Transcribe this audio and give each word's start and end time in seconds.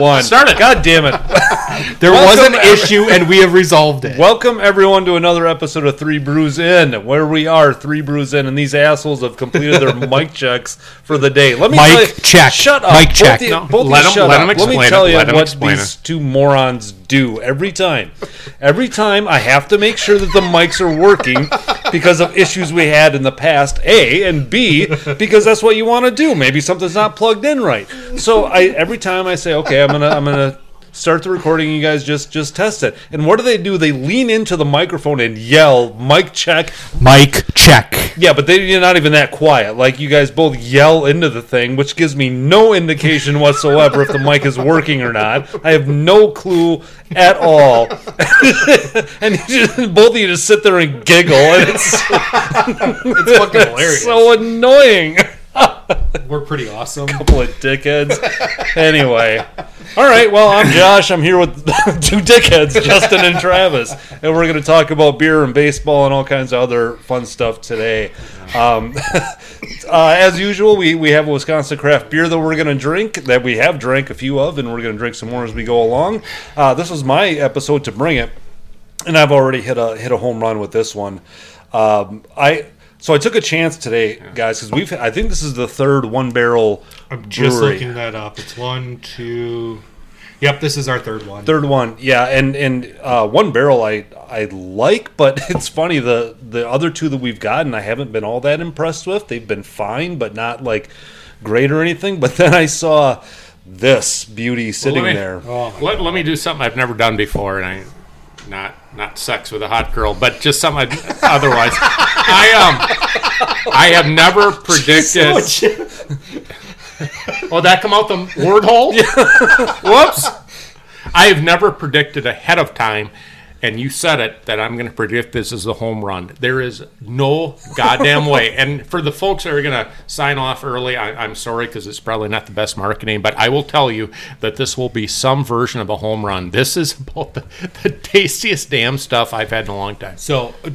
One. 0.00 0.22
Start 0.22 0.48
it. 0.48 0.58
God 0.58 0.82
damn 0.82 1.04
it. 1.04 1.14
There 2.00 2.10
was 2.12 2.38
an 2.38 2.54
every- 2.54 2.70
issue, 2.72 3.04
and 3.10 3.28
we 3.28 3.38
have 3.38 3.52
resolved 3.54 4.04
it. 4.04 4.18
Welcome 4.18 4.58
everyone 4.60 5.04
to 5.04 5.14
another 5.16 5.46
episode 5.46 5.86
of 5.86 5.98
Three 5.98 6.18
Brews 6.18 6.58
In, 6.58 7.04
where 7.06 7.26
we 7.26 7.46
are 7.46 7.72
Three 7.72 8.00
Brews 8.00 8.34
In, 8.34 8.46
and 8.46 8.56
these 8.58 8.74
assholes 8.74 9.22
have 9.22 9.36
completed 9.36 9.80
their 9.80 9.94
mic 10.08 10.32
checks 10.34 10.76
for 11.04 11.16
the 11.16 11.30
day. 11.30 11.54
Let 11.54 11.70
me 11.70 11.76
Mic 11.78 11.86
tell 11.86 12.00
you, 12.02 12.06
check. 12.22 12.52
Shut 12.52 12.84
up. 12.84 12.92
Mic 12.92 13.08
Both 13.08 13.16
check. 13.16 13.40
of 13.40 13.46
you- 13.46 13.50
No, 13.50 13.60
both 13.66 13.80
of 13.82 13.86
you 13.86 13.92
let 13.92 14.04
'em- 14.06 14.12
shut 14.12 14.28
let 14.28 14.36
up. 14.36 14.40
'em 14.42 14.48
Let 14.48 14.56
me 14.58 14.64
explain 14.64 14.90
tell 14.90 15.04
it. 15.06 15.10
you 15.12 15.16
Let 15.18 15.28
'em 15.28 15.34
what 15.36 15.42
explain 15.42 15.76
these 15.76 15.96
two 15.96 16.20
morons 16.20 16.92
do 16.92 17.40
every 17.40 17.72
time. 17.72 18.10
Every 18.60 18.88
time 18.88 19.28
I 19.28 19.38
have 19.38 19.68
to 19.68 19.78
make 19.78 19.96
sure 19.96 20.18
that 20.18 20.32
the 20.32 20.40
mics 20.40 20.80
are 20.80 20.94
working 20.94 21.48
because 21.92 22.20
of 22.20 22.36
issues 22.36 22.72
we 22.72 22.86
had 22.86 23.14
in 23.14 23.22
the 23.22 23.32
past. 23.32 23.78
A 23.84 24.24
and 24.24 24.48
B 24.48 24.86
because 25.18 25.44
that's 25.44 25.62
what 25.62 25.76
you 25.76 25.84
want 25.84 26.06
to 26.06 26.10
do. 26.10 26.34
Maybe 26.34 26.60
something's 26.60 26.94
not 26.94 27.16
plugged 27.16 27.44
in 27.44 27.60
right. 27.60 27.88
So 28.16 28.44
I 28.44 28.64
every 28.64 28.98
time 28.98 29.26
I 29.26 29.34
say, 29.34 29.54
okay, 29.54 29.82
I'm 29.82 29.88
gonna 29.88 30.08
I'm 30.08 30.24
gonna 30.24 30.58
start 30.92 31.22
the 31.22 31.30
recording 31.30 31.70
you 31.70 31.80
guys 31.82 32.04
just 32.04 32.30
just 32.30 32.54
test 32.56 32.82
it. 32.82 32.94
And 33.10 33.26
what 33.26 33.38
do 33.38 33.44
they 33.44 33.58
do? 33.58 33.78
They 33.78 33.92
lean 33.92 34.30
into 34.30 34.56
the 34.56 34.64
microphone 34.64 35.20
and 35.20 35.36
yell 35.38 35.94
mic 35.94 36.32
check. 36.32 36.72
Mic 37.00 37.44
check. 37.54 37.94
yeah 38.16 38.32
but 38.32 38.46
they, 38.46 38.66
you're 38.70 38.80
not 38.80 38.96
even 38.96 39.12
that 39.12 39.30
quiet. 39.30 39.76
Like 39.76 39.98
you 40.00 40.08
guys 40.08 40.30
both 40.30 40.56
yell 40.56 41.06
into 41.06 41.28
the 41.28 41.42
thing 41.42 41.76
which 41.76 41.96
gives 41.96 42.14
me 42.16 42.28
no 42.30 42.74
indication 42.74 43.40
whatsoever 43.40 44.02
if 44.02 44.08
the 44.08 44.18
mic 44.18 44.44
is 44.46 44.58
working 44.58 45.02
or 45.02 45.12
not. 45.12 45.64
I 45.64 45.72
have 45.72 45.88
no 45.88 46.30
clue 46.30 46.82
at 47.14 47.36
all. 47.36 47.88
And 49.20 49.34
you 49.48 49.66
just, 49.66 49.94
both 49.94 50.10
of 50.10 50.16
you 50.16 50.26
just 50.28 50.46
sit 50.46 50.62
there 50.62 50.78
and 50.78 51.04
giggle 51.04 51.34
and 51.34 51.68
it's, 51.68 51.92
It's 51.94 53.38
fucking 53.38 53.60
hilarious. 53.68 54.02
so 54.02 54.32
annoying 54.32 55.18
We're 56.28 56.40
pretty 56.42 56.68
awesome. 56.68 57.06
couple 57.20 57.40
of 57.40 57.48
dickheads. 57.60 58.16
anyway, 58.76 59.44
all 59.96 60.04
right. 60.04 60.30
Well, 60.30 60.48
I'm 60.48 60.70
Josh. 60.72 61.10
I'm 61.10 61.22
here 61.22 61.38
with 61.38 61.64
two 62.00 62.18
dickheads, 62.18 62.80
Justin 62.82 63.24
and 63.24 63.38
Travis, 63.38 63.92
and 64.22 64.32
we're 64.34 64.46
going 64.46 64.54
to 64.54 64.62
talk 64.62 64.90
about 64.90 65.18
beer 65.18 65.42
and 65.42 65.52
baseball 65.52 66.04
and 66.04 66.14
all 66.14 66.24
kinds 66.24 66.52
of 66.52 66.60
other 66.60 66.96
fun 66.98 67.26
stuff 67.26 67.60
today. 67.60 68.12
Um, 68.54 68.94
uh, 69.88 70.14
as 70.16 70.38
usual, 70.38 70.76
we, 70.76 70.94
we 70.94 71.10
have 71.10 71.26
a 71.26 71.32
Wisconsin 71.32 71.78
craft 71.78 72.10
beer 72.10 72.28
that 72.28 72.38
we're 72.38 72.54
going 72.54 72.68
to 72.68 72.74
drink 72.74 73.14
that 73.24 73.42
we 73.42 73.56
have 73.56 73.78
drank 73.78 74.10
a 74.10 74.14
few 74.14 74.38
of, 74.38 74.58
and 74.58 74.68
we're 74.72 74.82
going 74.82 74.94
to 74.94 74.98
drink 74.98 75.16
some 75.16 75.30
more 75.30 75.44
as 75.44 75.52
we 75.52 75.64
go 75.64 75.82
along. 75.82 76.22
Uh, 76.56 76.74
this 76.74 76.90
was 76.90 77.02
my 77.02 77.28
episode 77.30 77.82
to 77.84 77.92
bring 77.92 78.16
it, 78.16 78.30
and 79.06 79.18
I've 79.18 79.32
already 79.32 79.60
hit 79.60 79.78
a 79.78 79.96
hit 79.96 80.12
a 80.12 80.16
home 80.16 80.40
run 80.40 80.60
with 80.60 80.70
this 80.70 80.94
one. 80.94 81.20
Um, 81.72 82.24
I. 82.36 82.66
So 83.00 83.14
I 83.14 83.18
took 83.18 83.34
a 83.34 83.40
chance 83.40 83.76
today, 83.76 84.22
guys, 84.34 84.60
because 84.60 84.72
we've. 84.72 84.92
I 84.92 85.10
think 85.10 85.28
this 85.30 85.42
is 85.42 85.54
the 85.54 85.66
third 85.66 86.04
one 86.04 86.30
barrel 86.32 86.84
I'm 87.10 87.28
just 87.28 87.58
brewery. 87.58 87.74
looking 87.74 87.94
that 87.94 88.14
up. 88.14 88.38
It's 88.38 88.56
one, 88.56 88.98
two. 88.98 89.82
Yep, 90.40 90.60
this 90.60 90.76
is 90.78 90.88
our 90.88 90.98
third 90.98 91.26
one. 91.26 91.44
Third 91.44 91.64
one, 91.64 91.96
yeah, 91.98 92.24
and 92.24 92.56
and 92.56 92.96
uh, 93.02 93.26
one 93.28 93.52
barrel 93.52 93.82
I 93.82 94.06
I 94.28 94.44
like, 94.46 95.16
but 95.16 95.40
it's 95.50 95.68
funny 95.68 95.98
the 95.98 96.36
the 96.40 96.68
other 96.68 96.90
two 96.90 97.08
that 97.10 97.18
we've 97.18 97.40
gotten 97.40 97.74
I 97.74 97.80
haven't 97.80 98.12
been 98.12 98.24
all 98.24 98.40
that 98.40 98.60
impressed 98.60 99.06
with. 99.06 99.28
They've 99.28 99.46
been 99.46 99.62
fine, 99.62 100.16
but 100.18 100.34
not 100.34 100.62
like 100.64 100.88
great 101.42 101.70
or 101.70 101.80
anything. 101.82 102.20
But 102.20 102.36
then 102.36 102.54
I 102.54 102.66
saw 102.66 103.22
this 103.66 104.24
beauty 104.24 104.72
sitting 104.72 105.04
me- 105.04 105.12
there. 105.12 105.42
Oh, 105.46 105.76
Let, 105.80 106.00
let 106.00 106.12
me 106.14 106.22
do 106.22 106.36
something 106.36 106.64
I've 106.64 106.76
never 106.76 106.94
done 106.94 107.16
before, 107.16 107.60
and 107.60 107.66
I 107.66 107.84
not 108.50 108.74
not 108.94 109.18
sex 109.18 109.50
with 109.50 109.62
a 109.62 109.68
hot 109.68 109.94
girl, 109.94 110.12
but 110.12 110.40
just 110.40 110.60
something 110.60 110.88
I'd, 110.90 110.98
otherwise. 111.22 111.72
I 111.80 112.52
um 112.58 113.72
I 113.72 113.86
have 113.94 114.06
never 114.06 114.50
predicted. 114.64 116.46
Oh, 117.50 117.62
that 117.62 117.80
come 117.80 117.94
out 117.94 118.08
the 118.08 118.44
word 118.44 118.62
hole? 118.62 118.92
Whoops! 118.92 120.28
I 121.14 121.28
have 121.28 121.42
never 121.42 121.70
predicted 121.72 122.26
ahead 122.26 122.58
of 122.58 122.74
time, 122.74 123.08
and 123.62 123.78
you 123.78 123.90
said 123.90 124.20
it 124.20 124.46
that 124.46 124.58
I'm 124.58 124.74
going 124.74 124.88
to 124.88 124.92
predict 124.92 125.32
this 125.32 125.52
as 125.52 125.66
a 125.66 125.74
home 125.74 126.04
run. 126.04 126.32
There 126.40 126.60
is 126.60 126.84
no 127.00 127.56
goddamn 127.76 128.26
way. 128.26 128.40
And 128.60 128.86
for 128.86 129.00
the 129.00 129.12
folks 129.12 129.44
that 129.44 129.54
are 129.54 129.62
going 129.62 129.84
to 129.84 129.90
sign 130.06 130.36
off 130.36 130.64
early, 130.64 130.96
I, 130.96 131.24
I'm 131.24 131.34
sorry 131.34 131.66
because 131.66 131.86
it's 131.86 132.00
probably 132.00 132.28
not 132.28 132.46
the 132.46 132.52
best 132.52 132.76
marketing, 132.76 133.22
but 133.22 133.34
I 133.36 133.48
will 133.48 133.62
tell 133.62 133.90
you 133.90 134.10
that 134.40 134.56
this 134.56 134.76
will 134.76 134.88
be 134.88 135.06
some 135.06 135.44
version 135.44 135.80
of 135.80 135.88
a 135.88 135.96
home 135.96 136.26
run. 136.26 136.50
This 136.50 136.76
is 136.76 136.98
about 136.98 137.34
the, 137.34 137.44
the 137.82 137.90
tastiest 137.90 138.70
damn 138.70 138.98
stuff 138.98 139.32
I've 139.32 139.50
had 139.50 139.64
in 139.64 139.70
a 139.70 139.76
long 139.76 139.96
time. 139.96 140.18
So, 140.18 140.54
uh, 140.64 140.70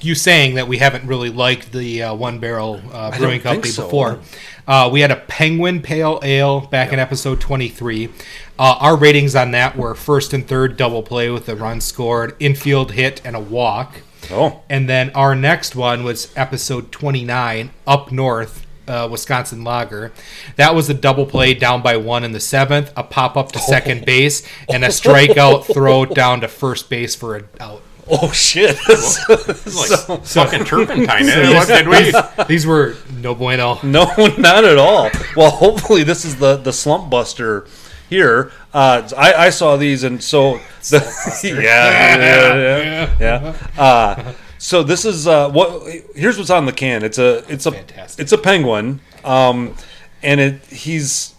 you 0.00 0.14
saying 0.14 0.56
that 0.56 0.68
we 0.68 0.78
haven't 0.78 1.06
really 1.06 1.30
liked 1.30 1.72
the 1.72 2.02
uh, 2.02 2.14
one 2.14 2.40
barrel 2.40 2.80
uh, 2.92 3.16
brewing 3.16 3.40
think 3.40 3.42
company 3.42 3.70
so. 3.70 3.84
before? 3.84 4.18
Uh, 4.66 4.90
we 4.92 5.00
had 5.00 5.10
a 5.10 5.16
Penguin 5.16 5.80
Pale 5.80 6.20
Ale 6.22 6.60
back 6.60 6.92
in 6.92 6.98
episode 6.98 7.40
23. 7.40 8.10
Uh, 8.58 8.76
our 8.80 8.96
ratings 8.96 9.36
on 9.36 9.52
that 9.52 9.76
were 9.76 9.94
first 9.94 10.32
and 10.32 10.46
third 10.46 10.76
double 10.76 11.02
play 11.02 11.30
with 11.30 11.48
a 11.48 11.54
run 11.54 11.80
scored, 11.80 12.34
infield 12.40 12.92
hit, 12.92 13.20
and 13.24 13.36
a 13.36 13.40
walk. 13.40 14.02
Oh, 14.30 14.62
And 14.68 14.88
then 14.88 15.10
our 15.10 15.34
next 15.34 15.76
one 15.76 16.02
was 16.02 16.32
episode 16.36 16.90
29, 16.90 17.70
Up 17.86 18.10
North, 18.10 18.66
uh, 18.88 19.08
Wisconsin 19.10 19.62
Lager. 19.62 20.12
That 20.56 20.74
was 20.74 20.90
a 20.90 20.94
double 20.94 21.24
play 21.24 21.54
down 21.54 21.82
by 21.82 21.96
one 21.98 22.24
in 22.24 22.32
the 22.32 22.40
seventh, 22.40 22.92
a 22.96 23.04
pop 23.04 23.36
up 23.36 23.52
to 23.52 23.58
second 23.60 24.04
base, 24.04 24.46
and 24.68 24.84
a 24.84 24.88
strikeout 24.88 25.72
throw 25.72 26.04
down 26.04 26.40
to 26.40 26.48
first 26.48 26.90
base 26.90 27.14
for 27.14 27.36
a 27.36 27.44
out. 27.60 27.82
oh 28.10 28.32
shit! 28.32 28.76
It's 28.88 29.28
like 30.08 30.20
fucking 30.24 30.64
turpentine. 30.64 31.28
eh? 31.28 31.54
What 31.54 31.68
did 31.68 31.86
we? 31.88 32.44
These 32.46 32.66
were 32.66 32.96
no 33.18 33.34
bueno. 33.34 33.78
no, 33.82 34.06
not 34.38 34.64
at 34.64 34.78
all. 34.78 35.10
Well, 35.36 35.50
hopefully 35.50 36.02
this 36.02 36.24
is 36.24 36.36
the 36.36 36.56
the 36.56 36.72
slump 36.72 37.08
buster 37.10 37.66
here. 38.08 38.52
Uh, 38.72 39.08
I, 39.16 39.34
I 39.46 39.50
saw 39.50 39.76
these, 39.76 40.04
and 40.04 40.22
so 40.22 40.54
the, 40.90 40.98
yeah, 41.62 42.16
yeah, 42.16 43.16
yeah, 43.20 43.56
yeah. 43.76 43.82
Uh, 43.82 44.32
so 44.58 44.82
this 44.82 45.04
is 45.04 45.26
uh, 45.26 45.50
what. 45.50 45.88
Here's 46.14 46.38
what's 46.38 46.50
on 46.50 46.66
the 46.66 46.72
can. 46.72 47.02
It's 47.04 47.18
a 47.18 47.44
it's 47.52 47.66
a 47.66 47.72
Fantastic. 47.72 48.22
it's 48.22 48.32
a 48.32 48.38
penguin, 48.38 49.00
um, 49.24 49.74
and 50.22 50.40
it 50.40 50.64
he's. 50.66 51.34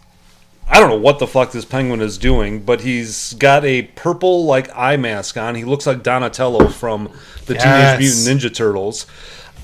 I 0.72 0.80
don't 0.80 0.90
know 0.90 1.00
what 1.00 1.18
the 1.18 1.25
fuck 1.25 1.52
this 1.52 1.66
penguin 1.66 2.00
is 2.00 2.19
doing, 2.19 2.59
but 2.62 2.81
he's 2.81 3.34
got 3.34 3.66
a 3.66 3.81
purple 3.96 4.46
like 4.46 4.69
eye 4.78 4.97
mask 4.97 5.36
on. 5.36 5.56
He 5.56 5.63
looks 5.66 5.88
like 5.88 6.03
Donatello 6.03 6.68
from 6.69 7.12
the 7.47 7.56
Yes. 7.56 7.97
Teenage 7.97 8.00
Mutant 8.28 8.41
Ninja 8.51 8.56
Turtles. 8.56 9.07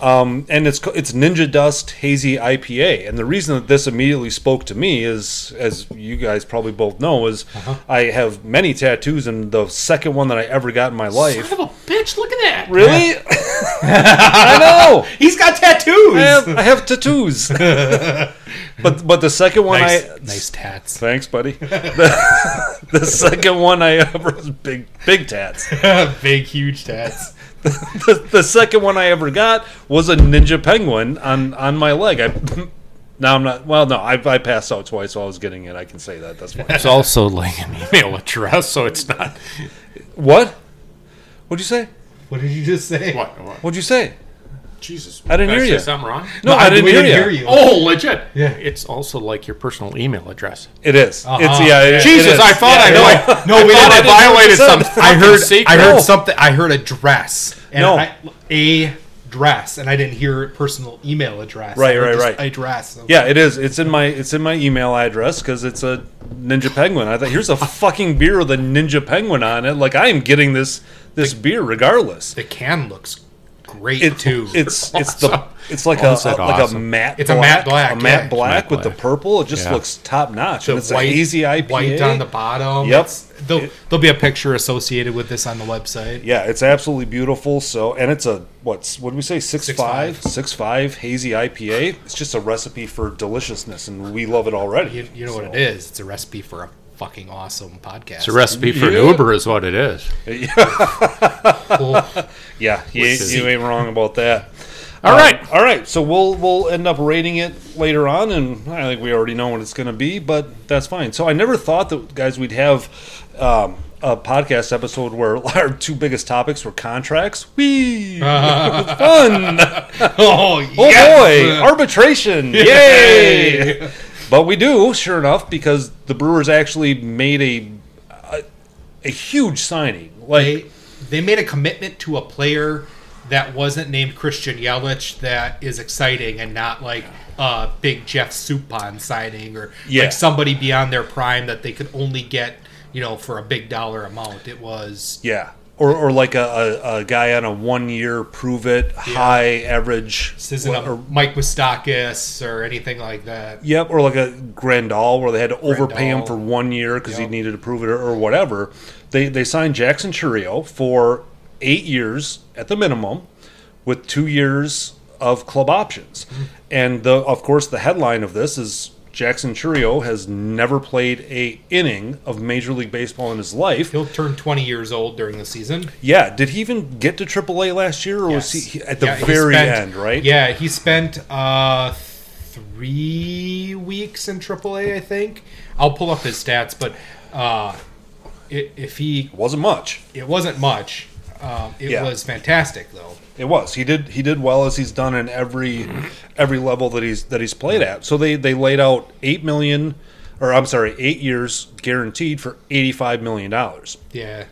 Um, 0.01 0.45
and 0.49 0.67
it's 0.67 0.79
it's 0.87 1.13
Ninja 1.13 1.49
Dust 1.49 1.91
Hazy 1.91 2.35
IPA. 2.37 3.07
And 3.07 3.17
the 3.17 3.23
reason 3.25 3.55
that 3.55 3.67
this 3.67 3.87
immediately 3.87 4.29
spoke 4.29 4.65
to 4.65 4.75
me 4.75 5.03
is, 5.03 5.53
as 5.57 5.87
you 5.91 6.17
guys 6.17 6.43
probably 6.43 6.71
both 6.73 6.99
know, 6.99 7.27
is 7.27 7.45
Uh-huh. 7.55 7.75
I 7.87 8.03
have 8.05 8.43
many 8.43 8.73
tattoos, 8.73 9.25
and 9.27 9.51
the 9.51 9.67
second 9.67 10.13
one 10.13 10.27
that 10.27 10.37
I 10.37 10.43
ever 10.43 10.71
got 10.71 10.91
in 10.91 10.97
my 10.97 11.07
life. 11.07 11.47
Son 11.49 11.61
of 11.61 11.69
a 11.71 11.73
bitch! 11.89 12.17
Look 12.17 12.31
at 12.31 12.41
that. 12.43 12.67
Really? 12.69 13.15
I 13.83 14.57
know. 14.59 15.01
He's 15.17 15.37
got 15.37 15.55
tattoos. 15.55 16.15
I 16.15 16.21
have, 16.21 16.47
I 16.49 16.61
have 16.61 16.85
tattoos. 16.85 17.47
but 18.83 19.07
but 19.07 19.21
the 19.21 19.29
second 19.29 19.63
one 19.63 19.79
nice, 19.81 20.05
I 20.09 20.17
nice 20.19 20.49
tats. 20.49 20.97
thanks, 20.97 21.27
buddy. 21.27 21.51
The, 21.53 22.85
the 22.91 23.05
second 23.05 23.59
one 23.59 23.81
I 23.81 23.95
ever 23.97 24.31
was 24.31 24.49
big 24.49 24.87
big 25.05 25.27
tats. 25.27 25.69
Big, 26.21 26.43
huge 26.45 26.83
tats. 26.85 27.33
the, 28.05 28.27
the 28.31 28.43
second 28.43 28.83
one 28.83 28.95
I 28.95 29.05
ever 29.05 29.31
got 29.31 29.65
was 29.87 30.07
a 30.09 30.15
ninja 30.15 30.61
penguin 30.61 31.17
on 31.17 31.55
on 31.55 31.77
my 31.77 31.93
leg. 31.93 32.19
I 32.19 32.27
now 33.19 33.35
I'm 33.35 33.41
not. 33.41 33.65
Well, 33.65 33.87
no, 33.87 33.97
I, 33.97 34.13
I 34.23 34.37
passed 34.37 34.71
out 34.71 34.85
twice 34.85 35.15
while 35.15 35.23
I 35.23 35.27
was 35.27 35.39
getting 35.39 35.65
it. 35.65 35.75
I 35.75 35.83
can 35.83 35.97
say 35.97 36.19
that. 36.19 36.37
That's 36.37 36.53
fine. 36.53 36.67
It's 36.69 36.85
also 36.85 37.27
like 37.27 37.59
an 37.59 37.75
email 37.75 38.15
address, 38.15 38.69
so 38.69 38.85
it's 38.85 39.07
not. 39.07 39.35
what? 40.13 40.49
What'd 41.47 41.59
you 41.61 41.67
say? 41.67 41.89
What 42.29 42.41
did 42.41 42.51
you 42.51 42.63
just 42.63 42.87
say? 42.87 43.15
What? 43.15 43.39
what? 43.41 43.57
What'd 43.63 43.75
you 43.75 43.81
say? 43.81 44.13
Jesus. 44.79 45.21
I 45.27 45.37
didn't 45.37 45.49
Did 45.49 45.57
hear 45.57 45.65
say 45.67 45.73
you. 45.73 45.79
Something 45.79 46.07
wrong? 46.07 46.27
No, 46.43 46.53
I, 46.53 46.69
didn't, 46.69 46.85
we 46.85 46.91
hear, 46.91 47.29
you. 47.29 47.45
Oh, 47.47 47.77
legit. 47.83 48.27
Yeah. 48.33 48.49
It's 48.51 48.85
also 48.85 49.19
like 49.19 49.47
your 49.47 49.55
personal 49.55 49.97
email 49.97 50.29
address. 50.29 50.67
It 50.83 50.95
is. 50.95 51.25
Uh-huh. 51.25 51.37
It's 51.41 51.59
yeah. 51.67 51.83
it- 51.83 51.93
it 51.95 52.01
Jesus, 52.03 52.33
is. 52.33 52.39
I 52.39 52.53
thought 52.53 52.79
I 52.81 52.89
know. 52.91 53.01
yeah. 53.07 53.25
I, 53.43 53.45
No, 53.47 53.57
I 53.57 53.63
we 53.65 53.73
thought 53.73 53.91
didn't. 53.91 54.05
I 54.09 54.25
violated 54.27 54.59
I 54.61 54.81
some. 54.83 55.03
I 55.03 55.13
heard. 55.15 55.39
secret. 55.39 55.67
I 55.69 55.77
heard 55.81 56.01
something. 56.01 56.35
I 56.37 56.51
heard 56.51 56.71
a 56.71 56.77
dress. 56.77 57.59
And 57.71 57.81
No. 57.81 57.97
I, 57.97 58.15
a 58.51 58.93
dress, 59.29 59.77
and 59.79 59.89
I 59.89 59.97
didn't 59.97 60.13
hear 60.13 60.47
personal 60.49 60.97
email 61.03 61.41
address. 61.41 61.77
Right, 61.77 61.91
I 61.91 61.99
heard 61.99 62.05
right, 62.05 62.13
just 62.13 62.25
right. 62.39 62.47
A 62.47 62.49
dress. 62.49 62.99
Yeah, 63.09 63.25
it 63.25 63.35
is. 63.37 63.57
It's 63.57 63.79
in 63.79 63.89
my 63.89 64.05
it's 64.05 64.33
in 64.33 64.41
my 64.41 64.53
email 64.53 64.95
address 64.95 65.41
because 65.41 65.63
it's 65.65 65.83
a 65.83 66.05
Ninja 66.35 66.73
Penguin. 66.73 67.07
I 67.09 67.17
thought 67.17 67.29
here's 67.29 67.49
a 67.49 67.57
fucking 67.57 68.17
beer 68.17 68.37
with 68.39 68.51
a 68.51 68.55
Ninja 68.57 69.05
Penguin 69.05 69.43
on 69.43 69.65
it. 69.65 69.73
Like 69.73 69.93
I 69.95 70.07
am 70.07 70.21
getting 70.21 70.53
this 70.53 70.79
this 71.15 71.33
beer 71.33 71.61
regardless. 71.61 72.33
The 72.33 72.43
can 72.45 72.87
looks 72.87 73.15
great 73.65 74.01
It, 74.03 74.17
too. 74.19 74.47
it's 74.53 74.93
it's 74.95 75.15
the 75.15 75.43
it's 75.69 75.85
like 75.85 76.03
a, 76.03 76.11
is 76.13 76.25
a- 76.25 76.35
like 76.35 76.71
a 76.71 76.77
matte 76.77 77.19
It's 77.19 77.29
a 77.29 77.35
matte 77.35 77.65
black, 77.65 77.93
a 77.93 77.95
matte 77.95 78.23
yeah. 78.23 78.29
black 78.29 78.63
Matte 78.65 78.71
with 78.71 78.83
the 78.83 78.91
purple. 78.91 79.41
It 79.41 79.47
just 79.47 79.65
Yeah. 79.65 79.73
looks 79.73 79.97
top 80.03 80.31
notch. 80.31 80.67
the 80.67 80.73
And 80.73 80.79
it's 80.79 80.91
a 80.91 80.97
hazy 80.99 81.41
IPA. 81.41 81.69
white 81.69 82.01
on 82.01 82.19
the 82.19 82.25
bottom. 82.25 82.87
Yep. 82.89 82.99
It's- 83.01 83.31
There'll, 83.47 83.67
there'll 83.89 84.01
be 84.01 84.07
a 84.07 84.13
picture 84.13 84.55
associated 84.55 85.13
with 85.13 85.27
this 85.27 85.45
on 85.45 85.59
the 85.59 85.65
website. 85.65 86.23
Yeah, 86.23 86.43
it's 86.43 86.63
absolutely 86.63 87.03
beautiful. 87.05 87.59
So, 87.59 87.93
and 87.93 88.09
it's 88.09 88.25
a 88.25 88.45
what's 88.63 88.97
what 88.97 89.09
did 89.09 89.17
we 89.17 89.21
say 89.23 89.41
six, 89.41 89.65
Six 89.65 89.77
five, 89.77 90.15
five. 90.17 90.31
six 90.31 90.53
five 90.53 90.95
hazy 90.95 91.31
IPA. 91.31 91.97
It's 92.05 92.13
just 92.15 92.33
a 92.33 92.39
recipe 92.39 92.87
for 92.87 93.09
deliciousness, 93.09 93.89
and 93.89 94.13
we 94.13 94.25
love 94.25 94.47
it 94.47 94.53
already. 94.53 94.91
You, 94.91 95.07
you 95.13 95.25
know 95.25 95.35
what 95.35 95.43
it 95.43 95.55
is? 95.55 95.89
It's 95.89 95.99
a 95.99 96.05
recipe 96.05 96.41
for 96.41 96.63
a 96.63 96.69
fucking 96.95 97.29
awesome 97.29 97.77
podcast. 97.81 98.19
It's 98.19 98.27
a 98.29 98.31
recipe 98.31 98.71
for 98.71 98.89
Yeah. 98.89 99.01
Uber, 99.11 99.33
is 99.33 99.45
what 99.45 99.65
it 99.65 99.73
is. 99.73 100.07
Cool. 101.77 102.01
Yeah, 102.59 102.83
you, 102.93 103.05
ain't- 103.05 103.21
you 103.31 103.47
ain't 103.47 103.61
wrong 103.61 103.87
about 103.89 104.15
that. 104.15 104.49
All 105.03 105.11
Um, 105.13 105.19
right. 105.19 105.51
all 105.53 105.63
right. 105.63 105.87
So 105.87 106.01
we'll 106.01 106.33
we'll 106.35 106.67
end 106.69 106.87
up 106.87 106.97
rating 106.97 107.37
it 107.37 107.53
later 107.77 108.07
on, 108.07 108.31
and 108.31 108.67
I 108.71 108.83
think 108.83 109.01
we 109.01 109.13
already 109.13 109.33
know 109.35 109.49
what 109.49 109.61
it's 109.61 109.73
going 109.73 109.85
to 109.87 109.93
be, 109.93 110.17
but 110.19 110.67
that's 110.67 110.87
fine. 110.87 111.13
So 111.13 111.29
I 111.29 111.33
never 111.33 111.57
thought 111.57 111.89
that 111.89 112.15
guys 112.15 112.39
we'd 112.39 112.53
have 112.53 112.89
um, 113.37 113.75
a 114.01 114.17
podcast 114.17 114.71
episode 114.71 115.13
where 115.13 115.37
our 115.55 115.69
two 115.69 115.93
biggest 115.93 116.25
topics 116.27 116.65
were 116.65 116.71
contracts. 116.71 117.45
Wee, 117.55 118.19
fun. 118.19 119.57
oh, 120.17 120.65
Oh 120.75 120.75
boy, 120.75 121.51
arbitration! 121.61 122.53
Yay! 122.55 123.91
but 124.29 124.43
we 124.43 124.55
do, 124.55 124.93
sure 124.93 125.19
enough, 125.19 125.49
because 125.49 125.91
the 126.07 126.15
Brewers 126.15 126.49
actually 126.49 126.95
made 126.95 127.41
a 127.41 127.71
a, 128.37 128.43
a 129.03 129.09
huge 129.09 129.59
signing. 129.59 130.11
Like, 130.27 130.71
They, 131.09 131.21
made 131.21 131.39
a 131.39 131.43
commitment 131.43 131.99
to 131.99 132.17
a 132.17 132.21
player 132.21 132.85
that 133.29 133.53
wasn't 133.53 133.89
named 133.89 134.15
Christian 134.15 134.57
Yelich 134.57 135.19
that 135.19 135.63
is 135.63 135.79
exciting 135.79 136.39
and 136.39 136.53
not 136.53 136.83
like 136.83 137.05
a 137.39 137.69
big 137.81 138.05
Jeff 138.05 138.29
Suppan 138.31 138.99
signing 138.99 139.57
or 139.57 139.71
Yeah. 139.87 140.03
like 140.03 140.11
somebody 140.11 140.53
beyond 140.53 140.93
their 140.93 141.03
prime 141.03 141.47
that 141.47 141.63
they 141.63 141.71
could 141.71 141.89
only 141.93 142.21
get, 142.21 142.57
you 142.93 143.01
know, 143.01 143.17
for 143.17 143.37
a 143.39 143.43
big 143.43 143.67
dollar 143.67 144.03
amount. 144.05 144.47
It 144.47 144.61
was 144.61 145.19
yeah, 145.23 145.51
or 145.77 145.93
or 145.93 146.11
like 146.11 146.35
a, 146.35 146.79
a, 146.83 146.97
a 146.97 147.03
guy 147.03 147.33
on 147.33 147.43
a 147.43 147.51
one 147.51 147.89
year 147.89 148.23
prove 148.23 148.65
it 148.65 148.93
high 148.93 149.61
average. 149.61 150.33
this 150.35 150.51
isn't 150.51 150.73
or- 150.73 150.93
a 150.93 150.97
Mike 151.09 151.33
Moustakas 151.33 152.45
or 152.45 152.63
anything 152.63 152.97
like 152.97 153.25
that. 153.25 153.63
Yep, 153.63 153.89
or 153.89 154.01
like 154.01 154.15
a 154.15 154.31
Grandal 154.53 155.21
where 155.21 155.31
they 155.31 155.39
had 155.39 155.49
to 155.49 155.59
overpay 155.59 156.07
him 156.07 156.25
for 156.25 156.35
one 156.35 156.71
year 156.71 156.95
because 156.95 157.17
he 157.17 157.27
needed 157.27 157.51
to 157.51 157.57
prove 157.57 157.83
it 157.83 157.89
or, 157.89 157.99
or 157.99 158.15
whatever. 158.15 158.71
They 159.11 159.27
they 159.27 159.43
signed 159.43 159.75
Jackson 159.75 160.11
Chourio 160.11 160.65
for 160.65 161.23
eight 161.61 161.83
years 161.83 162.39
at 162.55 162.67
the 162.67 162.75
minimum, 162.75 163.23
with 163.83 164.07
two 164.07 164.27
years 164.27 164.93
of 165.19 165.45
club 165.45 165.69
options. 165.69 166.25
Mm-hmm. 166.25 166.43
And 166.71 167.03
the 167.03 167.15
of 167.15 167.43
course 167.43 167.67
the 167.67 167.79
headline 167.79 168.23
of 168.23 168.33
this 168.33 168.57
is 168.57 168.91
Jackson 169.15 169.53
Chourio 169.53 170.03
has 170.03 170.27
never 170.27 170.77
played 170.77 171.21
a 171.21 171.57
inning 171.69 172.19
of 172.25 172.41
Major 172.41 172.73
League 172.73 172.91
Baseball 172.91 173.31
in 173.31 173.37
his 173.37 173.53
life. 173.53 173.93
He'll 173.93 174.05
turn 174.05 174.35
20 174.35 174.61
years 174.61 174.91
old 174.91 175.15
during 175.15 175.37
the 175.37 175.45
season. 175.45 175.89
Yeah, 176.01 176.29
did 176.29 176.49
he 176.49 176.59
even 176.59 176.99
get 176.99 177.17
to 177.19 177.25
AAA 177.25 177.73
last 177.73 178.05
year, 178.05 178.19
or 178.19 178.27
was 178.31 178.53
Yes. 178.53 178.65
he 178.65 178.79
he- 178.79 178.81
at 178.85 178.99
the 178.99 179.05
Yeah, 179.05 179.25
very 179.25 179.53
spent- 179.53 179.69
end? 179.69 179.95
Right? 179.95 180.21
Yeah, 180.21 180.51
he 180.51 180.67
spent 180.67 181.19
uh, 181.29 181.93
three 181.93 183.73
weeks 183.73 184.27
in 184.27 184.39
AAA, 184.41 184.93
I 184.95 184.99
think. 184.99 185.43
I'll 185.79 185.91
pull 185.93 186.11
up 186.11 186.19
his 186.23 186.35
stats, 186.43 186.75
but 186.77 186.93
uh, 187.31 187.73
if 188.49 188.97
he, 188.97 189.29
wasn't 189.33 189.61
much. 189.61 190.01
it 190.13 190.27
wasn't 190.27 190.59
much. 190.59 191.07
Um, 191.41 191.73
it 191.79 191.91
Yeah. 191.91 192.03
was 192.03 192.21
fantastic, 192.23 192.91
though. 192.93 193.15
It 193.37 193.45
was. 193.45 193.73
He 193.73 193.83
did. 193.83 194.09
He 194.09 194.21
did 194.21 194.41
well 194.41 194.65
as 194.65 194.77
he's 194.77 194.91
done 194.91 195.13
in 195.13 195.27
every 195.29 195.89
every 196.37 196.57
level 196.57 196.89
that 196.91 197.03
he's 197.03 197.25
that 197.25 197.41
he's 197.41 197.53
played 197.53 197.81
at. 197.81 198.05
So 198.05 198.17
they 198.17 198.35
they 198.35 198.53
laid 198.53 198.79
out 198.79 199.11
eight 199.21 199.43
million, 199.43 199.95
or 200.39 200.53
I'm 200.53 200.65
sorry, 200.65 200.95
eight 200.99 201.19
years 201.19 201.67
guaranteed 201.81 202.39
for 202.39 202.57
eighty 202.69 202.91
five 202.93 203.21
million 203.21 203.51
dollars, 203.51 203.97
Yeah, 204.13 204.45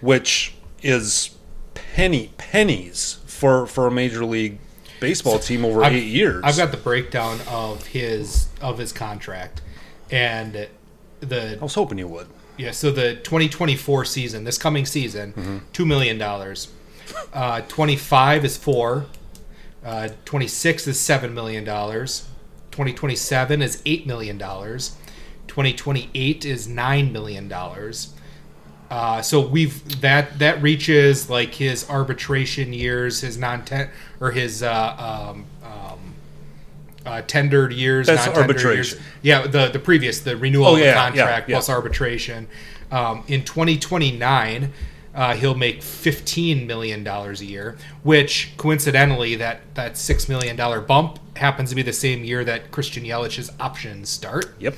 which 0.00 0.54
is 0.82 1.30
penny 1.74 2.30
pennies 2.36 3.18
for 3.26 3.66
for 3.66 3.86
a 3.86 3.90
major 3.90 4.24
league 4.24 4.58
baseball 5.00 5.38
team 5.38 5.64
over 5.64 5.82
I've- 5.82 5.96
eight 5.96 6.06
years. 6.08 6.42
I've 6.44 6.56
got 6.58 6.70
the 6.72 6.76
breakdown 6.76 7.40
of 7.48 7.86
his 7.86 8.48
of 8.60 8.76
his 8.78 8.92
contract, 8.92 9.62
and 10.10 10.68
the 11.20 11.56
I 11.58 11.62
was 11.62 11.74
hoping 11.74 11.96
you 11.98 12.08
would. 12.08 12.26
Yeah, 12.58 12.72
so 12.72 12.90
the 12.90 13.14
2024 13.14 14.04
season, 14.04 14.44
this 14.44 14.58
coming 14.58 14.84
season, 14.84 15.32
Mm-hmm. 15.32 15.58
two 15.72 15.86
million 15.86 16.18
dollars. 16.18 16.68
Uh, 17.32 17.60
25 17.62 18.44
is 18.44 18.56
four. 18.56 19.06
Uh, 19.84 20.08
26 20.24 20.86
is 20.88 21.00
seven 21.00 21.32
million 21.34 21.64
dollars. 21.64 22.28
2027 22.72 23.62
is 23.62 23.82
eight 23.86 24.06
million 24.06 24.38
dollars. 24.38 24.96
2028 25.48 26.44
is 26.44 26.68
nine 26.68 27.12
million 27.12 27.48
dollars. 27.48 28.14
Uh, 28.90 29.22
so 29.22 29.40
we've 29.40 30.00
that 30.00 30.38
that 30.40 30.60
reaches 30.62 31.30
like 31.30 31.54
his 31.54 31.88
arbitration 31.88 32.72
years, 32.72 33.20
his 33.20 33.38
non 33.38 33.62
or 34.20 34.32
his 34.32 34.62
uh, 34.62 35.30
um, 35.30 35.46
um, 35.64 36.14
uh, 37.06 37.22
tendered 37.22 37.72
years. 37.72 38.06
That's 38.08 38.26
arbitration. 38.28 38.98
Years. 38.98 39.06
Yeah, 39.22 39.46
the 39.46 39.68
the 39.68 39.78
previous 39.78 40.20
the 40.20 40.36
renewal 40.36 40.66
Oh, 40.66 40.72
of 40.74 40.78
the 40.80 40.84
yeah, 40.86 40.94
yeah, 40.94 41.06
contract 41.06 41.48
yeah. 41.48 41.54
plus 41.56 41.68
arbitration. 41.70 42.48
Um, 42.90 43.22
in 43.28 43.44
2029, 43.44 44.72
uh, 45.14 45.34
he'll 45.34 45.54
make 45.54 45.82
15 45.82 46.66
million 46.66 47.02
dollars 47.02 47.40
a 47.40 47.44
year, 47.44 47.76
which 48.02 48.52
coincidentally 48.56 49.34
that 49.36 49.60
that 49.74 49.96
six 49.96 50.28
million 50.28 50.56
dollar 50.56 50.80
bump 50.80 51.18
happens 51.36 51.70
to 51.70 51.76
be 51.76 51.82
the 51.82 51.92
same 51.92 52.24
year 52.24 52.44
that 52.44 52.70
Christian 52.70 53.04
Yelich's 53.04 53.50
options 53.58 54.08
start. 54.08 54.54
Yep. 54.60 54.74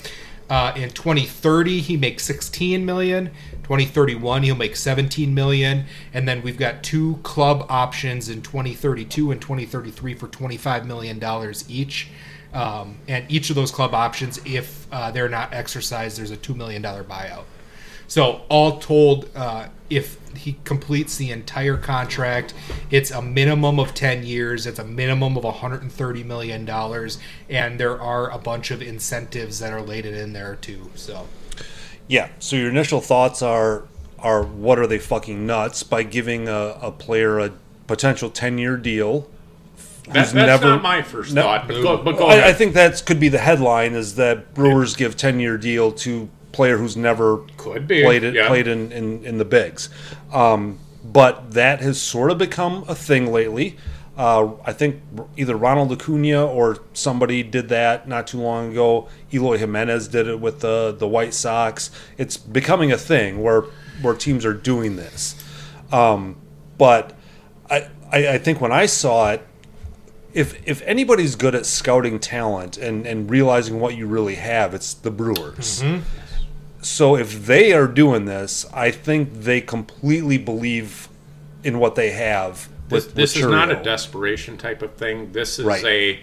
Uh, 0.51 0.73
in 0.77 0.91
2030, 0.91 1.81
he 1.81 1.97
makes 1.97 2.25
16 2.25 2.85
million. 2.85 3.31
2031, 3.63 4.43
he'll 4.43 4.55
make 4.55 4.77
17 4.77 5.33
million, 5.33 5.87
and 6.13 6.29
then 6.29 6.43
we've 6.43 6.59
got 6.59 6.83
two 6.83 7.19
club 7.23 7.65
options 7.71 8.29
in 8.29 8.43
2032 8.43 9.31
and 9.31 9.41
2033 9.41 10.15
for 10.15 10.29
25 10.29 10.87
million 10.87 11.19
dollars 11.19 11.65
each. 11.71 12.09
Um, 12.53 12.99
and 13.09 13.25
each 13.31 13.49
of 13.49 13.57
those 13.57 13.71
club 13.71 13.95
options, 13.95 14.41
if 14.45 14.87
uh, 14.93 15.11
they're 15.11 15.29
not 15.29 15.55
exercised, 15.55 16.19
there's 16.19 16.31
a 16.31 16.37
two 16.37 16.55
million 16.55 16.83
dollar 16.83 17.03
buyout. 17.03 17.45
So 18.13 18.43
all 18.51 18.79
told, 18.79 19.31
uh, 19.35 19.69
if 19.89 20.19
he 20.37 20.59
completes 20.65 21.17
the 21.17 21.31
entire 21.31 21.79
contract, 21.79 22.53
it's 22.91 23.11
a 23.11 23.23
minimum 23.23 23.81
of 23.81 23.95
ten 23.95 24.23
years. 24.23 24.67
It's 24.67 24.79
a 24.79 24.85
minimum 24.85 25.39
of 25.39 25.45
130 25.45 26.23
million 26.23 26.67
dollars, 26.67 27.19
and 27.49 27.81
there 27.81 27.99
are 27.99 28.31
a 28.31 28.37
bunch 28.37 28.71
of 28.71 28.83
incentives 28.83 29.61
that 29.61 29.73
are 29.73 29.81
laid 29.81 30.05
in 30.05 30.35
there 30.35 30.57
too. 30.57 30.91
So 30.95 31.27
Yeah. 32.07 32.29
So 32.39 32.55
your 32.57 32.69
initial 32.69 33.01
thoughts 33.01 33.41
are 33.41 33.85
are 34.19 34.43
what 34.43 34.79
are 34.79 34.87
they 34.87 34.99
fucking 34.99 35.47
nuts 35.47 35.83
by 35.83 36.03
giving 36.03 36.49
a, 36.49 36.77
a 36.83 36.93
player 36.93 37.39
a 37.39 37.53
potential 37.87 38.29
ten 38.29 38.59
year 38.59 38.77
deal? 38.77 39.27
That, 40.05 40.13
that's 40.13 40.35
never- 40.35 40.67
not 40.67 40.83
my 40.83 41.01
first 41.01 41.33
No. 41.33 41.45
thought, 41.45 41.67
but 41.67 41.83
go, 41.83 41.97
but 41.97 42.19
go 42.19 42.27
I, 42.27 42.49
I 42.49 42.53
think 42.53 42.75
that 42.75 43.03
could 43.07 43.19
be 43.19 43.31
the 43.31 43.39
headline: 43.39 43.95
is 43.95 44.17
that 44.17 44.53
Brewers 44.53 44.97
give 44.97 45.17
ten 45.17 45.41
year 45.41 45.57
deal 45.57 45.91
to 45.93 46.29
player 46.53 46.77
who's 46.77 46.97
never 46.97 47.39
Could 47.57 47.87
be, 47.87 48.03
played 48.03 48.23
it 48.23 48.35
yeah. 48.35 48.47
played 48.49 48.67
in, 48.67 48.93
in, 48.93 49.25
in 49.25 49.39
the 49.39 49.45
bigs. 49.45 49.89
Um, 50.33 50.79
but 51.05 51.53
that 51.53 51.81
has 51.81 52.01
sort 52.01 52.31
of 52.31 52.39
become 52.39 52.85
a 52.89 52.95
thing 52.95 53.33
lately. 53.33 53.77
Uh, 54.17 54.53
I 54.65 54.73
think 54.75 55.01
either 55.39 55.57
Ronald 55.57 55.91
Acuna 55.91 56.47
or 56.47 56.79
somebody 56.93 57.43
did 57.43 57.71
that 57.71 58.07
not 58.07 58.27
too 58.27 58.39
long 58.41 58.73
ago. 58.73 59.09
Eloy 59.33 59.57
Jimenez 59.57 60.09
did 60.09 60.29
it 60.29 60.39
with 60.39 60.61
the 60.61 60.95
the 60.97 61.09
White 61.09 61.33
Sox. 61.33 61.91
It's 62.19 62.37
becoming 62.37 62.93
a 62.93 62.99
thing 62.99 63.43
where 63.43 63.63
where 64.03 64.15
teams 64.15 64.45
are 64.45 64.53
doing 64.53 64.97
this. 64.97 65.35
Um, 65.91 66.37
but 66.77 67.17
I, 67.71 67.89
I 68.13 68.29
I 68.35 68.39
think 68.39 68.61
when 68.61 68.71
I 68.71 68.85
saw 68.85 69.31
it, 69.31 69.47
if 70.35 70.63
if 70.69 70.83
anybody's 70.83 71.35
good 71.35 71.55
at 71.55 71.65
scouting 71.65 72.19
talent 72.21 72.77
and 72.77 73.07
and 73.07 73.31
realizing 73.31 73.81
what 73.81 73.97
you 73.97 74.07
really 74.07 74.35
have, 74.35 74.75
it's 74.75 74.93
the 74.93 75.11
Brewers. 75.11 75.83
So 76.83 77.17
if 77.17 77.47
they 77.47 77.73
are 77.73 77.87
doing 77.87 78.25
this, 78.25 78.67
I 78.75 78.91
think 78.91 79.33
they 79.33 79.61
completely 79.61 80.37
believe 80.37 81.09
in 81.65 81.79
what 81.79 81.95
they 81.95 82.11
have. 82.11 82.69
this 82.89 83.07
With, 83.07 83.15
this 83.15 83.37
is 83.37 83.47
not 83.47 83.71
a 83.71 83.83
desperation 83.83 84.57
type 84.59 84.83
of 84.83 84.93
thing. 84.95 85.33
This 85.33 85.59
is 85.59 85.65
Right. 85.65 85.85
a 85.85 86.21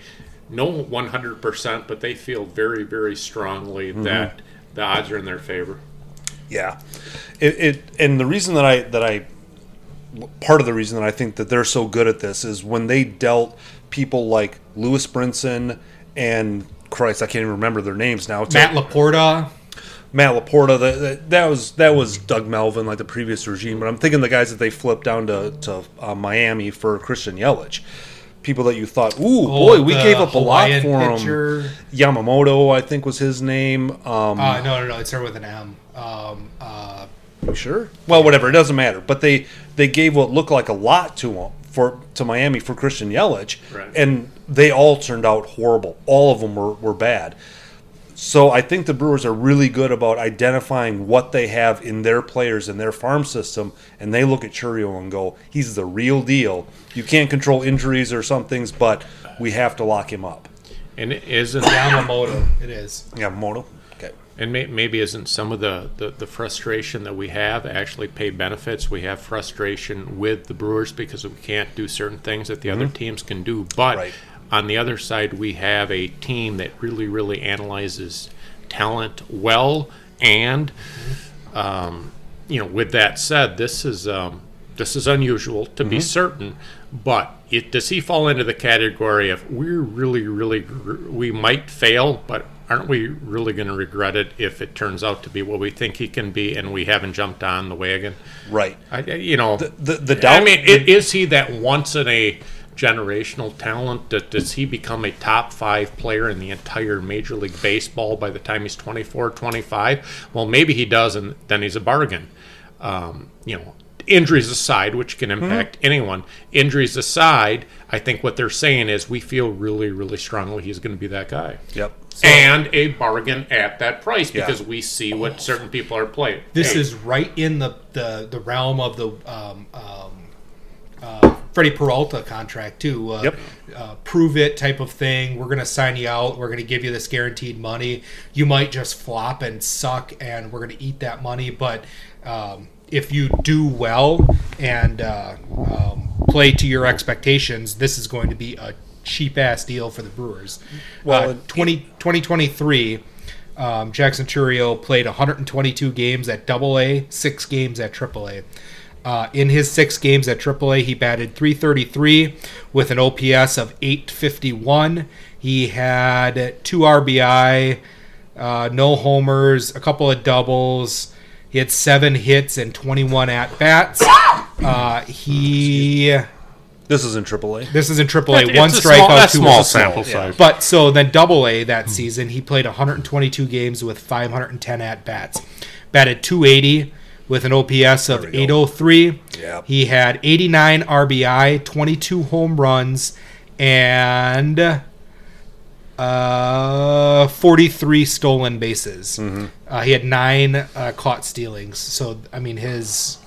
no 0.50 0.84
100%, 0.84 1.88
but 1.88 2.02
they 2.02 2.14
feel 2.14 2.44
very, 2.46 2.84
very 2.84 3.16
strongly 3.16 3.90
Mm-hmm. 3.92 4.04
that 4.04 4.42
the 4.76 4.82
odds 4.82 5.10
are 5.12 5.18
in 5.18 5.26
their 5.26 5.40
favor. 5.40 5.80
Yeah, 6.50 6.80
it, 7.40 7.56
it 7.60 7.84
and 8.00 8.20
the 8.20 8.26
reason 8.26 8.56
that 8.56 8.66
I 8.66 8.82
that 8.82 9.04
I 9.04 9.26
part 10.42 10.60
of 10.60 10.66
the 10.66 10.74
reason 10.74 11.00
that 11.00 11.06
I 11.06 11.12
think 11.12 11.36
that 11.36 11.48
they're 11.50 11.64
so 11.64 11.88
good 11.88 12.08
at 12.08 12.20
this 12.20 12.44
is 12.44 12.64
when 12.64 12.88
they 12.88 13.04
dealt 13.04 13.58
people 13.92 14.28
like 14.28 14.58
Lewis 14.76 15.06
Brinson 15.06 15.78
and 16.16 16.66
Christ, 16.90 17.22
I 17.22 17.28
can't 17.28 17.42
even 17.42 17.52
remember 17.52 17.82
their 17.82 17.94
names 17.96 18.28
now. 18.28 18.48
Matt 18.52 18.74
Laporta, 18.74 19.50
Matt 20.12 20.34
Laporta. 20.36 20.80
That, 20.80 21.00
that 21.00 21.30
that 21.30 21.46
was 21.46 21.72
that 21.74 21.96
was 21.96 22.18
Doug 22.18 22.48
Melvin, 22.48 22.86
like 22.86 22.98
the 22.98 23.06
previous 23.06 23.48
regime. 23.48 23.80
But 23.80 23.88
I'm 23.88 23.98
thinking 23.98 24.22
the 24.22 24.30
guys 24.30 24.50
that 24.52 24.58
they 24.58 24.70
flipped 24.70 25.04
down 25.04 25.28
to 25.28 25.52
to 25.62 25.84
uh, 26.00 26.16
Miami 26.16 26.72
for 26.72 26.98
Christian 27.00 27.38
Yelich. 27.38 27.82
People 28.42 28.64
that 28.66 28.76
you 28.78 28.86
thought, 28.86 29.20
ooh, 29.20 29.46
boy, 29.48 29.82
we 29.82 29.94
Oh, 29.94 30.02
gave 30.04 30.18
up 30.18 30.34
a 30.34 30.38
lot 30.38 30.70
for 30.82 31.00
pitcher. 31.18 31.62
him. 31.62 31.72
Yamamoto, 31.94 32.74
I 32.74 32.80
think 32.82 33.06
was 33.06 33.20
his 33.20 33.42
name. 33.42 33.92
Um, 34.08 34.40
Uh, 34.40 34.62
no, 34.62 34.80
no, 34.82 34.88
no. 34.88 34.98
It 35.00 35.08
started 35.08 35.26
with 35.26 35.36
an 35.36 35.44
M. 35.46 35.76
Um, 35.94 36.50
uh, 36.62 37.06
You 37.46 37.54
sure? 37.54 37.90
Well, 38.08 38.24
whatever. 38.24 38.48
It 38.50 38.54
doesn't 38.54 38.76
matter. 38.76 39.02
But 39.02 39.20
they 39.22 39.46
they 39.76 39.88
gave 39.88 40.16
what 40.16 40.32
looked 40.32 40.52
like 40.52 40.70
a 40.70 40.74
lot 40.74 41.18
to 41.18 41.32
him 41.34 41.52
for 41.70 42.00
to 42.16 42.24
Miami 42.26 42.60
for 42.60 42.74
Christian 42.74 43.12
Yelich, 43.12 43.58
Right. 43.76 43.92
and 43.96 44.32
they 44.48 44.72
all 44.72 44.96
turned 44.98 45.26
out 45.26 45.46
horrible. 45.46 45.98
All 46.06 46.32
of 46.34 46.40
them 46.40 46.56
were, 46.56 46.74
were 46.74 46.94
bad. 46.94 47.36
So 48.22 48.52
I 48.52 48.62
think 48.62 48.86
the 48.86 48.94
Brewers 48.94 49.26
are 49.26 49.34
really 49.34 49.70
good 49.70 49.94
about 49.94 50.18
identifying 50.18 51.08
what 51.08 51.32
they 51.32 51.48
have 51.48 51.82
in 51.82 52.02
their 52.02 52.22
players 52.22 52.68
in 52.68 52.78
their 52.78 52.92
farm 52.92 53.24
system, 53.24 53.72
and 53.98 54.14
they 54.14 54.26
look 54.26 54.44
at 54.44 54.52
Chourio 54.52 55.00
and 55.00 55.10
go, 55.10 55.38
"He's 55.50 55.76
the 55.76 55.86
real 55.86 56.22
deal. 56.22 56.68
You 56.94 57.04
can't 57.04 57.30
control 57.30 57.64
injuries 57.64 58.12
or 58.12 58.22
some 58.22 58.44
things, 58.44 58.74
but 58.74 59.06
we 59.40 59.52
have 59.52 59.78
to 59.78 59.86
lock 59.86 60.12
him 60.12 60.26
up." 60.26 60.50
And 60.98 61.14
it 61.14 61.24
isn't 61.30 61.64
Yamamoto. 61.64 62.46
It 62.62 62.70
is. 62.70 63.06
Yeah, 63.16 63.30
Moto. 63.30 63.66
Okay. 63.94 64.12
And 64.38 64.52
may, 64.52 64.66
maybe 64.66 65.00
isn't 65.00 65.30
some 65.30 65.54
of 65.54 65.62
the, 65.62 65.90
the, 65.96 66.10
the 66.10 66.28
frustration 66.28 67.06
that 67.06 67.16
we 67.16 67.30
have 67.30 67.66
actually 67.66 68.10
pay 68.10 68.32
benefits? 68.32 68.92
We 68.92 69.04
have 69.04 69.22
frustration 69.22 70.20
with 70.20 70.48
the 70.48 70.54
Brewers 70.54 70.92
because 70.92 71.24
we 71.24 71.36
can't 71.42 71.74
do 71.74 71.88
certain 71.88 72.18
things 72.18 72.50
that 72.50 72.60
the 72.60 72.70
other 72.70 72.88
mm-hmm. 72.88 72.96
teams 72.96 73.24
can 73.24 73.44
do. 73.44 73.66
But 73.78 73.96
Right. 73.96 74.14
On 74.52 74.68
the 74.68 74.78
other 74.78 74.98
side, 74.98 75.34
we 75.34 75.54
have 75.54 75.92
a 75.92 76.08
team 76.08 76.58
that 76.58 76.72
really, 76.82 77.08
really 77.08 77.42
analyzes 77.42 78.30
talent 78.68 79.22
well. 79.30 79.90
And, 80.20 80.72
um, 81.54 82.12
you 82.48 82.60
know, 82.60 82.66
with 82.66 82.92
that 82.92 83.20
said, 83.20 83.58
this 83.58 83.86
is 83.86 84.08
um, 84.08 84.42
this 84.76 84.96
is 84.96 85.08
unusual 85.08 85.66
to 85.68 85.84
be 85.86 86.00
certain. 86.00 86.56
But 86.92 87.32
it, 87.52 87.72
does 87.72 87.90
he 87.90 88.02
fall 88.02 88.28
into 88.28 88.44
the 88.44 88.54
category 88.54 89.30
of 89.30 89.52
we're 89.52 89.82
really, 89.82 90.28
really, 90.28 90.62
we 90.62 91.32
might 91.32 91.70
fail, 91.70 92.24
but 92.26 92.46
aren't 92.70 92.88
we 92.88 93.08
really 93.08 93.54
going 93.54 93.68
to 93.68 93.74
regret 93.74 94.16
it 94.16 94.32
if 94.38 94.62
it 94.62 94.76
turns 94.76 95.04
out 95.04 95.24
to 95.24 95.30
be 95.30 95.42
what 95.42 95.60
we 95.60 95.70
think 95.70 95.98
he 95.98 96.08
can 96.08 96.32
be 96.32 96.56
and 96.56 96.72
we 96.72 96.86
haven't 96.86 97.14
jumped 97.14 97.44
on 97.44 97.70
the 97.70 97.76
wagon? 97.76 98.16
Right. 98.50 98.78
I, 98.90 99.02
you 99.02 99.38
know, 99.38 99.58
The 99.58 99.70
the, 99.78 100.16
the 100.16 100.28
I 100.28 100.44
mean, 100.44 100.60
is 100.66 101.12
he 101.12 101.26
that 101.26 101.52
once 101.52 101.96
in 101.96 102.08
a 102.08 102.40
generational 102.80 103.56
talent? 103.58 104.10
That 104.10 104.32
does 104.32 104.54
he 104.54 104.66
become 104.66 105.04
a 105.06 105.12
top 105.12 105.52
five 105.52 105.96
player 105.98 106.30
in 106.30 106.40
the 106.40 106.50
entire 106.52 107.02
Major 107.02 107.36
League 107.36 107.62
Baseball 107.62 108.16
by 108.16 108.30
the 108.30 108.40
time 108.40 108.62
he's 108.64 108.76
24, 108.76 109.32
25? 109.32 110.30
Well, 110.34 110.46
maybe 110.46 110.74
he 110.74 110.86
does, 110.86 111.16
and 111.16 111.36
then 111.48 111.62
he's 111.62 111.76
a 111.76 111.82
bargain. 111.82 112.30
Um, 112.80 113.32
you 113.46 113.58
know, 113.58 113.76
injuries 114.08 114.50
aside, 114.50 114.96
which 114.96 115.18
can 115.18 115.30
impact 115.32 115.78
anyone, 115.84 116.24
injuries 116.52 116.96
aside, 116.98 117.66
I 117.92 118.00
think 118.00 118.24
what 118.24 118.38
they're 118.38 118.50
saying 118.50 118.88
is 118.90 119.10
we 119.10 119.20
feel 119.20 119.52
really, 119.52 119.92
really 119.92 120.18
strongly 120.18 120.64
he's 120.64 120.80
going 120.80 120.96
to 120.96 121.00
be 121.00 121.08
that 121.08 121.28
guy. 121.30 121.58
Yep. 121.74 121.92
and 122.24 122.70
a 122.74 122.88
bargain 122.94 123.46
at 123.52 123.80
that 123.80 124.02
price 124.02 124.34
Yeah. 124.34 124.46
because 124.46 124.62
we 124.64 124.82
see 124.82 125.14
what 125.14 125.40
certain 125.42 125.70
people 125.70 125.96
are 125.98 126.06
playing. 126.06 126.42
This 126.54 126.74
Hey, 126.74 126.80
is 126.80 126.94
right 126.96 127.32
in 127.38 127.60
the, 127.60 127.76
the, 127.94 128.28
the 128.32 128.40
realm 128.40 128.80
of 128.80 128.98
the 128.98 129.10
um, 129.30 129.68
um, 129.74 130.19
uh, 131.02 131.36
Freddie 131.54 131.72
Peralta 131.72 132.22
contract 132.24 132.80
too. 132.82 133.14
Uh, 133.14 133.22
Yep. 133.24 133.40
Uh, 133.76 133.96
prove 134.04 134.36
it 134.38 134.58
type 134.58 134.80
of 134.80 134.92
thing. 134.92 135.38
We're 135.38 135.48
gonna 135.48 135.66
sign 135.66 135.96
you 135.96 136.08
out. 136.08 136.38
We're 136.38 136.50
gonna 136.50 136.64
give 136.64 136.84
you 136.84 136.92
this 136.92 137.08
guaranteed 137.08 137.60
money. 137.60 138.04
You 138.34 138.46
might 138.46 138.72
just 138.72 138.96
flop 138.96 139.42
and 139.42 139.64
suck, 139.64 140.14
and 140.20 140.52
we're 140.52 140.60
gonna 140.62 140.78
eat 140.80 141.00
that 141.02 141.22
money. 141.22 141.50
But 141.50 141.84
um, 142.24 142.68
if 142.92 143.12
you 143.12 143.30
do 143.44 143.68
well 143.68 144.26
and 144.58 145.02
uh, 145.02 145.36
um, 145.58 146.10
play 146.30 146.52
to 146.52 146.66
your 146.68 146.86
expectations, 146.86 147.76
this 147.76 147.98
is 147.98 148.08
going 148.08 148.30
to 148.30 148.36
be 148.36 148.56
a 148.56 148.74
cheap 149.04 149.38
ass 149.38 149.64
deal 149.66 149.90
for 149.92 150.02
the 150.02 150.10
Brewers. 150.10 150.60
Well, 151.04 151.32
it- 151.32 151.48
20, 151.48 151.78
2023. 152.00 153.04
Um, 153.58 153.92
Jackson 153.92 154.26
Chourio 154.26 154.82
played 154.82 155.06
122 155.06 155.92
games 155.92 156.30
at 156.30 156.46
Double 156.48 156.80
A, 156.80 157.06
six 157.10 157.46
games 157.46 157.80
at 157.80 157.92
Triple 157.94 158.30
A. 158.30 158.44
Uh, 159.06 159.30
in 159.34 159.50
his 159.50 159.72
six 159.72 159.98
games 159.98 160.28
at 160.28 160.40
AAA, 160.40 160.84
he 160.84 160.94
batted 160.94 161.34
333 161.36 162.36
with 162.74 162.92
an 162.92 163.00
OPS 163.00 163.58
of 163.58 163.74
851. 163.82 165.08
He 165.38 165.68
had 165.70 166.64
two 166.66 166.80
RBI, 166.80 167.80
uh, 168.36 168.70
no 168.72 168.96
homers, 168.96 169.74
a 169.76 169.80
couple 169.80 170.12
of 170.12 170.24
doubles. 170.24 171.14
He 171.50 171.58
had 171.60 171.72
seven 171.72 172.16
hits 172.16 172.58
and 172.58 172.76
21 172.76 173.30
at 173.30 173.58
bats. 173.60 174.04
Uh, 174.62 175.06
he 175.06 176.18
This 176.90 177.06
is 177.06 177.16
in 177.16 177.24
AAA. 177.24 177.72
this 177.72 177.90
is 177.90 177.98
in 177.98 178.08
AAA. 178.08 178.50
It's 178.50 178.58
one 178.60 178.70
a 178.70 178.74
strikeout, 178.74 179.32
two 179.32 179.38
small 179.38 179.64
sample 179.64 180.04
size. 180.04 180.36
But 180.36 180.64
so 180.64 180.92
then 180.92 181.12
double 181.12 181.48
A 181.48 181.64
that 181.64 181.90
season, 181.90 182.28
he 182.28 182.42
played 182.42 182.66
122 182.66 183.46
games 183.46 183.86
with 183.86 183.98
510 183.98 184.82
at 184.82 185.06
bats. 185.06 185.42
Batted 185.94 186.22
280 186.24 186.92
with 187.30 187.46
an 187.46 187.54
OPS 187.54 188.10
of 188.10 188.26
803. 188.26 189.22
Yep. 189.40 189.66
He 189.68 189.86
had 189.86 190.20
89 190.22 190.82
RBI, 190.82 191.64
22 191.64 192.24
home 192.24 192.60
runs, 192.60 193.18
and 193.58 194.82
uh, 195.98 197.28
43 197.28 198.06
stolen 198.06 198.58
bases. 198.58 199.20
Mm-hmm. 199.20 199.46
Uh, 199.68 199.82
he 199.82 199.92
had 199.92 200.04
nine 200.04 200.56
uh, 200.56 200.92
caught 200.98 201.24
stealings. 201.24 201.78
So 201.78 202.20
I 202.34 202.40
mean, 202.40 202.58
his 202.58 203.20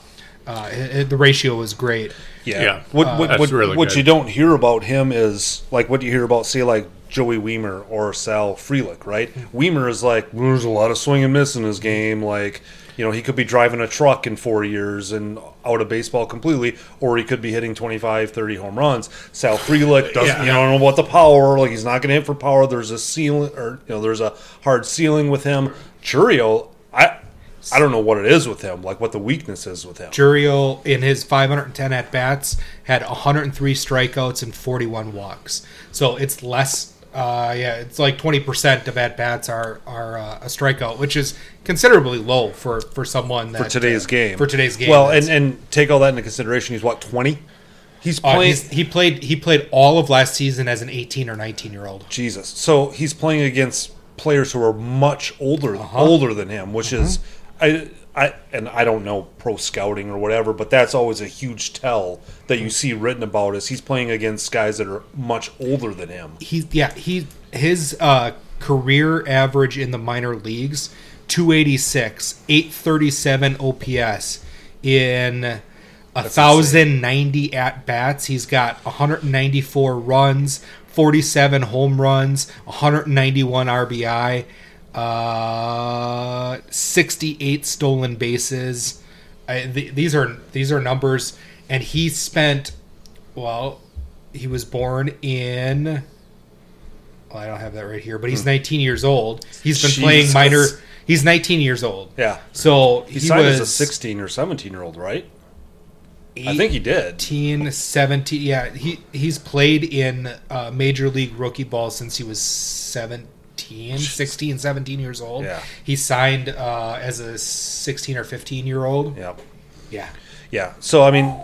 uh, 0.46 0.70
hi- 0.70 1.04
the 1.04 1.16
ratio 1.16 1.56
was 1.56 1.72
great. 1.72 2.12
Yeah. 2.44 2.62
Yeah. 2.62 2.82
What 2.90 3.18
what, 3.18 3.28
that's 3.28 3.40
what, 3.40 3.50
really 3.50 3.76
what 3.76 3.94
you 3.94 4.02
don't 4.02 4.28
hear 4.28 4.54
about 4.54 4.84
him 4.84 5.12
is 5.12 5.62
like 5.70 5.88
what 5.88 6.02
you 6.02 6.10
hear 6.10 6.24
about 6.24 6.46
say 6.46 6.62
like 6.62 6.88
Joey 7.08 7.36
Wiemer 7.36 7.84
or 7.88 8.12
Sal 8.14 8.54
Frelick, 8.54 9.06
right? 9.06 9.32
Wiemer 9.54 9.88
is 9.88 10.02
like 10.02 10.32
there's 10.32 10.64
a 10.64 10.70
lot 10.70 10.90
of 10.90 10.98
swing 10.98 11.22
and 11.22 11.32
miss 11.32 11.54
in 11.54 11.62
his 11.62 11.78
game. 11.78 12.24
Like 12.24 12.62
you 12.96 13.04
know 13.04 13.10
he 13.10 13.22
could 13.22 13.36
be 13.36 13.44
driving 13.44 13.80
a 13.80 13.88
truck 13.88 14.26
in 14.26 14.36
four 14.36 14.64
years 14.64 15.12
and 15.12 15.38
out 15.64 15.80
of 15.80 15.88
baseball 15.88 16.26
completely, 16.26 16.76
or 17.00 17.16
he 17.16 17.24
could 17.24 17.40
be 17.40 17.52
hitting 17.52 17.74
25, 17.74 18.30
30 18.30 18.56
home 18.56 18.78
runs. 18.78 19.08
Sal 19.32 19.56
Frelick 19.58 20.12
doesn't 20.12 20.36
Yeah. 20.36 20.40
you 20.44 20.52
know, 20.52 20.70
know 20.70 20.84
about 20.84 20.96
the 20.96 21.04
power. 21.04 21.58
Like 21.58 21.70
he's 21.70 21.84
not 21.84 22.02
going 22.02 22.08
to 22.08 22.14
hit 22.14 22.26
for 22.26 22.34
power. 22.34 22.66
There's 22.66 22.90
a 22.90 22.98
ceiling 22.98 23.52
or 23.56 23.80
you 23.88 23.94
know 23.94 24.00
there's 24.00 24.20
a 24.20 24.34
hard 24.62 24.86
ceiling 24.86 25.30
with 25.30 25.44
him. 25.44 25.72
Chourio, 26.02 26.68
I. 26.92 27.18
I 27.72 27.78
don't 27.78 27.92
know 27.92 28.00
what 28.00 28.18
it 28.18 28.26
is 28.26 28.48
with 28.48 28.60
him, 28.60 28.82
like 28.82 29.00
what 29.00 29.12
the 29.12 29.20
weakness 29.20 29.68
is 29.68 29.86
with 29.86 29.98
him. 29.98 30.10
Chourio, 30.10 30.84
in 30.84 31.00
his 31.02 31.22
510 31.22 31.92
at 31.92 32.10
bats 32.10 32.56
had 32.82 33.02
103 33.02 33.72
strikeouts 33.74 34.42
and 34.42 34.52
41 34.52 35.12
walks. 35.12 35.64
So 35.92 36.16
it's 36.16 36.42
less. 36.42 36.91
Uh, 37.14 37.54
yeah, 37.56 37.76
it's 37.76 37.98
like 37.98 38.16
20% 38.16 38.86
of 38.88 38.96
at 38.96 39.16
bats 39.16 39.48
are 39.48 39.80
are 39.86 40.16
uh, 40.16 40.38
a 40.40 40.46
strikeout, 40.46 40.98
which 40.98 41.16
is 41.16 41.38
considerably 41.64 42.18
low 42.18 42.50
for 42.50 42.80
for 42.80 43.04
someone 43.04 43.52
that, 43.52 43.64
for 43.64 43.68
today's 43.68 44.06
uh, 44.06 44.08
game. 44.08 44.38
For 44.38 44.46
today's 44.46 44.76
game, 44.76 44.88
Well, 44.90 45.10
and 45.10 45.28
and 45.28 45.70
take 45.70 45.90
all 45.90 45.98
that 46.00 46.08
into 46.10 46.22
consideration. 46.22 46.74
He's 46.74 46.82
what 46.82 47.00
twenty? 47.02 47.38
He's 48.00 48.18
uh, 48.24 48.34
playing. 48.34 48.40
he's, 48.48 48.68
he 48.70 48.84
played 48.84 49.22
he 49.22 49.36
played 49.36 49.68
all 49.70 49.98
of 49.98 50.08
last 50.10 50.34
season 50.34 50.66
as 50.68 50.80
an 50.82 50.88
18 50.90 51.28
or 51.30 51.36
19 51.36 51.72
year 51.72 51.86
old. 51.86 52.04
Jesus. 52.08 52.48
So 52.48 52.88
he's 52.90 53.12
playing 53.14 53.42
against 53.42 53.92
players 54.16 54.52
who 54.52 54.62
are 54.62 54.72
much 54.72 55.34
older 55.38 55.76
Uh-huh. 55.76 55.98
older 55.98 56.32
than 56.34 56.48
him, 56.48 56.72
which 56.72 56.92
is 56.92 57.18
I 57.60 57.90
I 58.14 58.34
and 58.52 58.68
I 58.68 58.84
don't 58.84 59.04
know 59.04 59.22
pro 59.38 59.56
scouting 59.56 60.10
or 60.10 60.18
whatever, 60.18 60.52
but 60.52 60.68
that's 60.70 60.94
always 60.94 61.20
a 61.20 61.26
huge 61.26 61.72
tell 61.72 62.20
that 62.46 62.58
you 62.58 62.68
see 62.68 62.92
written 62.92 63.22
about 63.22 63.54
is 63.54 63.68
he's 63.68 63.80
playing 63.80 64.10
against 64.10 64.52
guys 64.52 64.78
that 64.78 64.86
are 64.86 65.02
much 65.14 65.50
older 65.58 65.94
than 65.94 66.10
him. 66.10 66.32
He 66.40 66.66
yeah 66.72 66.92
he 66.92 67.26
his 67.52 67.96
uh, 68.00 68.32
career 68.58 69.26
average 69.26 69.78
in 69.78 69.92
the 69.92 69.98
minor 69.98 70.36
leagues 70.36 70.94
286 71.28 72.42
837 72.48 73.56
OPS 73.58 74.44
in 74.82 75.60
a 76.14 76.22
thousand 76.22 77.00
ninety 77.00 77.54
at 77.54 77.86
bats. 77.86 78.26
He's 78.26 78.44
got 78.44 78.84
194 78.84 79.98
runs, 79.98 80.62
47 80.88 81.62
home 81.62 81.98
runs, 81.98 82.50
191 82.64 83.68
RBI, 83.68 84.44
uh, 84.94 86.58
68 86.70 87.64
stolen 87.66 88.16
bases. 88.16 89.02
I, 89.48 89.62
th- 89.66 89.94
these 89.94 90.14
are 90.14 90.36
these 90.52 90.70
are 90.70 90.80
numbers, 90.80 91.36
and 91.68 91.82
he 91.82 92.08
spent 92.08 92.72
well. 93.34 93.80
He 94.32 94.46
was 94.46 94.64
born 94.64 95.08
in. 95.22 96.02
Well, 97.30 97.38
I 97.38 97.46
don't 97.46 97.60
have 97.60 97.74
that 97.74 97.82
right 97.82 98.02
here, 98.02 98.18
but 98.18 98.30
he's 98.30 98.44
19 98.44 98.80
years 98.80 99.04
old. 99.04 99.44
He's 99.62 99.80
been 99.82 100.02
playing 100.02 100.32
minor. 100.32 100.66
He's 101.06 101.24
19 101.24 101.60
years 101.60 101.82
old. 101.82 102.12
Yeah. 102.16 102.38
So 102.52 103.02
He, 103.02 103.14
he, 103.14 103.20
signed 103.20 103.46
was 103.46 103.54
as 103.54 103.60
a 103.60 103.66
16 103.66 104.20
or 104.20 104.28
17 104.28 104.72
year 104.72 104.82
old, 104.82 104.96
right? 104.96 105.28
I 106.36 106.56
think 106.56 106.72
he 106.72 106.78
did. 106.78 107.14
18, 107.14 107.70
17. 107.70 108.40
Yeah, 108.40 108.70
he 108.70 109.00
he's 109.12 109.38
played 109.38 109.84
in 109.84 110.30
uh, 110.48 110.70
Major 110.72 111.10
League 111.10 111.34
Rookie 111.34 111.64
Ball 111.64 111.90
since 111.90 112.16
he 112.16 112.24
was 112.24 112.40
17 112.40 113.26
17, 113.68 113.98
16, 113.98 114.58
17 114.58 115.00
years 115.00 115.20
old. 115.20 115.44
Yeah. 115.44 115.62
He 115.84 115.96
signed 115.96 116.48
uh, 116.48 116.98
as 117.00 117.20
a 117.20 117.38
16 117.38 118.16
or 118.16 118.24
15 118.24 118.66
year 118.66 118.84
old. 118.84 119.16
Yeah. 119.16 119.34
Yeah. 119.90 120.08
Yeah. 120.50 120.74
So 120.80 121.02
I 121.02 121.10
mean, 121.10 121.34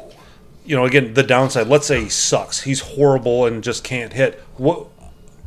you 0.64 0.76
know, 0.76 0.84
again, 0.84 1.14
the 1.14 1.22
downside. 1.22 1.66
Let's 1.66 1.86
say 1.86 2.02
he 2.04 2.08
sucks. 2.08 2.62
He's 2.62 2.80
horrible 2.80 3.46
and 3.46 3.64
just 3.64 3.84
can't 3.84 4.12
hit. 4.12 4.40
What? 4.56 4.88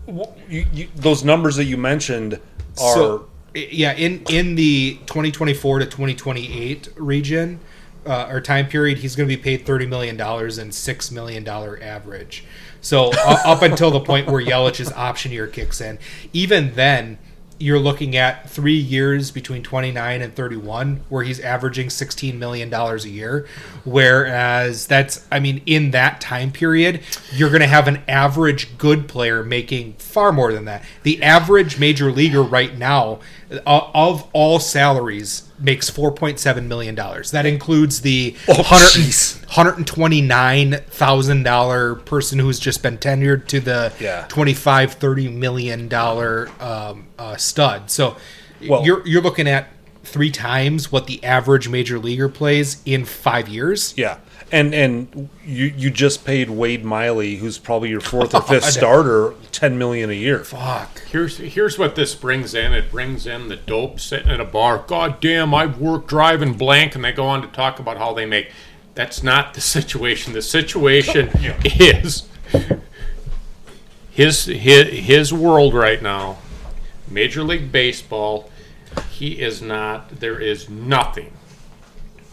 what 0.05 0.37
you, 0.49 0.65
you, 0.73 0.87
those 0.95 1.23
numbers 1.23 1.55
that 1.57 1.65
you 1.65 1.77
mentioned 1.77 2.39
are 2.81 2.95
So, 2.95 3.29
yeah, 3.53 3.93
in 3.93 4.23
in 4.29 4.55
the 4.55 4.95
2024 5.05 5.79
to 5.79 5.85
2028 5.85 6.89
region 6.95 7.59
uh, 8.05 8.27
or 8.29 8.41
time 8.41 8.67
period, 8.67 8.99
he's 8.99 9.15
going 9.15 9.29
to 9.29 9.35
be 9.35 9.41
paid 9.41 9.65
30 9.65 9.85
million 9.85 10.17
dollars 10.17 10.57
and 10.57 10.73
six 10.73 11.11
million 11.11 11.43
dollar 11.43 11.79
average. 11.81 12.43
So 12.81 13.11
up 13.25 13.61
until 13.61 13.91
the 13.91 13.99
point 13.99 14.27
where 14.27 14.43
Yelich's 14.43 14.91
option 14.91 15.31
year 15.31 15.47
kicks 15.47 15.81
in, 15.81 15.99
even 16.33 16.73
then. 16.75 17.17
You're 17.59 17.77
looking 17.77 18.15
at 18.15 18.49
three 18.49 18.73
years 18.73 19.29
between 19.29 19.61
29 19.61 20.23
and 20.23 20.35
31, 20.35 21.01
where 21.09 21.23
he's 21.23 21.39
averaging 21.39 21.91
16 21.91 22.39
million 22.39 22.71
dollars 22.71 23.05
a 23.05 23.09
year. 23.09 23.45
Whereas 23.83 24.87
that's, 24.87 25.27
I 25.31 25.39
mean, 25.39 25.61
in 25.67 25.91
that 25.91 26.19
time 26.21 26.51
period, 26.51 27.01
you're 27.31 27.49
going 27.49 27.61
to 27.61 27.67
have 27.67 27.87
an 27.87 28.01
average 28.07 28.79
good 28.79 29.07
player 29.07 29.43
making 29.43 29.93
far 29.99 30.31
more 30.31 30.51
than 30.51 30.65
that. 30.65 30.83
The 31.03 31.21
average 31.21 31.77
major 31.77 32.11
leaguer 32.11 32.41
right 32.41 32.75
now, 32.75 33.19
uh, 33.51 33.59
of 33.93 34.27
all 34.33 34.59
salaries, 34.59 35.50
makes 35.61 35.89
4.7 35.89 36.67
million 36.67 36.95
dollars. 36.95 37.31
That 37.31 37.45
includes 37.45 38.01
the 38.01 38.35
Oh, 38.47 38.53
100 38.55 39.07
jeez. 39.07 39.45
$129,000 39.47 42.05
person 42.05 42.39
who's 42.39 42.59
just 42.59 42.81
been 42.83 42.97
tenured 42.97 43.47
to 43.47 43.59
the 43.59 43.91
Yeah. 43.99 44.25
25 44.29 44.93
30 44.93 45.27
million 45.29 45.87
dollar 45.87 46.49
um, 46.59 47.07
uh, 47.19 47.35
stud. 47.37 47.89
So 47.91 48.15
Well- 48.67 48.83
you're 48.85 49.05
you're 49.07 49.21
looking 49.21 49.47
at 49.47 49.67
three 50.03 50.31
times 50.31 50.91
what 50.91 51.07
the 51.07 51.23
average 51.23 51.69
major 51.69 51.99
leaguer 51.99 52.27
plays 52.29 52.81
in 52.85 53.05
5 53.05 53.47
years. 53.49 53.93
yeah. 53.97 54.17
And 54.53 54.73
and 54.73 55.29
you 55.45 55.67
you 55.77 55.89
just 55.89 56.25
paid 56.25 56.49
Wade 56.49 56.83
Miley, 56.83 57.37
who's 57.37 57.57
probably 57.57 57.87
your 57.87 58.01
fourth 58.11 58.35
or 58.35 58.41
fifth 58.41 58.65
starter, 58.65 59.33
ten 59.53 59.77
million 59.77 60.09
a 60.09 60.13
year. 60.13 60.39
Fuck. 60.43 60.99
Here's 61.09 61.37
here's 61.37 61.79
what 61.79 61.95
this 61.95 62.15
brings 62.15 62.53
in. 62.53 62.73
It 62.73 62.91
brings 62.91 63.25
in 63.25 63.47
the 63.47 63.55
dope 63.55 64.01
sitting 64.01 64.29
at 64.29 64.41
a 64.41 64.43
bar. 64.45 64.83
God 64.85 65.21
damn, 65.21 65.53
I've 65.53 65.79
worked 65.79 66.09
driving 66.09 66.55
blank, 66.55 66.95
and 66.95 67.05
they 67.05 67.13
go 67.13 67.27
on 67.27 67.41
to 67.43 67.47
talk 67.47 67.79
about 67.79 67.97
how 67.97 68.13
they 68.13 68.25
make. 68.25 68.51
That's 68.93 69.23
not 69.23 69.53
the 69.53 69.61
situation. 69.77 70.33
The 70.33 70.41
situation 70.41 71.29
is 71.63 72.27
his 74.09 74.45
his 74.47 74.87
his 74.87 75.31
world 75.31 75.73
right 75.73 76.01
now. 76.01 76.39
Major 77.07 77.43
League 77.43 77.71
Baseball. 77.71 78.50
He 79.09 79.41
is 79.41 79.61
not. 79.61 80.19
There 80.19 80.39
is 80.39 80.69
nothing 80.69 81.33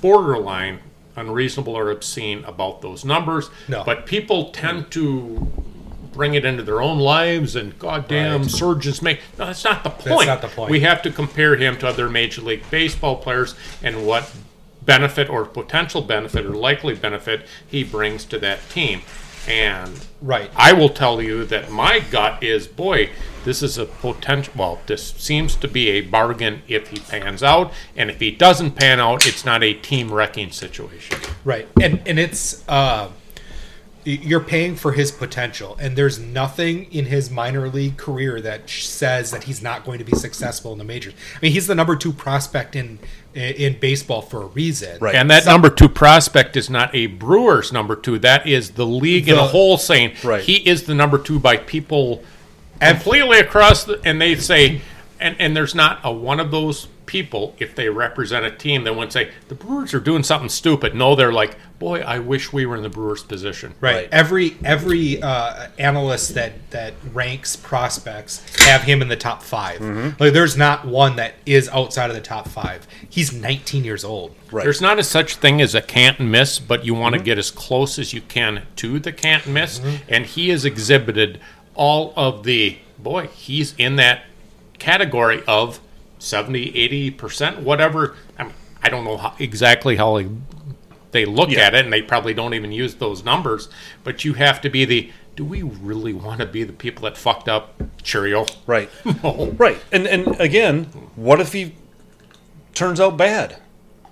borderline 0.00 0.78
unreasonable 1.16 1.74
or 1.76 1.90
obscene 1.90 2.44
about 2.44 2.80
those 2.80 3.04
numbers. 3.04 3.50
No. 3.66 3.82
But 3.84 4.06
people 4.06 4.50
tend 4.50 4.90
to 4.92 5.50
bring 6.12 6.34
it 6.34 6.44
into 6.44 6.62
their 6.62 6.80
own 6.80 6.98
lives 6.98 7.56
and 7.56 7.76
goddamn 7.78 8.42
Right. 8.42 8.50
surgeons 8.50 9.02
make 9.02 9.20
no 9.38 9.46
that's 9.46 9.64
not 9.64 9.82
the 9.84 9.90
point. 9.90 10.04
That's 10.04 10.26
not 10.26 10.42
the 10.42 10.48
point. 10.48 10.70
We 10.70 10.80
have 10.80 11.02
to 11.02 11.10
compare 11.10 11.56
him 11.56 11.76
to 11.78 11.88
other 11.88 12.08
major 12.08 12.40
league 12.42 12.62
baseball 12.70 13.16
players 13.16 13.54
and 13.82 14.06
what 14.06 14.30
benefit 14.82 15.28
or 15.28 15.44
potential 15.44 16.00
benefit 16.00 16.46
or 16.46 16.50
likely 16.54 16.94
benefit 16.94 17.46
he 17.68 17.84
brings 17.84 18.24
to 18.26 18.38
that 18.38 18.58
team. 18.70 19.02
And 19.48 20.06
Right. 20.20 20.50
I 20.56 20.72
will 20.72 20.88
tell 20.88 21.22
you 21.22 21.44
that 21.44 21.70
my 21.70 22.00
gut 22.00 22.42
is, 22.42 22.66
boy, 22.66 23.10
this 23.44 23.62
is 23.62 23.78
a 23.78 23.86
potential. 23.86 24.52
Well, 24.56 24.80
this 24.86 25.12
seems 25.12 25.54
to 25.56 25.68
be 25.68 25.88
a 25.90 26.00
bargain 26.00 26.62
if 26.66 26.88
he 26.88 26.98
pans 26.98 27.42
out, 27.42 27.72
and 27.96 28.10
if 28.10 28.18
he 28.18 28.30
doesn't 28.30 28.72
pan 28.72 28.98
out, 29.00 29.26
it's 29.26 29.44
not 29.44 29.62
a 29.62 29.74
team 29.74 30.12
wrecking 30.12 30.50
situation. 30.50 31.18
Right. 31.44 31.68
And 31.80 32.02
and 32.06 32.18
it's 32.18 32.68
uh 32.68 33.10
you're 34.04 34.40
paying 34.40 34.74
for 34.74 34.92
his 34.92 35.12
potential 35.12 35.76
and 35.78 35.94
there's 35.94 36.18
nothing 36.18 36.90
in 36.90 37.06
his 37.06 37.30
minor 37.30 37.68
league 37.68 37.98
career 37.98 38.40
that 38.40 38.70
says 38.70 39.30
that 39.32 39.44
he's 39.44 39.60
not 39.60 39.84
going 39.84 39.98
to 39.98 40.04
be 40.04 40.16
successful 40.16 40.72
in 40.72 40.78
the 40.78 40.84
majors. 40.84 41.12
I 41.34 41.38
mean, 41.42 41.52
he's 41.52 41.66
the 41.66 41.74
number 41.74 41.94
2 41.94 42.14
prospect 42.14 42.74
in 42.74 43.00
in 43.38 43.78
baseball 43.78 44.20
for 44.22 44.42
a 44.42 44.46
reason. 44.46 44.98
Right. 45.00 45.14
And 45.14 45.30
that 45.30 45.46
number 45.46 45.70
two 45.70 45.88
prospect 45.88 46.56
is 46.56 46.68
not 46.68 46.94
a 46.94 47.06
Brewers 47.06 47.72
number 47.72 47.94
two. 47.96 48.18
That 48.18 48.46
is 48.46 48.70
the 48.70 48.86
league 48.86 49.28
in 49.28 49.36
The- 49.36 49.42
a 49.42 49.46
whole 49.46 49.78
saying 49.78 50.12
Right. 50.24 50.42
he 50.42 50.56
is 50.56 50.82
the 50.84 50.94
number 50.94 51.18
two 51.18 51.38
by 51.38 51.56
people 51.58 52.22
completely 52.80 53.38
across 53.38 53.84
the. 53.84 54.00
And 54.04 54.20
they 54.20 54.34
say, 54.36 54.80
and 55.20 55.36
and 55.38 55.56
there's 55.56 55.74
not 55.74 56.00
a 56.04 56.12
one 56.12 56.40
of 56.40 56.50
those 56.50 56.88
people 57.08 57.54
if 57.58 57.74
they 57.74 57.88
represent 57.88 58.44
a 58.44 58.50
team 58.50 58.84
they 58.84 58.90
wouldn't 58.90 59.12
say 59.12 59.32
the 59.48 59.54
Brewers 59.54 59.94
are 59.94 60.00
doing 60.00 60.22
something 60.22 60.50
stupid. 60.50 60.94
No, 60.94 61.16
they're 61.16 61.32
like, 61.32 61.56
boy, 61.78 62.00
I 62.00 62.18
wish 62.18 62.52
we 62.52 62.66
were 62.66 62.76
in 62.76 62.82
the 62.82 62.88
Brewers' 62.88 63.24
position. 63.24 63.74
Right. 63.80 63.94
Right. 63.94 64.08
Every 64.12 64.56
every 64.62 65.20
uh, 65.22 65.68
analyst 65.78 66.34
that 66.34 66.70
that 66.70 66.94
ranks 67.12 67.56
prospects 67.56 68.44
have 68.66 68.82
him 68.82 69.02
in 69.02 69.08
the 69.08 69.16
top 69.16 69.42
5. 69.42 69.80
Mm-hmm. 69.80 70.22
Like 70.22 70.32
there's 70.32 70.56
not 70.56 70.86
one 70.86 71.16
that 71.16 71.34
is 71.46 71.68
outside 71.70 72.10
of 72.10 72.16
the 72.16 72.22
top 72.22 72.46
5. 72.46 72.86
He's 73.08 73.32
19 73.32 73.82
years 73.82 74.04
old. 74.04 74.34
Right. 74.52 74.62
There's 74.62 74.82
not 74.82 74.98
a 74.98 75.02
such 75.02 75.36
thing 75.36 75.60
as 75.60 75.74
a 75.74 75.80
can't 75.80 76.20
miss, 76.20 76.58
but 76.58 76.84
you 76.84 76.94
want 76.94 77.14
to 77.14 77.20
get 77.20 77.38
as 77.38 77.50
close 77.50 77.98
as 77.98 78.12
you 78.12 78.20
can 78.20 78.66
to 78.76 78.98
the 78.98 79.12
can't 79.12 79.46
miss. 79.46 79.80
And 80.08 80.26
he 80.26 80.50
has 80.50 80.64
exhibited 80.64 81.40
all 81.74 82.12
of 82.16 82.44
the 82.44 82.78
boy, 82.98 83.28
he's 83.28 83.74
in 83.76 83.96
that 83.96 84.24
category 84.78 85.42
of 85.46 85.80
70, 86.18 86.72
80%, 87.12 87.62
whatever. 87.62 88.16
I, 88.38 88.44
mean, 88.44 88.52
I 88.82 88.88
don't 88.88 89.04
know 89.04 89.16
how, 89.16 89.34
exactly 89.38 89.96
how 89.96 90.16
they, 90.18 90.28
they 91.12 91.24
look 91.24 91.50
Yeah. 91.50 91.60
at 91.60 91.74
it, 91.74 91.84
and 91.84 91.92
they 91.92 92.02
probably 92.02 92.34
don't 92.34 92.54
even 92.54 92.72
use 92.72 92.94
those 92.96 93.24
numbers, 93.24 93.68
but 94.04 94.24
you 94.24 94.34
have 94.34 94.60
to 94.62 94.70
be 94.70 94.84
the 94.84 95.10
do 95.36 95.44
we 95.44 95.62
really 95.62 96.12
want 96.12 96.40
to 96.40 96.46
be 96.46 96.64
the 96.64 96.72
people 96.72 97.04
that 97.04 97.16
fucked 97.16 97.48
up 97.48 97.80
Cheerio? 98.02 98.44
Right. 98.66 98.90
No. 99.22 99.54
Right. 99.56 99.78
And 99.92 100.06
and 100.08 100.40
again, 100.40 100.84
what 101.14 101.40
if 101.40 101.52
he 101.52 101.76
turns 102.74 102.98
out 103.00 103.16
bad? 103.16 103.60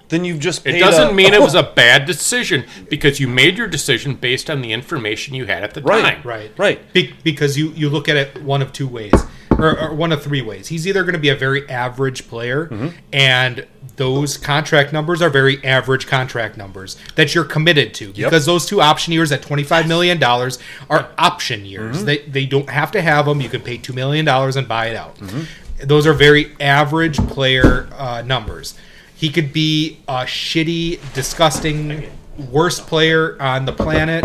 Then 0.09 0.25
you've 0.25 0.39
just 0.39 0.65
paid 0.65 0.77
It 0.77 0.79
doesn't 0.79 1.11
a- 1.11 1.13
mean 1.13 1.35
it 1.35 1.41
was 1.41 1.55
a 1.65 1.65
bad 1.65 2.07
decision 2.07 2.65
because 2.89 3.19
you 3.19 3.27
made 3.27 3.59
your 3.59 3.67
decision 3.67 4.15
based 4.15 4.49
on 4.49 4.61
the 4.63 4.73
information 4.73 5.35
you 5.35 5.47
had 5.47 5.65
at 5.65 5.75
the 5.75 5.83
Right. 5.83 6.01
time. 6.01 6.23
Right. 6.23 6.53
Right. 6.57 6.93
Be- 6.93 7.13
because 7.25 7.59
you 7.59 7.71
you 7.71 7.91
look 7.91 8.09
at 8.09 8.17
it 8.17 8.41
one 8.45 8.63
of 8.63 8.73
two 8.73 8.87
ways, 8.87 9.13
or, 9.59 9.79
or 9.81 9.95
one 9.95 10.13
of 10.13 10.23
three 10.23 10.43
ways. 10.43 10.69
He's 10.69 10.87
either 10.87 11.03
going 11.03 11.15
to 11.15 11.19
be 11.21 11.29
a 11.31 11.37
very 11.37 11.69
average 11.69 12.29
player, 12.29 12.67
Mm-hmm. 12.67 12.89
and 13.13 13.67
those 13.97 14.37
contract 14.37 14.93
numbers 14.93 15.23
are 15.23 15.31
very 15.31 15.65
average 15.65 16.07
contract 16.07 16.59
numbers 16.59 16.97
that 17.15 17.35
you're 17.35 17.45
committed 17.45 17.95
to 17.95 18.13
because 18.31 18.45
those 18.45 18.67
two 18.67 18.83
option 18.83 19.13
years 19.15 19.33
at 19.33 19.41
twenty 19.41 19.63
five 19.63 19.89
million 19.89 20.19
dollars 20.19 20.59
are 20.91 21.09
option 21.17 21.65
years. 21.65 21.97
Mm-hmm. 21.97 22.05
They 22.07 22.19
they 22.19 22.47
don't 22.47 22.69
have 22.69 22.91
to 22.93 23.01
have 23.01 23.25
them. 23.27 23.41
You 23.41 23.49
can 23.49 23.63
pay 23.63 23.79
two 23.79 23.93
million 23.95 24.25
dollars 24.27 24.57
and 24.57 24.69
buy 24.69 24.89
it 24.89 24.97
out. 24.97 25.17
Mm-hmm. 25.17 25.87
Those 25.87 26.07
are 26.07 26.13
very 26.13 26.55
average 26.61 27.17
player 27.29 27.89
uh, 27.97 28.23
numbers. 28.27 28.75
He 29.15 29.31
could 29.31 29.53
be 29.53 29.99
a 30.09 30.25
shitty, 30.25 31.01
disgusting, 31.15 32.11
worst 32.51 32.87
player 32.87 33.41
on 33.41 33.65
the 33.65 33.73
planet, 33.73 34.25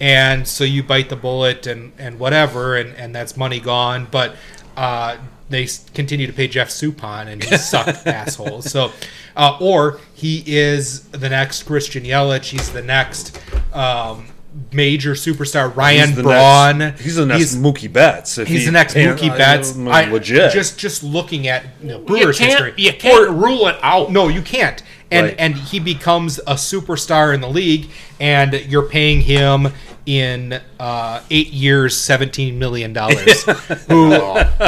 and 0.00 0.48
so 0.48 0.64
you 0.64 0.82
bite 0.82 1.10
the 1.10 1.16
bullet 1.16 1.66
and, 1.66 1.92
and 1.98 2.18
whatever, 2.18 2.74
and, 2.76 2.94
and 2.96 3.14
that's 3.14 3.36
money 3.36 3.60
gone. 3.60 4.08
But 4.10 4.34
uh, 4.76 5.16
they 5.48 5.66
continue 5.94 6.26
to 6.26 6.32
pay 6.32 6.46
Jeff 6.48 6.68
Suppan, 6.68 7.26
and 7.26 7.42
he 7.42 7.56
sucked 7.56 8.06
assholes. 8.06 8.70
So, 8.70 8.92
uh, 9.36 9.58
or 9.60 9.98
he 10.14 10.42
is 10.46 11.02
the 11.08 11.28
next 11.28 11.64
Christian 11.64 12.04
Yelich. 12.04 12.50
He's 12.50 12.70
the 12.72 12.82
next 12.82 13.40
um, 13.74 14.28
major 14.72 15.12
superstar. 15.12 15.74
Ryan 15.74 16.10
He's 16.12 16.22
Braun. 16.22 16.78
Next, 16.78 17.00
he's 17.00 17.16
the 17.16 17.26
next 17.26 17.38
He's- 17.52 17.56
Mookie 17.56 17.92
Betts. 17.92 18.38
If 18.38 18.48
He's 18.48 18.60
he 18.60 18.66
the 18.66 18.72
next 18.72 18.94
pan- 18.94 19.16
Mookie 19.16 19.30
I- 19.30 19.38
Betts. 19.38 19.74
I'm 19.74 19.88
I- 19.88 20.04
legit. 20.10 20.52
Just 20.52 20.78
just 20.78 21.02
looking 21.02 21.48
at 21.48 21.64
you 21.82 21.88
know, 21.88 21.98
You 21.98 22.04
Brewers 22.04 22.38
can't, 22.38 22.50
history. 22.50 22.74
you 22.76 22.92
can't 22.92 23.30
rule 23.30 23.66
it 23.66 23.76
out. 23.82 24.12
No, 24.12 24.28
you 24.28 24.42
can't. 24.42 24.82
And 25.12 25.26
Right. 25.26 25.36
and 25.40 25.56
he 25.56 25.80
becomes 25.80 26.38
a 26.40 26.54
superstar 26.54 27.34
in 27.34 27.40
the 27.40 27.48
league, 27.48 27.90
and 28.20 28.54
you're 28.68 28.88
paying 28.88 29.22
him 29.22 29.72
in 30.10 30.60
uh, 30.80 31.22
eight 31.30 31.52
years, 31.52 31.96
seventeen 31.96 32.58
million 32.58 32.92
dollars. 32.92 33.42
who, 33.88 34.10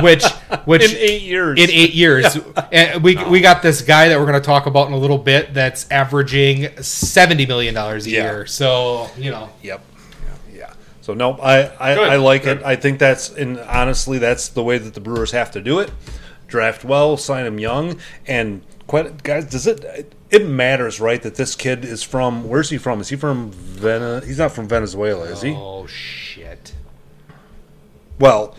which, 0.02 0.24
which 0.64 0.85
in 0.92 0.96
eight 0.96 1.22
years. 1.22 1.59
in 1.59 1.68
eight 1.70 1.94
years, 1.94 2.38
and 2.70 3.02
we 3.02 3.16
we 3.24 3.40
got 3.40 3.61
this 3.61 3.83
guy 3.83 4.09
that 4.09 4.18
we're 4.20 4.26
going 4.26 4.40
to 4.40 4.46
talk 4.46 4.66
about 4.66 4.87
in 4.87 4.92
a 4.92 4.98
little 4.98 5.18
bit 5.18 5.52
that's 5.52 5.90
averaging 5.90 6.68
seventy 6.81 7.44
million 7.46 7.74
dollars 7.74 8.07
a 8.07 8.11
Yeah. 8.11 8.22
year. 8.22 8.46
So 8.46 9.09
you 9.18 9.31
know, 9.33 9.50
Yep. 9.62 9.85
Yeah. 10.55 10.72
So 11.00 11.12
no, 11.14 11.33
I 11.38 11.62
I, 11.81 11.90
I 11.94 12.16
like 12.16 12.44
good. 12.44 12.59
it. 12.59 12.64
I 12.64 12.76
think 12.76 13.00
that's 13.00 13.31
and 13.31 13.59
honestly, 13.61 14.18
that's 14.18 14.48
the 14.48 14.62
way 14.62 14.78
that 14.78 14.94
the 14.94 15.00
Brewers 15.00 15.33
have 15.33 15.50
to 15.52 15.61
do 15.61 15.81
it. 15.81 15.90
Draft 16.46 16.85
well, 16.85 17.16
sign 17.16 17.44
them 17.44 17.59
young, 17.59 17.98
and 18.26 18.62
quite 18.87 19.22
guys. 19.24 19.46
Does 19.46 19.66
it? 19.66 20.12
It 20.33 20.49
matters, 20.49 20.99
right? 20.99 21.23
That 21.23 21.35
this 21.35 21.55
kid 21.55 21.85
is 21.85 22.03
from. 22.03 22.49
Where's 22.49 22.71
he 22.71 22.79
from? 22.79 23.01
Is 23.03 23.11
he 23.11 23.16
from 23.16 23.51
Vene? 23.53 24.25
He's 24.25 24.38
not 24.38 24.51
from 24.53 24.66
Venezuela, 24.66 25.27
is 25.27 25.42
he? 25.42 25.51
oh 25.51 25.87
shit. 25.87 26.75
Well, 28.18 28.57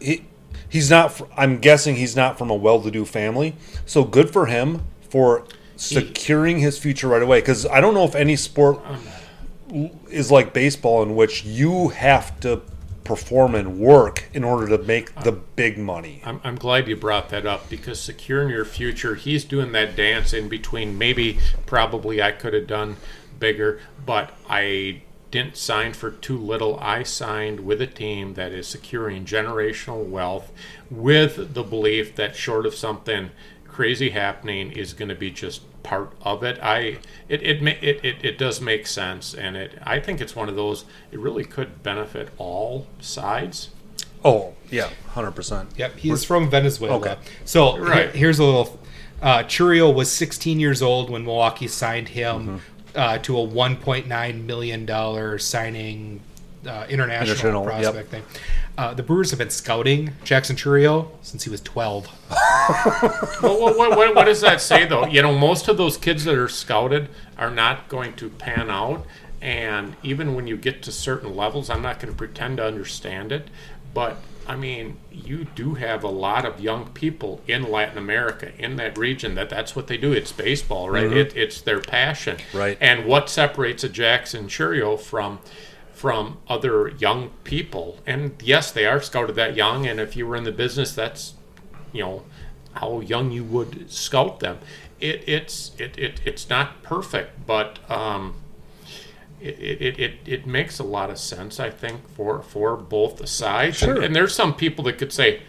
he 0.00 0.24
he's 0.68 0.88
not. 0.88 1.12
fr- 1.12 1.24
I'm 1.36 1.58
guessing 1.58 1.96
he's 1.96 2.14
not 2.14 2.38
from 2.38 2.48
a 2.48 2.54
well-to-do 2.54 3.04
family. 3.04 3.56
So 3.86 4.04
good 4.04 4.30
for 4.30 4.46
him 4.46 4.86
for 5.10 5.44
securing 5.74 6.60
his 6.60 6.78
future 6.78 7.08
right 7.08 7.22
away. 7.22 7.40
Because 7.40 7.66
I 7.66 7.80
don't 7.80 7.94
know 7.94 8.04
if 8.04 8.14
any 8.14 8.36
sport 8.36 8.78
is 10.08 10.30
like 10.30 10.52
baseball 10.52 11.02
in 11.02 11.16
which 11.16 11.44
you 11.44 11.88
have 11.88 12.38
to 12.40 12.62
perform 13.06 13.54
and 13.54 13.78
work 13.78 14.28
in 14.34 14.42
order 14.42 14.76
to 14.76 14.82
make 14.82 15.14
the 15.22 15.32
big 15.32 15.78
money. 15.78 16.20
I'm, 16.24 16.40
I'm 16.42 16.56
glad 16.56 16.88
you 16.88 16.96
brought 16.96 17.28
that 17.30 17.46
up 17.46 17.70
because 17.70 18.00
securing 18.00 18.48
your 18.48 18.64
future, 18.64 19.14
he's 19.14 19.44
doing 19.44 19.72
that 19.72 19.94
dance 19.94 20.32
in 20.32 20.48
between. 20.48 20.98
Maybe, 20.98 21.38
probably, 21.64 22.20
I 22.20 22.32
could 22.32 22.52
have 22.52 22.66
done 22.66 22.96
bigger, 23.38 23.80
but 24.04 24.34
I 24.48 25.02
didn't 25.30 25.56
sign 25.56 25.92
for 25.92 26.10
too 26.10 26.38
little. 26.38 26.78
I 26.80 27.02
signed 27.02 27.60
with 27.60 27.80
a 27.80 27.86
team 27.86 28.34
that 28.34 28.52
is 28.52 28.66
securing 28.66 29.24
generational 29.24 30.04
wealth 30.04 30.50
with 30.90 31.54
the 31.54 31.62
belief 31.62 32.16
that, 32.16 32.34
short 32.36 32.66
of 32.66 32.74
something 32.74 33.30
crazy 33.66 34.10
happening, 34.10 34.72
is 34.72 34.94
going 34.94 35.08
to 35.10 35.14
be 35.14 35.30
just 35.30 35.62
part 35.86 36.12
of 36.22 36.42
it. 36.42 36.58
I 36.62 36.98
it 37.28 37.42
it, 37.42 37.62
ma- 37.62 37.80
it 37.80 38.04
it 38.04 38.16
it 38.24 38.38
does 38.38 38.60
make 38.60 38.86
sense, 38.86 39.32
and 39.34 39.56
it 39.56 39.78
I 39.82 40.00
think 40.00 40.20
it's 40.20 40.34
one 40.36 40.48
of 40.48 40.56
those. 40.56 40.84
It 41.12 41.18
really 41.18 41.44
could 41.44 41.82
benefit 41.82 42.28
all 42.38 42.86
sides. 43.00 43.70
Oh 44.24 44.54
yeah, 44.70 44.90
hundred 45.10 45.32
percent. 45.32 45.70
Yep, 45.76 45.96
he's 45.98 46.24
from 46.24 46.50
Venezuela. 46.50 46.96
Okay. 46.96 47.16
So 47.44 47.74
he- 47.76 47.80
Right. 47.82 48.14
here's 48.14 48.38
a 48.38 48.44
little. 48.44 48.78
Uh, 49.22 49.38
Chourio 49.44 49.94
was 49.94 50.12
16 50.12 50.60
years 50.60 50.82
old 50.82 51.08
when 51.08 51.24
Milwaukee 51.24 51.68
signed 51.68 52.08
him 52.10 52.36
Mm-hmm. 52.36 52.58
uh, 52.98 53.18
to 53.18 53.38
a 53.38 53.46
1.9 53.46 54.44
million 54.44 54.84
dollar 54.84 55.38
signing 55.38 56.20
uh, 56.66 56.86
international 56.88 57.36
International, 57.36 57.64
yep. 57.64 57.82
prospect 57.82 58.10
thing. 58.10 58.22
Uh, 58.78 58.92
the 58.94 59.02
Brewers 59.02 59.30
have 59.30 59.38
been 59.38 59.50
scouting 59.50 60.12
Jackson 60.24 60.56
Chourio 60.56 61.08
since 61.22 61.44
he 61.44 61.50
was 61.50 61.60
12. 61.62 62.08
well, 63.42 63.60
what, 63.60 63.78
what, 63.78 63.96
what, 63.96 64.14
what 64.14 64.24
does 64.24 64.40
that 64.42 64.60
say, 64.60 64.84
though? 64.86 65.06
You 65.06 65.22
know, 65.22 65.36
most 65.36 65.68
of 65.68 65.76
those 65.76 65.96
kids 65.96 66.24
that 66.24 66.34
are 66.34 66.48
scouted 66.48 67.08
are 67.38 67.50
not 67.50 67.88
going 67.88 68.14
to 68.14 68.28
pan 68.28 68.70
out. 68.70 69.06
And 69.40 69.96
even 70.02 70.34
when 70.34 70.46
you 70.46 70.56
get 70.56 70.82
to 70.82 70.92
certain 70.92 71.34
levels, 71.34 71.70
I'm 71.70 71.82
not 71.82 72.00
going 72.00 72.12
to 72.12 72.18
pretend 72.18 72.58
to 72.58 72.64
understand 72.64 73.32
it. 73.32 73.48
But, 73.94 74.18
I 74.46 74.56
mean, 74.56 74.98
you 75.10 75.44
do 75.54 75.74
have 75.74 76.04
a 76.04 76.08
lot 76.08 76.44
of 76.44 76.60
young 76.60 76.90
people 76.90 77.40
in 77.46 77.70
Latin 77.70 77.96
America, 77.96 78.52
in 78.58 78.76
that 78.76 78.98
region, 78.98 79.34
that 79.36 79.48
that's 79.48 79.74
what 79.74 79.86
they 79.86 79.96
do. 79.96 80.12
It's 80.12 80.32
baseball, 80.32 80.90
right? 80.90 81.10
It, 81.10 81.34
it's 81.34 81.62
their 81.62 81.80
passion. 81.80 82.36
Right. 82.52 82.76
And 82.80 83.06
what 83.06 83.30
separates 83.30 83.84
a 83.84 83.88
Jackson 83.88 84.48
Chourio 84.48 85.00
from 85.00 85.38
from 85.96 86.36
other 86.46 86.88
young 86.88 87.30
people? 87.42 87.98
And 88.06 88.34
yes, 88.44 88.70
they 88.70 88.86
are 88.86 89.00
scouted 89.00 89.34
that 89.36 89.56
young. 89.56 89.86
And 89.86 89.98
if 89.98 90.14
you 90.14 90.26
were 90.26 90.36
in 90.36 90.44
the 90.44 90.52
business, 90.52 90.94
that's 90.94 91.34
you 91.92 92.02
know 92.02 92.22
how 92.72 93.00
young 93.00 93.30
you 93.30 93.42
would 93.42 93.90
scout 93.90 94.40
them. 94.40 94.58
It, 95.00 95.24
it's 95.26 95.72
it, 95.78 95.98
it 95.98 96.20
it's 96.26 96.50
not 96.50 96.82
perfect, 96.82 97.46
but 97.46 97.78
um, 97.90 98.34
it, 99.40 99.58
it, 99.58 99.98
it, 99.98 100.14
it 100.26 100.46
makes 100.46 100.78
a 100.78 100.84
lot 100.84 101.08
of 101.10 101.18
sense, 101.18 101.58
I 101.58 101.70
think, 101.70 102.08
for 102.10 102.42
for 102.42 102.76
both 102.76 103.16
the 103.16 103.26
sides. 103.26 103.78
Sure. 103.78 103.94
And, 103.94 104.04
and 104.04 104.14
there's 104.14 104.34
some 104.34 104.54
people 104.54 104.84
that 104.84 104.98
could 104.98 105.12
say 105.12 105.42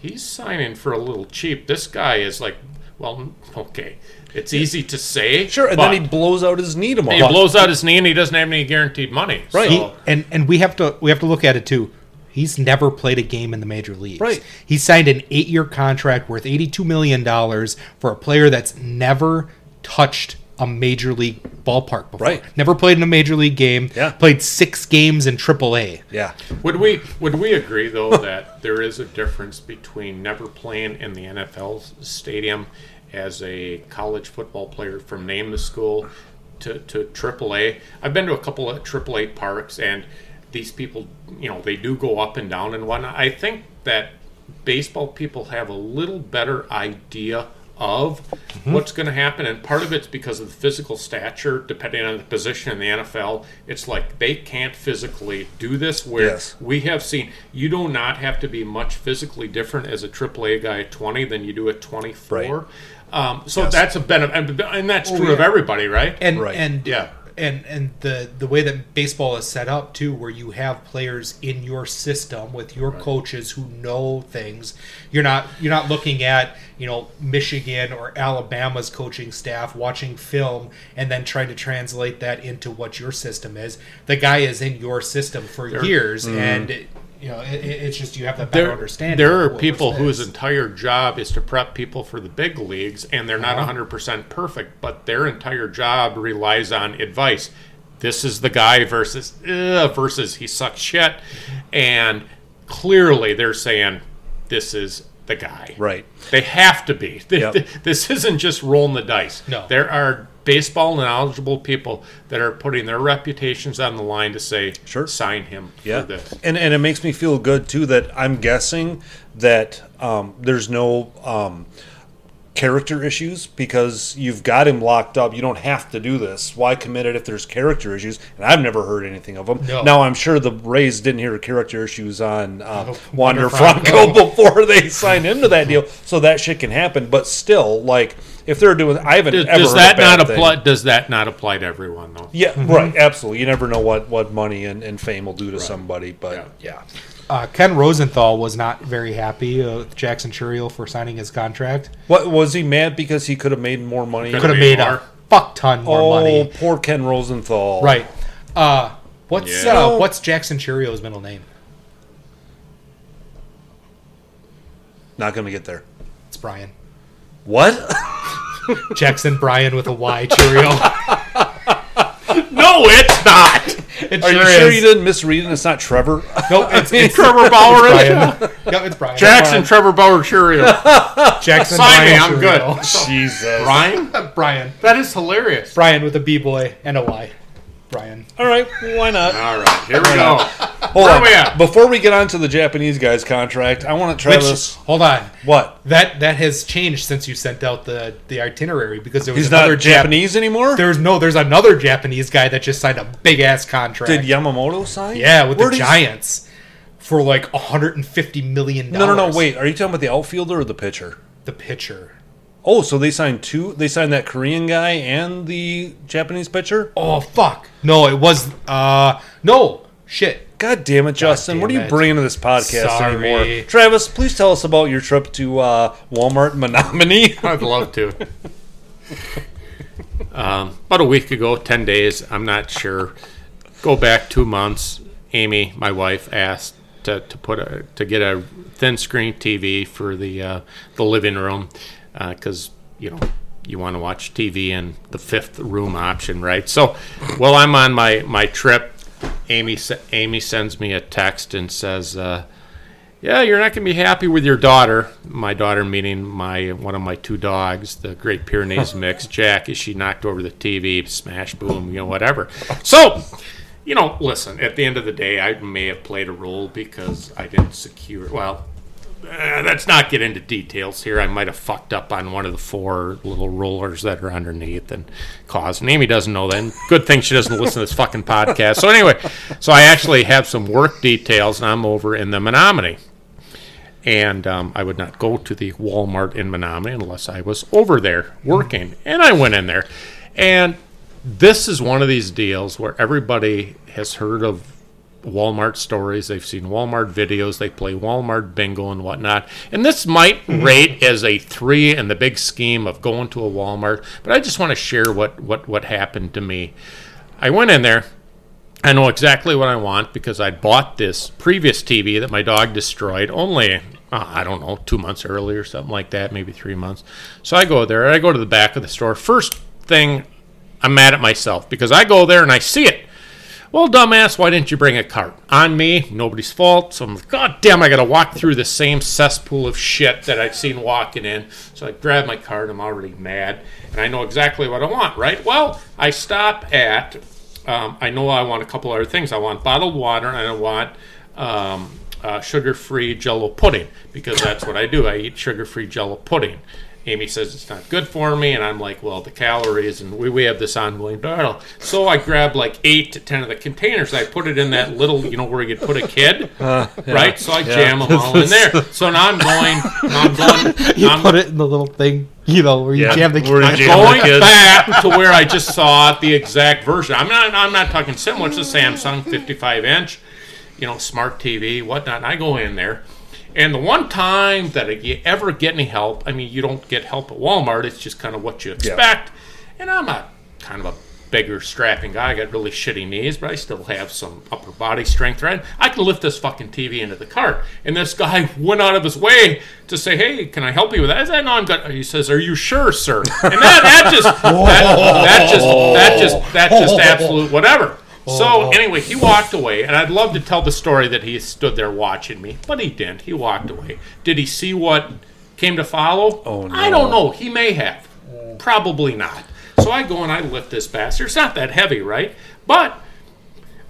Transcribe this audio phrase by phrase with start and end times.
[0.00, 1.66] he's signing for a little cheap.
[1.66, 2.56] This guy is like,
[3.00, 3.96] well, okay,
[4.32, 7.16] it's easy to say, Sure, and then he blows out his knee tomorrow.
[7.16, 9.42] he blows out his knee and he doesn't have any guaranteed money.
[9.52, 9.70] Right.
[9.70, 11.90] He, and and we have to we have to look at it too.
[12.32, 14.20] He's never played a game in the major leagues.
[14.20, 14.40] Right.
[14.64, 19.48] He signed an eight-year contract worth eighty-two million dollars for a player that's never
[19.82, 22.26] touched a major league ballpark before.
[22.26, 22.56] Right.
[22.56, 23.90] Never played in a major league game.
[23.96, 24.10] Yeah.
[24.12, 26.02] Played six games in AAA.
[26.10, 31.00] yeah, Would we would we agree though that there is a difference between never playing
[31.00, 32.66] in the NFL stadium
[33.12, 36.08] as a college football player from name the school
[36.60, 37.80] to to AAA?
[38.02, 40.04] I've been to a couple of AAA parks and
[40.52, 41.06] these people,
[41.38, 43.16] you know, they do go up and down and whatnot.
[43.16, 44.10] I think that
[44.64, 47.48] baseball people have a little better idea
[47.80, 48.74] of mm-hmm.
[48.74, 52.18] what's going to happen and part of it's because of the physical stature depending on
[52.18, 56.56] the position in the NFL it's like they can't physically do this where Yes.
[56.60, 60.62] we have seen you do not have to be much physically different as a AAA
[60.62, 62.66] guy at 20 than you do at 24 Right.
[63.12, 65.44] Um, so that's a benefit and, and that's true of yeah.
[65.44, 66.56] everybody right And Right.
[66.56, 67.10] and Yeah.
[67.36, 71.38] And and the the way that baseball is set up too, where you have players
[71.40, 74.74] in your system with your coaches who know things.
[75.10, 80.68] You're not you're not looking at you know Michigan or Alabama's coaching staff watching film
[80.96, 83.78] and then trying to translate that into what your system is.
[84.04, 86.88] The guy is in your system for years, and it,
[87.20, 89.16] you know it, it- it's just you have that better there, understanding.
[89.18, 93.28] there are people whose entire job is to prep people for the big leagues, and
[93.28, 93.72] they're not Uh-huh.
[93.72, 97.50] 100% perfect, but their entire job relies on advice.
[98.00, 101.14] This is the guy versus "Ugh," versus he sucks shit,
[101.72, 102.22] and
[102.66, 104.00] clearly they're saying
[104.48, 105.74] this is the guy.
[105.78, 106.04] right.
[106.30, 107.22] They have to be.
[107.30, 107.54] Yep.
[107.84, 109.42] This isn't just rolling the dice.
[109.46, 109.66] No.
[109.68, 114.72] There are baseball knowledgeable people that are putting their reputations on the line to say,
[114.84, 115.06] Sure.
[115.06, 116.34] sign him Yeah, for this.
[116.42, 119.00] and and it makes me feel good too that I'm guessing
[119.36, 121.66] that um, there's no um,
[122.56, 125.32] character issues because you've got him locked up.
[125.34, 126.56] You don't have to do this.
[126.56, 128.18] Why commit it if there's character issues?
[128.36, 129.60] And I've never heard anything of them.
[129.68, 129.82] No.
[129.82, 132.92] Now I'm sure the Rays didn't hear character issues on uh.
[133.14, 134.12] Wander Franco.
[134.30, 137.08] before they signed him to that deal, so that shit can happen.
[137.08, 138.16] But still, like
[138.50, 140.36] if they're doing, I haven't Does, ever does heard that a bad not thing.
[140.36, 140.56] apply?
[140.56, 142.28] Does that not apply to everyone though?
[142.32, 142.94] Yeah, right.
[142.96, 143.40] Absolutely.
[143.40, 146.72] You never know what, what money and, and fame will do to somebody, but Yeah.
[146.72, 146.82] yeah.
[147.30, 151.90] Uh, Ken Rosenthal was not very happy uh, with Jackson Chourio for signing his contract.
[152.08, 154.30] What was he mad because he could have made more money?
[154.30, 154.96] Could've Could have made made more.
[154.96, 156.40] a fuck ton more oh, money.
[156.40, 157.82] Oh, poor Ken Rosenthal.
[157.82, 158.04] Right.
[158.56, 158.96] Uh,
[159.28, 159.78] what's Yeah.
[159.86, 161.42] uh, what's Jackson Chourio's middle name?
[165.18, 165.84] Not going to get there.
[166.28, 166.72] It's Brian.
[167.44, 167.74] What?
[168.96, 170.70] Jackson Brian with a Y Cheerio.
[172.52, 174.12] No, it's not.
[174.12, 174.74] It Are you sure sure is.
[174.76, 175.50] you didn't misread it?
[175.50, 176.22] It's not Trevor.
[176.50, 177.86] Nope, it's, it's Trevor Bauer.
[177.86, 178.38] is it?
[178.38, 178.50] Brian.
[178.72, 179.18] Yep, it's Brian.
[179.18, 180.64] Jackson, Trevor Bauer, Chourio.
[181.42, 183.06] Jackson Sign me, Brian I'm Chourio.
[183.08, 183.62] Jesus.
[183.62, 184.12] Brian?
[184.34, 184.72] Brian.
[184.80, 185.74] That is hilarious.
[185.74, 187.30] Brian with a B boy and a Y.
[187.90, 188.24] Brian.
[188.38, 188.66] All right.
[188.96, 189.34] Why not?
[189.34, 190.36] All right, here we go.
[190.38, 191.22] hold Where on.
[191.22, 191.58] we at?
[191.58, 194.74] Before we get on to the Japanese guy's contract, I want to Which, Travis.
[194.76, 195.22] hold on.
[195.44, 195.80] what?
[195.84, 199.52] That that has changed since you sent out the the itinerary because there was He's
[199.52, 200.76] another not Jap- Japanese anymore.
[200.76, 204.10] There's no, there's another Japanese guy that just signed a big ass contract.
[204.10, 205.16] Did Yamamoto sign?
[205.16, 206.48] yeah, with Where'd the he- Giants
[206.98, 208.90] for like 150 million.
[208.92, 209.36] No, no, no.
[209.36, 209.56] Wait.
[209.56, 211.18] Are you talking about the outfielder or the pitcher?
[211.46, 212.12] the pitcher.
[212.64, 213.72] Oh, so they signed two.
[213.72, 216.92] They signed that Korean guy and the Japanese pitcher.
[216.96, 217.68] Oh fuck!
[217.82, 220.46] No, it was uh no shit.
[220.58, 221.56] God damn it, Justin!
[221.56, 221.88] damn what are you it.
[221.88, 223.32] bringing to this podcast Sorry.
[223.32, 223.64] anymore?
[223.66, 227.34] Travis, please tell us about your trip to uh, Walmart Menominee.
[227.42, 228.12] I'd love to.
[230.32, 232.30] um, about a week ago, ten days.
[232.30, 233.14] I'm not sure.
[233.80, 235.00] Go back two months.
[235.32, 238.42] Amy, my wife, asked to, to put a to get a
[238.74, 240.60] thin screen TV for the uh,
[240.96, 241.70] the living room
[242.12, 243.20] because you know
[243.66, 246.68] you want to watch TV in the fifth room option, right?
[246.68, 246.96] So,
[247.38, 248.92] while I'm on my my trip,
[249.48, 249.78] Amy
[250.12, 252.16] Amy sends me a text and says.
[252.16, 252.44] Uh,
[253.22, 255.10] yeah, you're not going to be happy with your daughter.
[255.24, 259.76] My daughter, meaning my one of my two dogs, the Great Pyrenees mix, Jack, as
[259.76, 262.48] she knocked over the TV, smash, boom, you know, whatever.
[262.82, 263.22] So,
[263.84, 264.58] you know, listen.
[264.60, 267.72] At the end of the day, I may have played a role because I didn't
[267.72, 268.30] secure.
[268.32, 268.64] Well,
[269.30, 271.20] uh, let's not get into details here.
[271.20, 274.90] I might have fucked up on one of the four little rollers that are underneath
[274.90, 275.10] and
[275.46, 275.80] caused.
[275.80, 276.50] And Amy doesn't know.
[276.50, 278.76] And good thing she doesn't listen to this fucking podcast.
[278.76, 279.20] So anyway,
[279.60, 282.98] so I actually have some work details, and I'm over in the Menominee
[284.04, 288.00] and um, I would not go to the Walmart in Menominee unless I was over
[288.00, 288.94] there working.
[289.04, 289.86] And I went in there,
[290.34, 290.76] and
[291.24, 294.79] this is one of these deals where everybody has heard of
[295.22, 296.28] Walmart stories.
[296.28, 297.58] They've seen Walmart videos.
[297.58, 299.48] They play Walmart bingo and whatnot.
[299.70, 303.50] And this might rate as a three in the big scheme of going to a
[303.50, 304.04] Walmart.
[304.22, 306.74] But I just want to share what what what happened to me.
[307.40, 308.04] I went in there.
[308.82, 312.72] I know exactly what I want because I bought this previous TV that my dog
[312.72, 313.80] destroyed only, uh,
[314.10, 317.04] I don't know, two months earlier, something like that, maybe three months.
[317.42, 319.14] So I go there, I go to the back of the store.
[319.14, 320.24] First thing,
[320.80, 323.04] I'm mad at myself because I go there and I see it.
[323.72, 325.34] Well, dumbass, why didn't you bring a cart?
[325.48, 326.94] On me, nobody's fault.
[326.94, 330.40] So I'm God damn, I got to walk through the same cesspool of shit that
[330.40, 331.46] I've seen walking in.
[331.74, 333.60] So I grab my cart, I'm already mad,
[333.92, 335.44] and I know exactly what I want, right?
[335.44, 337.16] Well, I stop at
[337.66, 339.32] um, I know I want a couple other things.
[339.32, 340.96] I want bottled water and I want
[341.36, 341.90] um,
[342.22, 345.06] uh, sugar-free Jello pudding because that's what I do.
[345.06, 346.58] I eat sugar-free Jello pudding.
[347.06, 350.28] Amy says it's not good for me, and I'm like, well, the calories, and we,
[350.28, 351.58] we have this ongoing battle.
[351.78, 354.12] So I grab like eight to ten of the containers.
[354.12, 356.88] I put it in that little, you know, where you could put a kid, uh,
[357.06, 357.38] right?
[357.38, 358.70] So I jam them all in there.
[358.92, 359.78] So now I'm going,
[360.10, 363.04] now I'm going, You I'm put it in the little thing, you know, where you
[363.06, 364.40] Yeah, jam the where you I'm going- the going kids.
[364.40, 367.14] back to where I just saw the exact version.
[367.14, 367.54] I'm not.
[367.54, 368.48] I'm not talking similar.
[368.48, 370.18] It's a Samsung 55 inch,
[370.78, 372.18] you know, smart TV, whatnot.
[372.18, 373.02] And I go in there,
[373.54, 377.04] and the one time that you ever get any help, I mean, you don't get
[377.04, 377.84] help at Walmart.
[377.84, 379.30] It's just kind of what you expect.
[379.78, 380.28] And I'm a
[380.60, 382.32] kind of a bigger, strapping guy.
[382.32, 385.42] I got really shitty knees, but I still have some upper body strength.
[385.42, 385.62] Right?
[385.78, 387.64] I can lift this fucking TV into the cart.
[387.84, 391.00] And this guy went out of his way to say, "Hey, can I help you
[391.02, 393.82] with that?" I said, "No, I'm good." He says, "Are you sure, sir?" And that,
[393.82, 397.96] that just that, that just that just that just absolute whatever.
[398.38, 398.70] So oh.
[398.70, 401.90] anyway, he walked away, and I'd love to tell the story that he stood there
[401.90, 403.22] watching me, but he didn't.
[403.22, 403.98] He walked away.
[404.24, 405.10] Did he see what
[405.56, 406.42] came to follow?
[406.44, 406.74] Oh, no.
[406.74, 407.30] I don't know.
[407.30, 408.08] He may have.
[408.58, 409.44] Probably not.
[409.80, 411.26] So I go and I lift this bastard.
[411.26, 412.34] It's not that heavy, right?
[412.66, 413.00] But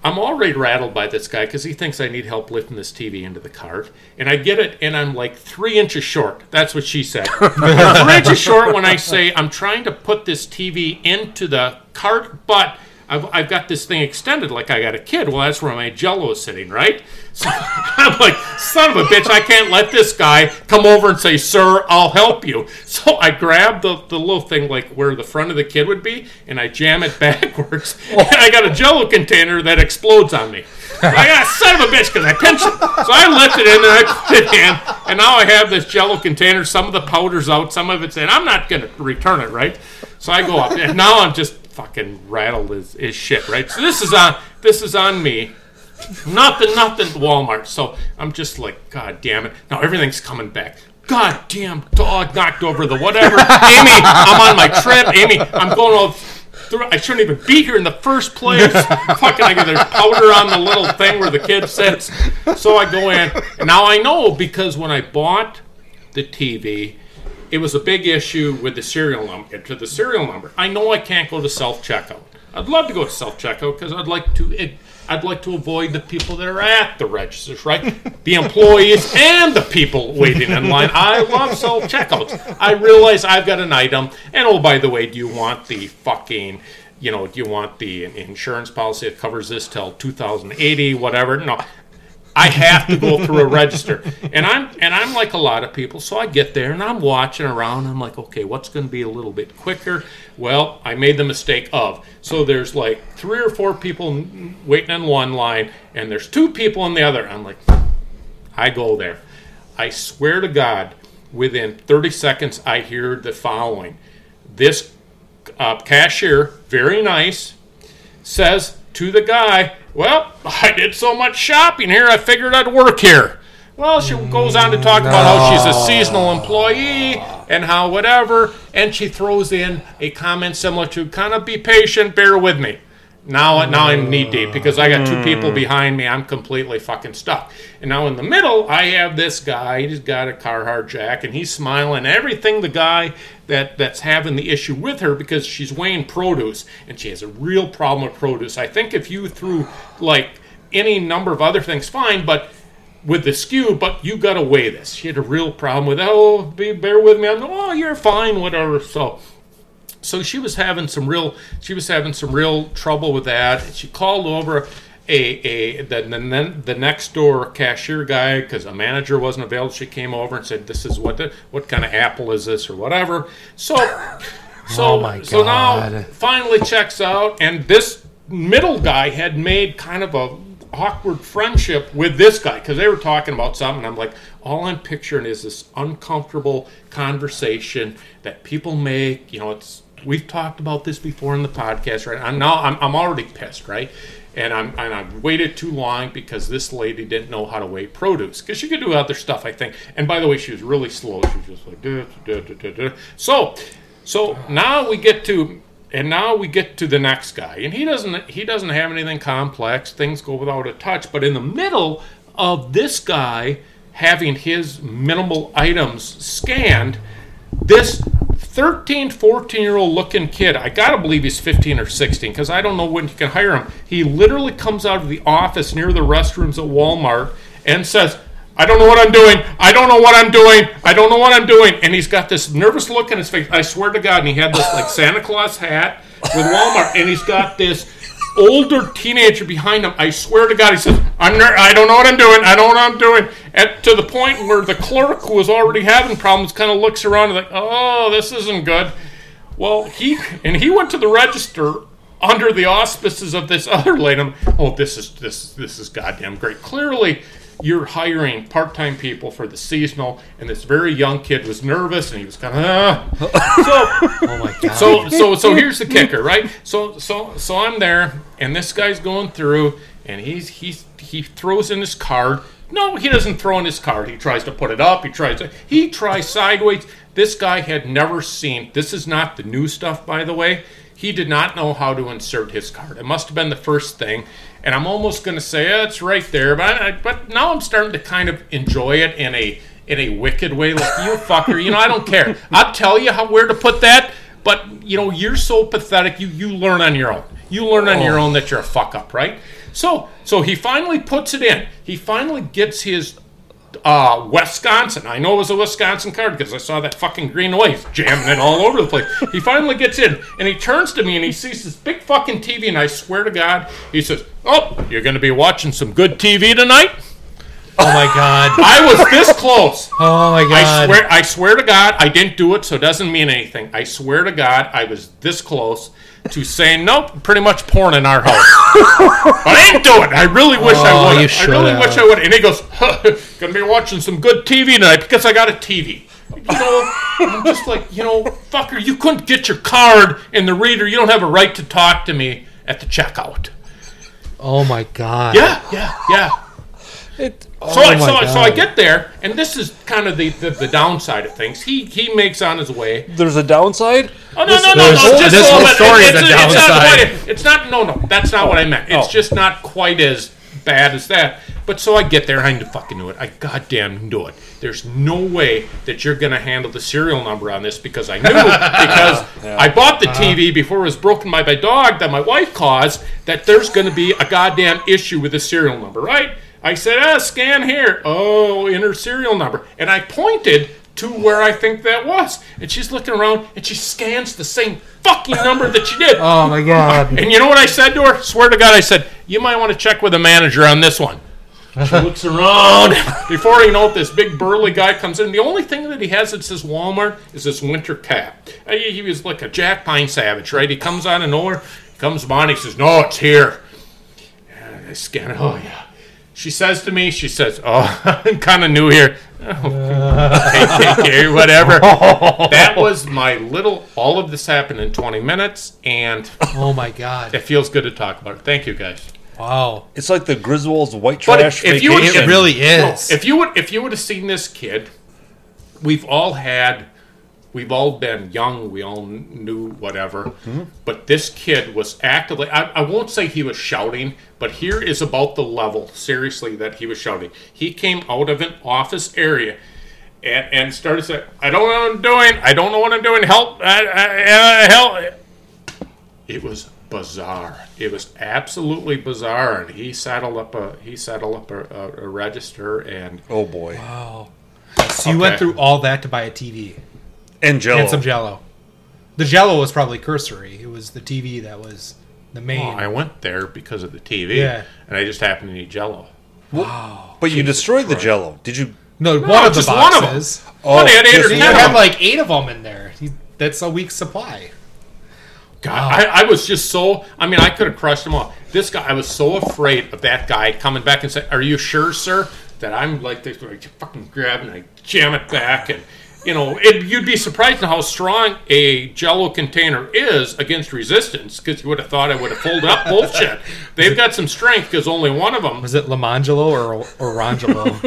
[0.03, 3.23] I'm already rattled by this guy because he thinks I need help lifting this TV
[3.23, 3.91] into the cart.
[4.19, 6.43] And I get it, and I'm like three inches short.
[6.51, 7.29] That's what she said.
[7.39, 12.47] Three inches short when I say I'm trying to put this TV into the cart,
[12.47, 12.79] but
[13.11, 15.29] I've, I've got this thing extended like I got a kid.
[15.29, 17.03] Well, that's where my jello is sitting, right?
[17.33, 21.19] So I'm like, son of a bitch, I can't let this guy come over and
[21.19, 22.67] say, sir, I'll help you.
[22.85, 26.03] So I grab the, the little thing like where the front of the kid would
[26.03, 27.97] be, and I jam it backwards.
[28.11, 30.65] And I got a jello container that explodes on me.
[31.03, 32.73] I got son of a bitch because I pinched it.
[32.73, 35.87] So I lift it in and I put it in, and now I have this
[35.87, 36.65] jello container.
[36.65, 38.29] Some of the powder's out, some of it's in.
[38.29, 39.79] I'm not going to return it, right?
[40.19, 43.71] So I go up, and now I'm just fucking rattled as, as shit, right?
[43.71, 45.53] So this is on this is on me.
[46.27, 47.67] Nothing, nothing Walmart.
[47.67, 49.53] So I'm just like, God damn it.
[49.71, 50.79] Now everything's coming back.
[51.07, 53.37] God damn dog knocked over the whatever.
[53.37, 55.09] Amy, I'm on my trip.
[55.15, 56.85] Amy, I'm going all through.
[56.85, 58.73] I shouldn't even be here in the first place.
[58.73, 62.11] Fucking, I get there's powder on the little thing where the kid sits.
[62.57, 63.33] So I go in.
[63.67, 65.61] Now I know because when I bought
[66.13, 66.97] the TV,
[67.51, 70.53] it was a big issue with the serial number uh, to the serial number.
[70.57, 72.23] I know I can't go to self checkout.
[72.53, 74.53] I'd love to go to self checkout because I'd like to.
[74.53, 74.75] It,
[75.09, 77.95] I'd like to avoid the people that are at the registers, right?
[78.23, 80.91] The employees and the people waiting in line.
[80.93, 82.57] I love self checkouts.
[82.61, 85.87] I realize I've got an item, and oh, by the way, do you want the
[85.87, 86.61] fucking,
[87.01, 91.39] you know, do you want the insurance policy that covers this till 2080, whatever?
[91.39, 91.59] No,
[92.35, 95.73] I have to go through a register, and I'm and I'm like a lot of
[95.73, 95.99] people.
[95.99, 97.87] So I get there and I'm watching around.
[97.87, 100.05] I'm like, okay, what's going to be a little bit quicker?
[100.39, 104.25] Well, I made the mistake of so there's like three or four people
[104.65, 107.29] waiting in one line, and there's two people in the other.
[107.29, 107.59] I'm like,
[108.57, 109.19] I go there.
[109.77, 110.95] I swear to God,
[111.33, 113.99] within 30 seconds, I hear the following:
[114.55, 114.93] This
[115.59, 117.55] uh, cashier, very nice,
[118.23, 123.01] says to the guy, Well, I did so much shopping here, I figured I'd work
[123.01, 123.39] here.
[123.77, 127.17] Well, she goes on to talk about how she's a seasonal employee
[127.49, 132.15] and how whatever, and she throws in a comment similar to kind of be patient,
[132.15, 132.79] bear with me.
[133.27, 135.55] Now, now I'm knee deep because I got two people hmm.
[135.55, 136.07] behind me.
[136.07, 137.53] I'm completely fucking stuck.
[137.81, 139.87] And now in the middle, I have this guy.
[139.87, 142.07] He's got a Carhartt jack, and he's smiling.
[142.07, 143.15] Everything the guy
[143.51, 147.29] that that's having the issue with her because she's weighing produce, and she has a
[147.29, 148.57] real problem with produce.
[148.57, 149.69] I think if you threw
[150.01, 150.41] like
[150.73, 152.51] any number of other things, fine, but
[153.05, 154.93] with the SKU, but you got to weigh this.
[154.93, 157.29] She had a real problem with, oh, be, bear with me.
[157.29, 158.81] I'm, oh, you're fine, whatever.
[158.81, 159.21] So
[160.03, 163.87] so she was having some real she was having some real trouble with that she
[163.89, 164.67] called over
[165.11, 169.87] a, a the, the, the next door cashier guy because a manager wasn't available she
[169.87, 172.77] came over and said this is what the, what kind of apple is this or
[172.77, 173.77] whatever so
[174.69, 180.15] so Oh so now finally checks out and this middle guy had made kind of
[180.15, 180.37] a
[180.73, 183.85] awkward friendship with this guy because they were talking about something.
[183.85, 189.33] I'm like, all I'm picturing is this uncomfortable conversation that people make.
[189.33, 192.21] You know, it's we've talked about this before in the podcast, right?
[192.21, 193.91] I'm now I'm, I'm already pissed, right?
[194.37, 197.89] And I'm and I've waited too long because this lady didn't know how to weigh
[197.89, 199.75] produce because she could do other stuff, I think.
[199.97, 201.21] And by the way, she was really slow.
[201.23, 202.91] She was just like, duh, duh, duh.
[203.17, 203.55] so
[204.05, 205.61] so now we get to
[205.93, 209.19] and now we get to the next guy and he doesn't he doesn't have anything
[209.19, 212.03] complex things go without a touch but in the middle
[212.35, 213.59] of this guy
[213.93, 216.99] having his minimal items scanned
[217.53, 218.03] this
[218.53, 222.61] 13 14 year old looking kid i gotta believe he's 15 or 16 because i
[222.61, 225.93] don't know when you can hire him he literally comes out of the office near
[225.93, 227.33] the restrooms at walmart
[227.65, 228.19] and says
[228.57, 229.39] I don't know what I'm doing.
[229.59, 230.69] I don't know what I'm doing.
[230.85, 231.77] I don't know what I'm doing.
[231.83, 233.49] And he's got this nervous look in his face.
[233.51, 234.19] I swear to God.
[234.19, 236.95] And he had this like Santa Claus hat with Walmart.
[236.95, 237.91] And he's got this
[238.37, 239.93] older teenager behind him.
[239.99, 240.73] I swear to God.
[240.73, 242.41] He says, I'm ner- I don't know what I'm doing.
[242.45, 243.29] I don't know what I'm doing.
[243.55, 247.05] And to the point where the clerk who was already having problems kind of looks
[247.05, 248.93] around and like, oh, this isn't good.
[249.57, 251.75] Well, he and he went to the register
[252.23, 254.33] under the auspices of this other lady.
[254.59, 256.63] Oh, this is this this is goddamn great.
[256.63, 257.23] Clearly,
[257.63, 262.21] you're hiring part-time people for the seasonal, and this very young kid was nervous and
[262.21, 262.65] he was kind of.
[262.65, 263.09] Ah.
[264.23, 264.75] Oh my god.
[264.77, 266.51] So so so here's the kicker, right?
[266.63, 271.71] So so so I'm there, and this guy's going through, and he's he's he throws
[271.71, 272.41] in his card.
[272.71, 274.09] No, he doesn't throw in his card.
[274.09, 275.05] He tries to put it up.
[275.05, 276.87] He tries to he tries sideways.
[277.15, 278.71] This guy had never seen.
[278.73, 280.65] This is not the new stuff, by the way.
[280.95, 282.99] He did not know how to insert his card.
[282.99, 284.25] It must have been the first thing.
[284.63, 287.93] And I'm almost going to say it's right there, but I, but now I'm starting
[287.93, 290.75] to kind of enjoy it in a in a wicked way.
[290.75, 292.37] Like you fucker, you know I don't care.
[292.51, 294.13] I'll tell you how where to put that.
[294.45, 296.21] But you know you're so pathetic.
[296.21, 297.25] You you learn on your own.
[297.49, 299.39] You learn on your own that you're a fuck up, right?
[299.73, 301.67] So so he finally puts it in.
[301.83, 303.19] He finally gets his
[303.85, 305.07] uh, Wisconsin.
[305.07, 308.29] I know it was a Wisconsin card because I saw that fucking green noise jamming
[308.29, 309.07] it all over the place.
[309.33, 312.41] He finally gets in and he turns to me and he sees this big fucking
[312.41, 315.93] TV and I swear to God, he says, "Oh, you're going to be watching some
[315.93, 316.91] good TV tonight."
[317.79, 318.51] oh my god.
[318.63, 319.89] I was this close.
[319.99, 320.53] Oh my God!
[320.53, 323.71] I swear, I swear to God, I didn't do it, so it doesn't mean anything.
[323.73, 325.91] I swear to God, I was this close
[326.31, 328.35] to saying nope, pretty much porn in our house.
[328.35, 330.11] I didn't do it.
[330.13, 331.31] I really wish Oh, I would.
[331.31, 331.81] you I really have.
[331.81, 332.19] wish I would.
[332.19, 332.61] And he goes,
[333.41, 336.03] "Gonna be watching some good TV tonight because I got a TV."
[336.37, 340.55] You know, I'm just like, you know, fucker, you couldn't get your card in the
[340.55, 340.87] reader.
[340.87, 343.49] You don't have a right to talk to me at the checkout.
[344.41, 345.35] Oh my god.
[345.35, 346.31] Yeah, yeah, yeah.
[347.19, 350.07] It, So, I, Oh my so, I- so I get there, and this is kind
[350.09, 351.61] of the, the, the downside of things.
[351.63, 353.05] He he makes on his way.
[353.11, 354.11] there's a downside.
[354.37, 355.19] Oh no no no no!
[355.19, 355.75] Just this a whole bit.
[355.77, 357.09] story is it's, a it's not downside.
[357.19, 357.29] quite.
[357.29, 357.71] It's not.
[357.71, 358.01] No no.
[358.09, 358.89] That's not what I meant.
[358.89, 359.11] It's Oh.
[359.11, 360.31] just not quite as
[360.65, 361.41] bad as that.
[361.67, 363.17] But so I get there, I fucking knew it.
[363.19, 364.35] I goddamn knew it.
[364.61, 368.23] There's no way that you're gonna handle the serial number on this because I knew
[368.29, 372.55] because I bought the TV before it was broken by my dog that my wife
[372.55, 373.05] caused.
[373.27, 376.33] That there's gonna be a goddamn issue with the serial number, right?
[376.63, 378.03] I said, ah, scan here.
[378.05, 382.93] Oh, inner serial number, and I pointed to where I think that was, and she's
[382.93, 386.17] looking around and she scans the same fucking number that she did.
[386.19, 387.09] Oh my god.
[387.19, 388.21] And you know what I said to her?
[388.23, 391.01] Swear to God, I said, you might want to check with the manager on this
[391.01, 391.21] one.
[391.73, 392.91] She looks around.
[393.29, 395.31] Before you know it, this big burly guy comes in.
[395.33, 398.49] The only thing that he has that says Walmart is this winter cap.
[398.67, 400.69] Uh, He he was like a Jack Pine Savage, right?
[400.69, 401.63] He comes out of nowhere,
[401.99, 403.61] comes by and he says, no, it's here.
[404.61, 405.37] And I scan it.
[405.41, 405.85] Oh, yeah.
[406.35, 409.17] She says to me, she says, oh, I'm kind of new here.
[409.63, 411.79] Oh, KKK, whatever.
[412.51, 417.35] That was my little, all of this happened in 20 minutes, and Oh my god.
[417.35, 418.43] it feels good to talk about it.
[418.43, 419.13] Thank you, guys.
[419.39, 419.87] Wow.
[419.95, 422.25] It's like the Griswold's white But trash if you would- vacation.
[422.25, 423.11] It really is.
[423.11, 424.91] If you would, if you would have seen this kid,
[425.83, 426.87] we've all had,
[427.53, 428.71] we've all been young.
[428.71, 430.33] We all knew whatever.
[430.85, 432.49] But this kid was actively.
[432.51, 435.89] I, I won't say he was shouting, but here is about the level.
[435.89, 437.31] Seriously, that he was shouting.
[437.53, 439.57] He came out of an office area.
[440.23, 442.43] And, and started saying, "I don't know what I'm doing.
[442.43, 443.23] I don't know what I'm doing.
[443.23, 443.61] Help!
[443.61, 445.15] Uh, uh, uh, help!"
[446.29, 447.67] It was bizarre.
[447.79, 449.63] It was absolutely bizarre.
[449.63, 453.77] And he saddled up a he saddled up a, a, a register and oh boy.
[453.77, 454.29] Wow.
[454.91, 456.77] So you went through all that to buy a TV
[457.43, 457.81] And Jello.
[457.81, 458.41] and some Jello.
[459.17, 460.61] The Jello was probably cursory.
[460.63, 461.95] It was the TV that was
[462.33, 462.67] the main.
[462.67, 464.65] Oh, I went there because of the TV, Yeah.
[464.89, 466.07] and I just happened to need Jello.
[466.53, 467.17] Wow!
[467.21, 468.41] but you destroyed the Jello.
[468.43, 468.75] Did you?
[468.99, 470.11] no, one of the just one of 'em.
[470.15, 470.43] boxes.
[470.65, 471.61] Oh, they had eight or just You ten one.
[471.61, 472.93] of had like eight of them in there.
[473.39, 474.51] That's a week's supply.
[475.63, 477.05] God, I, I was just so.
[477.19, 478.33] I mean, I could have crushed them all.
[478.51, 481.59] This guy, I was so afraid of that guy coming back and saying, "Are you
[481.59, 482.29] sure, sir?"
[482.61, 485.83] That I'm like this, like fucking grab and I jam it back, and
[486.25, 491.41] you know, it, you'd be surprised at how strong a Jello container is against resistance.
[491.41, 493.41] Because you would have thought I would have pulled up bullshit.
[493.75, 495.63] They've got some strength because only one of them.
[495.63, 497.79] Was it Lamangelo or Orangelo?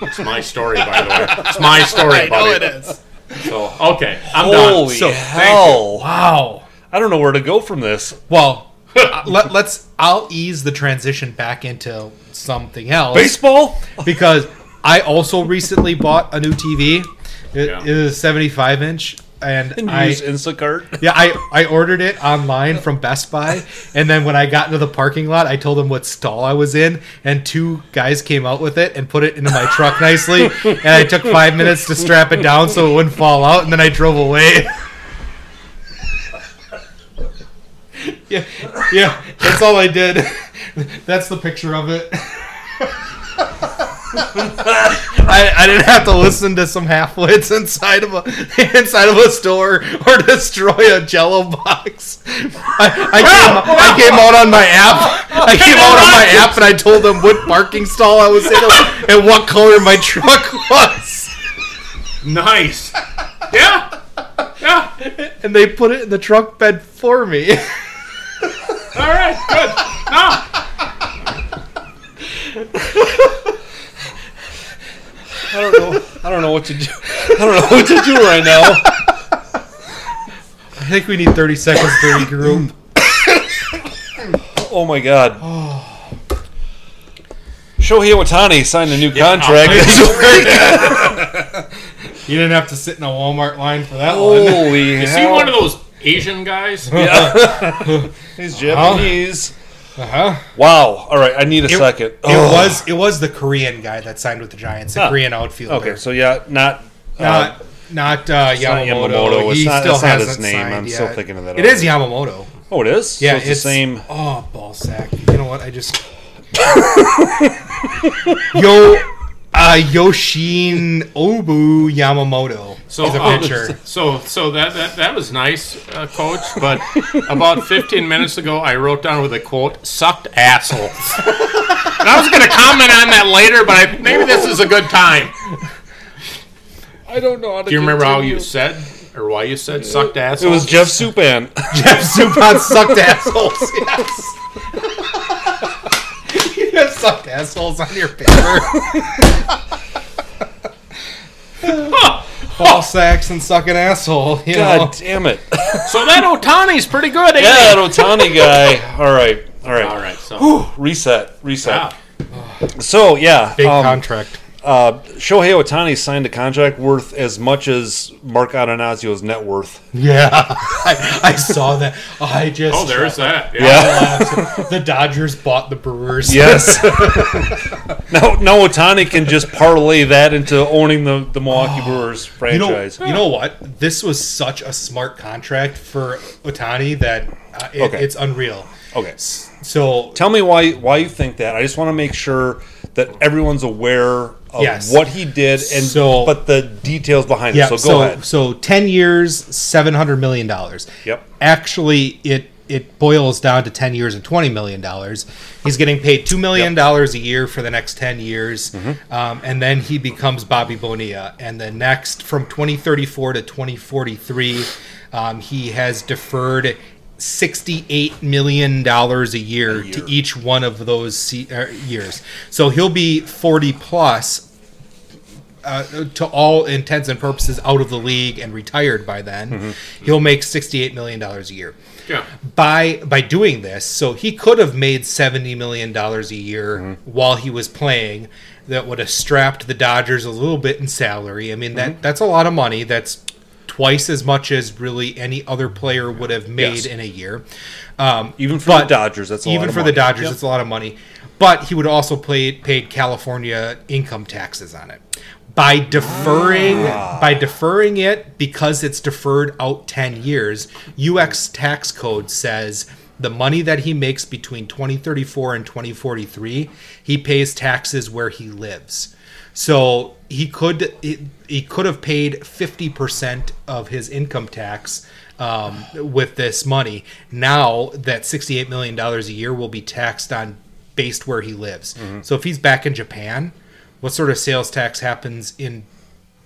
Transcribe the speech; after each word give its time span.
It's 0.08 0.18
my 0.18 0.40
story, 0.40 0.76
by 0.78 1.02
the 1.02 1.08
way. 1.08 1.26
It's 1.48 1.60
my 1.60 1.80
story, 1.84 2.28
buddy. 2.28 2.50
it 2.50 2.62
is. 2.62 3.00
So 3.44 3.70
okay, 3.80 4.18
I'm 4.34 4.50
done. 4.50 4.72
Holy 4.72 4.94
So, 4.94 5.10
hell! 5.10 5.98
Wow. 5.98 6.64
I 6.90 6.98
don't 6.98 7.10
know 7.10 7.18
where 7.18 7.32
to 7.32 7.40
go 7.40 7.60
from 7.60 7.80
this. 7.80 8.18
Well, 8.30 8.72
uh, 8.96 9.22
let, 9.26 9.52
let's. 9.52 9.86
I'll 9.98 10.26
ease 10.30 10.64
the 10.64 10.72
transition 10.72 11.32
back 11.32 11.64
into 11.64 12.10
something 12.32 12.90
else. 12.90 13.14
Baseball? 13.14 13.78
because 14.06 14.46
I 14.82 15.00
also 15.00 15.44
recently 15.44 15.94
bought 15.94 16.32
a 16.34 16.40
new 16.40 16.52
TV. 16.52 17.04
It, 17.54 17.68
Yeah. 17.68 17.80
it 17.80 17.88
is 17.88 18.12
a 18.12 18.14
75 18.14 18.82
inch, 18.82 19.16
and 19.40 19.72
And 19.78 19.90
I 19.90 20.06
use 20.06 20.20
Instacart? 20.20 20.98
yeah 21.02 21.12
I 21.14 21.32
I 21.52 21.64
ordered 21.64 22.00
it 22.00 22.22
online 22.24 22.78
from 22.78 22.98
Best 23.00 23.30
Buy, 23.30 23.62
and 23.94 24.08
then 24.10 24.24
when 24.24 24.36
I 24.36 24.46
got 24.46 24.66
into 24.66 24.78
the 24.78 24.86
parking 24.88 25.28
lot, 25.28 25.46
I 25.46 25.56
told 25.56 25.78
them 25.78 25.88
what 25.88 26.04
stall 26.04 26.44
I 26.44 26.52
was 26.52 26.74
in, 26.74 27.00
and 27.24 27.44
two 27.46 27.82
guys 27.92 28.20
came 28.20 28.44
out 28.44 28.60
with 28.60 28.76
it 28.78 28.96
and 28.96 29.08
put 29.08 29.24
it 29.24 29.36
into 29.36 29.50
my 29.50 29.64
truck 29.72 30.00
nicely, 30.00 30.46
and 30.64 30.88
I 30.88 31.04
took 31.04 31.22
five 31.22 31.56
minutes 31.56 31.86
to 31.86 31.94
strap 31.94 32.32
it 32.32 32.42
down 32.42 32.68
so 32.68 32.90
it 32.90 32.94
wouldn't 32.94 33.14
fall 33.14 33.44
out, 33.44 33.62
and 33.64 33.72
then 33.72 33.80
I 33.80 33.88
drove 33.88 34.16
away. 34.16 34.66
Yeah, 38.28 38.44
yeah, 38.92 39.22
that's 39.40 39.60
all 39.62 39.76
I 39.76 39.86
did. 39.88 40.24
That's 41.06 41.28
the 41.28 41.36
picture 41.36 41.74
of 41.74 41.88
it. 41.88 42.12
I, 44.14 45.52
I 45.54 45.66
didn't 45.66 45.84
have 45.84 46.04
to 46.04 46.16
listen 46.16 46.56
to 46.56 46.66
some 46.66 46.86
half-wits 46.86 47.50
inside 47.50 48.02
of 48.04 48.14
a 48.14 48.24
inside 48.78 49.08
of 49.08 49.18
a 49.18 49.30
store 49.30 49.84
or 50.06 50.18
destroy 50.18 50.96
a 50.96 51.04
Jello 51.04 51.50
box. 51.50 52.22
I, 52.26 52.88
I 53.12 53.20
came 53.20 53.52
I 53.76 53.92
came 54.00 54.14
out 54.14 54.34
on 54.34 54.50
my 54.50 54.64
app. 54.64 55.28
I 55.30 55.56
came 55.56 55.76
out 55.76 55.98
on 55.98 56.10
my 56.10 56.26
app 56.40 56.56
and 56.56 56.64
I 56.64 56.72
told 56.72 57.02
them 57.02 57.20
what 57.22 57.46
parking 57.46 57.84
stall 57.84 58.18
I 58.18 58.28
was 58.28 58.46
in 58.46 59.14
and 59.14 59.26
what 59.26 59.46
color 59.46 59.78
my 59.80 59.96
truck 59.96 60.52
was. 60.70 61.28
Nice. 62.24 62.92
Yeah. 63.52 64.00
Yeah. 64.60 65.34
And 65.42 65.54
they 65.54 65.66
put 65.66 65.90
it 65.90 66.02
in 66.02 66.08
the 66.08 66.18
truck 66.18 66.58
bed 66.58 66.80
for 66.80 67.26
me. 67.26 67.50
All 67.52 67.58
right. 68.96 69.36
Good. 69.48 69.68
No. 69.68 69.74
Ah. 70.10 70.54
I 75.54 75.60
don't 75.60 75.72
know. 75.78 76.02
I 76.24 76.30
don't 76.30 76.42
know 76.42 76.52
what 76.52 76.64
to 76.66 76.74
do. 76.74 76.86
I 77.30 77.36
don't 77.38 77.54
know 77.54 77.66
what 77.76 77.86
to 77.86 78.00
do 78.04 78.14
right 78.16 78.44
now. 78.44 78.62
I 80.80 80.90
think 80.90 81.06
we 81.06 81.16
need 81.16 81.34
30 81.34 81.54
seconds 81.56 81.90
to 82.00 82.06
regroup. 82.06 82.72
Oh 84.70 84.84
my 84.86 85.00
god. 85.00 85.32
Shohei 87.78 88.12
Ohtani 88.14 88.64
signed 88.64 88.90
a 88.90 88.96
new 88.98 89.10
contract. 89.12 89.72
You 92.28 92.36
didn't 92.36 92.52
have 92.52 92.68
to 92.68 92.76
sit 92.76 92.98
in 92.98 93.04
a 93.04 93.06
Walmart 93.06 93.56
line 93.56 93.84
for 93.84 93.94
that 93.94 94.14
one. 94.18 94.46
Holy 94.46 94.96
Is 94.96 95.08
hell. 95.14 95.28
he 95.28 95.32
one 95.32 95.48
of 95.48 95.54
those 95.54 95.78
Asian 96.02 96.44
guys? 96.44 96.90
Yeah. 96.92 97.32
He's 98.36 98.58
Japanese. 98.58 99.56
Uh-huh. 99.98 100.36
Wow. 100.56 101.06
All 101.10 101.18
right, 101.18 101.34
I 101.36 101.44
need 101.44 101.64
a 101.64 101.68
second. 101.68 102.12
It 102.24 102.24
was 102.24 102.86
it 102.86 102.92
was 102.92 103.20
the 103.20 103.28
Korean 103.28 103.80
guy 103.82 104.00
that 104.00 104.18
signed 104.18 104.40
with 104.40 104.50
the 104.50 104.56
Giants, 104.56 104.94
the 104.94 105.00
Huh. 105.00 105.08
Korean 105.10 105.32
outfielder. 105.32 105.74
Okay, 105.76 105.96
so 105.96 106.10
yeah, 106.10 106.44
not. 106.48 106.82
Uh, 107.18 107.24
not 107.24 107.64
not 107.90 108.30
uh, 108.30 108.50
it's 108.52 108.62
not 108.62 108.86
Yamamoto. 108.86 109.10
Yamamoto. 109.10 109.50
It's 109.50 109.58
He 109.60 109.64
not- 109.66 109.80
still 109.82 109.92
that's 109.98 110.02
hasn't 110.04 110.28
his 110.28 110.38
name. 110.38 110.66
I'm 110.66 110.86
yet. 110.86 110.94
still 110.94 111.08
thinking 111.08 111.36
of 111.36 111.44
that 111.46 111.58
It 111.58 111.64
other 111.64 111.74
is 111.74 111.82
Yamamoto. 111.82 112.46
oh, 112.70 112.80
it 112.82 112.86
is. 112.86 113.20
Yeah, 113.20 113.32
so 113.32 113.36
it's, 113.38 113.48
the 113.48 113.54
same. 113.56 114.00
Oh, 114.08 114.48
ball 114.52 114.72
sack. 114.74 115.10
You 115.12 115.36
know 115.38 115.46
what? 115.46 115.62
I 115.62 115.70
just 115.70 115.96
Yo 118.54 118.96
uh 119.58 119.76
Yoshin 119.76 121.02
Obu 121.14 121.92
Yamamoto. 121.92 122.76
So, 122.88 123.06
is 123.06 123.14
a 123.14 123.22
um, 123.22 123.40
pitcher. 123.40 123.78
so, 123.84 124.18
so 124.20 124.50
that, 124.52 124.72
that 124.72 124.96
that 124.96 125.14
was 125.14 125.30
nice, 125.30 125.86
uh, 125.90 126.06
Coach. 126.06 126.40
But 126.58 126.80
about 127.28 127.64
15 127.64 128.08
minutes 128.08 128.38
ago, 128.38 128.58
I 128.58 128.76
wrote 128.76 129.02
down 129.02 129.22
with 129.22 129.32
a 129.34 129.40
quote: 129.40 129.86
"Sucked 129.86 130.28
asshole." 130.34 130.80
and 130.80 132.08
I 132.08 132.18
was 132.18 132.30
going 132.30 132.42
to 132.42 132.48
comment 132.48 132.90
on 132.90 133.08
that 133.10 133.26
later, 133.26 133.64
but 133.66 133.76
I, 133.76 133.98
maybe 133.98 134.24
this 134.24 134.46
is 134.46 134.60
a 134.60 134.66
good 134.66 134.84
time. 134.84 135.28
I 137.08 137.20
don't 137.20 137.40
know 137.40 137.56
how 137.56 137.62
to. 137.62 137.68
Do 137.68 137.74
you 137.74 137.80
remember 137.80 138.04
how 138.04 138.20
you 138.20 138.40
said 138.40 138.82
or 139.16 139.28
why 139.28 139.42
you 139.44 139.56
said 139.56 139.84
"sucked 139.84 140.16
assholes? 140.16 140.42
It 140.42 140.54
was 140.54 140.66
Jeff 140.66 140.86
Suppan. 140.86 141.54
Jeff 141.74 142.00
Suppan 142.02 142.58
sucked 142.58 142.98
assholes. 142.98 143.72
Yes. 143.74 144.34
you 146.80 146.84
have 146.84 146.92
sucked 146.94 147.26
assholes 147.26 147.80
on 147.80 147.92
your 147.94 148.08
paper. 148.08 148.32
Ball 152.58 152.82
sacks 152.82 153.30
and 153.30 153.42
sucking 153.42 153.76
asshole. 153.76 154.40
You 154.46 154.54
know? 154.54 154.78
God 154.78 154.92
damn 154.98 155.26
it. 155.26 155.40
So 155.88 156.04
that 156.06 156.24
Ohtani's 156.24 156.86
pretty 156.86 157.10
good, 157.10 157.34
ain't 157.36 157.44
Yeah, 157.44 157.74
he? 157.74 157.74
that 157.74 157.90
Ohtani 157.90 158.34
guy. 158.34 158.96
All 158.98 159.12
right. 159.12 159.44
All 159.64 159.72
right. 159.72 159.84
All 159.84 159.98
right. 159.98 160.16
So 160.16 160.70
Reset. 160.78 161.34
Reset. 161.42 161.94
Yeah. 162.18 162.66
So 162.78 163.16
yeah, 163.16 163.54
Big 163.54 163.66
um, 163.66 163.82
contract. 163.82 164.38
Uh, 164.62 164.98
Shohei 165.18 165.54
Ohtani 165.62 165.96
signed 165.96 166.26
a 166.26 166.28
contract 166.28 166.80
worth 166.80 167.12
as 167.14 167.38
much 167.38 167.68
as 167.68 168.12
Mark 168.24 168.52
Attanasio's 168.52 169.22
net 169.22 169.44
worth. 169.44 169.88
Yeah, 169.94 170.28
I, 170.32 171.20
I 171.22 171.36
saw 171.36 171.76
that. 171.76 171.96
I 172.20 172.50
just 172.50 172.76
Oh, 172.76 172.84
there's 172.84 173.16
that. 173.16 173.54
Yeah. 173.54 173.60
Yeah. 173.60 174.62
the 174.70 174.80
Dodgers 174.80 175.36
bought 175.36 175.70
the 175.70 175.76
Brewers. 175.76 176.34
Yes. 176.34 176.82
now, 178.12 178.34
now 178.40 178.66
Ohtani 178.66 179.08
can 179.08 179.26
just 179.26 179.48
parlay 179.52 180.04
that 180.04 180.34
into 180.34 180.66
owning 180.68 181.04
the, 181.04 181.28
the 181.32 181.40
Milwaukee 181.40 181.84
Brewers 181.84 182.26
franchise. 182.26 182.52
You 182.54 182.58
know, 182.58 182.74
franchise. 182.74 183.00
you 183.00 183.14
know 183.14 183.28
what? 183.28 183.78
This 183.78 184.02
was 184.02 184.22
such 184.22 184.60
a 184.62 184.72
smart 184.72 185.18
contract 185.18 185.78
for 185.78 186.16
Ohtani 186.42 186.98
that 186.98 187.28
uh, 187.54 187.68
it, 187.72 187.82
Okay. 187.82 188.02
it's 188.02 188.16
unreal. 188.16 188.66
okay. 188.96 189.14
So 189.16 190.12
Tell 190.12 190.30
me 190.30 190.42
why 190.42 190.72
why 190.72 190.96
you 190.98 191.08
think 191.08 191.36
that. 191.38 191.54
I 191.54 191.62
just 191.62 191.76
want 191.78 191.88
to 191.88 191.92
make 191.92 192.14
sure 192.14 192.62
that 192.94 193.10
everyone's 193.20 193.62
aware 193.62 194.30
of 194.50 194.62
Yes. 194.62 194.92
what 194.92 195.08
he 195.08 195.24
did 195.24 195.60
and 195.74 195.84
So- 195.84 196.24
but 196.26 196.46
the 196.46 196.62
details 196.62 197.26
behind 197.26 197.56
yeah, 197.56 197.66
it. 197.66 197.68
So 197.68 197.76
go 197.76 197.82
so 197.82 198.02
ahead. 198.02 198.24
so 198.24 198.52
ten 198.54 198.88
years, 198.88 199.36
seven 199.54 199.94
hundred 199.94 200.16
million 200.20 200.46
dollars. 200.46 200.86
Yep. 201.04 201.22
Actually, 201.40 202.20
it 202.24 202.50
it 202.68 202.98
boils 202.98 203.40
down 203.40 203.64
to 203.64 203.70
ten 203.70 203.94
years 203.94 204.14
and 204.14 204.22
twenty 204.22 204.50
million 204.50 204.80
dollars. 204.82 205.24
He's 205.64 205.78
getting 205.78 206.00
paid 206.00 206.26
two 206.26 206.36
million 206.36 206.74
dollars 206.74 207.14
a 207.14 207.18
year 207.18 207.46
for 207.46 207.62
the 207.62 207.70
next 207.70 207.96
ten 207.96 208.20
years, 208.20 208.70
Mm-hmm. 208.72 209.12
um, 209.12 209.40
and 209.42 209.62
then 209.62 209.80
he 209.80 209.96
becomes 209.96 210.44
Bobby 210.44 210.76
Bonilla. 210.76 211.32
And 211.40 211.58
the 211.60 211.70
next 211.70 212.22
from 212.22 212.44
twenty 212.46 212.76
thirty 212.76 213.06
four 213.06 213.32
to 213.32 213.40
twenty 213.40 213.76
forty 213.76 214.16
three, 214.16 214.64
um, 215.14 215.40
he 215.40 215.70
has 215.70 216.02
deferred. 216.02 216.76
Sixty-eight 217.18 218.22
million 218.22 218.82
dollars 218.84 219.34
a 219.34 219.38
year, 219.38 219.82
to 219.82 220.04
each 220.08 220.36
one 220.36 220.62
of 220.62 220.86
those 220.86 221.16
se- 221.16 221.48
uh, 221.50 221.66
years. 221.86 222.22
So 222.48 222.68
he'll 222.70 222.88
be 222.88 223.20
forty 223.20 223.72
plus 223.72 224.44
uh, 225.64 226.04
to 226.14 226.24
all 226.26 226.64
intents 226.64 227.08
and 227.08 227.18
purposes 227.18 227.58
out 227.64 227.80
of 227.80 227.90
the 227.90 227.98
league 227.98 228.38
and 228.38 228.54
retired 228.54 229.04
by 229.04 229.22
then, 229.22 229.50
Mm-hmm. 229.50 230.04
he'll 230.04 230.20
make 230.20 230.42
sixty-eight 230.44 230.94
million 230.94 231.18
dollars 231.18 231.50
a 231.50 231.54
year. 231.54 231.74
Yeah. 232.08 232.24
By 232.54 233.02
by 233.04 233.20
doing 233.20 233.62
this, 233.62 233.84
so 233.84 234.12
he 234.12 234.32
could 234.32 234.58
have 234.58 234.74
made 234.76 235.04
seventy 235.04 235.54
million 235.56 235.92
dollars 235.92 236.30
a 236.30 236.36
year 236.36 236.78
Mm-hmm. 236.78 237.10
while 237.10 237.34
he 237.36 237.50
was 237.50 237.66
playing. 237.68 238.28
That 238.68 238.86
would 238.86 238.98
have 238.98 239.08
strapped 239.08 239.66
the 239.66 239.72
Dodgers 239.72 240.26
a 240.26 240.30
little 240.30 240.58
bit 240.58 240.78
in 240.78 240.88
salary. 240.88 241.50
I 241.52 241.56
mean 241.56 241.74
that 241.76 242.02
that's 242.02 242.20
a 242.20 242.26
lot 242.26 242.46
of 242.46 242.52
money. 242.52 242.82
That's 242.84 243.24
twice 243.78 244.10
as 244.10 244.24
much 244.24 244.50
as 244.50 244.80
really 244.80 245.16
any 245.16 245.46
other 245.46 245.68
player 245.68 246.10
would 246.10 246.30
have 246.30 246.48
made 246.48 246.74
Yes. 246.74 246.84
in 246.86 246.98
a 246.98 247.04
year. 247.06 247.44
Um, 247.96 248.34
Even 248.36 248.58
for 248.58 248.76
the 248.76 248.84
Dodgers, 248.86 249.28
that's 249.28 249.46
a 249.46 249.50
even 249.50 249.60
lot 249.60 249.68
of 249.68 249.74
for 249.74 249.80
money. 249.80 249.92
the 249.92 249.96
Dodgers, 249.96 250.22
Yep. 250.24 250.32
it's 250.32 250.42
a 250.42 250.46
lot 250.48 250.60
of 250.60 250.66
money. 250.66 250.96
But 251.38 251.66
he 251.66 251.76
would 251.76 251.86
also 251.86 252.16
play, 252.16 252.50
paid 252.50 252.90
California 252.90 253.76
income 253.86 254.24
taxes 254.26 254.74
on 254.74 254.90
it 254.90 255.00
by 255.54 255.78
deferring 255.78 256.86
Ah. 256.88 257.18
by 257.20 257.34
deferring 257.34 257.98
it 257.98 258.36
because 258.36 258.82
it's 258.82 258.98
deferred 258.98 259.54
out 259.60 259.86
ten 259.86 260.24
years. 260.24 260.66
UX 260.96 261.46
tax 261.46 261.92
code 261.92 262.32
says 262.32 262.86
the 263.20 263.30
money 263.30 263.62
that 263.62 263.80
he 263.80 263.94
makes 263.94 264.24
between 264.24 264.66
2034 264.66 265.54
and 265.54 265.64
2043, 265.64 266.68
he 267.00 267.16
pays 267.16 267.54
taxes 267.54 268.10
where 268.10 268.30
he 268.30 268.48
lives. 268.48 269.14
So 269.54 270.14
he 270.28 270.46
could 270.46 270.94
he, 271.02 271.28
he 271.48 271.62
could 271.62 271.86
have 271.86 272.00
paid 272.02 272.40
50% 272.40 273.52
of 273.66 273.88
his 273.88 274.08
income 274.08 274.48
tax 274.48 275.08
um, 275.38 275.84
with 275.94 276.36
this 276.36 276.66
money. 276.66 277.04
Now 277.30 277.90
that 277.94 278.26
68 278.26 278.68
million 278.68 278.94
dollars 278.94 279.28
a 279.28 279.32
year 279.32 279.52
will 279.52 279.68
be 279.68 279.80
taxed 279.80 280.32
on 280.32 280.56
based 280.96 281.26
where 281.26 281.40
he 281.40 281.52
lives. 281.52 281.94
Mm-hmm. 281.94 282.22
So 282.22 282.34
if 282.34 282.44
he's 282.44 282.58
back 282.58 282.84
in 282.84 282.94
Japan, 282.94 283.52
what 284.00 284.12
sort 284.12 284.30
of 284.30 284.38
sales 284.38 284.70
tax 284.70 285.00
happens 285.00 285.54
in 285.58 285.84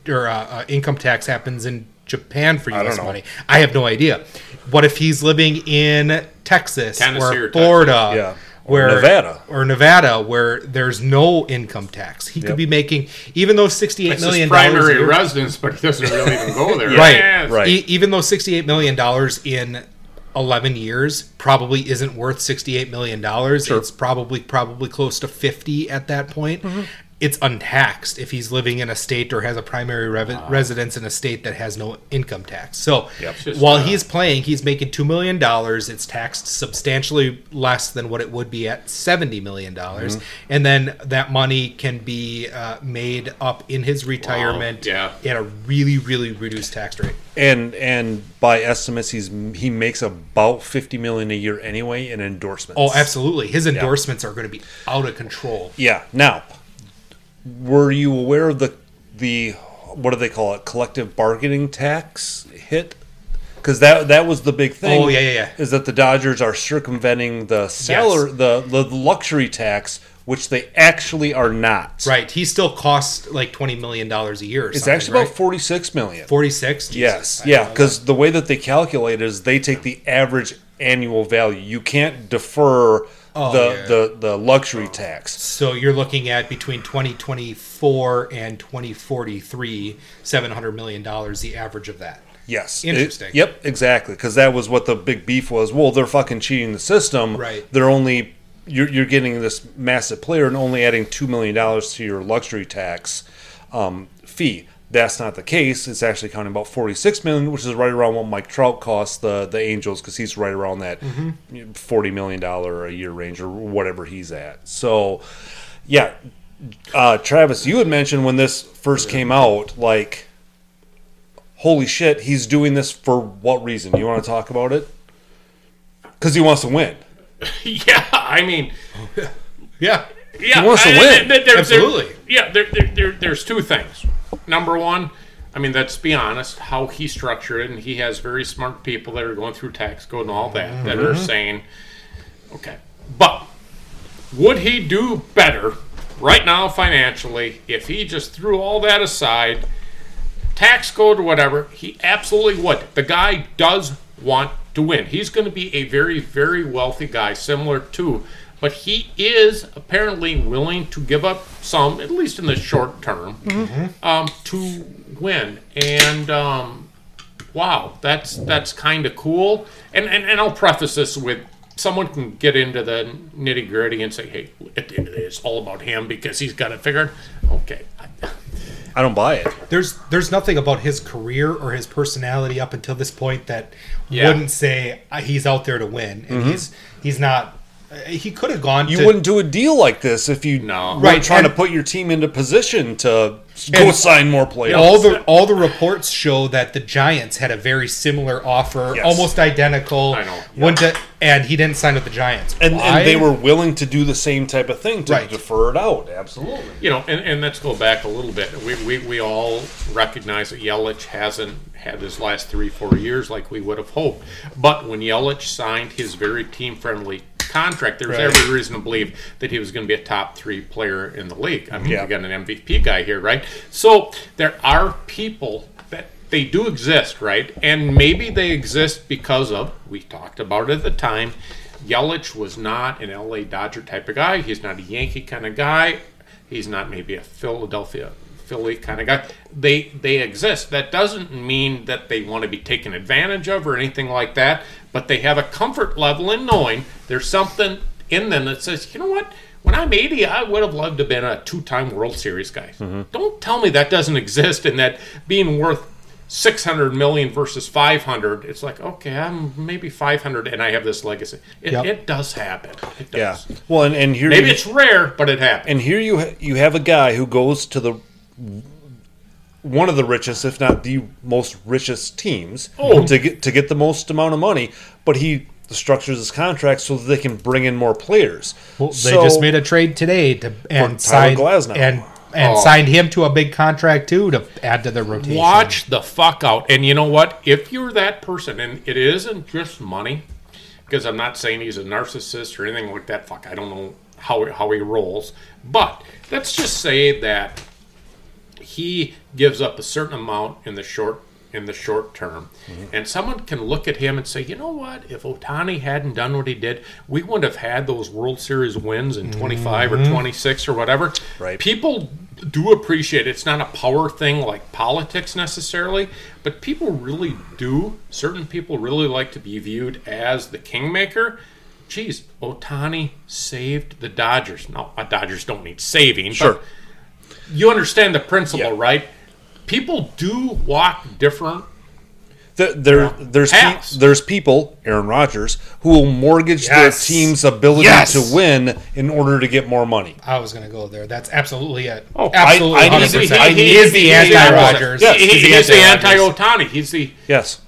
or 0.09 0.26
uh, 0.26 0.35
uh, 0.35 0.64
income 0.68 0.99
tax 0.99 1.26
happens 1.26 1.64
in 1.64 1.87
Japan 2.07 2.59
for 2.59 2.70
U.S. 2.70 2.97
know. 2.97 3.05
money? 3.05 3.24
I 3.49 3.61
have 3.61 3.72
no 3.72 3.87
idea. 3.87 4.24
What 4.70 4.85
if 4.85 4.99
he's 4.99 5.22
living 5.22 5.66
in 5.66 6.26
Texas 6.45 6.99
Tennessee 6.99 7.24
or 7.24 7.45
or 7.45 7.49
Texas. 7.49 7.62
Florida? 7.62 8.37
Yeah. 8.64 8.70
Or 8.70 8.72
Where, 8.72 8.94
Nevada. 8.94 9.42
or 9.48 9.64
Nevada, 9.64 10.20
where 10.22 10.60
there's 10.60 11.00
no 11.00 11.46
income 11.48 11.88
tax, 11.88 12.28
he 12.28 12.40
Yep. 12.40 12.46
could 12.46 12.56
be 12.56 12.66
making 12.66 13.08
even 13.34 13.56
though 13.56 13.68
sixty-eight 13.68 14.12
It's 14.12 14.22
million 14.22 14.48
his 14.48 14.50
dollars. 14.50 14.72
primary 14.72 15.02
a 15.02 15.06
residence, 15.06 15.56
but 15.56 15.74
he 15.74 15.80
doesn't 15.86 16.08
really 16.08 16.32
even 16.34 16.54
go 16.54 16.78
there. 16.78 16.90
Right, 16.96 17.16
Yes. 17.16 17.50
right. 17.50 17.66
E- 17.68 17.84
even 17.88 18.10
though 18.10 18.20
sixty-eight 18.20 18.66
million 18.66 18.94
dollars 18.94 19.40
in 19.44 19.82
eleven 20.34 20.76
years 20.76 21.22
probably 21.38 21.90
isn't 21.90 22.14
worth 22.14 22.40
sixty-eight 22.40 22.90
million 22.90 23.20
dollars. 23.20 23.68
It's 23.70 23.90
probably 23.90 24.40
probably 24.40 24.88
close 24.88 25.18
to 25.20 25.28
fifty 25.28 25.90
at 25.90 26.06
that 26.08 26.28
point. 26.28 26.62
Mm-hmm. 26.62 26.82
It's 27.23 27.39
untaxed 27.41 28.18
if 28.18 28.33
he's 28.33 28.51
living 28.51 28.81
in 28.81 28.91
a 28.91 28.97
state 28.97 29.33
or 29.33 29.43
has 29.43 29.57
a 29.57 29.62
primary 29.62 30.09
rev- 30.09 30.51
residence 30.51 30.97
in 30.97 31.05
a 31.05 31.11
state 31.11 31.45
that 31.45 31.55
has 31.55 31.77
no 31.77 31.99
income 32.11 32.45
tax. 32.45 32.79
So 32.79 33.09
Just, 33.20 33.61
while 33.61 33.77
uh, 33.77 33.85
he's 33.85 34.03
playing, 34.03 34.43
he's 34.43 34.64
making 34.64 34.91
two 34.91 35.05
million 35.05 35.39
dollars. 35.39 35.89
It's 35.89 36.05
taxed 36.05 36.49
substantially 36.49 37.43
less 37.53 37.91
than 37.93 38.09
what 38.09 38.20
it 38.20 38.31
would 38.33 38.51
be 38.51 38.68
at 38.68 38.91
seventy 38.91 39.41
million 39.41 39.73
dollars, 39.73 40.16
Mm-hmm. 40.16 40.53
and 40.53 40.66
then 40.66 40.97
that 41.05 41.31
money 41.31 41.70
can 41.70 41.99
be 41.99 42.49
uh, 42.51 42.79
made 42.83 43.33
up 43.41 43.62
in 43.70 43.85
his 43.85 44.05
retirement 44.05 44.85
yeah. 44.85 45.12
at 45.25 45.37
a 45.37 45.43
really 45.43 45.99
really 45.99 46.33
reduced 46.33 46.73
tax 46.73 46.99
rate. 46.99 47.14
and 47.37 47.75
and 47.77 48.23
by 48.41 48.61
estimates, 48.62 49.11
he's 49.11 49.29
he 49.55 49.70
makes 49.70 50.03
about 50.03 50.61
fifty 50.62 50.99
million 50.99 51.31
a 51.31 51.37
year 51.37 51.61
anyway 51.61 52.11
in 52.11 52.20
endorsements. 52.20 52.81
Oh, 52.81 52.91
absolutely. 52.93 53.47
His 53.47 53.64
endorsements 53.66 54.25
are 54.25 54.33
going 54.33 54.49
to 54.51 54.57
be 54.59 54.62
out 54.89 55.07
of 55.07 55.14
control. 55.14 55.70
Yeah. 55.77 56.03
Now, 56.12 56.43
were 57.45 57.90
you 57.90 58.14
aware 58.14 58.49
of 58.51 58.59
the 58.59 58.74
the 59.16 59.53
what 59.95 60.11
do 60.11 60.16
they 60.16 60.28
call 60.28 60.55
it? 60.55 60.64
Collective 60.64 61.14
bargaining 61.16 61.68
tax 61.68 62.47
hit? 62.53 62.95
Because 63.57 63.78
that 63.80 64.09
that 64.09 64.26
was 64.26 64.43
the 64.43 64.53
big 64.53 64.74
thing. 64.74 65.03
Oh, 65.03 65.09
yeah, 65.09 65.20
yeah, 65.20 65.32
yeah. 65.32 65.51
Is 65.59 65.70
that 65.70 65.84
the 65.84 65.93
Dodgers 65.93 66.40
are 66.43 66.55
circumventing 66.55 67.47
the 67.47 67.68
salary 67.68 68.32
the, 68.32 68.61
the 68.66 68.82
luxury 68.84 69.49
tax, 69.49 70.01
which 70.24 70.49
they 70.49 70.68
actually 70.74 71.32
are 71.32 71.53
not. 71.53 72.05
Right. 72.07 72.28
He 72.28 72.45
still 72.45 72.70
costs 72.74 73.30
like 73.30 73.53
$20 73.53 73.80
million 73.80 74.11
a 74.11 74.32
year. 74.38 74.66
Or 74.66 74.70
It's 74.70 74.88
actually 74.88 75.14
right? 75.14 75.22
about 75.22 75.36
forty 75.36 75.59
six 75.59 75.95
million. 75.95 76.26
46 76.26 76.95
Yes, 76.97 77.43
yeah, 77.45 77.68
because 77.68 78.05
the 78.05 78.14
way 78.14 78.30
that 78.30 78.47
they 78.47 78.57
calculate 78.57 79.22
is 79.22 79.43
they 79.43 79.61
take 79.61 79.82
the 79.82 80.01
average 80.09 80.55
annual 80.80 81.24
value. 81.24 81.61
You 81.61 81.80
can't 81.80 82.28
defer 82.28 83.07
Oh, 83.35 83.53
the, 83.53 83.74
yeah. 83.74 83.87
the 83.87 84.16
the 84.18 84.37
luxury 84.37 84.89
tax. 84.89 85.41
So 85.41 85.72
you're 85.72 85.95
looking 85.95 86.28
at 86.28 86.49
between 86.49 86.83
2024 86.83 88.28
and 88.33 88.59
2043, 88.59 89.97
$700 90.22 90.74
million, 90.74 91.03
the 91.03 91.57
average 91.57 91.89
of 91.89 91.99
that. 91.99 92.20
Yes. 92.47 92.85
Interesting. 92.85 93.28
It- 93.28 93.35
yep, 93.35 93.61
exactly. 93.64 94.14
Because 94.14 94.35
that 94.35 94.53
was 94.53 94.68
what 94.68 94.87
the 94.87 94.95
big 94.95 95.24
beef 95.24 95.51
was. 95.51 95.72
Well, 95.72 95.93
they're 95.93 96.07
fucking 96.07 96.41
cheating 96.41 96.72
the 96.72 96.78
system. 96.78 97.37
Right. 97.37 97.64
They're 97.72 97.89
only 97.89 98.35
you're, 98.66 98.89
you're 98.89 99.07
getting 99.07 99.41
this 99.41 99.66
massive 99.76 100.22
player 100.22 100.47
and 100.47 100.57
only 100.57 100.85
adding 100.85 101.07
two 101.07 101.26
million 101.26 101.55
dollars 101.55 101.95
to 101.95 102.05
your 102.05 102.22
luxury 102.22 102.66
tax 102.66 103.24
um, 103.72 104.09
fee. 104.24 104.68
That's 104.93 105.18
not 105.18 105.34
the 105.34 105.43
case. 105.43 105.88
It's 105.88 106.03
actually 106.03 106.28
counting 106.28 106.53
about 106.53 106.68
forty 106.68 106.95
six 106.95 107.24
million, 107.24 107.51
which 107.51 107.64
is 107.66 107.74
right 107.74 107.90
around 107.90 108.14
what 108.14 108.26
Mike 108.28 108.47
Trout 108.47 108.80
costs 108.80 109.16
the 109.16 109.47
the 109.51 109.59
Angels 109.61 110.01
because 110.01 110.16
he's 110.18 110.36
right 110.36 110.53
around 110.53 110.78
that 110.80 111.01
Mm-hmm. 111.01 111.72
forty 111.72 112.11
million 112.11 112.38
dollar 112.40 112.86
a 112.86 112.93
year 112.93 113.11
range 113.11 113.40
or 113.40 113.49
whatever 113.49 114.05
he's 114.05 114.30
at. 114.30 114.68
So, 114.68 115.22
yeah, 115.86 116.12
uh, 116.95 117.16
Travis, 117.18 117.66
you 117.66 117.78
had 117.78 117.86
mentioned 117.88 118.24
when 118.24 118.36
this 118.36 118.61
first 118.62 119.09
came 119.09 119.32
out, 119.32 119.76
like 119.78 120.26
holy 121.57 121.86
shit, 121.86 122.20
he's 122.22 122.47
doing 122.47 122.74
this 122.74 122.90
for 122.90 123.20
what 123.20 123.62
reason? 123.64 123.97
You 123.97 124.07
want 124.07 124.22
to 124.22 124.28
talk 124.28 124.51
about 124.51 124.72
it? 124.72 124.88
Because 126.03 126.34
he 126.34 126.40
wants 126.40 126.62
to 126.62 126.68
win. 126.68 126.97
Yeah, 127.64 128.05
I 128.12 128.43
mean, 128.43 128.72
Yeah. 129.16 129.28
yeah, 129.80 130.07
He 130.38 130.66
wants 130.66 130.82
to 130.84 130.90
I- 130.90 130.99
win. 130.99 131.28
there- 131.28 131.45
there- 131.45 131.59
Absolutely. 131.59 132.14
yeah, 132.28 132.51
there, 132.53 132.66
there, 132.70 132.90
there, 132.95 133.12
there's 133.12 133.45
two 133.45 133.61
things. 133.62 134.05
Number 134.47 134.78
one, 134.78 135.11
I 135.55 135.59
mean, 135.59 135.72
let's 135.72 135.97
be 135.97 136.14
honest, 136.14 136.59
how 136.59 136.86
he 136.86 137.07
structured 137.07 137.61
it, 137.61 137.70
and 137.70 137.80
he 137.80 137.97
has 137.97 138.20
very 138.20 138.45
smart 138.45 138.82
people 138.82 139.14
that 139.14 139.24
are 139.24 139.34
going 139.34 139.55
through 139.55 139.72
tax 139.72 140.07
code 140.07 140.22
and 140.22 140.30
all 140.30 140.51
that 140.51 140.84
that 140.84 140.99
are 140.99 141.12
mm-hmm. 141.12 141.24
saying, 141.24 141.62
okay, 142.55 142.78
but 143.18 143.47
would 144.36 144.61
he 144.61 144.86
do 144.86 145.22
better 145.34 145.74
right 146.18 146.45
now 146.47 146.68
financially 146.68 147.61
if 147.68 147.88
he 147.88 148.05
just 148.05 148.32
threw 148.32 148.61
all 148.61 148.80
that 148.80 149.03
aside, 149.03 149.66
tax 150.55 150.90
code 150.90 151.20
or 151.20 151.22
whatever? 151.22 151.64
He 151.72 151.99
absolutely 152.03 152.62
would. 152.62 152.80
The 152.95 153.03
guy 153.03 153.47
does 153.57 153.97
want 154.20 154.53
to 154.74 154.82
win. 154.82 155.07
He's 155.07 155.28
going 155.28 155.45
to 155.45 155.51
be 155.51 155.74
a 155.74 155.84
very, 155.84 156.18
very 156.18 156.64
wealthy 156.64 157.07
guy, 157.07 157.34
similar 157.34 157.80
to, 157.80 158.24
but 158.62 158.72
he 158.72 159.10
is 159.18 159.64
apparently 159.74 160.40
willing 160.40 160.86
to 160.86 161.00
give 161.00 161.24
up 161.24 161.44
some, 161.60 162.00
at 162.00 162.12
least 162.12 162.38
in 162.38 162.46
the 162.46 162.54
short 162.54 163.02
term, 163.02 163.36
um, 164.04 164.28
to 164.44 164.84
win. 165.20 165.58
And 165.76 166.30
um, 166.30 166.88
wow, 167.52 167.98
that's 168.00 168.36
that's 168.36 168.72
kind 168.72 169.04
of 169.04 169.16
cool. 169.16 169.66
And, 169.92 170.06
and 170.06 170.24
and 170.24 170.40
I'll 170.40 170.52
preface 170.52 170.94
this 170.94 171.16
with 171.16 171.40
someone 171.74 172.06
can 172.06 172.36
get 172.36 172.54
into 172.54 172.84
the 172.84 173.16
nitty 173.36 173.68
gritty 173.68 174.00
and 174.00 174.14
say, 174.14 174.28
"Hey, 174.28 174.50
at 174.76 174.88
the 174.88 174.96
end 174.98 175.08
of 175.08 175.14
the 175.14 175.20
day, 175.20 175.26
it's 175.26 175.40
all 175.40 175.60
about 175.60 175.82
him 175.82 176.06
because 176.06 176.38
he's 176.38 176.52
got 176.52 176.70
it 176.70 176.80
figured." 176.80 177.10
Okay, 177.50 177.82
I 178.94 179.02
don't 179.02 179.14
buy 179.14 179.34
it. 179.36 179.48
There's 179.70 179.98
there's 180.10 180.30
nothing 180.30 180.56
about 180.56 180.80
his 180.80 181.00
career 181.00 181.52
or 181.52 181.72
his 181.72 181.88
personality 181.88 182.60
up 182.60 182.72
until 182.72 182.94
this 182.94 183.10
point 183.10 183.46
that 183.46 183.72
Yeah. 184.08 184.28
wouldn't 184.28 184.52
say 184.52 185.00
he's 185.20 185.46
out 185.46 185.64
there 185.64 185.78
to 185.78 185.86
win, 185.86 186.26
and 186.28 186.44
he's 186.44 186.72
he's 187.02 187.18
not. 187.18 187.58
Uh, 187.93 187.97
He 188.09 188.30
could 188.30 188.51
have 188.51 188.62
gone. 188.62 188.88
You 188.88 188.99
to, 188.99 189.07
wouldn't 189.07 189.24
do 189.24 189.38
a 189.38 189.43
deal 189.43 189.76
like 189.78 190.01
this 190.01 190.28
if 190.28 190.45
you 190.45 190.59
No. 190.61 190.93
weren't 190.93 191.03
Right, 191.05 191.22
trying 191.22 191.45
and- 191.45 191.49
to 191.49 191.55
put 191.55 191.70
your 191.70 191.82
team 191.82 192.11
into 192.11 192.28
position 192.28 192.97
to 192.97 193.36
go 193.70 193.90
sign 193.93 194.30
more 194.30 194.47
players. 194.47 194.76
All 194.76 194.99
the 194.99 195.20
all 195.24 195.45
the 195.47 195.55
reports 195.55 196.09
show 196.11 196.49
that 196.49 196.72
the 196.72 196.80
Giants 196.80 197.36
had 197.36 197.51
a 197.51 197.57
very 197.57 197.86
similar 197.86 198.45
offer, 198.45 198.95
Yes. 198.97 199.05
almost 199.05 199.38
identical. 199.38 200.14
I 200.14 200.24
know. 200.24 200.38
Went 200.57 200.78
to, 200.78 200.97
and 201.20 201.45
he 201.45 201.57
didn't 201.57 201.76
sign 201.76 201.95
with 201.95 202.05
the 202.05 202.11
Giants. 202.11 202.57
and, 202.61 202.74
and 202.74 203.07
they 203.07 203.14
were 203.16 203.30
willing 203.32 203.74
to 203.76 203.86
do 203.86 204.05
the 204.05 204.14
same 204.14 204.47
type 204.47 204.70
of 204.70 204.80
thing 204.80 205.05
to 205.05 205.12
Right. 205.12 205.28
defer 205.30 205.70
it 205.70 205.76
out. 205.76 206.09
Absolutely. 206.09 206.64
you 206.80 206.88
know, 206.90 207.05
and, 207.07 207.20
and 207.20 207.40
let's 207.43 207.59
go 207.59 207.74
back 207.76 208.05
a 208.05 208.09
little 208.09 208.32
bit. 208.32 208.51
We, 208.64 208.74
we, 208.84 208.99
we 209.07 209.20
all 209.20 209.61
recognize 209.93 210.51
that 210.51 210.61
Yelich 210.62 211.05
hasn't 211.05 211.55
had 211.74 212.01
his 212.01 212.18
last 212.20 212.49
three, 212.49 212.68
four 212.68 212.97
years 212.97 213.28
like 213.28 213.51
we 213.51 213.61
would 213.61 213.76
have 213.76 213.90
hoped. 213.90 214.24
But 214.57 214.88
when 214.88 215.01
Yelich 215.01 215.43
signed 215.43 215.93
his 215.93 216.14
very 216.14 216.45
team 216.45 216.74
friendly 216.76 217.22
contract, 217.53 217.98
there 217.98 218.09
was 218.09 218.18
Right. 218.18 218.24
every 218.34 218.53
reason 218.53 218.74
to 218.74 218.80
believe 218.80 219.14
that 219.40 219.50
he 219.50 219.59
was 219.59 219.70
going 219.72 219.86
to 219.86 219.88
be 219.96 220.00
a 220.00 220.05
top 220.05 220.36
three 220.36 220.61
player 220.61 221.07
in 221.09 221.28
the 221.28 221.34
league. 221.34 221.68
I 221.70 221.78
mean, 221.78 221.92
Yeah. 221.92 222.03
we 222.03 222.09
got 222.09 222.24
an 222.24 222.32
MVP 222.32 222.78
guy 222.78 223.03
here, 223.03 223.20
right? 223.20 223.44
So 223.70 224.11
there 224.36 224.55
are 224.64 224.96
people 225.07 225.68
that 225.90 226.07
they 226.30 226.44
do 226.44 226.66
exist, 226.66 227.20
right? 227.20 227.53
And 227.62 227.94
maybe 227.94 228.30
they 228.30 228.50
exist 228.53 229.07
because 229.09 229.53
of, 229.53 229.72
we 229.88 230.00
talked 230.00 230.40
about 230.40 230.70
it 230.70 230.74
at 230.74 230.82
the 230.82 230.90
time, 230.90 231.34
Yelich 231.86 232.34
was 232.34 232.57
not 232.57 233.03
an 233.03 233.11
LA 233.11 233.42
Dodger 233.44 233.82
type 233.82 234.09
of 234.09 234.14
guy. 234.14 234.40
He's 234.40 234.62
not 234.62 234.78
a 234.78 234.82
Yankee 234.82 235.20
kind 235.22 235.44
of 235.44 235.57
guy. 235.57 235.98
He's 236.48 236.68
not 236.68 236.88
maybe 236.90 237.14
a 237.16 237.20
Philadelphia 237.20 238.12
Philly 238.46 238.76
kind 238.76 239.00
of 239.00 239.07
guy. 239.07 239.24
They 239.55 239.90
they 240.00 240.18
exist. 240.18 240.70
That 240.70 240.92
doesn't 240.92 241.32
mean 241.32 241.86
that 241.86 242.09
they 242.09 242.20
want 242.22 242.42
to 242.42 242.48
be 242.48 242.59
taken 242.59 242.92
advantage 242.92 243.48
of 243.48 243.66
or 243.66 243.76
anything 243.76 244.09
like 244.11 244.34
that. 244.34 244.62
But 244.93 245.09
they 245.09 245.18
have 245.18 245.38
a 245.38 245.43
comfort 245.43 245.97
level 245.99 246.30
in 246.30 246.45
knowing 246.47 246.84
there's 247.09 247.28
something 247.28 247.78
in 248.11 248.28
them 248.30 248.45
that 248.45 248.62
says, 248.62 248.93
you 248.93 249.01
know 249.01 249.07
what? 249.07 249.32
When 249.62 249.74
I'm 249.74 249.93
80, 249.93 250.26
I 250.26 250.43
would 250.43 250.62
have 250.62 250.74
loved 250.74 250.99
to 250.99 251.05
have 251.05 251.09
been 251.09 251.24
a 251.24 251.40
two-time 251.45 251.90
World 251.95 252.16
Series 252.16 252.51
guy. 252.51 252.72
Mm-hmm. 252.78 253.03
Don't 253.12 253.40
tell 253.40 253.61
me 253.61 253.70
that 253.70 253.90
doesn't 253.90 254.16
exist 254.16 254.66
and 254.66 254.78
that 254.78 254.99
being 255.28 255.59
worth 255.59 255.86
600 256.28 256.95
million 256.95 257.28
versus 257.28 257.68
500 257.68 258.47
it's 258.47 258.62
like 258.62 258.80
okay 258.80 259.18
i'm 259.18 259.53
maybe 259.55 259.90
500 259.90 260.49
and 260.49 260.62
i 260.62 260.70
have 260.70 260.82
this 260.82 261.05
legacy 261.05 261.38
it, 261.61 261.72
Yep. 261.72 261.84
it 261.84 262.07
does 262.07 262.32
happen 262.32 262.70
it 262.99 263.09
Yeah. 263.12 263.32
does 263.32 263.47
Well, 263.68 263.82
and, 263.82 263.95
and 263.95 264.16
here 264.16 264.30
maybe 264.30 264.47
you, 264.47 264.53
it's 264.55 264.66
rare 264.66 265.09
but 265.09 265.28
it 265.28 265.40
happens 265.40 265.68
and 265.70 265.78
here 265.82 266.01
you 266.01 266.20
ha- 266.20 266.34
you 266.40 266.55
have 266.55 266.74
a 266.74 266.78
guy 266.80 267.16
who 267.16 267.26
goes 267.26 267.66
to 267.66 267.80
the 267.80 268.01
one 269.62 269.88
of 269.88 269.96
the 269.96 270.04
richest, 270.04 270.44
if 270.44 270.58
not 270.60 270.82
the 270.82 271.02
most 271.22 271.56
richest 271.64 272.18
teams, 272.18 272.68
Oh. 272.78 273.04
to 273.06 273.18
get 273.18 273.42
to 273.42 273.52
get 273.52 273.68
the 273.68 273.74
most 273.74 274.10
amount 274.10 274.34
of 274.34 274.40
money. 274.40 274.70
But 275.04 275.16
he 275.16 275.46
structures 275.70 276.18
his 276.18 276.30
contract 276.30 276.80
so 276.82 276.96
that 276.96 277.04
they 277.04 277.16
can 277.16 277.36
bring 277.36 277.64
in 277.64 277.76
more 277.76 277.94
players. 277.94 278.54
Well, 278.78 278.90
they 278.90 279.12
just 279.12 279.40
made 279.40 279.54
a 279.54 279.60
trade 279.62 279.96
today 279.96 280.34
to 280.34 280.52
and 280.70 281.00
signed 281.00 281.38
Glasnow. 281.38 281.76
and 281.76 282.02
and 282.34 282.56
Oh. 282.56 282.60
signed 282.64 282.88
him 282.88 283.08
to 283.10 283.24
a 283.24 283.30
big 283.30 283.52
contract 283.52 284.08
too 284.08 284.30
to 284.30 284.44
add 284.62 284.82
to 284.84 284.90
the 284.90 285.02
rotation. 285.02 285.34
watch 285.36 285.84
the 285.86 286.00
fuck 286.00 286.42
out 286.42 286.64
and 286.70 286.82
you 286.84 286.94
know 286.94 287.04
what 287.04 287.38
if 287.44 287.70
you're 287.70 287.92
that 287.92 288.22
person 288.22 288.58
and 288.58 288.80
it 288.86 288.96
isn't 288.96 289.46
just 289.48 289.82
money 289.82 290.22
because 290.86 291.04
i'm 291.04 291.16
not 291.18 291.36
saying 291.36 291.60
he's 291.60 291.76
a 291.76 291.84
narcissist 291.84 292.58
or 292.58 292.64
anything 292.64 292.90
like 292.90 293.04
that 293.04 293.26
fuck 293.28 293.46
i 293.50 293.54
don't 293.54 293.68
know 293.68 293.92
how, 294.16 294.50
how 294.50 294.70
he 294.70 294.80
rolls 294.80 295.34
but 295.62 296.02
let's 296.30 296.56
just 296.56 296.78
say 296.78 297.20
that 297.20 297.60
he 298.62 299.14
gives 299.36 299.60
up 299.60 299.78
a 299.78 299.82
certain 299.82 300.18
amount 300.18 300.58
in 300.66 300.74
the 300.74 300.82
short 300.82 301.22
in 301.52 301.66
the 301.66 301.72
short 301.74 302.14
term. 302.14 302.48
And 302.94 303.06
someone 303.06 303.40
can 303.40 303.60
look 303.64 303.86
at 303.86 303.98
him 303.98 304.16
and 304.16 304.26
say, 304.26 304.40
you 304.40 304.56
know 304.56 304.70
what? 304.72 305.02
If 305.10 305.24
Ohtani 305.24 305.80
hadn't 305.80 306.14
done 306.14 306.34
what 306.34 306.46
he 306.46 306.54
did, 306.54 306.82
we 307.06 307.22
wouldn't 307.22 307.44
have 307.44 307.56
had 307.56 307.86
those 307.86 308.08
World 308.08 308.40
Series 308.40 308.78
wins 308.78 309.18
in 309.18 309.30
25 309.32 309.92
or 309.92 310.02
26 310.02 310.66
or 310.66 310.72
whatever. 310.72 311.12
Right. 311.38 311.58
People 311.58 312.08
do 312.50 312.72
appreciate 312.72 313.26
it. 313.26 313.30
It's 313.32 313.44
not 313.44 313.60
a 313.60 313.66
power 313.66 314.08
thing 314.08 314.40
like 314.40 314.72
politics 314.72 315.36
necessarily, 315.36 316.08
but 316.42 316.62
people 316.62 316.90
really 316.90 317.34
do. 317.58 317.98
Certain 318.08 318.46
people 318.46 318.78
really 318.78 319.06
like 319.06 319.30
to 319.32 319.38
be 319.38 319.58
viewed 319.58 320.00
as 320.08 320.48
the 320.52 320.58
kingmaker. 320.58 321.38
Geez, 321.86 322.22
Ohtani 322.40 323.10
saved 323.26 324.00
the 324.00 324.08
Dodgers. 324.08 324.70
Now, 324.70 324.92
uh, 324.96 325.02
Dodgers 325.04 325.44
don't 325.44 325.62
need 325.64 325.82
saving, 325.82 326.32
Sure. 326.32 326.54
but 326.54 326.62
you 327.53 327.70
understand 327.70 328.14
the 328.14 328.20
principle, 328.20 328.66
Yeah. 328.66 328.74
right? 328.76 329.05
People 329.66 330.12
do 330.16 330.59
walk 330.66 331.07
different. 331.18 331.64
Th- 332.57 332.74
there, 332.76 333.09
there's 333.18 333.50
pe- 333.50 333.78
there's 333.96 334.20
people, 334.20 334.76
Aaron 334.84 335.07
Rodgers, 335.07 335.57
who 335.80 335.88
will 335.88 336.05
mortgage 336.07 336.64
Yes. 336.68 337.07
their 337.09 337.16
team's 337.16 337.44
ability 337.44 337.84
Yes. 337.84 338.12
to 338.12 338.34
win 338.34 338.78
in 338.94 339.09
order 339.09 339.40
to 339.40 339.48
get 339.48 339.68
more 339.68 339.86
money. 339.86 340.16
I 340.26 340.38
was 340.38 340.53
going 340.53 340.66
to 340.66 340.70
go 340.70 340.86
there. 340.86 341.07
That's 341.07 341.30
absolutely 341.32 341.86
it. 341.86 342.07
Oh, 342.14 342.30
absolutely, 342.34 342.78
I- 342.78 342.82
I 342.82 342.84
need 342.84 342.92
hundred 342.92 343.09
to- 343.12 343.18
percent. 343.20 343.40
I 343.40 343.48
He 343.50 343.55
need 343.55 343.76
is 343.76 343.92
the 343.92 344.12
anti-Rodgers. 344.12 345.00
Yes. 345.00 345.16
He- 345.18 345.28
He's 345.28 345.42
he's, 345.46 345.66
the 345.68 345.74
anti-Rodgers. 345.74 346.38
anti-Ohtani. 346.40 346.68
He's 346.68 346.90
the 346.90 347.11
Yes. 347.26 347.61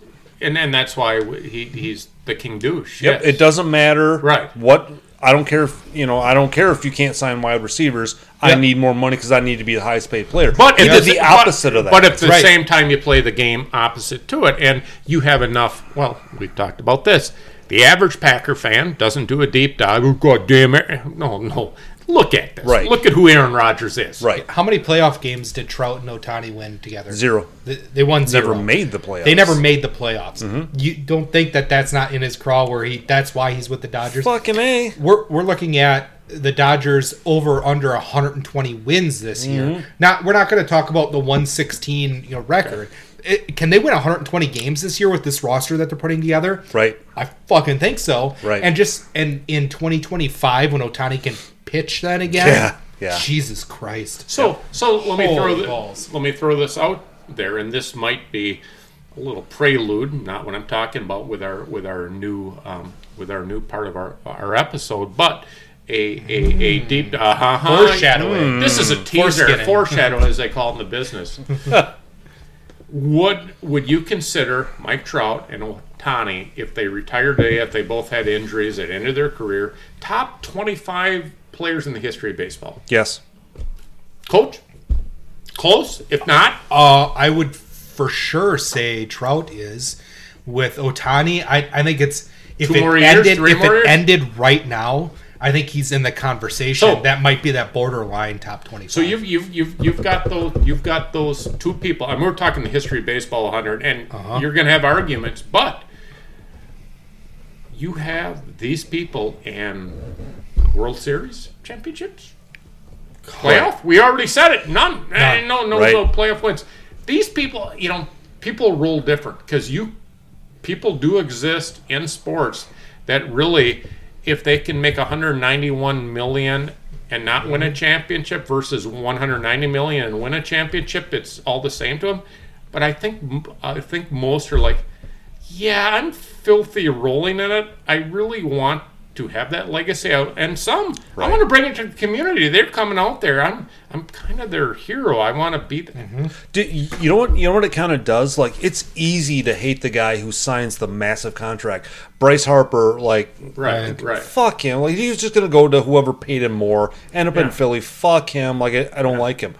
and 0.42 0.58
and 0.58 0.74
that's 0.74 0.96
why 0.98 1.22
he 1.24 1.64
he's 1.64 2.08
the 2.26 2.34
king 2.34 2.58
douche. 2.58 3.00
Yep. 3.00 3.22
yes. 3.22 3.34
It 3.34 3.38
doesn't 3.38 3.70
matter. 3.70 4.18
Right. 4.18 4.54
What 4.54 4.90
I 5.24 5.32
don't 5.32 5.46
care 5.46 5.64
if 5.64 5.82
you 5.94 6.06
know. 6.06 6.18
I 6.20 6.34
don't 6.34 6.52
care 6.52 6.70
if 6.70 6.84
you 6.84 6.90
can't 6.90 7.16
sign 7.16 7.40
wide 7.42 7.62
receivers. 7.62 8.14
I 8.42 8.54
need 8.56 8.76
more 8.76 8.94
money 8.94 9.16
because 9.16 9.32
I 9.32 9.40
need 9.40 9.56
to 9.56 9.64
be 9.64 9.74
the 9.74 9.80
highest 9.80 10.10
paid 10.10 10.28
player. 10.28 10.52
But 10.52 10.78
he 10.78 10.86
at 10.88 10.92
did 10.92 11.04
the- 11.04 11.12
the 11.14 11.20
opposite 11.20 11.74
of 11.74 11.84
that. 11.84 11.90
But 11.90 12.04
at 12.04 12.18
the 12.18 12.28
Right. 12.28 12.42
same 12.42 12.64
time, 12.66 12.90
you 12.90 12.98
play 12.98 13.22
the 13.22 13.30
game 13.32 13.68
opposite 13.72 14.28
to 14.28 14.44
it, 14.44 14.56
and 14.60 14.82
you 15.06 15.20
have 15.20 15.40
enough. 15.40 15.82
Well, 15.96 16.18
we've 16.38 16.54
talked 16.54 16.78
about 16.78 17.04
this. 17.04 17.32
The 17.68 17.82
average 17.82 18.20
Packer 18.20 18.54
fan 18.54 18.94
doesn't 18.98 19.24
do 19.24 19.40
a 19.40 19.46
deep 19.46 19.78
dive. 19.78 20.04
Oh, 20.04 20.12
God 20.12 20.46
damn 20.46 20.74
it! 20.74 21.00
No, 21.16 21.38
no. 21.38 21.72
Look 22.06 22.34
at 22.34 22.56
this. 22.56 22.64
Right. 22.64 22.88
Look 22.88 23.06
at 23.06 23.12
who 23.12 23.28
Aaron 23.28 23.52
Rodgers 23.52 23.98
is. 23.98 24.22
right. 24.22 24.48
How 24.50 24.62
many 24.62 24.78
playoff 24.78 25.20
games 25.20 25.52
did 25.52 25.68
Trout 25.68 26.00
and 26.00 26.08
Ohtani 26.08 26.54
win 26.54 26.78
together? 26.80 27.12
Zero. 27.12 27.46
They, 27.64 27.76
they 27.76 28.02
won 28.02 28.26
zero. 28.26 28.48
Never 28.48 28.62
made 28.62 28.92
the 28.92 28.98
playoffs. 28.98 29.24
They 29.24 29.34
never 29.34 29.54
made 29.54 29.82
the 29.82 29.88
playoffs. 29.88 30.42
Mm-hmm. 30.42 30.78
You 30.78 30.94
don't 30.96 31.30
think 31.32 31.52
that 31.52 31.68
that's 31.68 31.92
not 31.92 32.12
in 32.12 32.22
his 32.22 32.36
crawl 32.36 32.70
where 32.70 32.84
he? 32.84 32.98
That's 32.98 33.34
why 33.34 33.52
he's 33.52 33.68
with 33.68 33.82
the 33.82 33.88
Dodgers. 33.88 34.24
Fucking 34.24 34.56
a. 34.56 34.92
We're 34.98 35.26
we're 35.28 35.42
looking 35.42 35.78
at 35.78 36.10
the 36.28 36.52
Dodgers 36.52 37.20
over 37.24 37.64
under 37.64 37.90
120 37.90 38.74
wins 38.74 39.20
this 39.20 39.46
year. 39.46 39.64
Mm-hmm. 39.64 39.84
Not 39.98 40.24
we're 40.24 40.32
not 40.32 40.48
going 40.48 40.62
to 40.62 40.68
talk 40.68 40.90
about 40.90 41.12
the 41.12 41.18
116 41.18 42.24
you 42.24 42.30
know 42.30 42.40
record. 42.40 42.88
It, 43.24 43.56
can 43.56 43.70
they 43.70 43.78
win 43.78 43.94
120 43.94 44.46
games 44.48 44.82
this 44.82 45.00
year 45.00 45.08
with 45.08 45.24
this 45.24 45.42
roster 45.42 45.78
that 45.78 45.88
they're 45.88 45.98
putting 45.98 46.20
together? 46.20 46.62
Right. 46.74 46.98
I 47.16 47.24
fucking 47.24 47.78
think 47.78 47.98
so. 47.98 48.36
Right. 48.42 48.62
And 48.62 48.76
just 48.76 49.06
and 49.14 49.42
in 49.48 49.70
2025 49.70 50.72
when 50.72 50.82
Ohtani 50.82 51.22
can 51.22 51.34
pitch 51.74 52.02
that 52.02 52.20
again. 52.20 52.46
Yeah, 52.46 52.76
yeah. 53.00 53.18
Jesus 53.18 53.64
Christ. 53.64 54.30
So, 54.30 54.60
so 54.70 54.98
let 54.98 55.18
me 55.18 55.26
throw 55.26 55.48
Holy 55.48 55.54
this, 55.56 55.66
balls. 55.66 56.12
let 56.12 56.22
me 56.22 56.30
throw 56.30 56.56
this 56.56 56.78
out 56.78 57.04
there, 57.28 57.58
and 57.58 57.72
this 57.72 57.96
might 57.96 58.30
be 58.30 58.60
a 59.16 59.20
little 59.20 59.42
prelude, 59.42 60.12
not 60.12 60.46
what 60.46 60.54
I'm 60.54 60.66
talking 60.66 61.02
about 61.02 61.26
with 61.26 61.42
our 61.42 61.64
with 61.64 61.84
our 61.84 62.08
new 62.08 62.58
um, 62.64 62.92
with 63.16 63.30
our 63.30 63.44
new 63.44 63.60
part 63.60 63.88
of 63.88 63.96
our 63.96 64.16
our 64.24 64.54
episode, 64.54 65.16
but 65.16 65.44
a 65.88 66.20
a, 66.28 66.62
a 66.62 66.78
deep 66.80 67.12
uh, 67.12 67.16
uh, 67.16 67.76
Foreshadowing. 67.76 68.60
This 68.60 68.78
is 68.78 68.90
a 68.90 69.02
teaser, 69.02 69.46
Foreskinning. 69.46 69.64
foreshadow, 69.64 70.18
as 70.18 70.36
they 70.36 70.48
call 70.48 70.70
it 70.70 70.72
in 70.72 70.78
the 70.78 70.84
business. 70.84 71.40
would 72.88 73.54
would 73.60 73.90
you 73.90 74.00
consider 74.00 74.68
Mike 74.78 75.04
Trout 75.04 75.46
and 75.50 75.62
Ohtani 75.62 76.50
if 76.54 76.72
they 76.72 76.86
retired 76.86 77.38
today, 77.38 77.58
if 77.58 77.72
they 77.72 77.82
both 77.82 78.10
had 78.10 78.28
injuries 78.28 78.78
at 78.78 78.88
the 78.88 78.94
end 78.94 79.08
of 79.08 79.16
their 79.16 79.30
career, 79.30 79.74
top 80.00 80.40
25 80.42 81.32
players 81.54 81.86
in 81.86 81.92
the 81.94 82.00
history 82.00 82.30
of 82.32 82.36
baseball? 82.36 82.82
Yes. 82.88 83.20
Coach? 84.28 84.60
Close? 85.56 86.02
If 86.10 86.26
not, 86.26 86.54
Uh, 86.70 87.06
I 87.14 87.30
would 87.30 87.54
for 87.54 88.08
sure 88.08 88.58
say 88.58 89.06
Trout 89.06 89.50
is 89.52 90.00
with 90.46 90.76
Ohtani. 90.76 91.44
I, 91.46 91.68
I 91.72 91.82
think 91.82 92.00
it's 92.00 92.28
if 92.58 92.70
it 92.70 92.82
years, 92.82 93.02
ended 93.02 93.38
if 93.38 93.58
it 93.60 93.62
years? 93.62 93.84
ended 93.86 94.36
right 94.36 94.66
now. 94.66 95.12
I 95.40 95.52
think 95.52 95.68
he's 95.68 95.92
in 95.92 96.02
the 96.02 96.10
conversation. 96.12 96.88
So- 96.96 97.02
that 97.02 97.20
might 97.22 97.42
be 97.42 97.50
that 97.52 97.72
borderline 97.72 98.38
top 98.38 98.64
twenty. 98.64 98.88
so 98.88 99.00
you've 99.00 99.24
you've 99.24 99.54
you've 99.54 99.84
you've 99.84 100.02
got 100.02 100.24
those 100.28 100.52
you've 100.66 100.82
got 100.82 101.12
those 101.12 101.46
two 101.58 101.74
people. 101.74 102.06
I 102.06 102.14
mean, 102.14 102.22
we're 102.22 102.32
talking 102.34 102.62
the 102.62 102.68
history 102.70 103.00
of 103.00 103.06
baseball 103.06 103.44
100, 103.44 103.82
and 103.82 104.10
Uh-huh. 104.10 104.38
you're 104.40 104.52
going 104.52 104.66
to 104.66 104.72
have 104.72 104.84
arguments, 104.84 105.42
but 105.42 105.82
you 107.76 107.92
have 107.94 108.58
these 108.58 108.84
people 108.84 109.38
in 109.44 109.92
World 110.74 110.96
Series 110.98 111.50
championships, 111.62 112.32
playoff. 113.22 113.84
We 113.84 114.00
already 114.00 114.26
said 114.26 114.52
it. 114.52 114.68
None. 114.68 115.06
Eh, 115.12 115.46
no, 115.46 115.66
no, 115.66 115.80
Right. 115.80 115.92
no 115.92 116.06
playoff 116.06 116.42
wins. 116.42 116.64
These 117.06 117.28
people, 117.28 117.72
you 117.76 117.88
know, 117.88 118.08
people 118.40 118.76
roll 118.76 119.00
different 119.00 119.38
because 119.38 119.70
you 119.70 119.92
people 120.62 120.96
do 120.96 121.18
exist 121.18 121.80
in 121.88 122.08
sports 122.08 122.66
that 123.06 123.30
really 123.30 123.84
if 124.24 124.42
they 124.42 124.58
can 124.58 124.80
make 124.80 124.96
191 124.96 126.12
million 126.12 126.70
and 127.10 127.24
not 127.24 127.46
win 127.46 127.62
a 127.62 127.70
championship 127.70 128.46
versus 128.46 128.86
190 128.86 129.66
million 129.66 130.06
and 130.06 130.20
win 130.22 130.32
a 130.32 130.40
championship, 130.40 131.12
it's 131.12 131.40
all 131.40 131.60
the 131.60 131.68
same 131.70 131.98
to 131.98 132.06
them. 132.06 132.22
But 132.72 132.82
I 132.82 132.92
think 132.92 133.46
I 133.62 133.80
think 133.80 134.10
most 134.10 134.50
are 134.52 134.58
like, 134.58 134.78
yeah, 135.48 135.90
I'm 135.94 136.12
filthy 136.12 136.88
rolling 136.88 137.38
in 137.40 137.50
it. 137.50 137.68
I 137.86 137.96
really 137.96 138.42
want 138.42 138.82
to 139.14 139.28
have 139.28 139.50
that 139.50 139.70
legacy 139.70 140.12
out, 140.12 140.34
and 140.36 140.58
some 140.58 140.94
I 141.16 141.28
want 141.28 141.40
to 141.40 141.46
bring 141.46 141.64
it 141.64 141.76
to 141.76 141.86
the 141.86 141.94
community. 141.94 142.48
They're 142.48 142.66
coming 142.66 142.98
out 142.98 143.20
there. 143.20 143.42
I'm 143.42 143.68
I'm 143.90 144.04
kind 144.06 144.40
of 144.40 144.50
their 144.50 144.74
hero. 144.74 145.18
I 145.18 145.30
want 145.32 145.54
to 145.54 145.60
be. 145.60 145.82
th- 145.82 145.96
mm-hmm. 145.96 146.26
Do, 146.52 146.62
you 146.62 147.08
know 147.08 147.16
what? 147.16 147.36
You 147.36 147.44
know 147.48 147.54
what 147.54 147.64
it 147.64 147.72
kind 147.72 147.92
of 147.92 148.04
does. 148.04 148.36
Like 148.38 148.62
it's 148.62 148.90
easy 148.94 149.42
to 149.44 149.54
hate 149.54 149.82
the 149.82 149.90
guy 149.90 150.16
who 150.16 150.32
signs 150.32 150.78
the 150.78 150.88
massive 150.88 151.34
contract. 151.34 151.86
Bryce 152.18 152.44
Harper, 152.44 152.98
like, 153.00 153.34
Right, 153.54 154.00
right. 154.00 154.18
fuck 154.22 154.62
him. 154.64 154.80
Like 154.80 154.96
he's 154.96 155.16
just 155.16 155.34
gonna 155.34 155.48
go 155.48 155.68
to 155.68 155.82
whoever 155.82 156.12
paid 156.12 156.42
him 156.42 156.52
more. 156.52 156.92
End 157.12 157.28
up 157.28 157.36
in 157.36 157.50
Philly. 157.50 157.80
Fuck 157.80 158.30
him. 158.30 158.58
Like 158.58 158.74
I, 158.74 158.90
I 158.98 159.02
don't 159.02 159.18
like 159.18 159.40
him. 159.40 159.54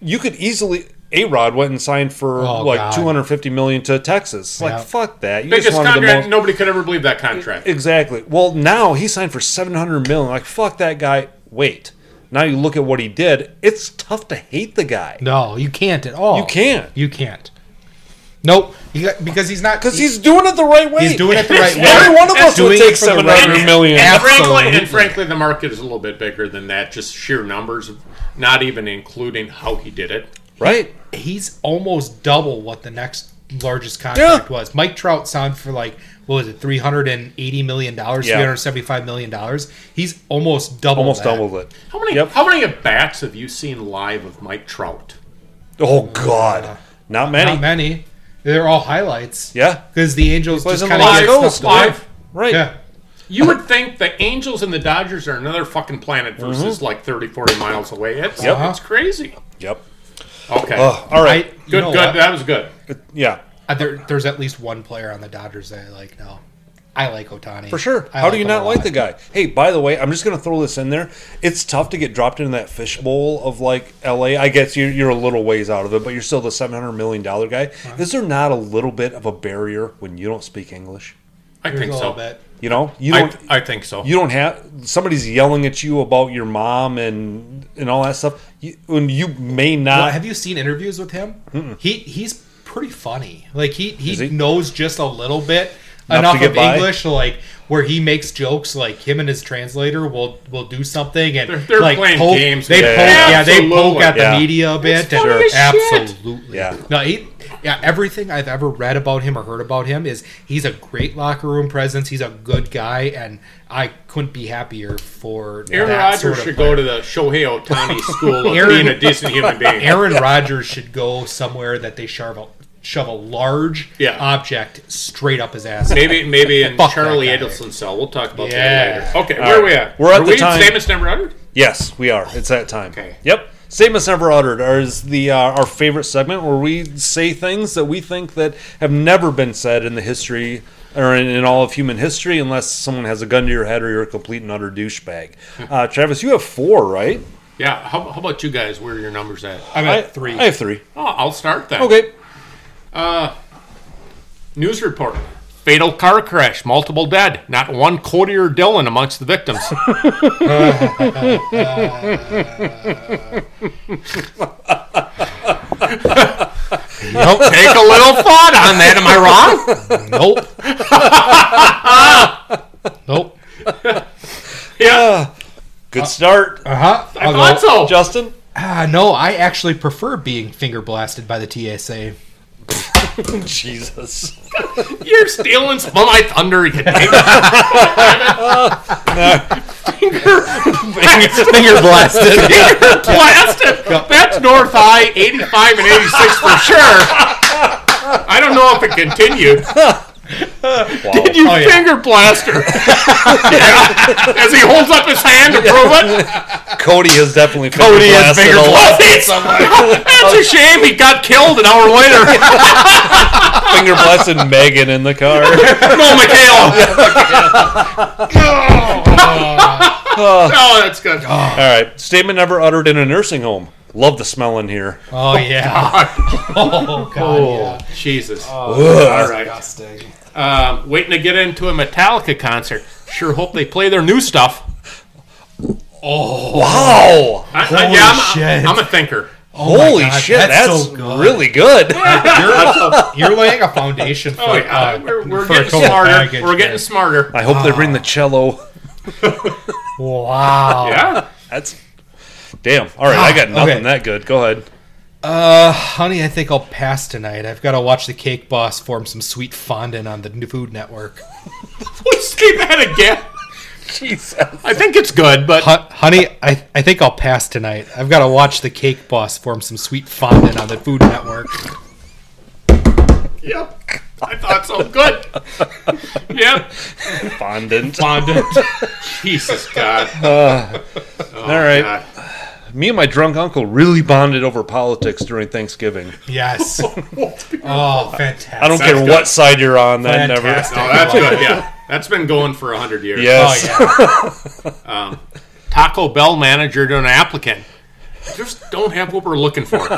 You 0.00 0.18
could 0.18 0.34
easily. 0.36 0.86
A 1.10 1.24
Rod 1.24 1.54
went 1.54 1.70
and 1.70 1.80
signed 1.80 2.12
for 2.12 2.40
Oh, 2.44 2.62
like 2.64 2.78
God. 2.78 2.92
two 2.92 3.02
hundred 3.04 3.24
fifty 3.24 3.48
million 3.50 3.82
to 3.84 3.98
Texas. 3.98 4.60
Like 4.60 4.82
fuck 4.84 5.20
that. 5.20 5.44
You 5.44 5.50
Biggest 5.50 5.68
just 5.68 5.76
wanted 5.78 5.88
the 5.88 5.94
contract. 6.00 6.20
most. 6.26 6.30
Nobody 6.30 6.52
could 6.52 6.68
ever 6.68 6.82
believe 6.82 7.02
that 7.02 7.18
contract. 7.18 7.66
Exactly. 7.66 8.22
Well, 8.28 8.52
now 8.52 8.92
he 8.94 9.08
signed 9.08 9.32
for 9.32 9.40
seven 9.40 9.74
hundred 9.74 10.06
million. 10.06 10.28
Like 10.30 10.44
fuck 10.44 10.76
that 10.78 10.98
guy. 10.98 11.28
Wait. 11.50 11.92
Now 12.30 12.42
you 12.42 12.58
look 12.58 12.76
at 12.76 12.84
what 12.84 13.00
he 13.00 13.08
did. 13.08 13.52
It's 13.62 13.88
tough 13.88 14.28
to 14.28 14.36
hate 14.36 14.74
the 14.74 14.84
guy. 14.84 15.16
No, 15.22 15.56
you 15.56 15.70
can't 15.70 16.04
at 16.04 16.12
all. 16.12 16.38
You 16.38 16.44
can't. 16.44 16.90
You 16.94 17.08
can't. 17.08 17.50
Nope. 18.44 18.74
Because 19.24 19.48
he's 19.48 19.62
not. 19.62 19.78
Because 19.80 19.96
he's 19.98 20.18
doing 20.18 20.44
it 20.46 20.54
the 20.56 20.64
right 20.64 20.90
way. 20.92 21.08
He's 21.08 21.16
doing 21.16 21.38
it 21.38 21.48
the 21.48 21.54
right 21.54 21.74
way. 21.76 21.82
Every 21.86 22.14
one 22.14 22.30
of 22.30 22.36
us 22.36 22.54
Doing 22.54 22.68
would 22.68 22.76
it 22.76 22.80
take 22.80 22.96
for 22.96 23.06
the 23.06 23.22
seven 23.22 23.26
right 23.26 23.64
million. 23.64 23.98
And 23.98 24.20
frankly, 24.20 24.44
Absolutely. 24.44 24.78
and 24.78 24.88
frankly, 24.88 25.24
the 25.24 25.34
market 25.36 25.72
is 25.72 25.78
a 25.78 25.82
little 25.82 25.98
bit 25.98 26.18
bigger 26.18 26.48
than 26.50 26.66
that. 26.68 26.92
Just 26.92 27.14
sheer 27.14 27.42
numbers, 27.42 27.90
not 28.36 28.62
even 28.62 28.86
including 28.86 29.48
how 29.48 29.76
he 29.76 29.90
did 29.90 30.10
it. 30.10 30.26
Right. 30.58 30.94
he's 31.12 31.58
almost 31.62 32.22
double 32.22 32.60
what 32.62 32.82
the 32.82 32.90
next 32.90 33.30
largest 33.62 34.00
contract 34.00 34.50
Yeah. 34.50 34.56
was. 34.56 34.74
Mike 34.74 34.94
Trout 34.96 35.26
signed 35.28 35.56
for 35.56 35.72
like 35.72 35.96
what 36.26 36.36
was 36.36 36.48
it, 36.48 36.60
three 36.60 36.78
hundred 36.78 37.08
and 37.08 37.32
eighty 37.38 37.62
million 37.62 37.94
dollars, 37.94 38.26
Yeah. 38.26 38.34
three 38.34 38.44
hundred 38.44 38.56
seventy-five 38.58 39.06
million 39.06 39.30
dollars. 39.30 39.72
He's 39.94 40.20
almost 40.28 40.80
double. 40.82 41.02
Almost 41.02 41.22
that. 41.22 41.30
doubled 41.30 41.54
it. 41.54 41.72
How 41.90 41.98
many? 41.98 42.14
Yep. 42.16 42.32
How 42.32 42.46
many 42.46 42.62
at 42.64 42.82
bats 42.82 43.20
have 43.22 43.34
you 43.34 43.48
seen 43.48 43.86
live 43.86 44.24
of 44.24 44.42
Mike 44.42 44.66
Trout? 44.66 45.14
Oh 45.80 46.06
God. 46.06 46.64
Uh, 46.64 46.76
not 47.08 47.30
many. 47.30 47.52
Not 47.52 47.60
many. 47.60 48.04
They're 48.42 48.68
all 48.68 48.80
highlights. 48.80 49.54
Yeah. 49.54 49.82
because 49.92 50.14
the 50.14 50.32
Angels 50.32 50.64
just 50.64 50.86
kind 50.86 51.02
of 51.02 51.08
get 51.08 51.26
Coast, 51.26 51.58
stuff 51.58 51.64
live. 51.64 52.08
Right. 52.32 52.52
Yeah, 52.52 52.74
You 53.28 53.46
would 53.46 53.62
think 53.62 53.98
the 53.98 54.20
Angels 54.22 54.62
and 54.62 54.72
the 54.72 54.78
Dodgers 54.78 55.26
are 55.26 55.36
another 55.36 55.64
fucking 55.64 56.00
planet 56.00 56.36
versus 56.36 56.76
mm-hmm. 56.76 56.84
like 56.84 57.02
30, 57.04 57.28
40 57.28 57.56
miles 57.58 57.90
away. 57.92 58.18
It's, 58.18 58.42
Yep. 58.42 58.58
it's 58.70 58.80
crazy. 58.80 59.34
Yep. 59.58 59.80
Okay. 60.50 60.76
Oh, 60.78 61.06
all 61.10 61.22
right. 61.22 61.46
I- 61.46 61.70
good, 61.70 61.84
good. 61.84 61.84
what? 61.84 62.14
That 62.14 62.32
was 62.32 62.42
good. 62.42 62.68
yeah. 63.12 63.40
Uh, 63.68 63.74
there, 63.74 63.98
there's 64.08 64.24
at 64.24 64.38
least 64.38 64.58
one 64.60 64.82
player 64.82 65.12
on 65.12 65.20
the 65.20 65.28
Dodgers 65.28 65.68
that 65.70 65.86
I 65.86 65.90
like. 65.90 66.18
No, 66.18 66.38
I 66.96 67.10
like 67.10 67.28
Ohtani 67.28 67.70
For 67.70 67.78
sure. 67.78 68.08
I 68.14 68.20
How 68.20 68.30
do 68.30 68.38
you 68.38 68.44
not 68.44 68.64
like 68.64 68.82
the 68.82 68.90
guy? 68.90 69.14
Hey, 69.32 69.46
by 69.46 69.70
the 69.70 69.80
way, 69.80 69.98
I'm 69.98 70.10
just 70.10 70.24
going 70.24 70.36
to 70.36 70.42
throw 70.42 70.60
this 70.60 70.78
in 70.78 70.90
there. 70.90 71.10
It's 71.42 71.64
tough 71.64 71.90
to 71.90 71.98
get 71.98 72.14
dropped 72.14 72.40
into 72.40 72.52
that 72.52 72.70
fishbowl 72.70 73.44
of 73.44 73.60
like 73.60 73.92
LA. 74.04 74.36
I 74.36 74.48
guess 74.48 74.76
you're, 74.76 74.90
you're 74.90 75.10
a 75.10 75.14
little 75.14 75.44
ways 75.44 75.70
out 75.70 75.84
of 75.86 75.94
it, 75.94 76.02
but 76.02 76.10
you're 76.10 76.22
still 76.22 76.40
the 76.40 76.48
$700 76.48 76.96
million 76.96 77.22
guy. 77.22 77.36
Uh-huh. 77.66 77.94
Is 77.98 78.10
there 78.10 78.22
not 78.22 78.50
a 78.50 78.56
little 78.56 78.90
bit 78.90 79.12
of 79.12 79.26
a 79.26 79.32
barrier 79.32 79.88
when 80.00 80.18
you 80.18 80.26
don't 80.28 80.42
speak 80.42 80.72
English? 80.72 81.14
I 81.62 81.70
There's 81.70 81.80
think 81.80 81.92
a 81.92 81.98
so. 81.98 82.12
bit. 82.14 82.40
You 82.60 82.68
know, 82.68 82.92
you 82.98 83.12
don't. 83.12 83.36
I 83.48 83.60
think 83.60 83.84
so. 83.84 84.04
you 84.04 84.16
don't 84.16 84.30
have 84.30 84.64
somebody's 84.82 85.28
yelling 85.28 85.64
at 85.66 85.82
you 85.82 86.00
about 86.00 86.32
your 86.32 86.44
mom 86.44 86.98
and 86.98 87.66
and 87.76 87.88
all 87.88 88.02
that 88.02 88.16
stuff. 88.16 88.52
You, 88.60 88.76
when 88.86 89.08
you 89.08 89.28
may 89.28 89.76
not. 89.76 89.98
Well, 89.98 90.12
have 90.12 90.26
you 90.26 90.34
seen 90.34 90.58
interviews 90.58 90.98
with 90.98 91.12
him? 91.12 91.42
He 91.78 91.92
he's 91.92 92.34
pretty 92.64 92.90
funny. 92.90 93.46
Like 93.54 93.72
he 93.72 93.90
he, 93.90 94.14
he? 94.14 94.28
knows 94.28 94.70
just 94.70 94.98
a 94.98 95.06
little 95.06 95.40
bit 95.40 95.72
Enough 96.10 96.18
enough, 96.20 96.32
to 96.34 96.38
get 96.40 96.50
of 96.50 96.56
by? 96.56 96.74
English 96.76 97.02
to 97.02 97.10
like 97.10 97.36
where 97.68 97.82
he 97.82 98.00
makes 98.00 98.30
jokes. 98.30 98.74
Like 98.74 98.96
him 99.00 99.20
and 99.20 99.28
his 99.28 99.42
translator 99.42 100.06
will 100.08 100.38
will 100.50 100.64
do 100.64 100.82
something 100.84 101.36
and 101.36 101.48
They're- 101.50 101.58
they're 101.58 101.80
like 101.80 101.98
playing 101.98 102.18
poke, 102.18 102.36
games 102.38 102.66
They 102.68 102.76
with 102.80 102.96
poke, 102.96 103.04
it. 103.04 103.30
yeah, 103.30 103.42
they 103.42 103.68
poke 103.68 104.00
at 104.02 104.16
Yeah. 104.16 104.32
the 104.34 104.40
media 104.40 104.74
a 104.74 104.78
bit. 104.78 105.12
It's 105.12 105.22
funny 105.22 105.32
and- 105.32 105.42
as 105.44 105.50
shit. 105.52 106.00
absolutely, 106.00 106.56
Yeah. 106.56 106.76
No, 106.88 106.98
he, 107.00 107.28
yeah. 107.62 107.78
Everything 107.82 108.30
I've 108.30 108.48
ever 108.48 108.68
read 108.70 108.96
about 108.96 109.22
him 109.22 109.36
or 109.36 109.42
heard 109.42 109.60
about 109.60 109.86
him 109.86 110.06
is 110.06 110.24
he's 110.46 110.64
a 110.64 110.70
great 110.72 111.14
locker 111.16 111.46
room 111.48 111.68
presence. 111.68 112.08
He's 112.08 112.22
a 112.22 112.30
good 112.30 112.70
guy, 112.70 113.12
and 113.14 113.38
I 113.70 113.90
couldn't 114.06 114.32
be 114.32 114.46
happier 114.46 114.96
for 114.96 115.66
Aaron 115.70 115.88
that 115.90 115.98
Rodgers 115.98 116.20
sort 116.22 116.38
of 116.38 116.44
should 116.44 116.56
player. 116.56 116.70
go 116.70 116.76
to 116.76 116.82
the 116.82 116.98
Shohei 117.00 117.44
Ohtani 117.62 118.00
school 118.12 118.46
of 118.50 118.56
Aaron- 118.56 118.70
being 118.70 118.88
a 118.88 118.98
decent 118.98 119.32
human 119.34 119.58
being. 119.58 119.82
Aaron 119.82 120.14
Rodgers 120.14 120.64
should 120.64 120.92
go 120.92 121.26
somewhere 121.26 121.78
that 121.78 121.96
they 121.96 122.06
shove 122.06 122.38
a, 122.38 122.46
shove 122.82 123.08
a 123.08 123.12
large 123.12 123.88
Yeah. 123.98 124.16
object 124.18 124.80
straight 124.90 125.40
up 125.40 125.54
his 125.54 125.66
ass. 125.66 125.90
Maybe, 125.90 126.22
maybe 126.24 126.62
in 126.62 126.76
Fuck 126.76 126.92
Charlie 126.94 127.26
that. 127.26 127.40
Adelson's 127.40 127.76
cell. 127.76 127.96
We'll 127.96 128.08
talk 128.08 128.32
about 128.32 128.50
Yeah. 128.50 129.00
that 129.00 129.14
later. 129.14 129.18
Okay, 129.18 129.36
All 129.40 129.48
where 129.48 129.60
are 129.60 129.64
we 129.64 129.72
at? 129.74 129.98
We're 129.98 130.12
at 130.12 130.20
Are 130.20 130.24
the 130.24 130.30
we 130.30 130.36
time- 130.36 130.60
Statements 130.60 130.88
never 130.88 131.08
uttered. 131.08 131.34
Yes, 131.54 131.92
we 131.98 132.10
are. 132.10 132.26
It's 132.34 132.48
that 132.48 132.68
time. 132.68 132.92
Okay. 132.92 133.16
Yep. 133.24 133.48
Statements 133.68 134.06
never 134.06 134.32
uttered 134.32 134.60
is 134.80 135.02
the 135.02 135.30
uh, 135.30 135.36
our 135.36 135.66
favorite 135.66 136.04
segment 136.04 136.42
where 136.42 136.56
we 136.56 136.84
say 136.96 137.32
things 137.34 137.74
that 137.74 137.84
we 137.84 138.00
think 138.00 138.32
that 138.34 138.54
have 138.80 138.90
never 138.90 139.30
been 139.30 139.52
said 139.52 139.84
in 139.84 139.94
the 139.94 140.00
history 140.00 140.62
or 140.96 141.14
in, 141.14 141.26
in 141.26 141.44
all 141.44 141.62
of 141.62 141.74
human 141.74 141.98
history, 141.98 142.38
unless 142.38 142.66
someone 142.70 143.04
has 143.04 143.20
a 143.20 143.26
gun 143.26 143.44
to 143.44 143.50
your 143.52 143.66
head 143.66 143.82
or 143.82 143.90
you're 143.90 144.02
a 144.02 144.06
complete 144.06 144.40
and 144.40 144.50
utter 144.50 144.70
douchebag. 144.70 145.32
Uh, 145.68 145.86
Travis, 145.86 146.22
you 146.22 146.30
have 146.30 146.42
four, 146.42 146.86
right? 146.86 147.20
Yeah. 147.58 147.76
How, 147.86 148.10
how 148.10 148.20
about 148.20 148.42
you 148.42 148.50
guys? 148.50 148.80
Where 148.80 148.94
are 148.94 148.98
your 148.98 149.10
numbers 149.10 149.44
at? 149.44 149.60
I'm 149.74 149.86
I, 149.86 150.00
three. 150.02 150.38
I 150.38 150.44
have 150.44 150.56
three. 150.56 150.80
Oh, 150.96 151.04
I'll 151.04 151.32
start 151.32 151.68
then. 151.68 151.82
Okay. 151.82 152.12
News 154.56 154.82
report. 154.82 155.16
Fatal 155.62 155.92
car 155.92 156.20
crash. 156.22 156.64
Multiple 156.64 157.06
dead. 157.06 157.42
Not 157.48 157.72
one 157.72 157.98
Cody 157.98 158.34
or 158.34 158.48
Dylan 158.48 158.86
amongst 158.88 159.18
the 159.20 159.24
victims. 159.24 159.60
nope. 167.12 167.42
Take 167.52 167.74
a 167.74 167.84
little 167.84 168.14
thought 168.22 168.54
on 168.56 168.78
that. 168.78 168.96
Am 168.96 169.06
I 169.06 169.16
wrong? 169.24 170.08
nope. 173.06 173.34
Yeah. 174.80 175.34
Good 175.90 176.06
start, 176.06 176.60
Uh 176.64 176.76
huh. 176.76 177.06
I 177.18 177.32
thought 177.32 177.60
so. 177.60 177.86
Justin. 177.88 178.32
Uh, 178.54 178.86
no, 178.88 179.10
I 179.10 179.32
actually 179.32 179.74
prefer 179.74 180.16
being 180.16 180.52
finger 180.52 180.80
blasted 180.80 181.26
by 181.26 181.38
the 181.40 181.50
TSA. 181.50 182.14
Jesus. 183.44 184.36
You're 185.04 185.26
stealing 185.28 185.78
some 185.78 185.90
of 185.90 186.06
my 186.06 186.22
thunder. 186.22 186.66
You 186.66 186.72
think? 186.72 186.88
Uh, 189.18 189.60
finger 189.98 191.80
blasted. 191.80 192.38
You're 192.48 193.02
blasted. 193.02 193.84
That's 194.08 194.40
North 194.40 194.72
High, 194.72 195.10
85 195.14 195.78
and 195.78 195.86
86 195.86 196.38
for 196.38 196.56
sure. 196.62 196.78
I 198.30 198.38
don't 198.40 198.54
know 198.54 198.76
if 198.76 198.82
it 198.82 198.92
continued. 198.96 199.64
Did 200.28 201.36
you 201.36 201.48
Oh, 201.48 201.56
yeah. 201.56 201.68
finger 201.72 201.96
blaster? 201.96 202.60
yeah. 202.60 204.36
As 204.36 204.52
he 204.52 204.60
holds 204.60 204.90
up 204.90 205.08
his 205.08 205.22
hand 205.22 205.54
to 205.54 205.60
prove 205.62 205.92
it. 206.20 206.26
Cody 206.78 207.10
has 207.16 207.32
definitely 207.32 207.70
Cody 207.70 208.08
has 208.12 208.36
blasted 208.36 208.44
finger 208.44 208.60
a 208.60 208.68
lot. 208.68 209.00
That's 210.04 210.34
a 210.36 210.44
shame. 210.44 210.84
He 210.84 210.92
got 210.94 211.24
killed 211.24 211.58
an 211.58 211.64
hour 211.66 211.88
later. 211.88 212.20
finger 213.72 213.94
blasted 213.96 214.36
Megan 214.50 214.90
in 214.90 215.02
the 215.02 215.14
car. 215.14 215.40
no, 215.42 216.16
Mikhail. 216.16 216.74
Oh, 220.20 220.22
oh. 220.24 220.50
oh, 220.52 220.80
that's 220.82 221.00
good. 221.00 221.24
All 221.24 221.56
right. 221.56 221.98
Statement 222.00 222.36
never 222.36 222.60
uttered 222.60 222.88
in 222.88 222.96
a 222.96 223.04
nursing 223.06 223.42
home. 223.42 223.68
Love 223.94 224.18
the 224.18 224.24
smell 224.24 224.58
in 224.58 224.68
here. 224.68 224.98
Oh 225.12 225.36
yeah. 225.36 226.14
Oh 226.56 227.10
god. 227.14 227.40
Oh, 227.40 227.58
yeah. 227.58 227.78
Jesus. 227.94 228.44
Ugh. 228.48 228.52
All 228.52 229.28
right. 229.28 229.44
Disgusting. 229.44 230.00
Um, 230.38 230.88
waiting 230.88 231.10
to 231.10 231.18
get 231.18 231.34
into 231.34 231.68
a 231.68 231.72
Metallica 231.72 232.38
concert. 232.38 232.84
Sure 233.10 233.32
hope 233.32 233.52
they 233.52 233.64
play 233.64 233.88
their 233.88 234.02
new 234.02 234.20
stuff. 234.20 234.62
Oh 236.00 236.60
wow. 236.60 237.44
I, 237.52 237.66
I, 237.68 237.92
yeah, 237.92 238.12
I'm, 238.12 238.34
shit. 238.34 238.64
I'm 238.64 238.78
a 238.78 238.84
thinker. 238.84 239.30
Holy 239.50 240.04
God, 240.04 240.20
shit, 240.20 240.38
that's 240.38 240.68
that's, 240.68 240.84
so 240.84 240.94
good. 240.94 241.18
really 241.18 241.48
good. 241.48 241.90
You're, 243.16 243.30
you're 243.30 243.36
laying 243.36 243.62
a 243.62 243.68
foundation 243.68 244.34
for, 244.34 244.42
Oh 244.42 244.54
yeah, 244.54 244.78
uh, 244.78 245.00
we're, 245.02 245.26
we're 245.26 245.44
for 245.44 245.54
getting 245.54 245.70
total 245.72 245.86
smarter. 245.88 246.10
package 246.12 246.42
We're 246.44 246.56
getting 246.56 246.70
there. 246.70 246.78
smarter. 246.78 247.36
I 247.36 247.42
hope 247.42 247.64
they 247.64 247.72
bring 247.72 247.92
the 247.92 247.98
cello. 247.98 248.60
Wow. 249.98 250.86
Yeah. 250.90 251.28
That's 251.50 251.82
damn. 252.62 252.88
All 252.96 253.06
right, 253.06 253.18
I 253.18 253.34
got 253.34 253.50
nothing 253.50 253.78
okay. 253.78 253.82
that 253.82 254.04
good. 254.04 254.24
Go 254.24 254.44
ahead. 254.44 254.62
Uh, 255.22 255.72
honey, 255.72 256.22
I 256.22 256.28
think 256.28 256.50
I'll 256.50 256.60
pass 256.60 257.08
tonight. 257.08 257.44
I've 257.44 257.60
got 257.60 257.72
to 257.72 257.80
watch 257.80 258.06
the 258.06 258.14
Cake 258.14 258.48
Boss 258.48 258.78
form 258.78 259.04
some 259.04 259.20
sweet 259.20 259.52
fondant 259.52 260.06
on 260.06 260.22
the 260.22 260.30
Food 260.46 260.72
Network. 260.72 261.20
Let's 262.06 262.28
say 262.28 262.56
that 262.58 262.92
again. 262.92 263.24
Jesus. 263.92 264.34
I 264.64 264.74
think 264.74 264.94
it's 264.94 265.10
good, 265.10 265.46
but 265.46 265.64
Hu- 265.64 265.96
honey, 265.96 266.28
I, 266.42 266.62
I 266.74 266.82
think 266.82 267.02
I'll 267.02 267.10
pass 267.10 267.48
tonight. 267.48 267.88
I've 267.96 268.08
got 268.08 268.20
to 268.20 268.28
watch 268.28 268.60
the 268.60 268.70
Cake 268.70 269.08
Boss 269.08 269.36
form 269.38 269.60
some 269.60 269.76
sweet 269.76 270.08
fondant 270.08 270.56
on 270.58 270.68
the 270.68 270.76
Food 270.76 271.00
Network. 271.00 271.46
yep, 273.42 273.80
I 274.22 274.36
thought 274.36 274.66
so. 274.66 274.88
Good. 274.88 275.26
yep. 276.38 276.70
Fondant. 277.38 277.96
Fondant. 277.96 278.46
Jesus 279.22 279.68
God. 279.72 280.08
All 281.34 281.44
right. 281.44 281.82
God. 281.82 282.04
Me 282.74 282.88
and 282.88 282.96
my 282.96 283.06
drunk 283.06 283.36
uncle 283.36 283.66
really 283.66 284.02
bonded 284.02 284.42
over 284.44 284.62
politics 284.62 285.24
during 285.24 285.48
Thanksgiving. 285.48 286.12
yes. 286.26 286.80
Oh, 287.70 288.10
fantastic. 288.16 288.54
I 288.54 288.68
don't 288.68 288.78
That's 288.78 288.90
care 288.92 289.00
good. 289.00 289.08
what 289.10 289.26
side 289.28 289.58
you're 289.60 289.76
on. 289.78 290.02
That 290.02 290.28
never. 290.28 290.42
Fantastic. 290.42 290.76
No, 290.76 290.86
that's 290.88 291.12
good. 291.12 291.40
Yeah, 291.40 291.72
that's 291.88 292.08
been 292.08 292.26
going 292.26 292.54
for 292.54 292.72
a 292.72 292.78
hundred 292.78 293.02
years. 293.04 293.20
Yes. 293.20 293.66
Oh, 293.70 294.34
yeah. 294.64 294.72
Um, 295.08 295.18
Taco 295.70 296.08
Bell 296.08 296.36
manager 296.36 296.86
to 296.86 296.98
an 296.98 297.04
applicant. 297.06 297.62
Just 298.36 298.70
don't 298.70 298.92
have 298.92 299.12
what 299.12 299.24
we're 299.24 299.38
looking 299.38 299.64
for. 299.64 299.78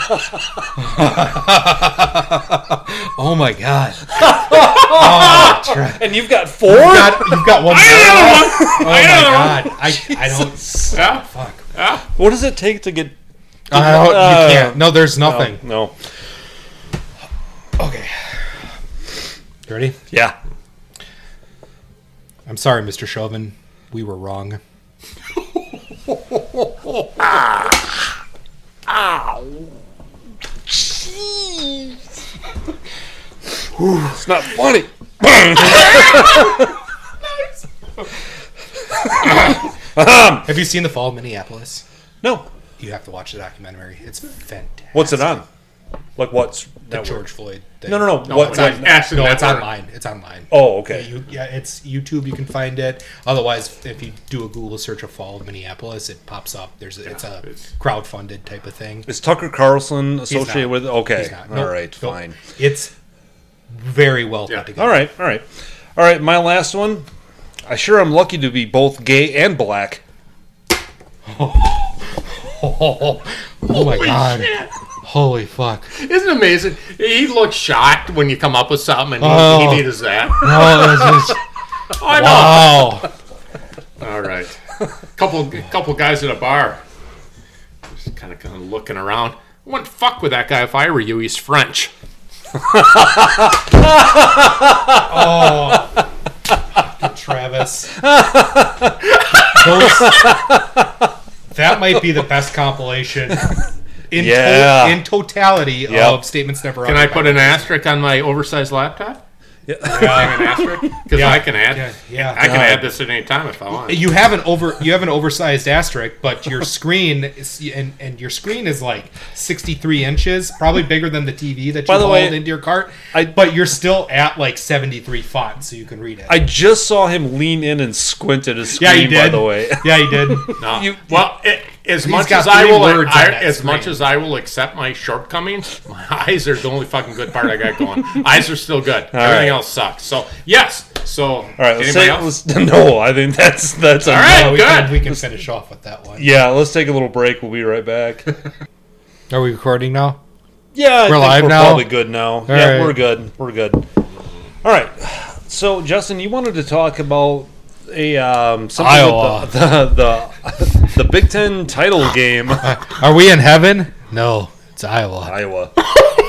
Oh, 3.22 3.34
my 3.36 3.52
God. 3.52 3.94
Oh, 4.10 5.60
Tra- 5.64 5.98
And 6.00 6.14
you've 6.16 6.28
got 6.30 6.48
four. 6.48 6.70
you've, 6.70 6.78
got, 6.78 7.20
you've 7.30 7.46
got 7.46 7.62
one 7.62 7.74
more. 7.76 7.84
Oh, 7.84 8.80
my 8.84 9.00
another 9.00 9.22
God. 9.30 9.66
I, 9.80 9.92
I 10.18 10.28
don't. 10.28 10.92
Yeah. 10.94 11.22
Fuck. 11.24 11.54
Yeah. 11.74 11.98
What 12.16 12.30
does 12.30 12.42
it 12.42 12.56
take 12.56 12.82
to 12.82 12.92
get? 12.92 13.10
I 13.72 13.92
don't, 13.92 14.14
Uh, 14.14 14.46
you 14.48 14.54
can't. 14.54 14.76
No, 14.76 14.90
there's 14.90 15.18
nothing. 15.18 15.58
No. 15.62 15.92
Okay. 17.78 18.06
You 19.68 19.74
ready? 19.74 19.94
Yeah. 20.10 20.36
I'm 22.48 22.56
sorry, 22.56 22.82
Mr. 22.82 23.06
Chauvin. 23.06 23.52
We 23.92 24.02
were 24.02 24.16
wrong. 24.16 24.58
Ah. 27.20 28.26
Ah. 28.88 29.40
Jeez. 30.66 32.34
It's 33.78 34.26
not 34.26 34.42
funny. 34.42 34.84
Have 39.96 40.58
you 40.58 40.64
seen 40.64 40.82
The 40.82 40.88
Fall 40.88 41.08
of 41.08 41.14
Minneapolis? 41.14 41.88
No. 42.22 42.46
You 42.78 42.92
have 42.92 43.04
to 43.04 43.10
watch 43.10 43.32
the 43.32 43.38
documentary. 43.38 43.98
It's 44.02 44.20
fantastic. 44.20 44.86
What's 44.92 45.12
it 45.12 45.20
on? 45.20 45.42
Like 46.16 46.32
what's 46.32 46.64
The 46.66 46.96
network? 46.98 47.04
George 47.06 47.30
Floyd. 47.30 47.62
Thing. 47.80 47.90
No, 47.90 47.98
no, 47.98 48.06
no. 48.06 48.22
No, 48.24 48.36
what's 48.36 48.50
it's 48.50 48.58
on? 48.60 48.72
on 48.74 48.84
Action 48.86 49.16
No, 49.18 49.26
it's 49.26 49.42
Network. 49.42 49.62
online. 49.62 49.88
It's 49.92 50.06
online. 50.06 50.46
Oh, 50.52 50.78
okay. 50.78 51.02
Yeah, 51.02 51.08
you, 51.08 51.24
yeah, 51.30 51.44
it's 51.46 51.80
YouTube. 51.80 52.26
You 52.26 52.32
can 52.32 52.44
find 52.44 52.78
it. 52.78 53.04
Otherwise, 53.26 53.84
if 53.84 54.02
you 54.02 54.12
do 54.28 54.44
a 54.44 54.48
Google 54.48 54.78
search 54.78 55.02
of 55.02 55.10
Fall 55.10 55.40
of 55.40 55.46
Minneapolis, 55.46 56.08
it 56.08 56.24
pops 56.26 56.54
up. 56.54 56.78
There's 56.78 56.98
a, 56.98 57.10
it's 57.10 57.24
a 57.24 57.38
it's- 57.38 57.74
crowdfunded 57.80 58.44
type 58.44 58.66
of 58.66 58.74
thing. 58.74 59.04
Is 59.08 59.18
Tucker 59.18 59.48
Carlson 59.48 60.18
He's 60.18 60.30
associated 60.32 60.68
not. 60.68 60.70
with? 60.70 60.86
Okay. 60.86 61.22
He's 61.22 61.30
not. 61.32 61.50
All 61.50 61.56
Nope. 61.56 61.70
right. 61.70 61.98
Nope. 62.02 62.12
Fine. 62.12 62.34
It's 62.58 62.94
very 63.70 64.24
well 64.24 64.46
Yeah. 64.50 64.58
put 64.58 64.66
together. 64.68 64.82
All 64.82 64.88
right. 64.88 65.10
All 65.18 65.26
right. 65.26 65.42
All 65.96 66.04
right. 66.04 66.20
My 66.22 66.38
last 66.38 66.74
one. 66.74 67.04
I 67.70 67.76
sure 67.76 68.00
am 68.00 68.10
lucky 68.10 68.36
to 68.38 68.50
be 68.50 68.64
both 68.66 69.04
gay 69.04 69.34
and 69.42 69.56
black. 69.56 70.02
Oh, 72.62 73.84
my 73.86 73.96
god! 74.04 74.40
shit. 74.40 74.68
Holy 74.70 75.46
fuck! 75.46 75.82
Isn't 75.98 76.28
it 76.28 76.36
amazing? 76.36 76.76
He 76.98 77.26
looks 77.26 77.56
shocked 77.56 78.10
when 78.10 78.28
you 78.28 78.36
come 78.36 78.54
up 78.54 78.70
with 78.70 78.80
something 78.80 79.14
and 79.14 79.24
he, 79.24 79.30
Oh. 79.30 79.70
he 79.70 79.76
needs 79.82 80.00
that. 80.00 80.28
No, 80.42 80.86
this 80.90 81.00
is, 81.30 81.36
I 82.02 82.20
know. 82.20 82.26
wow. 84.02 84.12
All 84.14 84.20
right. 84.20 84.46
Couple 85.16 85.50
couple 85.70 85.94
guys 85.94 86.22
at 86.22 86.30
a 86.30 86.38
bar. 86.38 86.78
Just 87.96 88.14
kind 88.16 88.30
of 88.32 88.38
kind 88.40 88.54
of 88.56 88.62
looking 88.62 88.96
around. 88.98 89.32
I 89.32 89.36
wouldn't 89.70 89.88
fuck 89.88 90.20
with 90.20 90.32
that 90.32 90.48
guy 90.48 90.62
if 90.62 90.74
I 90.74 90.90
were 90.90 91.00
you. 91.00 91.18
He's 91.18 91.36
French. 91.36 91.90
Oh. 95.12 96.09
Travis. 97.16 97.82
Those, 99.66 99.98
that 101.56 101.78
might 101.80 102.00
be 102.02 102.12
the 102.12 102.22
best 102.22 102.54
compilation 102.54 103.30
in, 104.10 104.24
to- 104.24 104.88
in 104.90 105.04
totality 105.04 105.86
Yep. 105.90 105.92
of 106.12 106.24
statements 106.24 106.64
never. 106.64 106.86
Can 106.86 106.96
I 106.96 107.06
put 107.06 107.26
an 107.26 107.36
asterisk 107.36 107.86
on 107.86 108.00
my 108.00 108.20
oversized 108.20 108.72
laptop? 108.72 109.26
Yeah. 109.78 109.88
Hang 109.98 110.40
an 110.40 110.46
asterisk 110.46 110.80
because 111.04 111.18
Yeah. 111.20 111.28
I 111.30 111.38
can 111.38 111.54
add. 111.56 111.76
Yeah, 111.76 111.92
yeah. 112.10 112.30
I 112.32 112.46
can 112.46 112.56
God. 112.56 112.60
add 112.60 112.82
this 112.82 113.00
at 113.00 113.10
any 113.10 113.24
time 113.24 113.46
if 113.46 113.60
I 113.62 113.70
want. 113.70 113.96
You 113.96 114.10
have 114.10 114.32
an 114.32 114.40
over 114.40 114.76
you 114.80 114.92
have 114.92 115.02
an 115.02 115.08
oversized 115.08 115.68
asterisk, 115.68 116.16
but 116.22 116.46
your 116.46 116.62
screen 116.62 117.24
is 117.24 117.60
and, 117.74 117.92
and 118.00 118.20
your 118.20 118.30
screen 118.30 118.66
is 118.66 118.80
like 118.82 119.04
sixty 119.34 119.74
three 119.74 120.04
inches, 120.04 120.50
probably 120.58 120.82
bigger 120.82 121.08
than 121.10 121.24
the 121.26 121.32
TV 121.32 121.72
that 121.72 121.82
you 121.82 121.86
By 121.86 121.98
the 121.98 122.04
hauled 122.04 122.12
way, 122.12 122.26
into 122.34 122.48
your 122.48 122.58
cart. 122.58 122.90
I- 123.14 123.24
but 123.26 123.54
you're 123.54 123.66
still 123.66 124.06
at 124.10 124.38
like 124.38 124.58
seventy 124.58 125.00
three 125.00 125.22
font, 125.22 125.62
so 125.64 125.76
you 125.76 125.84
can 125.84 126.00
read 126.00 126.18
it. 126.18 126.26
I 126.28 126.38
just 126.40 126.86
saw 126.86 127.06
him 127.08 127.38
lean 127.38 127.62
in 127.64 127.80
and 127.80 127.94
squint 127.94 128.48
at 128.48 128.56
his 128.56 128.72
screen. 128.72 128.90
yeah, 128.90 128.96
he 129.00 129.06
did. 129.06 129.16
By 129.16 129.28
the 129.28 129.40
way. 129.40 129.68
yeah, 129.84 129.98
he 129.98 130.10
did. 130.10 130.30
No. 130.60 130.80
You- 130.80 130.96
well, 131.08 131.40
it, 131.44 131.64
as 131.86 132.06
much 132.06 132.30
as 132.32 132.46
I 132.46 132.64
will, 132.64 132.82
I, 132.84 133.30
as 133.42 133.58
screen. 133.58 133.66
much 133.74 133.86
as 133.86 134.00
I 134.00 134.16
will 134.16 134.36
accept 134.36 134.76
my 134.76 134.92
shortcomings, 134.92 135.80
my 135.88 136.06
eyes 136.10 136.46
are 136.48 136.54
the 136.54 136.68
only 136.68 136.86
fucking 136.86 137.14
good 137.14 137.32
part 137.32 137.46
I 137.46 137.56
got 137.56 137.78
going. 137.78 138.04
eyes 138.24 138.50
are 138.50 138.56
still 138.56 138.80
good. 138.80 139.04
Everything 139.04 139.20
right. 139.20 139.48
else 139.48 139.68
sucks. 139.68 140.02
So 140.02 140.26
yes. 140.44 140.90
So 141.04 141.24
All 141.24 141.42
right. 141.42 141.76
Let's 141.76 141.96
anybody 141.96 142.06
say, 142.06 142.08
else? 142.08 142.46
let's, 142.46 142.56
no, 142.72 142.98
I 142.98 143.12
think 143.12 143.34
that's 143.34 143.72
that's 143.74 144.08
All 144.08 144.14
right. 144.14 144.44
Oh, 144.46 144.52
we, 144.52 144.58
good. 144.58 144.66
can, 144.66 144.92
we 144.92 145.00
can 145.00 145.14
finish 145.14 145.48
off 145.48 145.70
with 145.70 145.82
that 145.82 146.06
one. 146.06 146.22
Yeah, 146.22 146.48
let's 146.48 146.72
take 146.72 146.88
a 146.88 146.92
little 146.92 147.08
break. 147.08 147.42
We'll 147.42 147.52
be 147.52 147.62
right 147.62 147.84
back. 147.84 148.26
Are 149.32 149.40
we 149.40 149.52
recording 149.52 149.92
now? 149.92 150.20
Yeah, 150.74 150.88
I 150.88 151.02
We're 151.10 151.16
think 151.16 151.22
live 151.22 151.42
we're 151.42 151.48
now? 151.48 151.62
probably 151.64 151.84
good 151.84 152.10
now. 152.10 152.44
yeah, 152.48 152.70
right. 152.72 152.80
we're 152.80 152.92
good. 152.92 153.36
We're 153.38 153.52
good. 153.52 153.74
All 153.74 154.72
right. 154.72 154.88
So, 155.48 155.82
Justin, 155.82 156.20
you 156.20 156.30
wanted 156.30 156.54
to 156.54 156.62
talk 156.62 157.00
about 157.00 157.46
a 157.92 158.16
um, 158.18 158.70
something 158.70 158.94
Iowa. 158.94 159.40
with 159.40 159.52
the, 159.52 159.58
the 159.86 160.30
the 160.64 160.79
the 161.02 161.08
Big 161.08 161.30
Ten 161.30 161.66
title 161.66 162.12
game. 162.12 162.50
Are 163.02 163.14
we 163.14 163.30
in 163.32 163.38
heaven? 163.38 163.94
No, 164.12 164.50
it's 164.72 164.84
Iowa. 164.84 165.20
Iowa. 165.20 165.70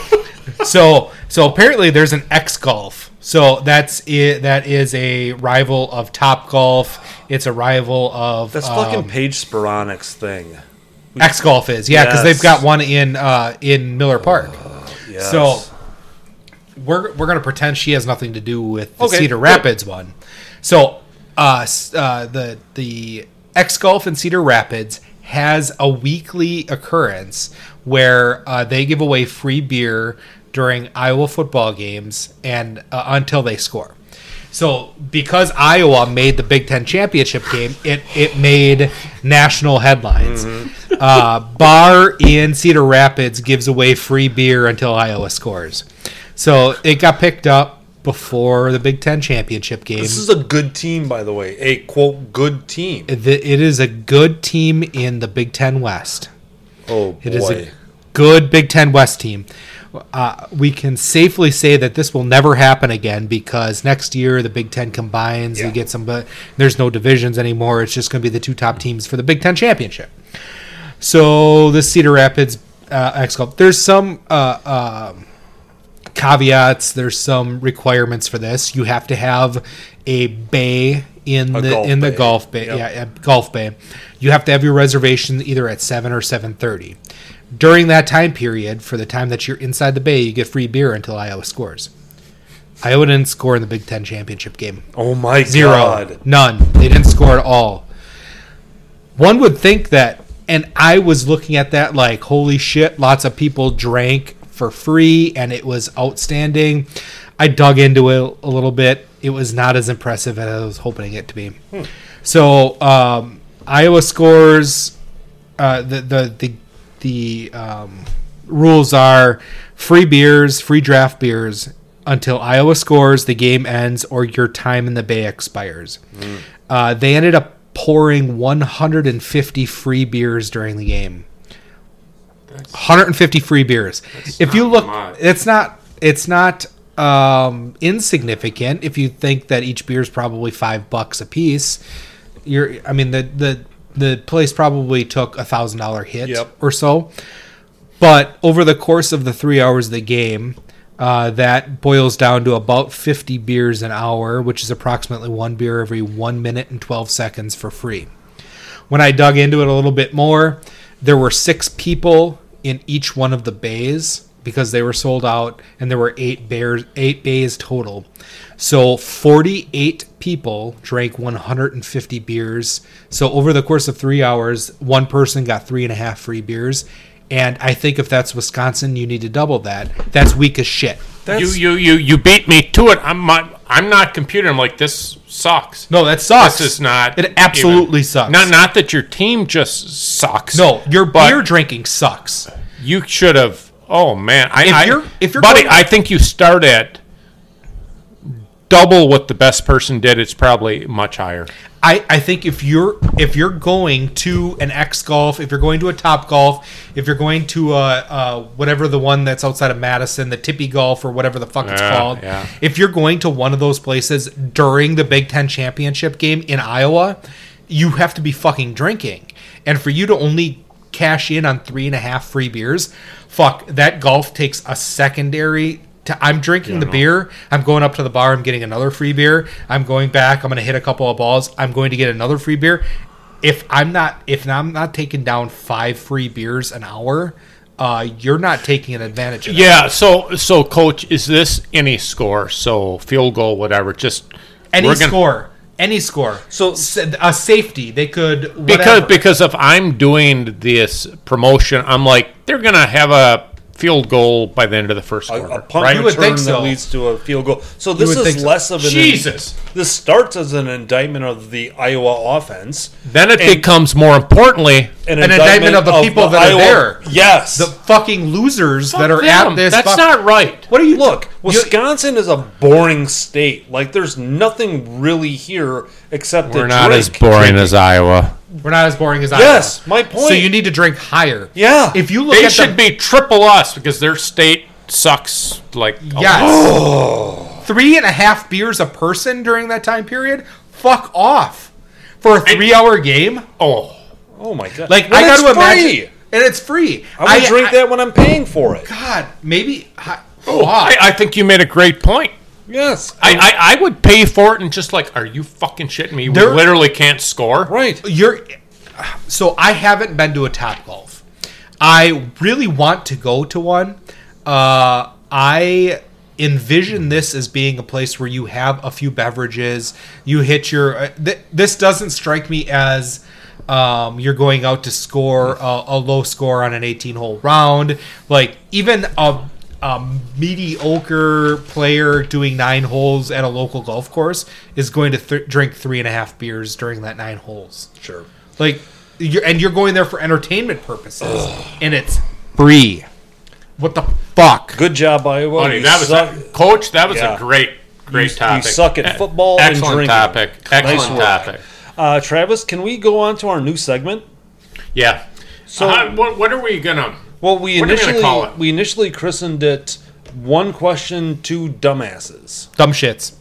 so 0.64 1.12
so 1.28 1.50
apparently 1.50 1.90
there's 1.90 2.14
an 2.14 2.24
X 2.32 2.56
Golf. 2.56 3.12
So 3.20 3.60
that's 3.60 4.02
it. 4.08 4.44
That 4.44 4.66
is 4.68 4.96
a 4.96 5.34
rival 5.34 5.92
of 5.92 6.14
Top 6.14 6.50
Golf. 6.50 7.22
It's 7.28 7.48
a 7.48 7.52
rival 7.52 8.14
of 8.14 8.54
That's 8.54 8.70
um, 8.70 8.76
fucking 8.78 9.10
Paige 9.10 9.36
Spiranac 9.36 10.04
thing. 10.04 10.58
X 11.20 11.42
Golf 11.42 11.70
is 11.70 11.90
yeah 11.90 12.06
because 12.06 12.24
Yes. 12.24 12.36
they've 12.38 12.42
got 12.42 12.64
one 12.64 12.80
in 12.80 13.18
uh, 13.18 13.58
in 13.60 13.98
Miller 13.98 14.20
Park. 14.20 14.52
Yes. 15.10 15.30
So 15.32 15.60
we're 16.86 17.12
we're 17.16 17.28
gonna 17.28 17.42
pretend 17.42 17.78
she 17.78 17.92
has 17.92 18.08
nothing 18.08 18.32
to 18.34 18.40
do 18.40 18.62
with 18.62 18.98
the 18.98 19.04
Okay, 19.04 19.18
Cedar 19.18 19.36
good. 19.36 19.42
Rapids 19.42 19.86
one. 19.86 20.14
So 20.62 21.02
uh, 21.38 21.60
s- 21.64 21.94
uh, 21.94 22.28
the 22.28 22.58
the 22.76 23.28
X 23.56 23.78
Golf 23.78 24.08
in 24.08 24.16
Cedar 24.16 24.42
Rapids 24.42 25.02
has 25.24 25.72
a 25.80 25.88
weekly 25.88 26.68
occurrence 26.68 27.54
where 27.86 28.48
uh, 28.48 28.64
they 28.64 28.86
give 28.86 29.02
away 29.02 29.26
free 29.26 29.62
beer 29.62 30.18
during 30.52 30.90
Iowa 30.96 31.28
football 31.28 31.74
games 31.74 32.34
and 32.44 32.84
uh, 32.92 33.04
until 33.08 33.42
they 33.42 33.58
score. 33.58 33.96
So 34.52 34.94
because 35.12 35.52
Iowa 35.58 36.08
made 36.08 36.36
the 36.36 36.44
Big 36.44 36.68
Ten 36.68 36.84
championship 36.84 37.44
game, 37.52 37.74
it 37.86 38.02
it 38.16 38.38
made 38.38 38.92
national 39.24 39.80
headlines. 39.80 40.46
Uh, 40.92 41.40
bar 41.40 42.18
in 42.20 42.54
Cedar 42.54 42.84
Rapids 42.84 43.40
gives 43.40 43.68
away 43.68 43.96
free 43.96 44.28
beer 44.28 44.68
until 44.68 44.94
Iowa 44.94 45.30
scores. 45.30 45.86
So 46.36 46.76
it 46.84 46.96
got 46.96 47.20
picked 47.20 47.48
up 47.48 47.81
before 48.04 48.72
the 48.72 48.80
Big 48.80 49.02
Ten 49.02 49.22
championship 49.22 49.84
game. 49.86 50.00
this 50.00 50.18
is 50.18 50.30
a 50.30 50.44
good 50.44 50.74
team, 50.74 51.08
by 51.08 51.24
the 51.24 51.34
way. 51.34 51.58
A 51.60 51.78
quote 51.84 52.34
good 52.34 52.68
team. 52.68 53.06
It 53.08 53.28
is 53.28 53.80
a 53.80 53.88
good 53.88 54.42
team 54.42 54.84
in 54.94 55.20
the 55.20 55.28
Big 55.28 55.54
Ten 55.54 55.82
West. 55.82 56.30
Oh 56.88 57.14
boy. 57.14 57.20
It 57.24 57.36
is 57.36 57.50
a 57.50 57.70
good 58.14 58.50
Big 58.50 58.70
Ten 58.70 58.92
West 58.92 59.20
team. 59.20 59.46
Uh, 60.14 60.48
we 60.58 60.72
can 60.72 60.96
safely 60.96 61.52
say 61.52 61.76
that 61.76 61.96
this 61.96 62.14
will 62.14 62.24
never 62.24 62.56
happen 62.56 62.90
again 62.92 63.28
because 63.28 63.84
next 63.84 64.16
year 64.16 64.42
the 64.42 64.50
Big 64.50 64.72
Ten 64.72 64.90
combines. 64.92 65.60
Yeah. 65.60 65.68
You 65.68 65.72
get 65.74 65.90
some, 65.90 66.06
but 66.06 66.28
there's 66.58 66.80
no 66.80 66.90
divisions 66.90 67.38
anymore. 67.38 67.82
It's 67.82 67.94
just 67.94 68.10
going 68.10 68.22
to 68.22 68.24
be 68.24 68.30
the 68.30 68.40
two 68.40 68.54
top 68.54 68.80
teams 68.80 69.06
for 69.06 69.18
the 69.18 69.24
Big 69.24 69.42
Ten 69.42 69.56
championship. 69.56 70.10
So 71.00 71.72
the 71.72 71.82
Cedar 71.82 72.12
Rapids 72.12 72.58
uh, 72.90 73.12
X 73.16 73.36
Golf. 73.36 73.58
There's 73.58 73.82
some 73.82 74.22
uh, 74.30 75.12
um 75.14 75.26
caveats. 76.14 76.94
There's 76.94 77.20
some 77.20 77.60
requirements 77.60 78.28
for 78.28 78.38
this. 78.38 78.76
You 78.76 78.84
have 78.86 79.08
to 79.08 79.16
have 79.16 79.64
a 80.06 80.28
bay 80.28 81.06
in 81.26 81.56
A 81.56 81.62
the 81.62 81.82
in 81.84 82.00
the 82.00 82.12
golf 82.12 82.52
bay. 82.52 82.66
Yep. 82.68 82.78
Yeah, 82.78 83.06
golf 83.22 83.54
bay. 83.54 83.76
You 84.20 84.32
have 84.32 84.46
to 84.46 84.52
have 84.52 84.64
your 84.64 84.74
reservation 84.74 85.42
either 85.42 85.68
at 85.68 85.82
seven 85.82 86.12
or 86.12 86.22
seven 86.22 86.54
thirty. 86.54 86.98
During 87.56 87.88
that 87.88 88.08
time 88.08 88.34
period, 88.34 88.82
for 88.82 88.98
the 88.98 89.06
time 89.06 89.30
that 89.30 89.48
you're 89.48 89.58
inside 89.58 89.94
the 89.94 90.00
bay, 90.00 90.22
you 90.22 90.32
get 90.32 90.48
free 90.48 90.68
beer 90.68 90.94
until 90.94 91.18
Iowa 91.18 91.44
scores. 91.44 91.90
Iowa 92.84 93.06
didn't 93.06 93.28
score 93.28 93.56
in 93.56 93.62
the 93.62 93.68
Big 93.68 93.86
Ten 93.86 94.04
championship 94.04 94.58
game. 94.58 94.84
Oh 94.96 95.14
my 95.14 95.44
Zero. 95.44 95.72
god. 95.72 96.26
None. 96.26 96.72
They 96.74 96.88
didn't 96.88 97.04
score 97.06 97.38
at 97.38 97.46
all. 97.46 97.86
One 99.18 99.40
would 99.40 99.58
think 99.58 99.90
that, 99.90 100.24
and 100.48 100.72
I 100.76 100.98
was 100.98 101.28
looking 101.28 101.56
at 101.56 101.72
that 101.72 101.94
like, 101.94 102.22
holy 102.24 102.58
shit, 102.58 102.98
lots 102.98 103.26
of 103.26 103.36
people 103.36 103.70
drank 103.70 104.36
for 104.52 104.70
free 104.72 105.34
and 105.36 105.52
it 105.52 105.66
was 105.66 105.90
outstanding. 105.98 106.86
I 107.40 107.48
dug 107.48 107.80
into 107.80 108.10
it 108.10 108.38
a 108.44 108.50
little 108.50 108.72
bit. 108.72 109.08
It 109.22 109.32
was 109.32 109.54
not 109.54 109.76
as 109.76 109.90
impressive 109.90 110.38
as 110.38 110.62
I 110.62 110.66
was 110.66 110.78
hoping 110.78 111.14
it 111.14 111.28
to 111.30 111.36
be. 111.36 111.52
So, 112.24 112.80
um, 112.82 113.42
Iowa 113.66 114.02
scores. 114.02 114.98
Uh, 115.58 115.82
the 115.82 116.02
the 116.02 116.36
the 116.38 116.54
the 117.02 117.54
um, 117.54 118.06
rules 118.46 118.94
are 118.94 119.40
free 119.76 120.06
beers, 120.06 120.60
free 120.60 120.82
draft 120.82 121.20
beers 121.20 121.70
until 122.06 122.40
Iowa 122.40 122.76
scores, 122.76 123.26
the 123.26 123.36
game 123.36 123.66
ends, 123.66 124.06
or 124.06 124.24
your 124.26 124.48
time 124.48 124.88
in 124.88 124.96
the 124.96 125.04
bay 125.04 125.26
expires. 125.28 126.00
Uh, 126.70 126.94
they 126.94 127.16
ended 127.16 127.36
up 127.36 127.58
pouring 127.74 128.38
150 128.38 129.66
free 129.66 130.06
beers 130.06 130.50
during 130.50 130.78
the 130.78 130.86
game. 130.86 131.26
150 132.52 133.40
free 133.40 133.64
beers. 133.64 134.02
If 134.40 134.54
you 134.54 134.68
look, 134.68 134.86
much. 134.88 135.18
it's 135.20 135.46
not. 135.46 135.80
It's 136.02 136.28
not 136.28 136.66
um, 136.98 137.76
insignificant. 137.82 138.84
If 138.84 138.98
you 138.98 139.10
think 139.10 139.48
that 139.48 139.64
each 139.64 139.86
beer 139.86 140.02
is 140.02 140.10
probably 140.10 140.52
five 140.52 140.90
bucks 140.90 141.22
a 141.22 141.26
piece, 141.26 141.80
you're. 142.44 142.76
I 142.88 142.94
mean, 142.94 143.12
the 143.12 143.24
the 143.24 143.66
the 143.96 144.24
place 144.26 144.54
probably 144.54 145.04
took 145.06 145.38
a 145.38 145.44
thousand 145.46 145.80
dollar 145.80 146.04
hit 146.04 146.30
Yep. 146.30 146.58
or 146.62 146.72
so. 146.72 147.12
But 148.00 148.38
over 148.42 148.64
the 148.64 148.74
course 148.76 149.12
of 149.12 149.26
the 149.26 149.34
three 149.34 149.62
hours 149.62 149.88
of 149.88 149.92
the 149.92 150.02
game, 150.02 150.56
uh, 150.98 151.30
that 151.32 151.82
boils 151.82 152.18
down 152.18 152.44
to 152.46 152.56
about 152.56 152.92
50 152.92 153.38
beers 153.38 153.84
an 153.84 153.92
hour, 153.92 154.42
which 154.42 154.64
is 154.64 154.72
approximately 154.72 155.30
one 155.30 155.56
beer 155.56 155.82
every 155.82 156.02
one 156.02 156.42
minute 156.42 156.72
and 156.72 156.82
12 156.82 157.12
seconds 157.12 157.54
for 157.54 157.70
free. 157.70 158.08
When 158.90 159.02
I 159.02 159.12
dug 159.12 159.38
into 159.38 159.62
it 159.62 159.68
a 159.68 159.74
little 159.74 159.92
bit 159.92 160.14
more, 160.16 160.62
there 161.02 161.18
were 161.18 161.32
six 161.32 161.70
people 161.70 162.40
in 162.64 162.82
each 162.88 163.16
one 163.16 163.34
of 163.34 163.44
the 163.44 163.52
bays 163.52 164.28
because 164.44 164.72
they 164.72 164.82
were 164.82 164.94
sold 164.94 165.24
out, 165.24 165.62
and 165.80 165.92
there 165.92 165.98
were 165.98 166.16
eight 166.18 166.50
bears, 166.50 166.84
eight 166.96 167.24
bays 167.24 167.58
total. 167.58 168.06
So 168.58 168.98
48 168.98 170.06
people 170.20 170.76
drank 170.82 171.20
150 171.20 172.20
beers. 172.20 172.82
So 173.10 173.32
over 173.32 173.54
the 173.54 173.64
course 173.64 173.88
of 173.88 173.98
three 173.98 174.24
hours, 174.24 174.70
one 174.80 175.06
person 175.06 175.44
got 175.44 175.68
three 175.68 175.84
and 175.84 175.92
a 175.92 175.96
half 175.96 176.20
free 176.20 176.42
beers. 176.42 176.86
And 177.30 177.58
I 177.60 177.74
think 177.74 177.98
if 177.98 178.10
that's 178.10 178.36
Wisconsin, 178.36 178.96
you 178.96 179.08
need 179.08 179.22
to 179.22 179.30
double 179.30 179.60
that. 179.60 179.96
That's 180.12 180.36
weak 180.36 180.60
as 180.60 180.68
shit. 180.68 180.98
That's, 181.24 181.56
you, 181.58 181.70
you 181.70 181.94
you 181.94 181.94
you 181.94 182.18
beat 182.18 182.48
me 182.48 182.64
to 182.74 182.88
it. 182.88 183.00
I'm 183.02 183.26
not, 183.26 183.61
I'm 183.72 183.90
not 183.90 184.14
computer. 184.14 184.50
I'm 184.50 184.58
like 184.58 184.78
this 184.78 185.18
sucks. 185.28 185.90
No, 185.90 186.04
that 186.06 186.22
sucks. 186.22 186.58
This 186.58 186.74
is 186.74 186.80
not. 186.82 187.18
It 187.18 187.34
absolutely 187.38 188.02
even- 188.02 188.10
sucks. 188.10 188.32
Not 188.32 188.50
not 188.50 188.74
that 188.76 188.94
your 188.94 189.02
team 189.04 189.48
just 189.48 189.90
sucks. 190.18 190.58
No, 190.58 190.82
your 190.90 191.06
beer 191.06 191.42
drinking 191.42 191.86
sucks. 191.86 192.50
you 192.82 193.02
should 193.08 193.36
have. 193.36 193.72
Oh 193.90 194.16
man, 194.16 194.50
I, 194.54 194.82
If 194.82 194.88
you're- 194.88 195.06
if 195.20 195.34
you're 195.34 195.42
buddy, 195.42 195.64
going- 195.64 195.74
I 195.76 195.84
think 195.84 196.10
you 196.10 196.18
start 196.20 196.64
at 196.64 197.00
double 198.72 199.08
what 199.10 199.28
the 199.28 199.34
best 199.34 199.66
person 199.66 200.00
did. 200.00 200.18
It's 200.18 200.34
probably 200.34 200.88
much 200.88 201.18
higher. 201.18 201.46
I, 201.84 202.06
I 202.10 202.20
think 202.20 202.46
if 202.46 202.64
you're 202.64 202.98
if 203.18 203.36
you're 203.36 203.50
going 203.50 204.14
to 204.16 204.56
an 204.62 204.70
X 204.70 205.02
Golf, 205.02 205.40
if 205.40 205.50
you're 205.50 205.60
going 205.60 205.80
to 205.80 205.90
a 205.90 205.94
Top 205.94 206.28
Golf, 206.28 206.68
if 206.96 207.08
you're 207.08 207.16
going 207.16 207.48
to 207.48 207.74
uh, 207.74 208.06
uh, 208.08 208.44
whatever 208.56 208.88
the 208.88 209.00
one 209.00 209.24
that's 209.24 209.44
outside 209.44 209.72
of 209.72 209.78
Madison, 209.80 210.30
the 210.30 210.38
Tippy 210.38 210.68
Golf 210.68 211.04
or 211.04 211.12
whatever 211.12 211.40
the 211.40 211.48
fuck 211.48 211.68
it's 211.68 211.82
Yeah, 211.82 211.98
called, 211.98 212.20
yeah. 212.22 212.46
if 212.62 212.78
you're 212.78 212.88
going 212.92 213.18
to 213.20 213.30
one 213.30 213.52
of 213.54 213.60
those 213.60 213.80
places 213.80 214.28
during 214.28 214.96
the 214.96 215.04
Big 215.04 215.28
Ten 215.28 215.48
championship 215.48 216.20
game 216.20 216.44
in 216.48 216.60
Iowa, 216.60 217.18
you 217.68 217.92
have 217.92 218.14
to 218.14 218.22
be 218.22 218.32
fucking 218.32 218.74
drinking, 218.76 219.32
and 219.66 219.82
for 219.82 219.90
you 219.90 220.06
to 220.06 220.16
only 220.16 220.64
cash 220.92 221.32
in 221.32 221.46
on 221.46 221.62
three 221.62 221.88
and 221.88 221.96
a 221.96 222.00
half 222.00 222.26
free 222.26 222.50
beers, 222.50 222.94
fuck 223.28 223.66
that 223.66 224.00
golf 224.00 224.36
takes 224.36 224.64
a 224.68 224.76
secondary. 224.76 225.82
To, 226.12 226.24
I'm 226.26 226.40
drinking 226.42 226.80
the 226.80 226.86
beer. 226.86 227.30
I'm 227.50 227.64
going 227.64 227.84
up 227.84 227.96
to 227.96 228.04
the 228.04 228.10
bar. 228.10 228.34
I'm 228.34 228.44
getting 228.44 228.64
another 228.64 228.92
free 228.92 229.14
beer. 229.14 229.48
I'm 229.70 229.84
going 229.84 230.10
back. 230.10 230.44
I'm 230.44 230.50
going 230.50 230.58
to 230.58 230.64
hit 230.64 230.76
a 230.76 230.82
couple 230.82 231.10
of 231.10 231.18
balls. 231.18 231.50
I'm 231.58 231.72
going 231.72 231.92
to 231.92 231.98
get 231.98 232.10
another 232.10 232.38
free 232.38 232.56
beer. 232.56 232.84
If 233.42 233.64
I'm 233.70 233.92
not, 233.92 234.22
if 234.28 234.48
I'm 234.48 234.72
not 234.72 234.94
taking 234.94 235.24
down 235.24 235.50
five 235.50 235.98
free 235.98 236.30
beers 236.30 236.72
an 236.72 236.84
hour, 236.84 237.34
uh, 237.80 238.08
you're 238.20 238.38
not 238.38 238.64
taking 238.64 238.94
an 238.94 239.02
advantage 239.02 239.48
of 239.48 239.56
that. 239.56 239.60
Yeah. 239.62 239.88
So 239.88 240.36
so 240.36 240.64
coach, 240.64 241.10
is 241.10 241.26
this 241.26 241.62
any 241.74 241.98
score? 241.98 242.50
So 242.50 243.00
field 243.00 243.34
goal, 243.34 243.58
whatever. 243.58 243.94
Just 243.94 244.26
Any 244.72 244.88
gonna- 244.90 244.98
score, 245.08 245.50
any 245.80 246.00
score. 246.00 246.38
So- 246.50 246.74
S- 246.74 246.98
a 247.20 247.34
safety, 247.34 247.90
they 247.90 248.06
could 248.06 248.68
because 248.68 249.02
because 249.08 249.42
if 249.42 249.56
I'm 249.56 249.98
doing 249.98 250.58
this 250.60 251.08
promotion, 251.26 251.84
I'm 251.88 252.06
like 252.06 252.46
they're 252.46 252.60
gonna 252.60 252.86
have 252.86 253.10
a 253.10 253.48
field 253.82 254.10
goal 254.10 254.46
by 254.46 254.68
the 254.68 254.78
end 254.78 254.92
of 254.92 254.96
the 254.96 255.02
first 255.02 255.28
quarter, 255.28 255.48
a 255.48 255.60
punt 255.60 255.84
right? 255.84 255.98
You 255.98 256.04
would 256.04 256.14
think 256.14 256.38
so. 256.38 256.52
that 256.52 256.62
leads 256.62 256.90
to 256.92 257.08
a 257.08 257.18
field 257.18 257.46
goal. 257.46 257.62
So 257.80 257.94
this 257.94 258.12
is 258.12 258.24
think 258.24 258.40
so. 258.40 258.48
less 258.48 258.70
of 258.70 258.84
an 258.86 258.92
Jesus. 258.92 259.60
This 259.74 259.92
starts 259.92 260.36
as 260.36 260.54
an 260.54 260.68
indictment 260.68 261.26
of 261.26 261.50
the 261.50 261.72
Iowa 261.72 262.38
offense. 262.38 262.96
Then 263.04 263.32
it 263.32 263.40
becomes 263.40 263.96
more 263.96 264.16
importantly. 264.16 264.92
An, 265.08 265.18
An 265.18 265.32
indictment 265.32 265.76
of 265.76 265.86
the 265.86 266.00
people 266.04 266.30
that 266.30 266.52
are 266.52 266.58
there. 266.58 267.02
Yes. 267.10 267.58
the 267.58 267.66
fucking 267.66 268.26
losers 268.26 268.92
that 268.92 269.10
are 269.10 269.22
them. 269.22 269.54
at 269.54 269.56
this. 269.56 269.74
That's 269.74 269.88
fuck- 269.88 269.98
not 269.98 270.24
right. 270.24 270.61
What 270.72 270.80
are 270.80 270.86
you 270.86 270.96
Look, 270.96 271.28
Wisconsin 271.44 272.16
is 272.16 272.30
a 272.30 272.38
boring 272.38 273.06
state. 273.10 273.70
Like, 273.70 273.92
there's 273.92 274.18
nothing 274.18 275.02
really 275.02 275.32
here 275.32 275.88
except 276.12 276.54
We're 276.54 276.66
not 276.68 276.88
drink. 276.88 277.00
as 277.00 277.10
boring 277.10 277.56
as 277.58 277.74
Iowa. 277.74 278.38
We're 278.64 278.72
not 278.72 278.86
as 278.86 278.96
boring 278.96 279.22
as 279.22 279.34
Iowa. 279.34 279.44
Yes, 279.44 279.86
my 279.86 280.02
point. 280.02 280.28
So 280.30 280.34
you 280.34 280.50
need 280.50 280.64
to 280.64 280.72
drink 280.72 280.96
higher. 280.96 281.50
Yeah. 281.54 281.92
If 281.94 282.10
you 282.10 282.24
look 282.24 282.36
at 282.36 282.40
They 282.40 282.46
at 282.46 282.52
should 282.54 282.70
the 282.72 282.90
be 282.92 282.96
triple 282.96 283.44
us 283.44 283.74
because 283.76 284.00
their 284.00 284.16
state 284.16 284.64
sucks. 284.88 285.62
Like 285.76 286.00
a 286.02 286.06
lot. 286.06 286.22
yes, 286.22 287.64
three 287.68 287.98
and 287.98 288.06
a 288.06 288.12
half 288.12 288.50
beers 288.50 288.80
a 288.80 288.86
person 288.86 289.44
during 289.44 289.68
that 289.68 289.84
time 289.84 290.06
period. 290.06 290.46
Fuck 290.72 291.12
off 291.14 291.72
for 292.20 292.38
a 292.38 292.42
three-hour 292.42 292.98
game. 293.00 293.42
Oh, 293.60 293.96
oh 294.40 294.54
my 294.54 294.70
god! 294.70 294.90
Like 294.90 295.06
When 295.12 295.16
I 295.24 295.28
got 295.28 295.38
to 295.42 295.48
it's 295.48 295.58
imagine, 295.58 295.84
free. 295.84 296.06
and 296.32 296.44
it's 296.44 296.60
free. 296.60 297.06
I 297.20 297.40
would 297.40 297.48
drink 297.48 297.72
that 297.72 297.90
when 297.90 298.00
I'm 298.00 298.12
paying 298.12 298.46
for 298.46 298.76
it. 298.76 298.86
God, 298.88 299.28
maybe. 299.44 299.90
I, 299.98 300.20
oh 300.52 300.60
fuck. 300.62 300.68
I, 300.70 300.98
I 301.10 301.12
think 301.12 301.36
you 301.38 301.44
made 301.46 301.62
a 301.62 301.66
great 301.66 302.02
point. 302.02 302.32
Yes. 302.68 303.16
I, 303.22 303.36
I, 303.36 303.74
I 303.78 303.82
would 303.82 304.02
pay 304.02 304.26
for 304.26 304.56
it 304.56 304.62
and 304.62 304.72
just 304.72 304.94
like, 304.94 305.14
are 305.16 305.26
you 305.26 305.44
fucking 305.44 305.88
shitting 305.88 306.14
me? 306.14 306.30
We 306.30 306.36
There- 306.36 306.54
literally 306.56 306.90
can't 306.90 307.20
score. 307.22 307.66
right. 307.66 308.02
you're 308.08 308.46
so 309.28 309.56
I 309.58 309.72
haven't 309.72 310.16
been 310.16 310.34
to 310.36 310.46
a 310.46 310.50
Top 310.50 310.86
Golf. 310.86 311.24
I 311.80 312.30
really 312.40 312.68
want 312.68 313.06
to 313.08 313.16
go 313.16 313.44
to 313.46 313.60
one. 313.60 314.00
Uh, 314.46 315.10
I 315.32 316.02
envision 316.38 317.10
this 317.10 317.34
as 317.36 317.48
being 317.48 317.78
a 317.80 317.84
place 317.84 318.20
where 318.20 318.28
you 318.30 318.46
have 318.46 318.84
a 318.86 318.92
few 318.92 319.10
beverages. 319.10 319.94
You 320.24 320.42
hit 320.42 320.72
your. 320.72 320.98
Uh, 320.98 321.08
th- 321.10 321.40
this 321.52 321.76
doesn't 321.76 322.12
strike 322.12 322.50
me 322.50 322.70
as. 322.70 323.26
Um, 323.70 324.20
you're 324.20 324.34
going 324.34 324.66
out 324.66 324.84
to 324.84 324.92
score 324.92 325.56
a, 325.56 325.84
a 325.88 325.98
low 325.98 326.24
score 326.24 326.64
on 326.64 326.74
an 326.74 326.84
18 326.84 327.16
hole 327.16 327.40
round. 327.42 327.98
Like, 328.28 328.58
even 328.72 329.06
a, 329.18 329.50
a 329.82 330.00
mediocre 330.38 331.58
player 331.58 332.24
doing 332.24 332.56
nine 332.58 332.84
holes 332.84 333.32
at 333.32 333.44
a 333.44 333.48
local 333.48 333.82
golf 333.82 334.12
course 334.12 334.46
is 334.76 334.90
going 334.90 335.12
to 335.12 335.18
th- 335.18 335.48
drink 335.48 335.74
three 335.74 336.00
and 336.00 336.08
a 336.08 336.12
half 336.12 336.38
beers 336.38 336.76
during 336.76 337.02
that 337.02 337.18
nine 337.18 337.38
holes. 337.38 337.90
Sure. 338.00 338.26
Like, 338.60 338.82
you're, 339.18 339.44
and 339.44 339.60
you're 339.62 339.72
going 339.72 339.94
there 339.94 340.06
for 340.06 340.20
entertainment 340.20 340.84
purposes, 340.84 341.48
and 341.82 341.94
it's 341.94 342.20
free. 342.56 343.06
What 343.78 343.96
the 343.96 344.04
fuck? 344.36 344.78
Good 344.78 344.94
job, 344.94 345.26
Iowa. 345.26 345.62
Buddy, 345.64 345.78
You 345.78 345.84
that 345.84 346.00
was 346.00 346.12
a, 346.12 346.42
coach. 346.54 346.92
That 346.92 347.10
was 347.10 347.18
Yeah. 347.18 347.36
a 347.36 347.38
great, 347.38 347.72
great 348.06 348.40
You- 348.40 348.48
you 348.56 348.62
suck 348.62 348.98
at 349.00 349.18
football 349.18 349.60
and 349.60 349.72
Excellent 349.72 349.94
drinking. 349.96 350.08
topic. 350.16 350.52
Excellent 350.72 351.12
work. 351.16 351.20
topic. 351.24 351.62
Uh, 351.98 352.20
Travis, 352.22 352.64
can 352.64 352.82
we 352.84 352.98
go 352.98 353.20
on 353.20 353.36
to 353.38 353.48
our 353.50 353.60
new 353.62 353.78
segment? 353.78 354.24
Yeah. 354.94 355.24
So- 355.66 355.90
So, 355.92 356.12
what, 356.16 356.38
what 356.38 356.54
are 356.54 356.60
we 356.62 356.80
gonna? 356.80 357.16
Well, 357.42 357.58
we 357.58 357.80
What 357.80 357.90
are 357.90 357.94
we 357.94 357.98
gonna 357.98 358.02
initially 358.04 358.22
call 358.22 358.44
it? 358.46 358.58
we 358.58 358.70
initially 358.70 359.12
christened 359.12 359.64
it 359.64 359.98
"One 360.42 360.72
Question, 360.74 361.42
Two 361.42 361.70
Dumbasses." 361.70 362.74
Dumb 362.78 362.92
shits. 362.94 363.34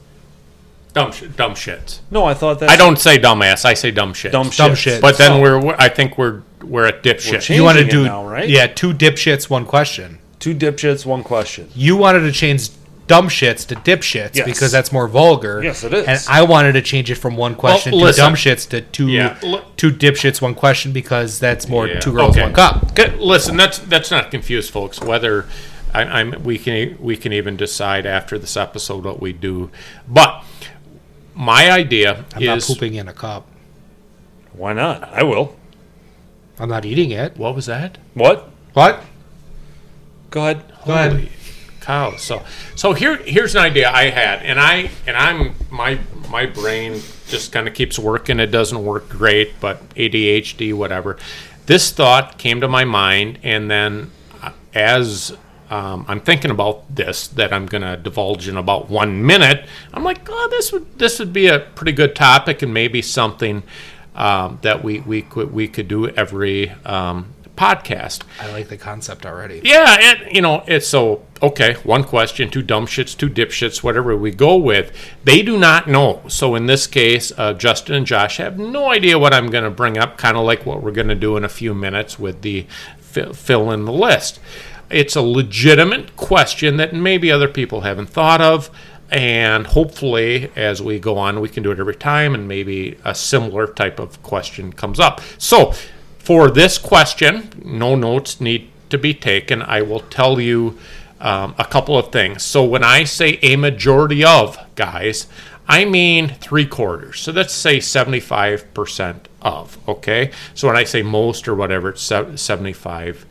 Dumb, 0.92 1.12
sh- 1.12 1.22
dumb 1.36 1.54
shit. 1.54 2.00
No, 2.10 2.24
I 2.24 2.34
thought 2.34 2.58
that 2.58 2.68
I 2.70 2.76
don't 2.76 2.98
say 2.98 3.16
dumbass. 3.16 3.64
I 3.64 3.74
say 3.74 3.92
dumb 3.92 4.12
shit. 4.12 4.32
dumb 4.32 4.50
Dumb 4.50 4.74
shit. 4.74 5.00
But 5.00 5.18
then 5.18 5.32
Oh. 5.34 5.40
we're, 5.40 5.74
I 5.78 5.88
think 5.88 6.18
we're, 6.18 6.40
we're 6.64 6.86
at 6.86 7.04
dipshit. 7.04 7.30
changing 7.42 7.56
You 7.56 7.62
want 7.62 7.78
to 7.78 7.84
it 7.84 7.90
do 7.92 8.02
now, 8.04 8.26
right? 8.26 8.48
Yeah, 8.48 8.66
two 8.66 8.92
dipshits, 8.92 9.48
one 9.48 9.66
question. 9.66 10.18
two 10.40 10.52
dipshits, 10.52 11.06
one 11.06 11.22
question. 11.22 11.68
You 11.76 11.96
wanted 11.96 12.20
to 12.22 12.32
change 12.32 12.70
dumb 13.10 13.28
shits 13.28 13.66
to 13.66 13.74
dipshits 13.74 14.36
Yes. 14.36 14.46
because 14.46 14.70
that's 14.70 14.92
more 14.92 15.08
vulgar. 15.08 15.62
Yes, 15.62 15.82
it 15.84 15.92
is. 15.92 16.06
And 16.06 16.20
I 16.28 16.42
wanted 16.44 16.72
to 16.72 16.82
change 16.82 17.10
it 17.10 17.16
from 17.16 17.36
one 17.36 17.54
question 17.56 17.90
to 17.92 17.98
listen. 17.98 18.24
dumb 18.24 18.34
shits 18.34 18.68
to 18.70 18.80
two 18.80 19.08
Yeah, 19.08 19.36
l- 19.42 19.64
two 19.76 19.90
dipshits, 19.90 20.40
one 20.40 20.54
question 20.54 20.92
because 20.92 21.38
that's 21.40 21.68
more 21.68 21.88
Yeah, 21.88 21.98
two 22.00 22.12
girls, 22.12 22.30
okay. 22.36 22.42
one 22.42 22.52
cup. 22.54 22.90
Okay, 22.92 23.14
listen, 23.16 23.56
that's 23.56 23.78
that's 23.80 24.10
not 24.10 24.30
confused, 24.30 24.70
folks. 24.70 25.00
Whether 25.00 25.46
I, 25.92 26.02
I'm 26.04 26.42
we 26.44 26.56
can 26.58 26.96
we 27.00 27.16
can 27.16 27.32
even 27.32 27.56
decide 27.56 28.06
after 28.06 28.38
this 28.38 28.56
episode 28.56 29.04
what 29.04 29.20
we 29.20 29.32
do. 29.32 29.70
But 30.08 30.44
my 31.34 31.70
idea 31.70 32.24
I'm 32.36 32.44
not 32.44 32.58
is 32.58 32.66
pooping 32.66 32.94
in 32.94 33.08
a 33.08 33.12
cup. 33.12 33.46
Why 34.52 34.72
not? 34.72 35.02
I 35.12 35.22
will. 35.24 35.56
I'm 36.58 36.68
not 36.68 36.84
eating 36.84 37.10
it. 37.10 37.36
what 37.36 37.54
was 37.54 37.66
that? 37.66 37.98
What? 38.14 38.50
What? 38.74 39.02
Go 40.30 40.42
ahead. 40.42 40.62
Go 40.86 40.92
ahead. 40.92 41.28
Holy 41.80 42.10
cow! 42.10 42.16
So 42.16 42.44
so 42.76 42.92
here 42.92 43.16
here's 43.16 43.54
an 43.54 43.62
idea 43.62 43.90
I 43.90 44.10
had, 44.10 44.42
and 44.42 44.60
I 44.60 44.90
and 45.06 45.16
I'm 45.16 45.54
my 45.70 45.98
my 46.28 46.46
brain 46.46 47.00
just 47.28 47.52
kind 47.52 47.68
of 47.68 47.74
keeps 47.74 47.98
working. 47.98 48.40
It 48.40 48.50
doesn't 48.50 48.84
work 48.84 49.08
great, 49.08 49.60
but 49.60 49.88
ADHD, 49.90 50.74
whatever. 50.74 51.16
This 51.66 51.92
thought 51.92 52.38
came 52.38 52.60
to 52.60 52.68
my 52.68 52.84
mind, 52.84 53.38
and 53.42 53.70
then 53.70 54.10
uh, 54.42 54.52
as 54.74 55.36
um, 55.70 56.04
I'm 56.08 56.20
thinking 56.20 56.50
about 56.50 56.94
this 56.94 57.28
that 57.28 57.52
I'm 57.52 57.66
going 57.66 57.82
to 57.82 57.96
divulge 57.96 58.48
in 58.48 58.56
about 58.56 58.90
one 58.90 59.24
minute, 59.24 59.66
I'm 59.94 60.02
like, 60.02 60.28
oh, 60.28 60.48
this 60.50 60.72
would 60.72 60.98
this 60.98 61.18
would 61.18 61.32
be 61.32 61.46
a 61.46 61.60
pretty 61.60 61.92
good 61.92 62.16
topic, 62.16 62.62
and 62.62 62.74
maybe 62.74 63.02
something 63.02 63.62
um, 64.14 64.58
that 64.62 64.82
we 64.82 65.00
we 65.00 65.22
could 65.22 65.52
we 65.52 65.68
could 65.68 65.88
do 65.88 66.08
every 66.08 66.70
um, 66.84 67.32
podcast. 67.60 68.22
I 68.40 68.50
like 68.52 68.68
the 68.68 68.78
concept 68.78 69.26
already. 69.26 69.60
Yeah, 69.62 69.98
and 70.00 70.34
you 70.34 70.40
know, 70.40 70.64
it's 70.66 70.88
so 70.88 71.26
okay. 71.42 71.74
One 71.84 72.04
question, 72.04 72.50
two 72.50 72.62
dumb 72.62 72.86
shits, 72.86 73.14
two 73.14 73.28
dipshits, 73.28 73.82
whatever 73.82 74.16
we 74.16 74.30
go 74.30 74.56
with. 74.56 74.96
They 75.24 75.42
do 75.42 75.58
not 75.58 75.86
know. 75.86 76.22
So 76.26 76.54
in 76.54 76.64
this 76.64 76.86
case, 76.86 77.32
uh, 77.36 77.52
Justin 77.52 77.96
and 77.96 78.06
Josh 78.06 78.38
have 78.38 78.58
no 78.58 78.90
idea 78.90 79.18
what 79.18 79.34
I'm 79.34 79.50
going 79.50 79.64
to 79.64 79.70
bring 79.70 79.98
up. 79.98 80.16
Kind 80.16 80.38
of 80.38 80.46
like 80.46 80.64
what 80.64 80.82
we're 80.82 80.90
going 80.90 81.08
to 81.08 81.14
do 81.14 81.36
in 81.36 81.44
a 81.44 81.50
few 81.50 81.74
minutes 81.74 82.18
with 82.18 82.40
the 82.40 82.66
fi- 82.98 83.32
fill 83.34 83.70
in 83.70 83.84
the 83.84 83.92
list. 83.92 84.40
It's 84.88 85.14
a 85.14 85.22
legitimate 85.22 86.16
question 86.16 86.78
that 86.78 86.94
maybe 86.94 87.30
other 87.30 87.48
people 87.48 87.82
haven't 87.82 88.08
thought 88.08 88.40
of. 88.40 88.70
And 89.10 89.66
hopefully, 89.66 90.50
as 90.56 90.80
we 90.80 90.98
go 90.98 91.18
on, 91.18 91.40
we 91.40 91.48
can 91.48 91.62
do 91.62 91.72
it 91.72 91.80
every 91.80 91.96
time, 91.96 92.32
and 92.32 92.46
maybe 92.46 92.96
a 93.04 93.14
similar 93.14 93.66
type 93.66 93.98
of 93.98 94.22
question 94.22 94.72
comes 94.72 95.00
up. 95.00 95.20
So, 95.36 95.74
for 96.20 96.50
this 96.50 96.78
question, 96.78 97.50
no 97.64 97.96
notes 97.96 98.40
need 98.40 98.68
to 98.90 98.98
be 98.98 99.14
taken. 99.14 99.62
I 99.62 99.82
will 99.82 100.00
tell 100.00 100.40
you 100.40 100.78
um, 101.20 101.54
a 101.58 101.64
couple 101.64 101.96
of 101.98 102.12
things. 102.12 102.42
So 102.42 102.64
when 102.64 102.82
I 102.84 103.04
say 103.04 103.38
a 103.42 103.56
majority 103.56 104.24
of 104.24 104.58
guys, 104.74 105.26
I 105.68 105.84
mean 105.84 106.28
three 106.28 106.66
quarters. 106.66 107.20
So 107.20 107.32
let's 107.32 107.54
say 107.54 107.78
75% 107.78 109.16
of, 109.42 109.78
okay? 109.88 110.30
So 110.54 110.68
when 110.68 110.76
I 110.76 110.84
say 110.84 111.02
most 111.02 111.46
or 111.46 111.54
whatever, 111.54 111.90
it's 111.90 112.06
75% 112.06 113.26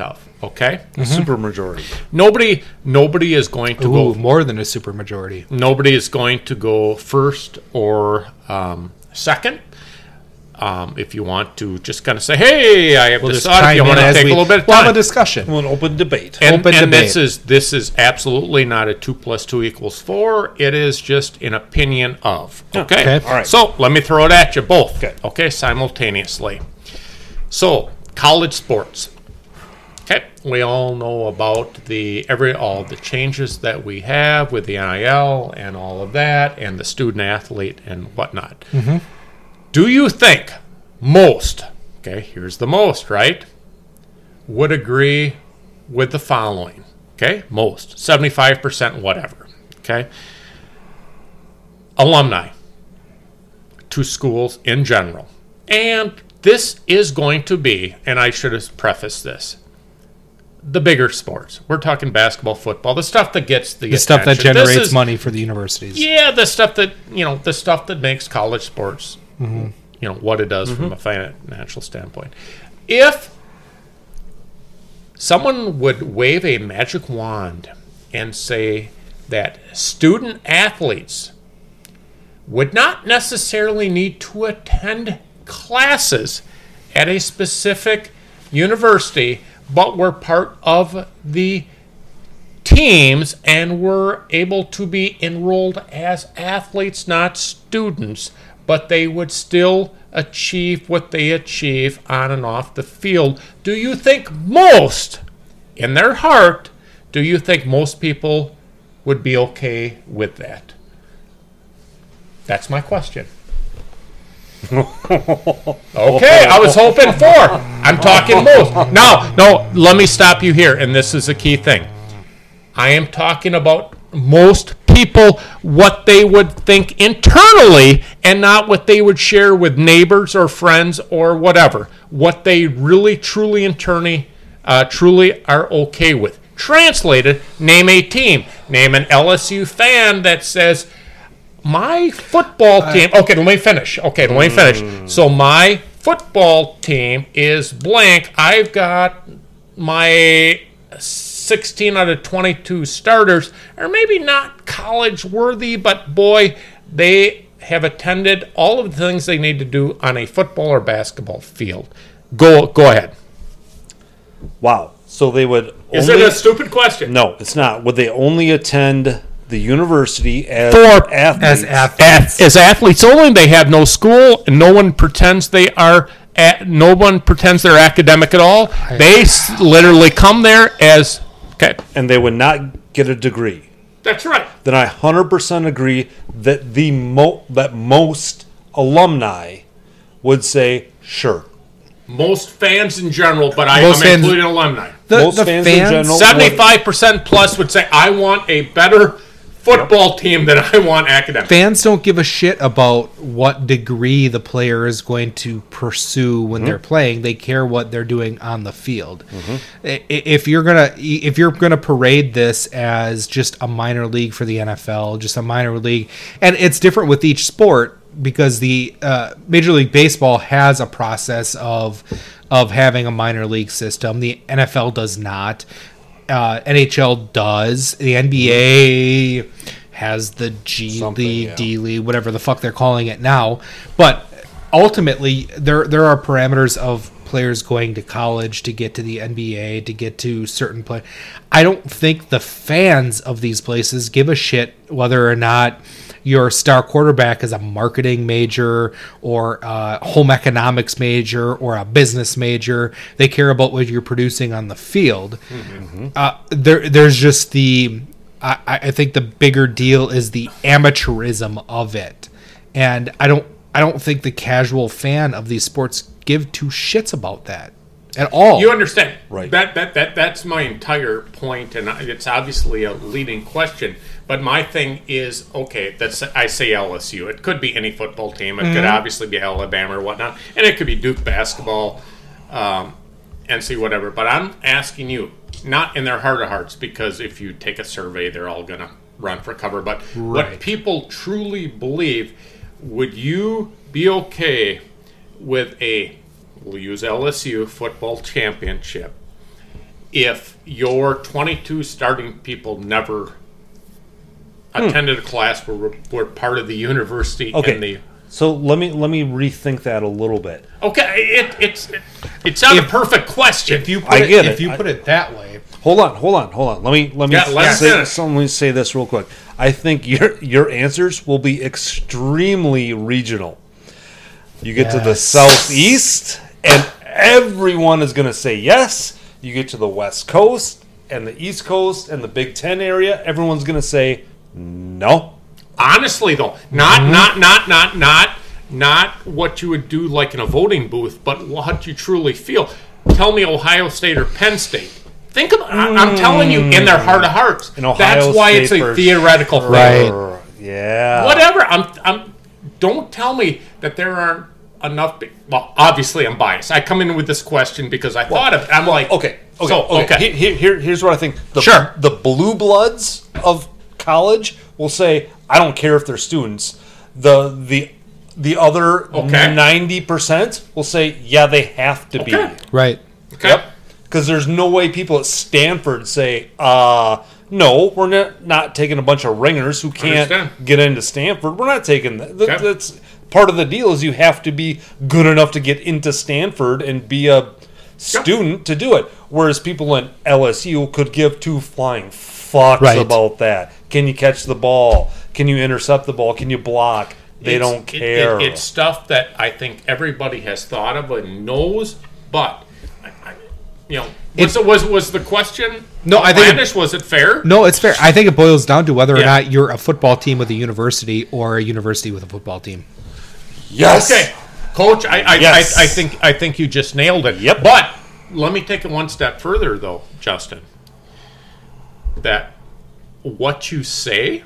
of, 0.00 0.28
okay? 0.42 0.80
Super 1.04 1.36
majority. 1.36 1.84
Nobody 2.12 2.62
nobody 2.84 3.34
is 3.34 3.48
going 3.48 3.76
to 3.76 3.88
Ooh, 3.88 4.12
go 4.12 4.14
more 4.14 4.44
than 4.44 4.58
a 4.58 4.64
super 4.64 4.92
majority. 4.92 5.46
nobody 5.50 5.94
is 5.94 6.08
going 6.08 6.40
to 6.44 6.54
go 6.54 6.94
first 6.96 7.58
or 7.72 8.28
um, 8.48 8.92
second. 9.12 9.60
Um, 10.56 10.94
if 10.96 11.14
you 11.16 11.24
want 11.24 11.56
to 11.56 11.78
just 11.80 12.04
kind 12.04 12.16
of 12.16 12.22
say, 12.22 12.36
"Hey, 12.36 12.96
I 12.96 13.10
have 13.10 13.22
We'll 13.22 13.32
this 13.32 13.42
just 13.42 13.46
thought," 13.46 13.70
if 13.70 13.76
you 13.76 13.82
want 13.84 13.98
to 13.98 14.12
take 14.12 14.24
we- 14.24 14.30
a 14.30 14.34
little 14.34 14.44
bit 14.48 14.60
of 14.60 14.66
We'll 14.68 14.76
have 14.76 14.84
time, 14.84 14.90
a 14.92 14.94
discussion. 14.94 15.46
Well, 15.48 15.58
an 15.58 15.66
open 15.66 15.96
debate. 15.96 16.38
and, 16.40 16.60
open 16.60 16.74
and 16.74 16.92
this 16.92 17.16
is 17.16 17.38
this 17.38 17.72
is 17.72 17.90
absolutely 17.98 18.64
not 18.64 18.86
a 18.88 18.94
two 18.94 19.14
plus 19.14 19.44
two 19.44 19.62
equals 19.64 20.00
four. 20.00 20.54
It 20.58 20.72
is 20.74 21.00
just 21.00 21.42
an 21.42 21.54
opinion 21.54 22.18
of. 22.22 22.62
Okay. 22.74 23.00
Okay. 23.00 23.26
All 23.26 23.32
right. 23.34 23.46
So 23.46 23.74
let 23.78 23.90
me 23.90 24.00
throw 24.00 24.26
it 24.26 24.32
at 24.32 24.54
you 24.54 24.62
both. 24.62 24.96
Okay. 25.02 25.14
Okay. 25.24 25.50
Simultaneously. 25.50 26.60
So 27.50 27.90
college 28.14 28.52
sports. 28.52 29.10
Okay. 30.02 30.24
We 30.44 30.60
all 30.60 30.94
know 30.94 31.26
about 31.26 31.86
the 31.86 32.26
every 32.28 32.54
all 32.54 32.84
the 32.84 32.96
changes 32.96 33.58
that 33.58 33.84
we 33.84 34.02
have 34.02 34.52
with 34.52 34.66
the 34.66 34.76
NIL 34.76 35.52
and 35.56 35.76
all 35.76 36.00
of 36.00 36.12
that, 36.12 36.58
and 36.58 36.78
the 36.78 36.84
student 36.84 37.22
athlete 37.22 37.80
and 37.86 38.04
whatnot. 38.16 38.64
Do 39.74 39.88
you 39.88 40.08
think 40.08 40.52
most? 41.00 41.64
Okay. 41.98 42.20
Here's 42.20 42.58
the 42.58 42.66
most. 42.66 43.10
Right 43.10 43.44
would 44.46 44.70
agree 44.70 45.34
with 45.88 46.12
the 46.12 46.18
following. 46.18 46.84
Okay, 47.14 47.44
most 47.48 47.96
75%, 47.96 49.00
whatever. 49.00 49.46
Okay, 49.78 50.08
alumni 51.96 52.50
to 53.90 54.04
schools 54.04 54.58
in 54.64 54.84
general. 54.84 55.28
And 55.68 56.12
this 56.42 56.80
is 56.86 57.10
going 57.10 57.44
to 57.44 57.56
be, 57.56 57.94
and 58.04 58.18
I 58.20 58.30
should 58.30 58.52
have 58.52 58.76
prefaced 58.76 59.24
this 59.24 59.56
the 60.66 60.80
bigger 60.80 61.10
sports. 61.10 61.60
We're 61.68 61.76
talking 61.78 62.10
basketball, 62.10 62.54
football, 62.54 62.94
the 62.94 63.02
stuff 63.02 63.34
that 63.34 63.46
gets 63.46 63.74
the, 63.74 63.90
The 63.90 63.98
stuff 63.98 64.24
that 64.24 64.38
generates 64.40 64.70
is- 64.88 64.92
money 64.94 65.16
for 65.18 65.30
the 65.30 65.38
universities. 65.38 66.02
yeah, 66.02 66.30
the 66.30 66.46
stuff 66.46 66.74
that 66.76 66.92
you 67.10 67.24
know, 67.24 67.36
the 67.36 67.52
stuff 67.52 67.86
that 67.86 68.00
makes 68.00 68.28
college 68.28 68.62
sports, 68.62 69.18
Mm-hmm. 69.40 69.68
you 70.00 70.08
know, 70.08 70.14
what 70.14 70.40
it 70.40 70.48
does 70.48 70.70
from 70.70 70.92
a 70.92 70.96
mm-hmm. 70.96 71.46
financial 71.48 71.82
standpoint. 71.82 72.32
If 72.86 73.34
someone 75.14 75.78
would 75.80 76.02
wave 76.02 76.44
a 76.44 76.58
magic 76.58 77.08
wand 77.08 77.70
and 78.12 78.34
say 78.34 78.90
that 79.28 79.58
student 79.76 80.40
athletes 80.44 81.32
would 82.46 82.74
not 82.74 83.06
necessarily 83.06 83.88
need 83.88 84.20
to 84.20 84.44
attend 84.44 85.18
classes 85.44 86.42
at 86.94 87.08
a 87.08 87.18
specific 87.18 88.10
university, 88.50 89.40
but 89.72 89.96
were 89.96 90.12
part 90.12 90.56
of 90.62 91.08
the 91.24 91.64
teams 92.62 93.36
and 93.44 93.80
were 93.80 94.22
able 94.30 94.64
to 94.64 94.86
be 94.86 95.18
enrolled 95.20 95.82
as 95.90 96.28
athletes, 96.36 97.06
not 97.06 97.36
students, 97.36 98.30
but 98.66 98.88
they 98.88 99.06
would 99.06 99.30
still 99.30 99.94
achieve 100.12 100.88
what 100.88 101.10
they 101.10 101.30
achieve 101.30 101.98
on 102.08 102.30
and 102.30 102.46
off 102.46 102.74
the 102.74 102.82
field. 102.82 103.40
Do 103.62 103.74
you 103.74 103.94
think 103.96 104.30
most, 104.32 105.20
in 105.76 105.94
their 105.94 106.14
heart, 106.14 106.70
do 107.12 107.20
you 107.22 107.38
think 107.38 107.66
most 107.66 108.00
people 108.00 108.56
would 109.04 109.22
be 109.22 109.36
okay 109.36 109.98
with 110.06 110.36
that? 110.36 110.74
That's 112.46 112.70
my 112.70 112.80
question. 112.80 113.26
Okay, 115.96 116.46
I 116.46 116.58
was 116.58 116.74
hoping 116.74 117.12
for. 117.12 117.26
I'm 117.26 118.00
talking 118.00 118.42
most. 118.42 118.72
Now, 118.92 119.34
no, 119.36 119.70
let 119.74 119.96
me 119.96 120.06
stop 120.06 120.42
you 120.42 120.52
here, 120.52 120.74
and 120.74 120.94
this 120.94 121.14
is 121.14 121.28
a 121.28 121.34
key 121.34 121.56
thing. 121.56 121.86
I 122.74 122.88
am 122.90 123.06
talking 123.06 123.54
about 123.54 123.94
most 124.12 124.74
people 124.94 125.40
what 125.62 126.06
they 126.06 126.24
would 126.24 126.52
think 126.52 127.00
internally 127.00 128.04
and 128.22 128.40
not 128.40 128.68
what 128.68 128.86
they 128.86 129.02
would 129.02 129.18
share 129.18 129.54
with 129.54 129.76
neighbors 129.76 130.34
or 130.34 130.48
friends 130.48 131.00
or 131.10 131.36
whatever. 131.36 131.88
What 132.10 132.44
they 132.44 132.66
really, 132.66 133.16
truly, 133.16 133.64
internally, 133.64 134.28
uh, 134.64 134.84
truly 134.84 135.44
are 135.46 135.70
okay 135.70 136.14
with. 136.14 136.38
Translated, 136.56 137.42
name 137.58 137.88
a 137.88 138.00
team. 138.00 138.44
Name 138.68 138.94
an 138.94 139.04
LSU 139.04 139.66
fan 139.66 140.22
that 140.22 140.44
says, 140.44 140.90
my 141.64 142.10
football 142.10 142.92
team. 142.92 143.10
Okay, 143.14 143.34
let 143.34 143.46
me 143.46 143.56
finish. 143.56 143.98
Okay, 143.98 144.26
let 144.26 144.38
me 144.38 144.54
finish. 144.54 145.10
So 145.10 145.28
my 145.28 145.80
football 145.98 146.76
team 146.80 147.26
is 147.34 147.72
blank. 147.72 148.32
I've 148.36 148.72
got 148.72 149.28
my 149.76 150.60
16 151.44 151.96
out 151.96 152.08
of 152.08 152.22
22 152.22 152.84
starters 152.86 153.52
are 153.76 153.88
maybe 153.88 154.18
not 154.18 154.66
college 154.66 155.24
worthy, 155.24 155.76
but 155.76 156.14
boy, 156.14 156.56
they 156.90 157.46
have 157.60 157.84
attended 157.84 158.50
all 158.54 158.80
of 158.80 158.92
the 158.92 158.96
things 158.96 159.26
they 159.26 159.38
need 159.38 159.58
to 159.58 159.64
do 159.64 159.98
on 160.00 160.16
a 160.16 160.26
football 160.26 160.68
or 160.68 160.80
basketball 160.80 161.40
field. 161.40 161.88
Go 162.36 162.66
go 162.66 162.90
ahead. 162.90 163.14
Wow. 164.60 164.92
So 165.06 165.30
they 165.30 165.46
would. 165.46 165.74
Is 165.92 166.10
only, 166.10 166.22
it 166.22 166.28
a 166.28 166.32
stupid 166.32 166.70
question? 166.70 167.12
No, 167.12 167.36
it's 167.38 167.54
not. 167.54 167.84
Would 167.84 167.96
they 167.96 168.08
only 168.08 168.50
attend 168.50 169.22
the 169.48 169.58
university 169.58 170.48
as 170.48 170.74
For- 170.74 171.12
athletes? 171.14 171.62
As 171.62 171.64
athletes. 171.64 172.40
As 172.40 172.56
athletes 172.56 173.04
only, 173.04 173.32
they 173.32 173.48
have 173.48 173.70
no 173.70 173.84
school, 173.84 174.42
and 174.46 174.58
no 174.58 174.72
one 174.72 174.92
pretends 174.92 175.50
they 175.50 175.68
are. 175.70 176.08
At, 176.36 176.66
no 176.66 176.96
one 176.96 177.20
pretends 177.20 177.62
they're 177.62 177.78
academic 177.78 178.34
at 178.34 178.40
all. 178.40 178.72
They 178.90 179.24
literally 179.60 180.10
come 180.10 180.42
there 180.42 180.72
as 180.82 181.20
okay. 181.54 181.74
and 181.94 182.08
they 182.10 182.18
would 182.18 182.34
not 182.34 182.92
get 182.92 183.08
a 183.08 183.14
degree. 183.14 183.64
That's 184.02 184.26
right. 184.26 184.46
Then 184.64 184.74
I 184.74 184.86
100% 184.86 185.66
agree 185.66 186.08
that 186.34 186.74
the 186.74 186.90
mo- 186.90 187.44
that 187.48 187.74
most 187.74 188.46
alumni 188.74 189.60
would 190.22 190.44
say 190.44 190.88
sure. 191.02 191.44
Most 192.06 192.50
fans 192.50 192.98
in 192.98 193.10
general, 193.10 193.50
but 193.56 193.66
I, 193.66 193.80
Most 193.80 193.96
I'm 193.98 194.02
fans- 194.02 194.20
including 194.22 194.44
alumni. 194.44 194.90
The, 195.08 195.18
Most 195.20 195.36
the 195.36 195.44
fans 195.46 195.66
fans, 195.66 195.90
in 195.90 195.96
general- 196.02 196.18
Seventy-five 196.18 196.84
percent 196.84 197.24
plus 197.24 197.56
would 197.56 197.70
say, 197.70 197.88
"I 197.90 198.10
want 198.10 198.48
a 198.50 198.62
better 198.72 199.18
football 199.64 200.16
team 200.16 200.44
that 200.46 200.74
I 200.74 200.78
want 200.78 201.08
academic. 201.08 201.48
fans 201.48 201.82
don't 201.82 202.02
give 202.02 202.18
a 202.18 202.24
shit 202.24 202.60
about 202.60 203.18
what 203.18 203.66
degree 203.66 204.28
the 204.28 204.40
player 204.40 204.86
is 204.86 205.02
going 205.02 205.32
to 205.34 205.60
pursue 205.70 206.42
when 206.42 206.64
they're 206.64 206.78
playing. 206.78 207.22
They 207.22 207.34
care 207.34 207.64
what 207.66 207.90
they're 207.90 208.04
doing 208.04 208.40
on 208.40 208.64
the 208.64 208.72
field. 208.72 209.24
I- 209.84 210.02
If 210.08 210.46
you're 210.48 210.62
gonna 210.62 210.92
if 210.96 211.38
you're 211.38 211.50
gonna 211.50 211.76
parade 211.76 212.34
this 212.34 212.66
as 212.68 213.26
just 213.26 213.56
a 213.60 213.68
minor 213.68 214.06
league 214.06 214.34
for 214.34 214.44
the 214.44 214.58
NFL, 214.58 215.18
just 215.18 215.36
a 215.36 215.42
minor 215.42 215.78
league, 215.78 216.08
and 216.40 216.56
it's 216.56 216.78
different 216.78 217.08
with 217.08 217.24
each 217.24 217.46
sport 217.46 217.98
because 218.22 218.60
the 218.60 218.94
uh, 219.02 219.34
Major 219.48 219.72
League 219.72 219.90
Baseball 219.90 220.38
has 220.38 220.80
a 220.80 220.86
process 220.86 221.54
of 221.56 222.04
of 222.50 222.70
having 222.70 223.06
a 223.06 223.10
minor 223.10 223.46
league 223.46 223.70
system. 223.70 224.20
The 224.20 224.40
NFL 224.48 224.94
does 224.94 225.18
not. 225.18 225.64
Uh, 226.28 226.60
NHL 226.60 227.32
does. 227.32 227.94
The 227.94 228.14
NBA 228.14 229.50
has 229.92 230.32
the 230.32 230.50
G 230.64 230.98
Something, 230.98 231.24
League, 231.24 231.48
yeah. 231.48 231.54
D 231.54 231.78
League, 231.78 232.00
whatever 232.00 232.30
the 232.30 232.38
fuck 232.38 232.60
they're 232.60 232.72
calling 232.72 233.06
it 233.06 233.20
now. 233.20 233.60
But 233.96 234.26
ultimately, 234.72 235.44
there 235.56 235.86
there 235.86 236.04
are 236.04 236.20
parameters 236.20 236.76
of 236.76 237.10
players 237.24 237.62
going 237.62 237.94
to 237.94 238.02
college 238.02 238.62
to 238.62 238.72
get 238.72 238.94
to 238.94 239.02
the 239.02 239.18
NBA 239.18 239.86
to 239.86 239.92
get 239.92 240.18
to 240.18 240.46
certain 240.46 240.82
play. 240.82 241.02
I 241.50 241.62
don't 241.62 241.88
think 241.90 242.28
the 242.28 242.40
fans 242.40 243.20
of 243.20 243.40
these 243.40 243.60
places 243.60 244.08
give 244.08 244.28
a 244.28 244.34
shit 244.34 244.74
whether 244.88 245.28
or 245.28 245.36
not 245.36 245.80
your 246.24 246.50
star 246.50 246.82
quarterback 246.82 247.44
is 247.44 247.52
a 247.52 247.58
marketing 247.58 248.26
major 248.26 248.92
or 249.22 249.60
a 249.62 250.04
home 250.04 250.30
economics 250.30 250.98
major 250.98 251.54
or 251.54 251.76
a 251.76 251.84
business 251.84 252.36
major. 252.36 252.92
They 253.18 253.28
care 253.28 253.50
about 253.50 253.72
what 253.72 253.86
you're 253.86 254.02
producing 254.02 254.52
on 254.52 254.68
the 254.68 254.74
field. 254.74 255.38
Uh, 256.16 256.38
there, 256.50 256.88
there's 256.88 257.16
just 257.16 257.52
the. 257.52 258.02
I, 258.42 258.58
I 258.66 258.90
think 258.90 259.14
the 259.14 259.22
bigger 259.22 259.66
deal 259.66 260.10
is 260.10 260.32
the 260.32 260.48
amateurism 260.64 261.64
of 261.68 261.94
it, 261.94 262.28
and 262.74 263.10
I 263.20 263.28
don't. 263.28 263.46
I 263.74 263.80
don't 263.80 264.00
think 264.00 264.22
the 264.22 264.32
casual 264.32 264.88
fan 264.88 265.34
of 265.34 265.48
these 265.48 265.64
sports 265.64 266.10
give 266.24 266.52
two 266.52 266.66
shits 266.66 267.12
about 267.12 267.46
that 267.46 267.72
at 268.16 268.32
all. 268.32 268.60
You 268.60 268.70
understand? 268.70 269.18
Right. 269.28 269.50
That 269.50 269.74
that 269.74 269.94
that 269.94 270.14
that's 270.14 270.44
my 270.44 270.62
entire 270.62 271.22
point, 271.22 271.74
and 271.74 271.88
it's 271.88 272.26
obviously 272.26 272.84
a 272.84 272.92
leading 272.92 273.44
question. 273.44 273.96
But 274.26 274.42
my 274.42 274.62
thing 274.62 275.02
is, 275.06 275.50
okay, 275.54 275.94
that's 275.98 276.22
I 276.22 276.46
say 276.46 276.70
LSU. 276.70 277.28
It 277.28 277.42
could 277.42 277.60
be 277.60 277.76
any 277.76 277.90
football 277.90 278.32
team. 278.32 278.58
It 278.58 278.72
could 278.74 278.84
obviously 278.84 279.26
be 279.26 279.38
Alabama 279.38 279.98
or 279.98 280.02
whatnot, 280.02 280.38
and 280.56 280.66
it 280.66 280.78
could 280.78 280.86
be 280.86 280.96
Duke 280.96 281.22
basketball, 281.22 282.00
um, 282.50 282.94
NC 283.48 283.78
whatever. 283.78 284.10
But 284.10 284.26
I'm 284.26 284.54
asking 284.62 285.10
you, 285.10 285.32
not 285.64 285.96
in 285.96 286.04
their 286.04 286.20
heart 286.20 286.40
of 286.40 286.48
hearts, 286.48 286.74
because 286.74 287.20
if 287.20 287.40
you 287.40 287.52
take 287.52 287.78
a 287.78 287.84
survey, 287.84 288.30
they're 288.30 288.48
all 288.48 288.62
gonna 288.62 288.92
run 289.18 289.40
for 289.40 289.52
cover. 289.52 289.82
But 289.82 290.00
what 290.16 290.58
people 290.58 291.02
truly 291.08 291.66
believe, 291.66 292.32
would 292.80 293.12
you 293.12 293.72
be 293.92 294.08
okay 294.08 294.80
with 295.38 295.80
a 295.82 296.18
we'll 296.62 296.78
use 296.78 297.02
LSU 297.02 297.68
football 297.68 298.20
championship 298.20 299.12
if 300.12 300.56
your 300.64 301.16
22 301.16 301.82
starting 301.82 302.38
people 302.38 302.78
never 302.78 303.34
Hmm. 304.74 304.84
attended 304.88 305.18
a 305.18 305.22
class 305.22 305.66
were, 305.66 305.94
were 306.10 306.24
part 306.24 306.58
of 306.58 306.66
the 306.66 306.74
university 306.76 307.54
Okay. 307.54 307.74
and 307.74 307.82
the 307.82 307.98
So 308.28 308.52
let 308.52 308.78
me 308.78 308.90
let 308.90 309.08
me 309.10 309.22
rethink 309.22 309.82
that 309.84 310.02
a 310.02 310.08
little 310.08 310.40
bit. 310.40 310.64
okay 310.82 311.14
it, 311.16 311.56
it's 311.60 311.92
it's 312.44 312.60
not 312.62 312.76
If- 312.76 312.86
a 312.86 312.88
perfect 312.88 313.28
question 313.28 313.80
if 313.80 313.88
you 313.88 314.00
put 314.00 314.10
I 314.14 314.24
it, 314.24 314.28
get 314.28 314.44
if 314.46 314.54
it. 314.58 314.62
you 314.62 314.70
I- 314.72 314.76
put 314.76 314.86
it 314.86 315.04
that 315.04 315.36
way, 315.36 315.60
Hold 315.82 316.00
on, 316.00 316.16
hold 316.16 316.34
on, 316.36 316.50
hold 316.50 316.78
on. 316.78 316.82
Let 316.82 316.92
me 316.94 317.12
let 317.14 317.28
me 317.28 317.34
Yeah, 317.36 317.44
let 317.50 317.68
us 317.68 317.78
say, 317.78 317.90
finish. 317.90 318.08
so 318.08 318.24
let 318.26 318.32
me 318.34 318.46
say 318.46 318.70
this 318.70 318.94
real 318.94 319.04
quick. 319.04 319.26
I 319.58 319.70
think 319.70 320.06
your 320.06 320.42
your 320.42 320.70
answers 320.70 321.26
will 321.26 321.38
be 321.38 321.62
extremely 321.62 322.94
regional. 322.94 323.58
You 324.62 324.72
get 324.72 324.90
to 324.92 324.98
the 325.00 325.14
southeast, 325.14 326.40
and 326.64 326.90
everyone 327.04 328.00
is 328.00 328.14
going 328.14 328.26
to 328.26 328.32
say 328.32 328.56
yes. 328.56 329.18
You 329.42 329.52
get 329.52 329.68
to 329.68 329.76
the 329.76 329.86
west 329.86 330.26
coast 330.26 330.82
and 331.10 331.26
the 331.26 331.36
east 331.40 331.66
coast 331.66 332.08
and 332.08 332.24
the 332.24 332.28
Big 332.28 332.54
Ten 332.54 332.80
area, 332.80 333.22
everyone's 333.24 333.62
going 333.62 333.76
to 333.78 333.82
say 333.86 334.24
no. 334.54 335.34
honestly 335.78 336.34
though 336.34 336.56
not 336.70 337.00
Mm-hmm. 337.00 337.10
not 337.10 337.38
not 337.38 337.68
not 337.68 337.96
not 337.98 338.38
not 338.70 339.10
what 339.26 339.60
you 339.62 339.68
would 339.70 339.88
do 339.88 340.06
like 340.08 340.34
in 340.34 340.40
a 340.40 340.46
voting 340.46 340.88
booth 340.88 341.18
but 341.24 341.46
what 341.48 341.86
you 341.86 341.94
truly 341.94 342.32
feel 342.32 342.68
tell 343.14 343.32
me 343.32 343.44
ohio 343.44 343.88
state 343.88 344.16
or 344.16 344.24
penn 344.24 344.58
state 344.58 344.88
think 345.30 345.52
about 345.52 345.70
I- 345.72 345.94
i'm 345.96 346.16
telling 346.16 346.50
you 346.50 346.60
in 346.60 346.84
their 346.84 346.98
heart 346.98 347.24
of 347.24 347.30
hearts 347.30 347.72
In 347.76 347.84
Ohio 347.84 347.98
that's 347.98 348.36
why 348.36 348.52
State 348.52 348.62
it's 348.62 348.72
a 348.72 348.94
theoretical 348.94 349.60
thing 349.60 349.70
Right. 349.70 350.40
Yeah. 350.60 351.26
whatever. 351.26 351.60
I'm, 351.60 351.92
I'm. 352.04 352.34
Don't 352.80 353.12
tell 353.12 353.34
me 353.34 353.60
that 353.80 353.96
there 353.96 354.14
aren't 354.16 354.46
enough. 354.82 355.22
Well, 355.50 355.74
obviously, 355.76 356.26
I'm 356.26 356.38
biased. 356.38 356.70
I 356.70 356.80
come 356.80 357.02
in 357.02 357.14
with 357.16 357.26
this 357.26 357.42
question 357.42 357.90
because 357.90 358.16
I 358.16 358.24
thought 358.24 358.54
of 358.54 358.62
it. 358.62 358.70
I'm 358.72 358.86
like, 358.86 359.10
Okay. 359.10 359.40
Okay. 359.60 359.68
So, 359.68 359.82
okay. 359.82 360.04
okay. 360.04 360.18
Here, 360.18 360.32
here- 360.32 360.54
here- 360.54 360.80
here's 360.80 361.02
what 361.04 361.12
I 361.12 361.16
think. 361.16 361.34
The, 361.52 361.60
Sure. 361.60 361.92
The 361.98 362.08
blue 362.10 362.54
bloods 362.54 363.28
of 363.44 363.68
college 364.04 364.56
will 364.78 364.88
say, 364.88 365.28
"I 365.48 365.58
don't 365.58 365.76
care 365.76 365.96
if 365.96 366.04
they're 366.06 366.16
students." 366.16 366.78
The 367.16 367.48
the 367.48 367.90
the 368.36 368.56
other 368.56 369.14
Okay. 369.14 369.54
ninety 369.54 370.00
percent 370.00 370.62
will 370.74 370.84
say, 370.84 371.16
"Yeah, 371.24 371.46
they 371.46 371.62
have 371.62 372.08
to 372.10 372.22
be." 372.22 372.34
Right? 372.72 372.98
Okay. 373.32 373.62
Because 374.04 374.26
there's 374.26 374.46
no 374.46 374.68
way 374.68 374.88
people 374.88 375.18
at 375.18 375.26
Stanford 375.26 376.06
say, 376.06 376.48
"Uh, 376.58 377.18
no, 377.50 377.92
we're 377.96 378.06
not 378.08 378.46
not 378.46 378.74
taking 378.74 378.98
a 378.98 379.02
bunch 379.02 379.24
of 379.24 379.38
ringers 379.38 379.80
who 379.82 379.90
can't 379.90 380.30
Understand. 380.30 380.50
get 380.64 380.78
into 380.78 381.02
Stanford. 381.02 381.58
We're 381.58 381.66
not 381.66 381.84
taking 381.84 382.18
that. 382.18 382.38
That- 382.38 382.50
Okay. 382.50 382.64
That's 382.64 382.94
part 383.30 383.48
of 383.48 383.56
the 383.56 383.64
deal. 383.64 383.92
Is 383.92 384.02
you 384.04 384.12
have 384.12 384.42
to 384.42 384.52
be 384.52 384.80
good 385.08 385.26
enough 385.26 385.50
to 385.52 385.60
get 385.60 385.80
into 385.80 386.12
Stanford 386.12 386.82
and 386.82 387.08
be 387.08 387.26
a 387.28 387.46
student 387.96 388.64
to 388.66 388.74
do 388.74 388.94
it. 388.96 389.04
Whereas 389.28 389.58
people 389.60 389.94
in 389.96 390.10
LSU 390.26 390.86
could 390.92 391.12
give 391.12 391.38
two 391.40 391.60
flying 391.60 392.10
fucks 392.54 392.80
Right. 392.80 392.98
about 392.98 393.38
that. 393.38 393.72
Can 393.90 394.06
you 394.06 394.14
catch 394.14 394.44
the 394.44 394.54
ball? 394.54 395.10
Can 395.34 395.48
you 395.48 395.56
intercept 395.56 396.06
the 396.06 396.12
ball? 396.12 396.34
Can 396.34 396.50
you 396.50 396.58
block? 396.58 397.14
They 397.40 397.56
It's- 397.56 397.70
don't 397.70 397.82
it- 397.94 397.98
care. 397.98 398.40
it- 398.40 398.46
it's 398.52 398.60
stuff 398.62 399.08
that 399.08 399.28
I 399.38 399.50
think 399.50 399.78
everybody 399.86 400.40
has 400.40 400.64
thought 400.64 400.96
of 400.96 401.10
and 401.10 401.44
knows, 401.44 401.96
but 402.32 402.62
I, 403.04 403.08
I, 403.30 403.32
you 403.88 403.98
know, 403.98 404.06
was, 404.36 404.56
it, 404.56 404.64
was 404.64 404.84
was 404.84 405.10
the 405.12 405.20
question? 405.20 405.84
No, 406.04 406.18
I 406.22 406.32
think 406.32 406.58
it- 406.58 406.74
was 406.74 406.94
it 406.94 407.02
fair? 407.02 407.42
No, 407.44 407.64
it's 407.66 407.78
fair. 407.78 407.94
I 408.00 408.12
think 408.12 408.28
it 408.28 408.36
boils 408.36 408.64
down 408.64 408.86
to 408.86 408.94
whether 408.94 409.14
or 409.16 409.24
not 409.24 409.52
you're 409.52 409.70
a 409.70 409.78
football 409.78 410.16
team 410.16 410.38
with 410.38 410.48
a 410.50 410.54
university 410.54 411.28
or 411.30 411.58
a 411.58 411.62
university 411.62 412.10
with 412.10 412.22
a 412.22 412.26
football 412.26 412.60
team. 412.60 412.84
yes. 413.70 414.10
Okay, 414.10 414.32
coach, 414.74 415.04
I 415.04 415.20
I, 415.22 415.34
Yes. 415.36 415.76
I 415.76 415.82
I 415.82 415.86
think 415.86 416.18
I 416.22 416.32
think 416.32 416.58
you 416.58 416.66
just 416.66 416.94
nailed 416.94 417.26
it. 417.26 417.36
Yep. 417.38 417.62
But 417.62 417.90
let 418.32 418.52
me 418.52 418.60
take 418.62 418.84
it 418.84 418.90
one 418.90 419.08
step 419.08 419.40
further, 419.40 419.78
though, 419.78 420.02
Justin. 420.20 420.60
That 422.22 422.52
what 423.22 423.70
you 423.72 423.82
say 423.82 424.42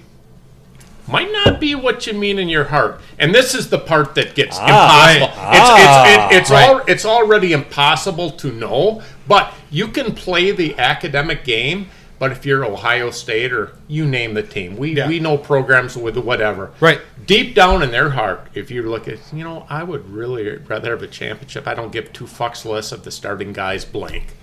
might 1.07 1.31
not 1.32 1.59
be 1.59 1.74
what 1.74 2.07
you 2.07 2.12
mean 2.12 2.39
in 2.39 2.49
your 2.49 2.65
heart, 2.65 3.01
and 3.19 3.35
this 3.35 3.55
is 3.55 3.70
the 3.70 3.78
part 3.78 4.15
that 4.16 4.35
gets 4.35 4.59
impossible. 4.59 5.27
right. 5.28 5.55
It's 5.57 5.70
Ah, 5.70 6.05
it's 6.07 6.35
it, 6.35 6.39
it's 6.40 6.51
right. 6.51 6.69
al- 6.69 6.85
it's 6.86 7.05
already 7.07 7.53
impossible 7.53 8.31
to 8.32 8.53
know, 8.53 9.03
but 9.27 9.55
you 9.70 9.89
can 9.89 10.15
play 10.15 10.51
the 10.51 10.78
academic 10.78 11.45
game. 11.45 11.89
But 12.19 12.32
if 12.32 12.45
you're 12.45 12.65
Ohio 12.65 13.12
State 13.12 13.53
or 13.53 13.70
you 13.86 14.05
name 14.05 14.35
the 14.35 14.43
team, 14.43 14.77
we, 14.77 14.97
Yeah. 14.97 15.07
we 15.07 15.20
know 15.20 15.39
programs 15.39 15.97
with 15.97 16.16
whatever 16.16 16.73
Right. 16.81 17.01
deep 17.27 17.55
down 17.55 17.81
in 17.81 17.93
their 17.93 18.11
heart, 18.11 18.49
if 18.55 18.73
you 18.73 18.82
look 18.82 19.07
at, 19.07 19.19
you 19.32 19.45
know, 19.45 19.66
I 19.70 19.85
would 19.85 20.11
really 20.12 20.57
rather 20.66 20.90
have 20.90 21.03
a 21.05 21.07
championship. 21.07 21.69
I 21.69 21.74
don't 21.74 21.93
give 21.93 22.12
two 22.12 22.24
fucks 22.24 22.65
less 22.65 22.90
if 22.90 23.05
the 23.05 23.12
starting 23.12 23.53
guys 23.53 23.85
blank. 23.85 24.35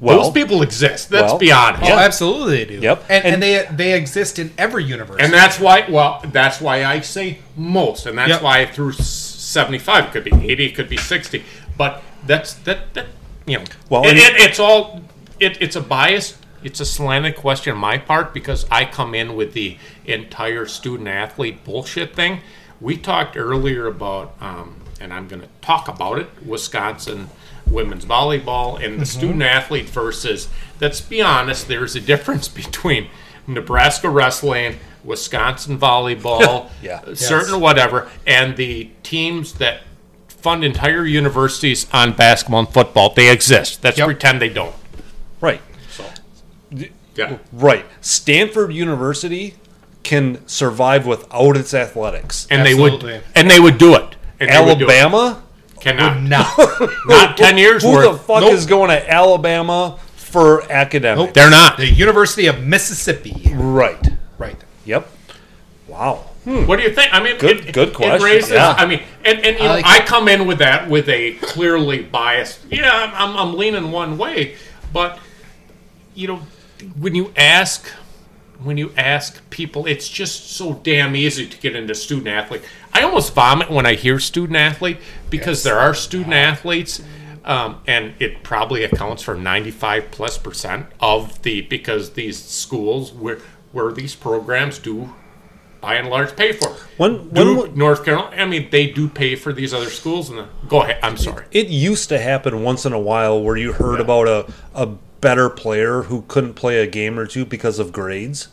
Well, 0.00 0.24
Those 0.24 0.32
people 0.32 0.62
exist. 0.62 1.10
Let's 1.10 1.32
well, 1.32 1.38
be 1.38 1.50
honest. 1.52 1.84
Oh, 1.84 1.98
absolutely 1.98 2.56
they 2.58 2.64
do. 2.66 2.80
Yep. 2.80 3.04
And, 3.08 3.24
and, 3.24 3.34
And- 3.34 3.42
they 3.42 3.66
they 3.70 3.98
exist 3.98 4.38
in 4.38 4.52
every 4.58 4.84
universe. 4.84 5.20
And 5.20 5.32
that's 5.32 5.58
why, 5.58 5.86
well, 5.88 6.20
that's 6.26 6.60
why 6.60 6.84
I 6.84 7.00
say 7.00 7.38
most, 7.56 8.04
and 8.06 8.18
that's 8.18 8.28
Yep. 8.30 8.42
why 8.42 8.66
through 8.66 8.92
seventy-five. 8.92 10.04
It 10.06 10.12
could 10.12 10.24
be 10.24 10.34
eighty. 10.50 10.66
It 10.66 10.74
could 10.74 10.88
be 10.88 10.98
sixty. 10.98 11.44
But 11.78 12.02
that's 12.26 12.54
that. 12.64 12.92
That 12.94 13.06
you 13.46 13.58
know, 13.58 13.64
Well, 13.88 14.04
it, 14.04 14.16
it, 14.16 14.40
it's 14.40 14.58
all. 14.58 15.00
It, 15.40 15.60
it's 15.62 15.76
a 15.76 15.80
bias. 15.80 16.36
It's 16.62 16.80
a 16.80 16.84
slanted 16.86 17.36
question 17.36 17.74
on 17.74 17.78
my 17.78 17.96
part 17.96 18.34
because 18.34 18.66
I 18.70 18.86
come 18.86 19.14
in 19.14 19.36
with 19.36 19.52
the 19.52 19.78
entire 20.04 20.66
student 20.66 21.08
athlete 21.08 21.64
bullshit 21.64 22.14
thing. 22.14 22.40
We 22.80 22.96
talked 22.96 23.36
earlier 23.36 23.86
about, 23.86 24.34
um, 24.40 24.80
and 25.00 25.12
I'm 25.12 25.28
going 25.28 25.42
to 25.42 25.48
talk 25.60 25.86
about 25.88 26.18
it, 26.18 26.28
Wisconsin 26.44 27.28
women's 27.66 28.04
volleyball 28.04 28.74
and 28.76 28.94
the 28.94 29.04
mm-hmm. 29.04 29.18
student 29.18 29.42
athlete 29.42 29.88
versus. 29.88 30.48
Let's 30.80 31.00
be 31.00 31.22
honest. 31.22 31.68
There's 31.68 31.96
a 31.96 32.00
difference 32.00 32.48
between 32.62 33.08
Nebraska 33.46 34.08
wrestling, 34.08 34.78
Wisconsin 35.04 35.78
volleyball, 35.78 36.70
Yeah. 36.82 37.00
Uh, 37.06 37.14
certain 37.14 37.60
whatever, 37.60 38.08
and 38.26 38.56
the 38.56 38.90
teams 39.02 39.54
that 39.54 39.80
fund 40.28 40.64
entire 40.64 41.04
universities 41.04 41.86
on 41.92 42.12
basketball 42.12 42.60
and 42.60 42.68
football. 42.68 43.12
They 43.12 43.30
exist. 43.30 43.82
Let's 43.82 43.98
Yep. 43.98 44.06
pretend 44.06 44.40
they 44.40 44.48
don't. 44.48 44.74
right. 45.40 45.60
So, 45.90 46.04
Yeah. 47.14 47.38
Right. 47.52 47.86
Stanford 48.00 48.72
University 48.72 49.54
can 50.02 50.46
survive 50.46 51.04
without 51.06 51.56
its 51.56 51.74
athletics. 51.74 52.46
and 52.50 52.64
they 52.64 52.74
would 52.74 53.02
and 53.34 53.50
they 53.50 53.58
would 53.58 53.78
do 53.78 53.94
it. 53.94 54.14
And 54.38 54.50
they 54.50 54.64
would 54.64 54.78
do 54.78 54.88
it. 54.88 54.90
Alabama? 54.90 55.42
Cannot 55.92 56.22
Not. 56.22 56.90
not 57.06 57.36
ten 57.36 57.56
years 57.58 57.82
Who 57.82 57.92
worth. 57.92 58.12
the 58.12 58.18
fuck 58.18 58.40
Nope. 58.42 58.52
is 58.52 58.66
going 58.66 58.90
to 58.90 59.10
Alabama 59.12 59.98
for 60.16 60.70
academics? 60.70 61.32
They're 61.32 61.50
not. 61.50 61.76
the 61.76 61.86
University 61.86 62.46
of 62.46 62.62
Mississippi. 62.62 63.52
Right. 63.54 64.06
Right. 64.38 64.56
Yep. 64.84 65.08
Wow. 65.88 66.24
Hmm. 66.44 66.66
What 66.66 66.76
do 66.76 66.82
you 66.84 66.94
think? 66.94 67.12
I 67.12 67.22
mean, 67.22 67.38
Good- 67.38 67.66
it, 67.68 67.72
good 67.74 67.88
It 67.88 67.94
question, 67.94 68.22
raises. 68.24 68.50
yeah. 68.50 68.74
I 68.76 68.86
mean, 68.86 69.02
and, 69.24 69.38
and 69.40 69.56
you 69.56 69.62
know, 69.64 69.70
like 69.70 69.84
I 69.86 70.00
come 70.04 70.28
in 70.28 70.46
with 70.46 70.58
that 70.58 70.88
with 70.88 71.08
a 71.08 71.32
clearly 71.34 72.02
biased. 72.02 72.60
Yeah, 72.70 72.90
I'm, 72.92 73.30
I'm, 73.30 73.36
I'm 73.36 73.56
leaning 73.56 73.90
one 73.90 74.16
way, 74.18 74.54
but 74.92 75.18
you 76.14 76.28
know, 76.28 76.40
when 77.00 77.14
you 77.16 77.32
ask, 77.36 77.90
when 78.62 78.76
you 78.76 78.92
ask 78.96 79.48
people, 79.50 79.86
it's 79.86 80.08
just 80.08 80.50
so 80.52 80.74
damn 80.82 81.14
easy 81.16 81.46
to 81.46 81.56
get 81.58 81.76
into 81.76 81.94
student 81.94 82.28
athlete. 82.28 82.62
I 82.92 83.02
almost 83.02 83.34
vomit 83.34 83.70
when 83.70 83.86
I 83.86 83.94
hear 83.94 84.18
student 84.18 84.56
athlete 84.56 84.98
because 85.30 85.62
there 85.62 85.78
are 85.78 85.94
student 85.94 86.32
athletes. 86.34 87.02
Um, 87.44 87.80
and 87.86 88.14
it 88.18 88.42
probably 88.42 88.82
accounts 88.82 89.22
for 89.22 89.36
95 89.36 90.10
plus 90.10 90.36
percent 90.36 90.86
of 90.98 91.40
the 91.42 91.60
because 91.60 92.14
these 92.14 92.42
schools 92.42 93.12
where 93.12 93.38
where 93.70 93.92
these 93.92 94.16
programs 94.16 94.80
do 94.80 95.14
by 95.80 95.94
and 95.94 96.08
large 96.08 96.34
pay 96.34 96.50
for. 96.50 96.70
When- 96.96 97.30
when 97.30 97.46
Duke, 97.46 97.56
w- 97.58 97.76
North 97.76 98.04
Carolina, 98.04 98.34
I 98.36 98.46
mean, 98.46 98.68
they 98.70 98.88
do 98.88 99.08
pay 99.08 99.36
for 99.36 99.52
these 99.52 99.72
other 99.72 99.90
schools. 99.90 100.28
And 100.28 100.38
the, 100.40 100.46
go 100.68 100.82
ahead. 100.82 100.98
I'm 101.04 101.16
sorry. 101.16 101.44
It 101.52 101.68
used 101.68 102.08
to 102.08 102.18
happen 102.18 102.64
once 102.64 102.84
in 102.84 102.92
a 102.92 102.98
while 102.98 103.40
where 103.40 103.56
you 103.56 103.72
heard 103.72 104.00
about 104.00 104.26
a, 104.26 104.52
a 104.74 104.88
better 105.20 105.48
player 105.48 106.02
who 106.02 106.22
couldn't 106.28 106.54
play 106.54 106.80
a 106.82 106.86
game 106.86 107.18
or 107.18 107.26
two 107.26 107.44
because 107.44 107.78
of 107.78 107.92
grades. 107.92 108.48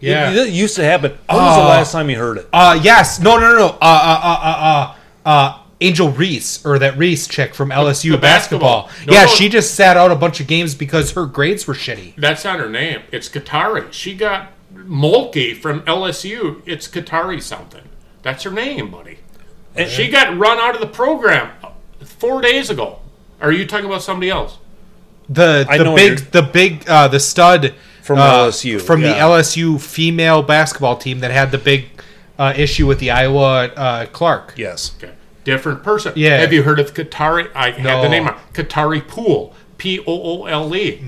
Yeah. 0.00 0.30
It, 0.30 0.36
it 0.36 0.52
used 0.52 0.76
to 0.76 0.84
happen. 0.84 1.12
When 1.28 1.38
was 1.38 1.56
the 1.56 1.62
Oh. 1.62 1.66
last 1.68 1.92
time 1.92 2.10
you 2.10 2.16
heard 2.16 2.38
it? 2.38 2.48
Uh 2.52 2.78
yes. 2.82 3.18
No, 3.20 3.38
no, 3.38 3.50
no, 3.52 3.58
no. 3.58 3.66
Uh, 3.66 3.78
uh, 3.80 4.20
uh, 4.22 4.38
uh, 4.42 4.94
uh, 5.24 5.28
uh, 5.28 5.58
Angel 5.80 6.10
Reese 6.10 6.64
or 6.64 6.78
that 6.78 6.96
Reese 6.96 7.26
chick 7.26 7.54
from 7.54 7.70
LSU 7.70 8.12
the 8.12 8.18
basketball. 8.18 8.84
basketball. 8.84 9.06
No, 9.06 9.12
yeah, 9.20 9.24
no. 9.26 9.30
she 9.34 9.48
just 9.48 9.74
sat 9.74 9.96
out 9.96 10.10
a 10.10 10.16
bunch 10.16 10.40
of 10.40 10.46
games 10.46 10.74
because 10.74 11.12
her 11.12 11.26
grades 11.26 11.66
were 11.66 11.74
shitty. 11.74 12.14
That's 12.16 12.44
not 12.44 12.58
her 12.60 12.68
name. 12.68 13.02
It's 13.12 13.28
Kateri. 13.28 13.92
She 13.92 14.14
got 14.14 14.52
Mulkey 14.74 15.54
from 15.56 15.80
LSU. 15.82 16.62
It's 16.66 16.88
Kateri 16.88 17.42
something. 17.42 17.82
That's 18.22 18.42
her 18.44 18.50
name, 18.50 18.90
buddy. 18.90 19.18
And 19.74 19.90
she 19.90 20.08
got 20.08 20.36
run 20.38 20.58
out 20.58 20.74
of 20.74 20.80
the 20.80 20.86
program 20.86 21.50
four 22.02 22.40
days 22.40 22.70
ago. 22.70 23.00
Are 23.40 23.52
you 23.52 23.66
talking 23.66 23.86
about 23.86 24.02
somebody 24.02 24.30
else? 24.30 24.56
The 25.28 25.66
the 25.68 25.92
big 25.96 26.18
the 26.32 26.42
big 26.42 26.88
uh, 26.88 27.08
the 27.08 27.18
stud 27.20 27.74
From 28.02 28.18
uh, 28.18 28.46
LSU, 28.48 28.80
from 28.80 29.02
the. 29.02 29.08
LSU 29.08 29.80
female 29.80 30.42
basketball 30.42 30.96
team 30.96 31.20
that 31.20 31.30
had 31.32 31.50
the 31.50 31.58
big 31.58 31.86
uh, 32.38 32.52
issue 32.56 32.86
with 32.86 33.00
the 33.00 33.10
Iowa 33.10 33.64
uh, 33.66 34.06
Clark. 34.06 34.54
Yes. 34.56 34.94
Okay. 35.02 35.12
Different 35.44 35.82
person. 35.82 36.12
Yeah. 36.16 36.36
Have 36.38 36.52
you 36.52 36.62
heard 36.62 36.78
of 36.78 36.92
Kateri? 36.94 37.50
I 37.54 37.70
have 37.72 37.82
No. 37.84 38.02
the 38.02 38.08
name. 38.08 38.28
on- 38.28 38.38
Kateri 38.52 39.06
Poole. 39.06 39.54
P 39.78 39.98
O 40.00 40.04
O 40.06 40.44
L 40.46 40.74
E. 40.74 40.98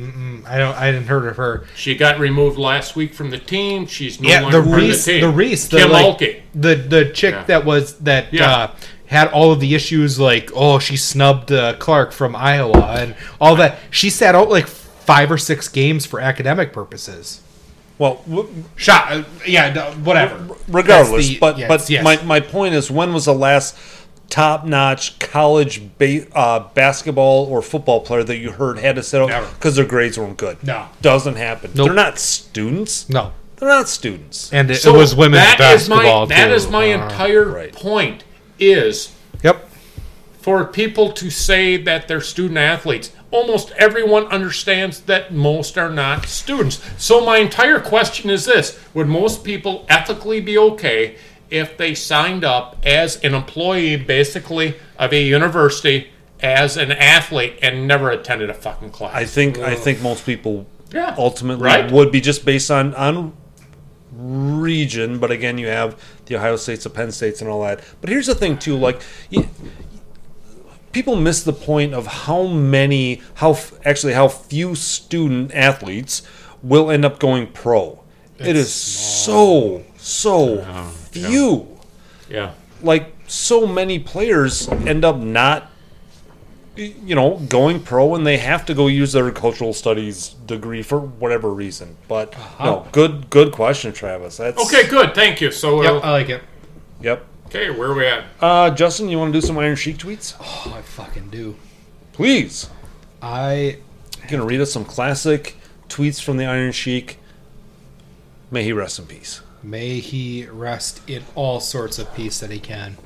I 0.46 0.58
don't 0.58 0.76
I 0.76 0.90
didn't 0.92 1.06
heard 1.06 1.26
of 1.26 1.36
her. 1.38 1.64
She 1.74 1.94
got 1.94 2.18
removed 2.18 2.58
last 2.58 2.96
week 2.96 3.14
from 3.14 3.30
the 3.30 3.38
team. 3.38 3.86
She's 3.86 4.20
no 4.20 4.28
Yeah, 4.28 4.40
longer 4.42 4.60
the 4.60 4.68
part 4.68 4.82
Reese, 4.82 4.98
of 5.00 5.04
the 5.06 5.12
team. 5.12 5.20
the 5.22 5.28
Reese, 5.30 5.68
the 5.68 5.76
Kim 5.78 5.90
like, 5.90 6.04
Mulkey. 6.18 6.40
the 6.54 6.74
the 6.74 7.04
chick 7.06 7.34
Yeah. 7.34 7.44
that 7.44 7.64
was 7.64 7.94
that 8.00 8.26
Yeah. 8.32 8.70
Had 9.08 9.28
all 9.28 9.52
of 9.52 9.60
the 9.60 9.74
issues, 9.74 10.18
like 10.20 10.50
oh 10.54 10.78
she 10.78 10.96
snubbed 10.96 11.50
uh, 11.52 11.74
Clark 11.78 12.12
from 12.12 12.34
Iowa 12.36 12.96
and 12.98 13.16
all 13.40 13.56
that. 13.56 13.78
She 13.90 14.08
sat 14.10 14.34
out 14.34 14.48
like 14.48 14.66
five 14.66 15.30
or 15.30 15.38
six 15.38 15.68
games 15.68 16.06
for 16.06 16.20
academic 16.20 16.72
purposes. 16.72 17.40
Well, 17.98 18.22
w- 18.28 18.48
Shot, 18.76 19.10
uh, 19.12 19.24
yeah, 19.44 19.92
whatever. 19.96 20.54
regardless, 20.68 21.28
the- 21.28 21.38
but 21.40 21.58
yes, 21.58 21.68
but 21.68 21.90
yes. 21.90 22.04
my, 22.04 22.22
my 22.22 22.38
point 22.40 22.74
is, 22.74 22.90
when 22.90 23.12
was 23.12 23.24
the 23.24 23.34
last 23.34 23.76
top-notch 24.30 25.18
college 25.18 25.82
ba- 25.98 26.26
uh, 26.36 26.60
basketball 26.74 27.46
or 27.46 27.60
football 27.62 28.00
player 28.00 28.22
that 28.22 28.36
you 28.38 28.52
heard 28.52 28.78
had 28.78 28.94
to 28.96 29.02
sit 29.02 29.20
out 29.20 29.54
because 29.54 29.74
their 29.76 29.84
grades 29.84 30.18
weren't 30.18 30.36
good? 30.36 30.62
No. 30.62 30.86
doesn't 31.00 31.36
happen. 31.36 31.72
Nope. 31.74 31.86
They're 31.86 31.94
not 31.94 32.18
students. 32.18 33.08
no, 33.08 33.32
They're 33.56 33.68
not 33.68 33.88
students. 33.88 34.52
and 34.52 34.70
it, 34.70 34.76
So 34.76 34.94
it 34.94 34.98
was 34.98 35.14
women's 35.16 35.42
that 35.42 35.54
is 35.74 35.88
basketball. 35.88 36.26
my, 36.28 36.34
That 36.36 36.48
too. 36.48 36.54
is 36.54 36.68
my 36.70 36.92
Uh, 36.92 37.04
entire 37.04 37.44
right. 37.46 37.72
point. 37.72 38.22
Is 38.58 39.10
Yep. 39.42 39.68
for 40.40 40.64
people 40.64 41.12
to 41.12 41.30
say 41.30 41.76
that 41.76 42.08
they're 42.08 42.20
student 42.20 42.58
athletes. 42.58 43.12
Almost 43.30 43.72
everyone 43.72 44.24
understands 44.26 45.00
that 45.02 45.32
most 45.32 45.76
are 45.76 45.90
not 45.90 46.26
students. 46.26 46.80
So 46.96 47.24
my 47.24 47.38
entire 47.38 47.78
question 47.78 48.30
is 48.30 48.46
this: 48.46 48.78
Would 48.94 49.06
most 49.06 49.44
people 49.44 49.84
ethically 49.88 50.40
be 50.40 50.56
okay 50.58 51.16
if 51.50 51.76
they 51.76 51.94
signed 51.94 52.44
up 52.44 52.76
as 52.84 53.16
an 53.22 53.34
employee, 53.34 53.96
basically 53.96 54.74
of 54.98 55.12
a 55.12 55.22
university, 55.22 56.08
as 56.40 56.76
an 56.78 56.90
athlete, 56.92 57.58
and 57.62 57.86
never 57.86 58.10
attended 58.10 58.48
a 58.48 58.54
fucking 58.54 58.90
class? 58.90 59.14
I 59.14 59.24
think 59.24 59.58
I 59.58 59.74
think 59.74 60.00
most 60.00 60.24
people 60.24 60.66
Yeah, 60.92 61.14
ultimately 61.18 61.64
right? 61.64 61.90
would 61.92 62.10
be 62.10 62.20
just 62.22 62.46
based 62.46 62.70
on 62.70 62.94
on 62.94 63.34
region. 64.16 65.18
But 65.18 65.30
again, 65.30 65.58
you 65.58 65.66
have 65.68 65.96
the 66.28 66.36
Ohio 66.36 66.56
States, 66.56 66.84
the 66.84 66.90
Penn 66.90 67.10
States, 67.10 67.40
and 67.40 67.50
all 67.50 67.62
that. 67.62 67.82
But 68.00 68.10
here's 68.10 68.26
the 68.26 68.34
thing 68.34 68.58
too: 68.58 68.76
like. 68.76 69.02
You, 69.30 69.48
People 70.90 71.16
miss 71.16 71.42
the 71.42 71.52
point 71.52 71.92
of 71.92 72.06
how 72.06 72.46
many, 72.46 73.20
how 73.34 73.58
actually 73.84 74.14
how 74.14 74.26
few 74.26 74.74
student 74.74 75.54
athletes 75.54 76.22
will 76.62 76.90
end 76.90 77.04
up 77.04 77.20
going 77.20 77.46
pro. 77.52 78.02
It 78.38 78.56
is 78.56 78.72
so 78.72 79.84
so 79.96 80.64
few. 81.10 81.78
yeah. 82.30 82.52
like 82.82 83.12
so 83.26 83.66
many 83.66 83.98
players 83.98 84.68
end 84.68 85.04
up 85.04 85.18
not 85.18 85.70
you 86.78 87.14
know 87.14 87.38
going 87.48 87.82
pro 87.82 88.14
and 88.14 88.26
they 88.26 88.36
have 88.38 88.64
to 88.66 88.74
go 88.74 88.86
use 88.86 89.12
their 89.12 89.30
cultural 89.32 89.72
studies 89.72 90.28
degree 90.46 90.82
for 90.82 90.98
whatever 91.00 91.52
reason 91.52 91.96
but 92.06 92.34
no 92.60 92.86
good 92.92 93.28
good 93.30 93.52
question 93.52 93.92
travis 93.92 94.36
that's 94.36 94.60
Okay, 94.66 94.88
good. 94.88 95.14
Thank 95.14 95.40
you. 95.40 95.50
So, 95.50 95.82
Yep, 95.82 95.92
uh, 95.92 96.06
I 96.06 96.10
like 96.10 96.28
it. 96.28 96.42
yep 97.00 97.24
okay, 97.46 97.70
where 97.70 97.90
are 97.90 97.94
we 97.94 98.06
at? 98.06 98.24
uh 98.40 98.70
justin 98.70 99.08
you 99.08 99.18
want 99.18 99.32
to 99.32 99.40
do 99.40 99.46
some 99.46 99.58
iron 99.58 99.76
sheik 99.76 99.98
tweets 99.98 100.34
Oh, 100.40 100.74
I 100.76 100.82
fucking 100.82 101.30
do. 101.30 101.56
please 102.12 102.68
I 103.20 103.78
you 104.22 104.28
gonna 104.28 104.44
read 104.44 104.60
us 104.60 104.72
some 104.72 104.84
classic 104.84 105.56
tweets 105.88 106.22
from 106.22 106.36
the 106.36 106.44
iron 106.44 106.72
sheik 106.72 107.18
may 108.50 108.62
he 108.64 108.72
rest 108.72 108.98
in 108.98 109.06
peace 109.06 109.40
may 109.62 109.98
he 109.98 110.46
rest 110.46 111.00
in 111.08 111.24
all 111.34 111.58
sorts 111.60 111.98
of 111.98 112.14
peace 112.14 112.38
that 112.38 112.50
he 112.50 112.60
can. 112.60 112.96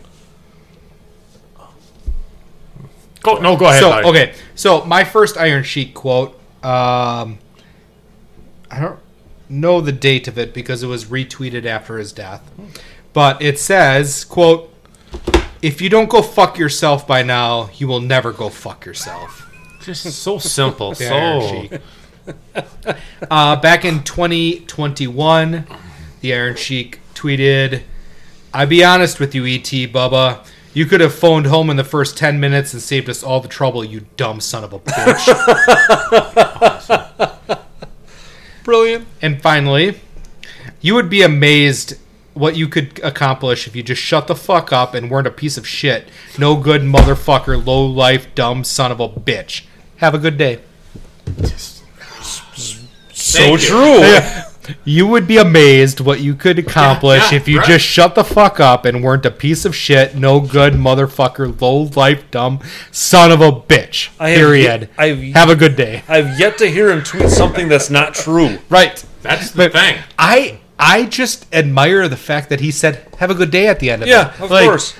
Go, 3.22 3.36
no, 3.38 3.56
go 3.56 3.66
ahead. 3.66 3.80
so 3.80 3.90
buddy. 3.90 4.08
okay, 4.08 4.34
so 4.54 4.84
my 4.84 5.04
first 5.04 5.36
Iron 5.36 5.62
Sheik 5.62 5.94
quote. 5.94 6.38
Um, 6.64 7.38
I 8.70 8.80
don't 8.80 8.98
know 9.48 9.80
the 9.80 9.92
date 9.92 10.28
of 10.28 10.38
it 10.38 10.54
because 10.54 10.82
it 10.82 10.86
was 10.86 11.06
retweeted 11.06 11.64
after 11.66 11.98
his 11.98 12.12
death, 12.12 12.50
but 13.12 13.40
it 13.42 13.58
says, 13.58 14.24
"quote 14.24 14.72
If 15.60 15.80
you 15.80 15.88
don't 15.88 16.08
go 16.08 16.22
fuck 16.22 16.58
yourself 16.58 17.06
by 17.06 17.22
now, 17.22 17.70
you 17.76 17.86
will 17.86 18.00
never 18.00 18.32
go 18.32 18.48
fuck 18.48 18.84
yourself." 18.84 19.48
Just 19.82 20.04
so 20.04 20.38
simple. 20.38 20.94
So 20.94 21.68
Sheik. 21.70 21.80
uh, 23.30 23.56
back 23.56 23.84
in 23.84 24.02
2021, 24.04 25.66
the 26.20 26.34
Iron 26.34 26.56
Sheik 26.56 27.00
tweeted, 27.14 27.82
"I 28.54 28.64
be 28.64 28.82
honest 28.84 29.20
with 29.20 29.34
you, 29.34 29.44
ET 29.44 29.70
Bubba." 29.92 30.44
You 30.74 30.86
could 30.86 31.00
have 31.00 31.14
phoned 31.14 31.46
home 31.46 31.68
in 31.68 31.76
the 31.76 31.84
first 31.84 32.16
10 32.16 32.40
minutes 32.40 32.72
and 32.72 32.80
saved 32.80 33.10
us 33.10 33.22
all 33.22 33.40
the 33.40 33.48
trouble, 33.48 33.84
you 33.84 34.06
dumb 34.16 34.40
son 34.40 34.64
of 34.64 34.72
a 34.72 34.78
bitch. 34.78 35.28
brilliant 38.64 39.06
and 39.20 39.42
finally, 39.42 40.00
you 40.80 40.94
would 40.94 41.10
be 41.10 41.22
amazed 41.22 41.98
what 42.34 42.56
you 42.56 42.68
could 42.68 42.98
accomplish 43.04 43.66
if 43.66 43.76
you 43.76 43.82
just 43.82 44.00
shut 44.00 44.26
the 44.26 44.34
fuck 44.34 44.72
up 44.72 44.94
and 44.94 45.10
weren't 45.10 45.26
a 45.26 45.30
piece 45.30 45.58
of 45.58 45.66
shit. 45.66 46.08
No 46.38 46.56
good 46.56 46.80
motherfucker, 46.80 47.64
low 47.64 47.84
life, 47.84 48.34
dumb 48.34 48.64
son 48.64 48.90
of 48.90 49.00
a 49.00 49.08
bitch. 49.08 49.66
Have 49.96 50.14
a 50.14 50.18
good 50.18 50.38
day. 50.38 50.60
so 53.12 53.52
you. 53.52 53.58
true 53.58 54.42
You 54.84 55.06
would 55.08 55.26
be 55.26 55.38
amazed 55.38 56.00
what 56.00 56.20
you 56.20 56.34
could 56.34 56.58
accomplish 56.58 57.32
yeah, 57.32 57.36
if 57.38 57.48
you 57.48 57.58
right. 57.58 57.66
just 57.66 57.84
shut 57.84 58.14
the 58.14 58.22
fuck 58.24 58.60
up 58.60 58.84
and 58.84 59.02
weren't 59.02 59.26
a 59.26 59.30
piece 59.30 59.64
of 59.64 59.74
shit, 59.74 60.14
no 60.14 60.38
good 60.40 60.74
motherfucker, 60.74 61.60
low 61.60 61.90
life, 61.96 62.24
dumb 62.30 62.60
son 62.92 63.32
of 63.32 63.40
a 63.40 63.50
bitch. 63.52 64.10
I 64.20 64.30
have 64.30 64.38
Period. 64.38 64.80
yet- 64.82 64.90
I've- 64.96 65.32
Have 65.32 65.48
a 65.50 65.56
good 65.56 65.74
day. 65.76 66.02
i've 66.08 66.38
yet 66.38 66.58
to 66.58 66.70
hear 66.70 66.90
him 66.90 67.02
tweet 67.02 67.28
something 67.30 67.68
that's 67.68 67.90
not 67.90 68.14
true 68.14 68.58
Right. 68.68 69.02
that's 69.22 69.50
the 69.50 69.56
But 69.64 69.72
thing. 69.72 69.96
I 70.18 70.58
I 70.78 71.04
just 71.04 71.46
admire 71.52 72.08
the 72.08 72.16
fact 72.16 72.48
that 72.48 72.58
he 72.60 72.70
said, 72.72 73.02
"Have 73.18 73.30
a 73.30 73.34
good 73.34 73.50
day" 73.52 73.68
at 73.68 73.78
the 73.78 73.90
end 73.90 74.02
of 74.02 74.08
it. 74.08 74.10
yeah 74.12 74.32
of 74.40 74.50
Like, 74.50 74.64
course 74.64 74.94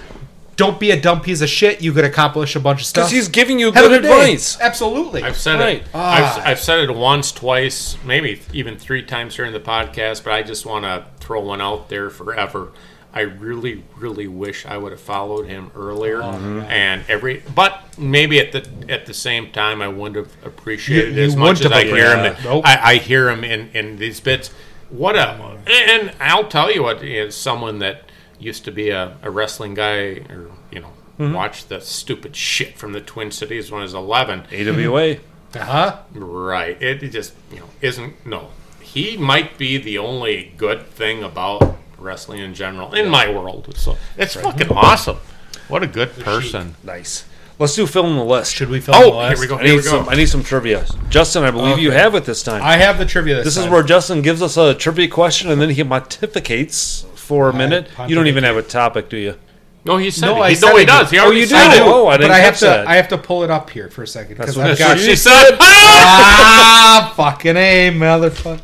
Don't 0.57 0.79
be 0.79 0.91
a 0.91 1.01
dumb 1.01 1.21
piece 1.23 1.41
of 1.41 1.49
shit. 1.49 1.81
You 1.81 1.93
could 1.93 2.05
accomplish 2.05 2.55
a 2.57 2.61
bunch 2.61 2.81
of 2.81 2.87
stuff. 2.87 3.05
because 3.07 3.13
he's 3.13 3.29
giving 3.29 3.59
you 3.59 3.73
Have 3.73 3.85
good 3.85 4.03
good 4.03 4.03
day. 4.03 4.13
advice 4.13 4.59
Absolutely. 4.61 5.23
I've 5.23 5.37
said 5.37 5.59
Right. 5.59 5.79
it. 5.79 5.85
Ah. 5.95 6.37
I've, 6.41 6.47
I've 6.47 6.61
said 6.61 6.81
it 6.81 6.95
once, 6.95 7.33
twice, 7.33 7.97
maybe 8.05 8.43
even 8.53 8.77
three 8.77 9.03
times 9.03 9.35
during 9.35 9.53
the 9.53 9.61
podcast. 9.61 10.25
But 10.25 10.35
I 10.35 10.43
just 10.43 10.67
want 10.67 10.85
to 10.85 11.05
throw 11.19 11.33
throw 11.33 11.41
one 11.41 11.61
out 11.63 11.89
there 11.89 12.11
forever. 12.11 12.73
I 13.15 13.21
really, 13.21 13.85
really 13.97 14.27
wish 14.27 14.67
I 14.67 14.77
would 14.77 14.93
have 14.93 15.01
followed 15.01 15.47
him 15.47 15.71
earlier, 15.77 16.21
and 16.23 17.03
every. 17.09 17.43
But 17.55 17.79
maybe 17.99 18.39
at 18.41 18.53
the 18.53 18.67
at 18.93 19.07
the 19.07 19.15
same 19.15 19.51
time, 19.53 19.81
I 19.81 19.89
wouldn't 19.89 20.17
have 20.17 20.45
appreciated 20.45 21.15
You- 21.17 21.23
it 21.23 21.27
as 21.27 21.37
much 21.37 21.61
as 21.65 21.73
I 21.73 21.85
hear 21.85 22.15
him. 22.17 22.25
in- 22.37 22.45
Nope. 22.45 22.65
I, 22.67 22.81
I 22.83 22.95
hear 22.97 23.31
him 23.31 23.45
in 23.45 23.71
in 23.73 23.97
these 23.99 24.21
bits. 24.21 24.51
What 24.91 25.17
a 25.17 25.39
and 25.67 26.13
I'll 26.21 26.49
tell 26.49 26.71
you 26.71 26.83
what 26.83 27.03
is 27.03 27.35
someone 27.35 27.79
that 27.79 28.03
used 28.43 28.65
to 28.65 28.71
be 28.71 28.91
a, 28.91 29.17
a 29.23 29.31
wrestling 29.31 29.75
guy 29.75 30.23
or 30.31 30.51
you 30.71 30.81
know 30.81 30.91
Mm-hmm. 31.19 31.35
watch 31.35 31.67
the 31.67 31.79
stupid 31.81 32.35
shit 32.35 32.79
from 32.79 32.93
the 32.95 33.01
Twin 33.01 33.31
Cities 33.31 33.71
when 33.71 33.81
I 33.81 33.85
was 33.85 33.93
eleven. 33.93 34.45
AWA. 34.51 35.17
Uh-huh. 35.55 35.99
Right. 36.15 36.81
It, 36.83 37.03
it 37.03 37.11
just, 37.11 37.35
you 37.53 37.59
know, 37.61 37.69
isn't. 37.83 38.25
No. 38.25 38.49
He 38.81 39.19
might 39.19 39.59
be 39.59 39.77
the 39.77 39.99
only 39.99 40.55
good 40.57 40.87
thing 40.87 41.23
about 41.23 41.77
wrestling 41.99 42.41
in 42.41 42.55
general 42.55 42.95
in 42.95 43.11
my 43.11 43.29
world. 43.31 43.75
So 43.77 43.99
it's 44.17 44.35
fucking 44.37 44.71
awesome. 44.71 45.19
What 45.69 45.83
a 45.83 45.87
good 45.87 46.13
person. 46.19 46.77
Nice. 46.83 47.27
Let's 47.59 47.75
do 47.77 47.87
fill 47.87 48.07
in 48.07 48.17
the 48.17 48.25
list. 48.25 48.55
Should 48.55 48.71
we 48.71 48.81
film 48.81 48.97
Oh, 48.99 49.11
the 49.13 49.17
list? 49.19 49.33
here 49.33 49.41
we 49.43 49.47
go. 49.55 49.59
I 49.63 49.65
need 49.65 49.85
some. 49.85 50.09
I 50.09 50.15
need 50.15 50.27
some 50.31 50.43
trivia. 50.43 50.87
Justin, 51.11 51.45
I 51.45 51.51
believe 51.51 51.79
you 51.79 51.91
have 51.91 52.15
it 52.15 52.25
this 52.25 52.43
time. 52.43 52.63
I 52.63 52.79
have 52.79 52.97
the 52.99 53.05
trivia 53.05 53.37
this, 53.37 53.45
this 53.45 53.57
is 53.59 53.69
where 53.69 53.83
Justin 53.83 54.23
gives 54.23 54.41
us 54.41 54.57
a 54.57 54.73
trivia 54.75 55.09
question 55.09 55.51
and 55.51 55.61
then 55.61 55.69
he 55.71 55.85
pontificates 55.85 57.05
for 57.23 57.49
a 57.49 57.53
minute. 57.53 57.89
You 58.09 58.15
don't 58.15 58.27
even 58.27 58.45
have 58.45 58.57
a 58.57 58.63
topic, 58.63 59.09
do 59.09 59.17
you? 59.17 59.35
No, 59.85 59.97
he 59.97 60.11
said 60.13 60.27
No, 60.27 60.37
it. 60.37 60.41
I 60.41 60.49
He, 60.51 60.55
said 60.55 60.69
no, 60.69 60.77
he 60.77 60.83
it. 60.85 60.87
does. 60.87 61.11
He 61.11 61.19
Oh, 61.19 61.25
already 61.25 61.41
you 61.41 61.47
said 61.47 61.71
do? 61.71 61.77
it. 61.77 61.83
Oh, 61.83 62.07
I 62.07 62.17
didn't 62.17 62.33
I 62.33 62.39
have 62.39 62.57
to 62.59 62.65
that. 62.67 62.87
I 62.87 62.95
have 62.97 63.09
to 63.09 63.19
pull 63.19 63.43
it 63.43 63.51
up 63.51 63.69
here 63.71 63.89
for 63.89 64.03
a 64.05 64.07
second 64.07 64.37
because 64.37 64.57
I've 64.57 64.79
got 64.79 64.99
should 64.99 65.07
She 65.07 65.17
said, 65.17 65.57
ah 65.61 67.13
fucking 67.17 67.57
a 67.57 67.91
motherfucker. 67.91 68.61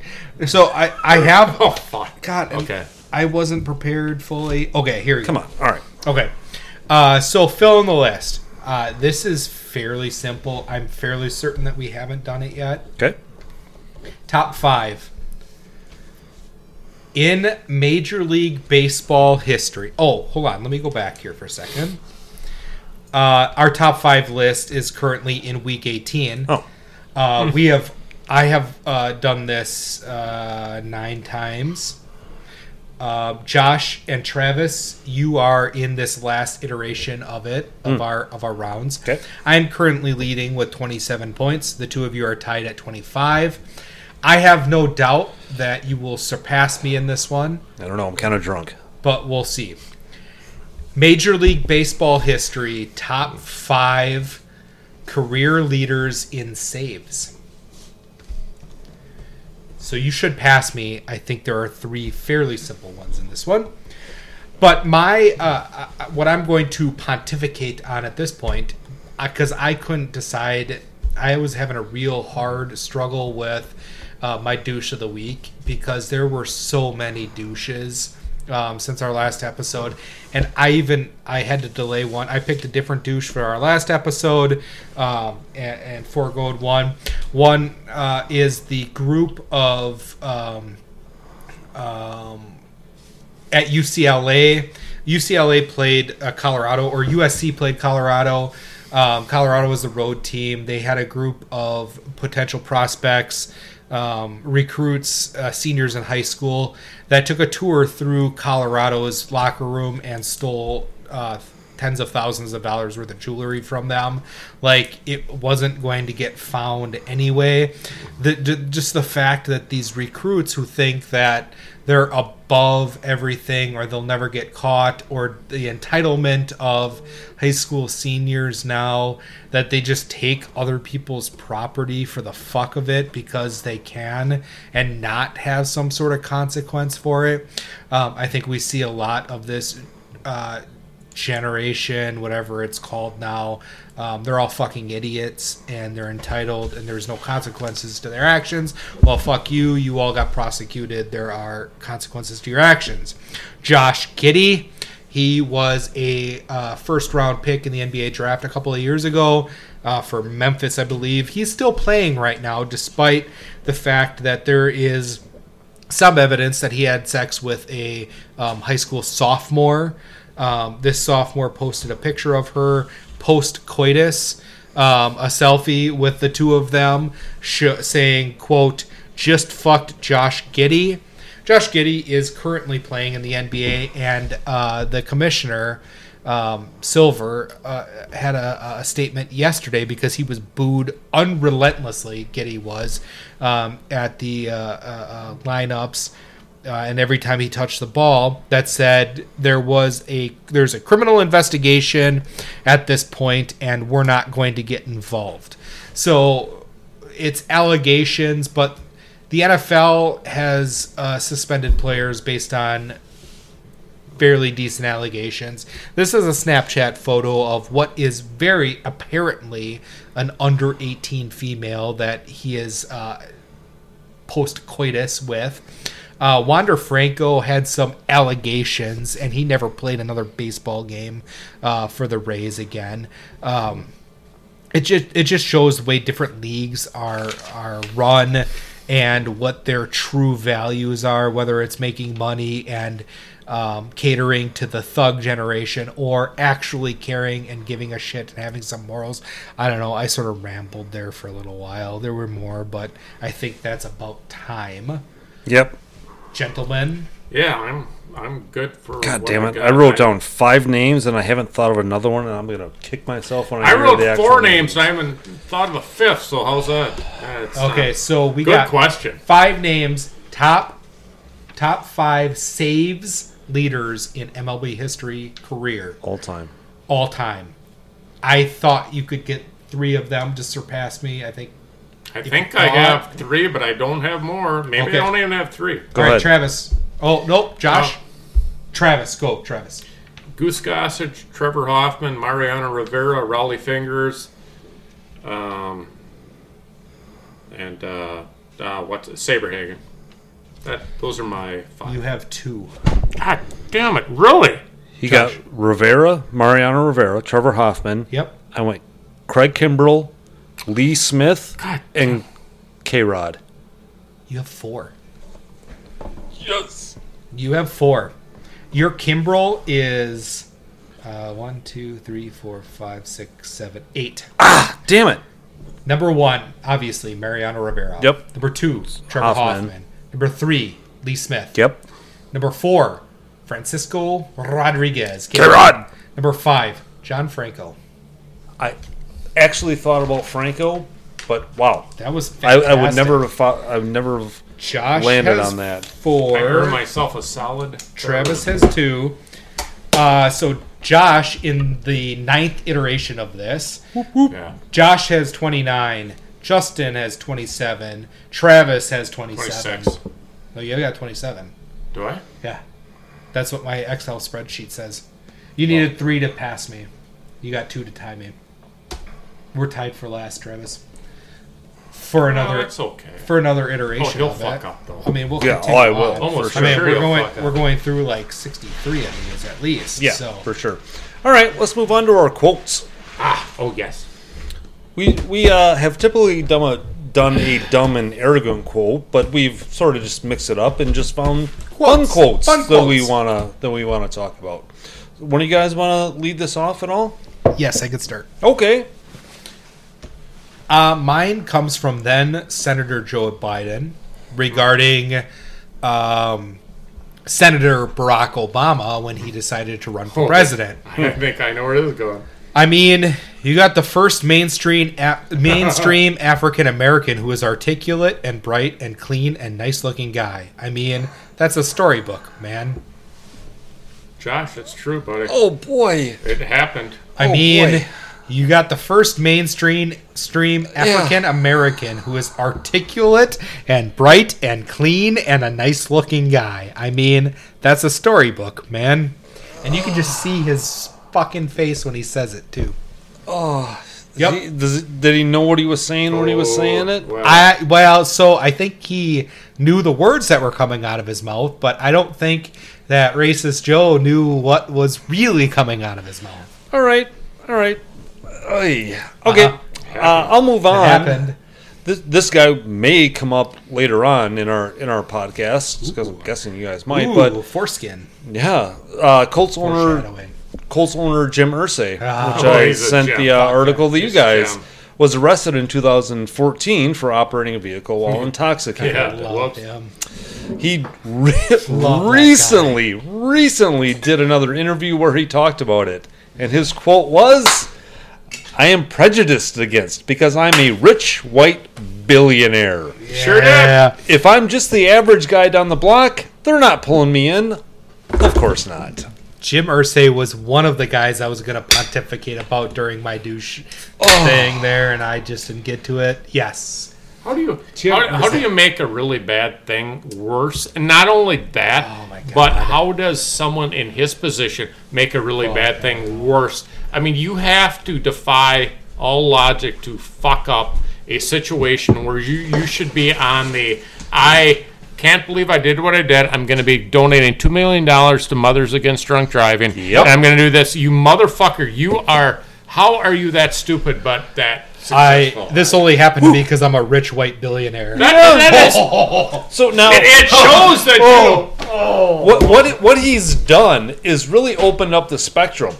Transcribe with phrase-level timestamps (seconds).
[0.48, 2.22] So I I have oh, fuck.
[2.22, 2.86] God Okay.
[3.12, 4.70] I wasn't prepared fully.
[4.74, 5.24] Okay, here.
[5.24, 5.48] Come on.
[5.60, 5.82] All right.
[6.06, 6.30] Okay.
[6.90, 8.42] Uh, so fill in the list.
[8.64, 10.66] Uh, this is fairly simple.
[10.68, 12.86] I'm fairly certain that we haven't done it yet.
[13.02, 13.16] Okay.
[14.26, 15.10] Top five
[17.14, 19.92] in Major League Baseball history.
[19.98, 20.62] Oh, hold on.
[20.62, 21.98] Let me go back here for a second.
[23.12, 26.46] Uh, our top five list is currently in Week 18.
[26.48, 26.66] Oh.
[27.16, 27.92] Uh, we have,
[28.28, 32.00] I have uh, done this uh, nine times.
[33.00, 38.42] Uh, Josh and Travis, you are in this last iteration of it of our of
[38.42, 39.00] our rounds.
[39.00, 39.20] Okay.
[39.46, 41.72] I'm currently leading with 27 points.
[41.72, 43.60] The two of you are tied at 25.
[44.22, 48.08] I have no doubt that you will surpass me in this one, I don't know.
[48.08, 48.74] I'm kind of drunk.
[49.02, 49.76] but we'll see.
[50.94, 54.42] Major League Baseball history top five
[55.06, 57.38] career leaders in saves.
[59.78, 61.02] So you should pass me.
[61.08, 63.68] I think there are three fairly simple ones in this one.
[64.60, 68.74] But my uh, uh, what I'm going to pontificate on at this point,
[69.22, 70.82] because I couldn't decide,
[71.16, 73.72] I was having a real hard struggle with
[74.22, 78.16] uh, my douche of the week because there were so many douches
[78.48, 79.94] um, since our last episode,
[80.32, 82.28] and I even I had to delay one.
[82.28, 84.62] I picked a different douche for our last episode,
[84.96, 86.94] um, and, and foregoed one.
[87.32, 90.16] One uh, is the group of.
[90.22, 90.76] Um,
[91.74, 92.58] um,
[93.52, 94.70] at UCLA.
[95.06, 98.52] UCLA played uh, Colorado, or USC played Colorado.
[98.92, 100.66] Um, Colorado was the road team.
[100.66, 103.54] They had a group of potential prospects,
[103.90, 106.76] um, recruits, uh, seniors in high school
[107.08, 111.38] that took a tour through Colorado's locker room and stole uh,
[111.78, 114.20] tens of thousands of dollars worth of jewelry from them.
[114.60, 117.74] Like it wasn't going to get found anyway.
[118.20, 121.54] The, the just the fact that these recruits who think that
[121.88, 127.00] they're above everything or they'll never get caught or the entitlement of
[127.40, 129.18] high school seniors now
[129.52, 134.42] that they just take other people's property for the fuck of it because they can
[134.74, 137.46] and not have some sort of consequence for it.
[137.90, 139.80] Um, I think we see a lot of this
[140.26, 140.60] uh,
[141.18, 143.60] generation, whatever it's called now,
[143.96, 148.74] um, they're all fucking idiots and they're entitled and there's no consequences to their actions.
[149.02, 149.74] Well, fuck you.
[149.74, 151.10] You all got prosecuted.
[151.10, 153.16] There are consequences to your actions.
[153.62, 154.68] Josh Giddey,
[155.08, 159.04] he was a uh, first round pick in the NBA draft a couple of years
[159.04, 159.48] ago
[159.84, 161.30] uh, for Memphis, I believe.
[161.30, 163.26] He's still playing right now, despite
[163.64, 165.20] the fact that there is
[165.88, 169.96] some evidence that he had sex with a um, high school sophomore.
[170.38, 172.86] Um, this sophomore posted a picture of her
[173.18, 174.40] post coitus,
[174.76, 178.84] um, a selfie with the two of them, sh- saying, "quote
[179.16, 181.00] Just fucked Josh Giddey."
[181.44, 185.80] Josh Giddey is currently playing in the NBA, and uh, the commissioner.
[186.26, 192.28] Um, Silver uh, had a, a statement yesterday because he was booed unrelentlessly.
[192.34, 193.00] Giddey was
[193.40, 196.10] um, at the uh, uh, uh, lineups,
[196.64, 200.80] uh, and every time he touched the ball, that said there was a there's a
[200.80, 202.22] criminal investigation
[202.66, 205.56] at this point, and we're not going to get involved.
[205.94, 206.66] So
[207.16, 208.78] it's allegations, but
[209.30, 212.94] the NFL has uh, suspended players based on
[214.18, 215.64] fairly decent allegations.
[215.94, 219.80] This is a Snapchat photo of what is very apparently
[220.14, 223.24] an under 18 female that he is uh,
[224.26, 225.60] post coitus with.
[226.20, 231.22] Uh, Wander Franco had some allegations, and he never played another baseball game
[231.62, 233.08] uh, for the Rays again.
[233.42, 233.88] Um,
[234.74, 238.44] it just it just shows the way different leagues are are run
[238.88, 243.04] and what their true values are, whether it's making money and
[243.46, 248.62] um, catering to the thug generation or actually caring and giving a shit and having
[248.62, 249.22] some morals.
[249.56, 249.94] I don't know.
[249.94, 251.98] I sort of rambled there for a little while.
[251.98, 252.90] There were more, but
[253.20, 255.02] I think that's about time.
[255.46, 255.78] Yep.
[256.32, 257.86] Gentlemen, Yeah, I'm
[258.16, 259.00] I'm good for.
[259.00, 259.54] God damn it!
[259.54, 259.66] got.
[259.72, 262.70] I wrote down five names and I haven't thought of another one, and I'm gonna
[262.82, 264.72] kick myself when I, I hear wrote the actual four names.
[264.76, 266.22] and I haven't thought of a fifth.
[266.22, 266.98] So how's that?
[266.98, 269.18] Yeah, uh, okay, so we good got question.
[269.18, 270.82] five names, top
[271.54, 276.48] top five saves leaders in MLB history career all time.
[276.88, 277.54] all time.
[278.22, 281.24] I thought you could get three of them to surpass me.
[281.24, 281.50] I think.
[282.14, 284.62] I If think I thought- have three, but I don't have more.
[284.64, 284.98] Maybe Okay.
[284.98, 285.80] I don't even have three.
[285.92, 286.20] Go All right, ahead.
[286.22, 286.74] Travis.
[287.00, 287.96] Oh nope, Josh.
[287.96, 288.40] Oh.
[288.72, 289.84] Travis, go, Travis.
[290.36, 294.28] Goose Gossage, Trevor Hoffman, Mariano Rivera, Rollie Fingers,
[295.24, 295.88] um,
[297.56, 298.22] and uh,
[298.60, 299.14] uh, what's it?
[299.16, 299.76] Saberhagen.
[300.64, 301.94] That those are my five.
[301.94, 302.68] You have two.
[303.18, 303.40] God
[303.70, 304.04] damn it!
[304.08, 304.60] Really?
[304.92, 308.06] He got Rivera, Mariano Rivera, Trevor Hoffman.
[308.10, 308.34] Yep.
[308.52, 308.82] I went
[309.28, 310.10] Craig Kimbrel,
[310.68, 311.80] Lee Smith, God.
[311.94, 312.24] and
[312.84, 313.38] K Rod.
[314.28, 314.92] You have four.
[316.34, 316.98] Yes.
[317.34, 318.12] You have four.
[318.70, 320.50] Your Kimbrel is
[321.04, 324.26] uh, one, two, three, four, five, six, seven, eight.
[324.86, 325.18] Damn it.
[325.86, 327.98] Number one, obviously, Mariano Rivera.
[328.02, 328.34] Yep.
[328.34, 329.64] Number two, Trevor Hoffman.
[329.64, 329.84] Hoffman.
[330.12, 331.56] Number three, Lee Smith.
[331.56, 331.86] Yep.
[332.34, 333.02] Number four,
[333.46, 335.26] Francisco Rodriguez.
[335.26, 335.86] K Rod.
[336.14, 337.74] Number five, John Franco.
[338.60, 338.74] I
[339.38, 340.86] actually thought about Franco,
[341.26, 341.88] but wow.
[341.98, 342.70] That was I, fantastic.
[342.70, 345.84] I would never have thought, I would never have Josh landed has on that.
[345.84, 346.38] Four.
[346.38, 347.82] I earned myself a solid.
[347.94, 349.16] Travis has two.
[349.92, 353.82] Uh, so Josh, in the ninth iteration of this,
[354.14, 354.54] Yeah.
[354.70, 356.14] Josh has 29.
[356.40, 358.08] Justin has 27.
[358.30, 359.82] Travis has 27.
[359.82, 360.08] 26.
[360.56, 361.52] Oh, you got 27.
[361.92, 362.20] Do I?
[362.42, 362.60] Yeah.
[363.32, 365.06] That's what my Excel spreadsheet says.
[365.56, 366.86] You needed three to pass me.
[367.40, 368.30] You got two to tie me.
[369.54, 370.84] We're tied for last, Travis.
[371.90, 373.10] For Oh, another it's okay.
[373.26, 374.06] for another iteration.
[374.06, 374.66] Oh, he'll of fuck it.
[374.66, 375.02] up, though.
[375.06, 376.12] I mean, we'll Yeah, continue oh, I will.
[376.12, 376.20] on.
[376.22, 377.36] Almost I mean, sure we're he'll going up.
[377.40, 380.00] we're going through like 63 of these at least.
[380.00, 380.78] Yeah, So for sure.
[381.24, 382.88] All right, let's move on to our quotes.
[383.18, 384.06] Ah, oh yes.
[384.96, 389.62] We we uh, have typically done a done a dumb and arrogant quote, but we've
[389.72, 392.12] sort of just mixed it up and just found fun Quotes.
[392.12, 394.64] quotes, Fun that we wanna that we wanna talk about.
[395.18, 397.18] One of you guys want to lead this off at all?
[397.56, 398.26] yes, I could start.
[398.42, 398.86] Okay.
[400.68, 403.92] Uh, mine comes from then Senator Joe Biden
[404.36, 405.22] regarding
[405.82, 406.58] um,
[407.24, 410.26] Senator Barack Obama when he decided to run for Oh.
[410.26, 410.78] president.
[410.86, 412.22] I think I know where this is going.
[412.54, 418.42] I mean, you got the first mainstream a- mainstream African American who is articulate and
[418.42, 420.48] bright and clean and nice looking guy.
[420.58, 422.82] I mean, that's a storybook, man.
[424.18, 425.28] Josh, it's true, buddy.
[425.30, 426.16] Oh boy.
[426.24, 426.94] It happened.
[427.16, 427.86] I Oh, mean, boy.
[428.28, 435.18] You got the first mainstream stream African American who is articulate and bright and clean
[435.18, 436.72] and a nice looking guy.
[436.76, 439.14] I mean, that's a storybook, man.
[439.64, 442.74] And you can just see his fucking face when he says it too.
[443.26, 443.82] Oh.
[444.16, 444.32] Yep.
[444.32, 447.04] He- does, did he know what he was saying when he was oh, saying it?
[447.08, 449.28] Oh, Well, I well, so I think he
[449.58, 452.52] knew the words that were coming out of his mouth, but I don't think
[452.88, 456.68] that racist Joe knew what was really coming out of his mouth.
[456.72, 457.08] All right.
[457.48, 457.78] All right.
[458.50, 458.98] Oy.
[459.26, 459.44] Okay.
[459.44, 459.58] Uh-huh.
[459.94, 460.86] Uh, I'll move It on.
[460.86, 461.36] happened.
[461.84, 466.18] This, this guy may come up later on in our in our podcast because I'm
[466.20, 467.06] guessing you guys might.
[467.06, 468.06] Ooh, But foreskin.
[468.30, 470.02] yeah, uh, Colts owner
[470.68, 472.34] Colts owner Jim Irsay, Ah.
[472.36, 474.64] which Oh, I sent the uh, article to you He's a guys, gem.
[474.98, 478.94] was arrested in 2014 for operating a vehicle while intoxicated.
[478.94, 479.12] Yeah.
[479.14, 479.58] Love Whoops.
[479.58, 479.88] him.
[480.58, 481.32] He re-
[481.70, 486.06] recently, recently did another interview where he talked about it,
[486.38, 487.68] and his quote was,
[488.58, 491.68] "I am prejudiced against because I'm a rich white
[492.06, 492.92] billionaire.
[493.06, 493.92] Sure did.
[494.08, 497.52] If I'm just the average guy down the block, they're not pulling me in.
[498.10, 499.06] Of course not.
[499.40, 503.18] Jim Irsay was one of the guys I was going to pontificate about during my
[503.18, 503.62] douche
[504.00, 504.26] Oh.
[504.26, 506.18] thing there, and I just didn't get to it.
[506.30, 506.94] Yes.
[507.22, 510.66] How do you Jim, how, how do you make a really bad thing worse?
[510.74, 512.34] And not only that, Oh my God.
[512.34, 516.66] but how does someone in his position make a really oh, bad thing worse?
[516.92, 522.38] I mean, you have to defy all logic to fuck up a situation where you
[522.38, 523.80] you should be on the
[524.12, 524.66] I
[524.96, 526.26] can't believe I did what I did.
[526.26, 529.72] I'm going to be donating two million dollars to Mothers Against Drunk Driving.
[529.76, 530.00] Yep.
[530.00, 530.74] And I'm going to do this.
[530.76, 531.74] You motherfucker!
[531.74, 532.42] You are.
[532.66, 534.04] How are you that stupid?
[534.04, 537.96] But that I this only happened to me because I'm a rich white billionaire.
[537.96, 538.74] That, that is,
[539.54, 541.54] So now it, it shows that oh.
[541.58, 541.66] you.
[541.70, 542.24] Oh.
[542.24, 545.74] what what what he's done is really opened up the spectrum.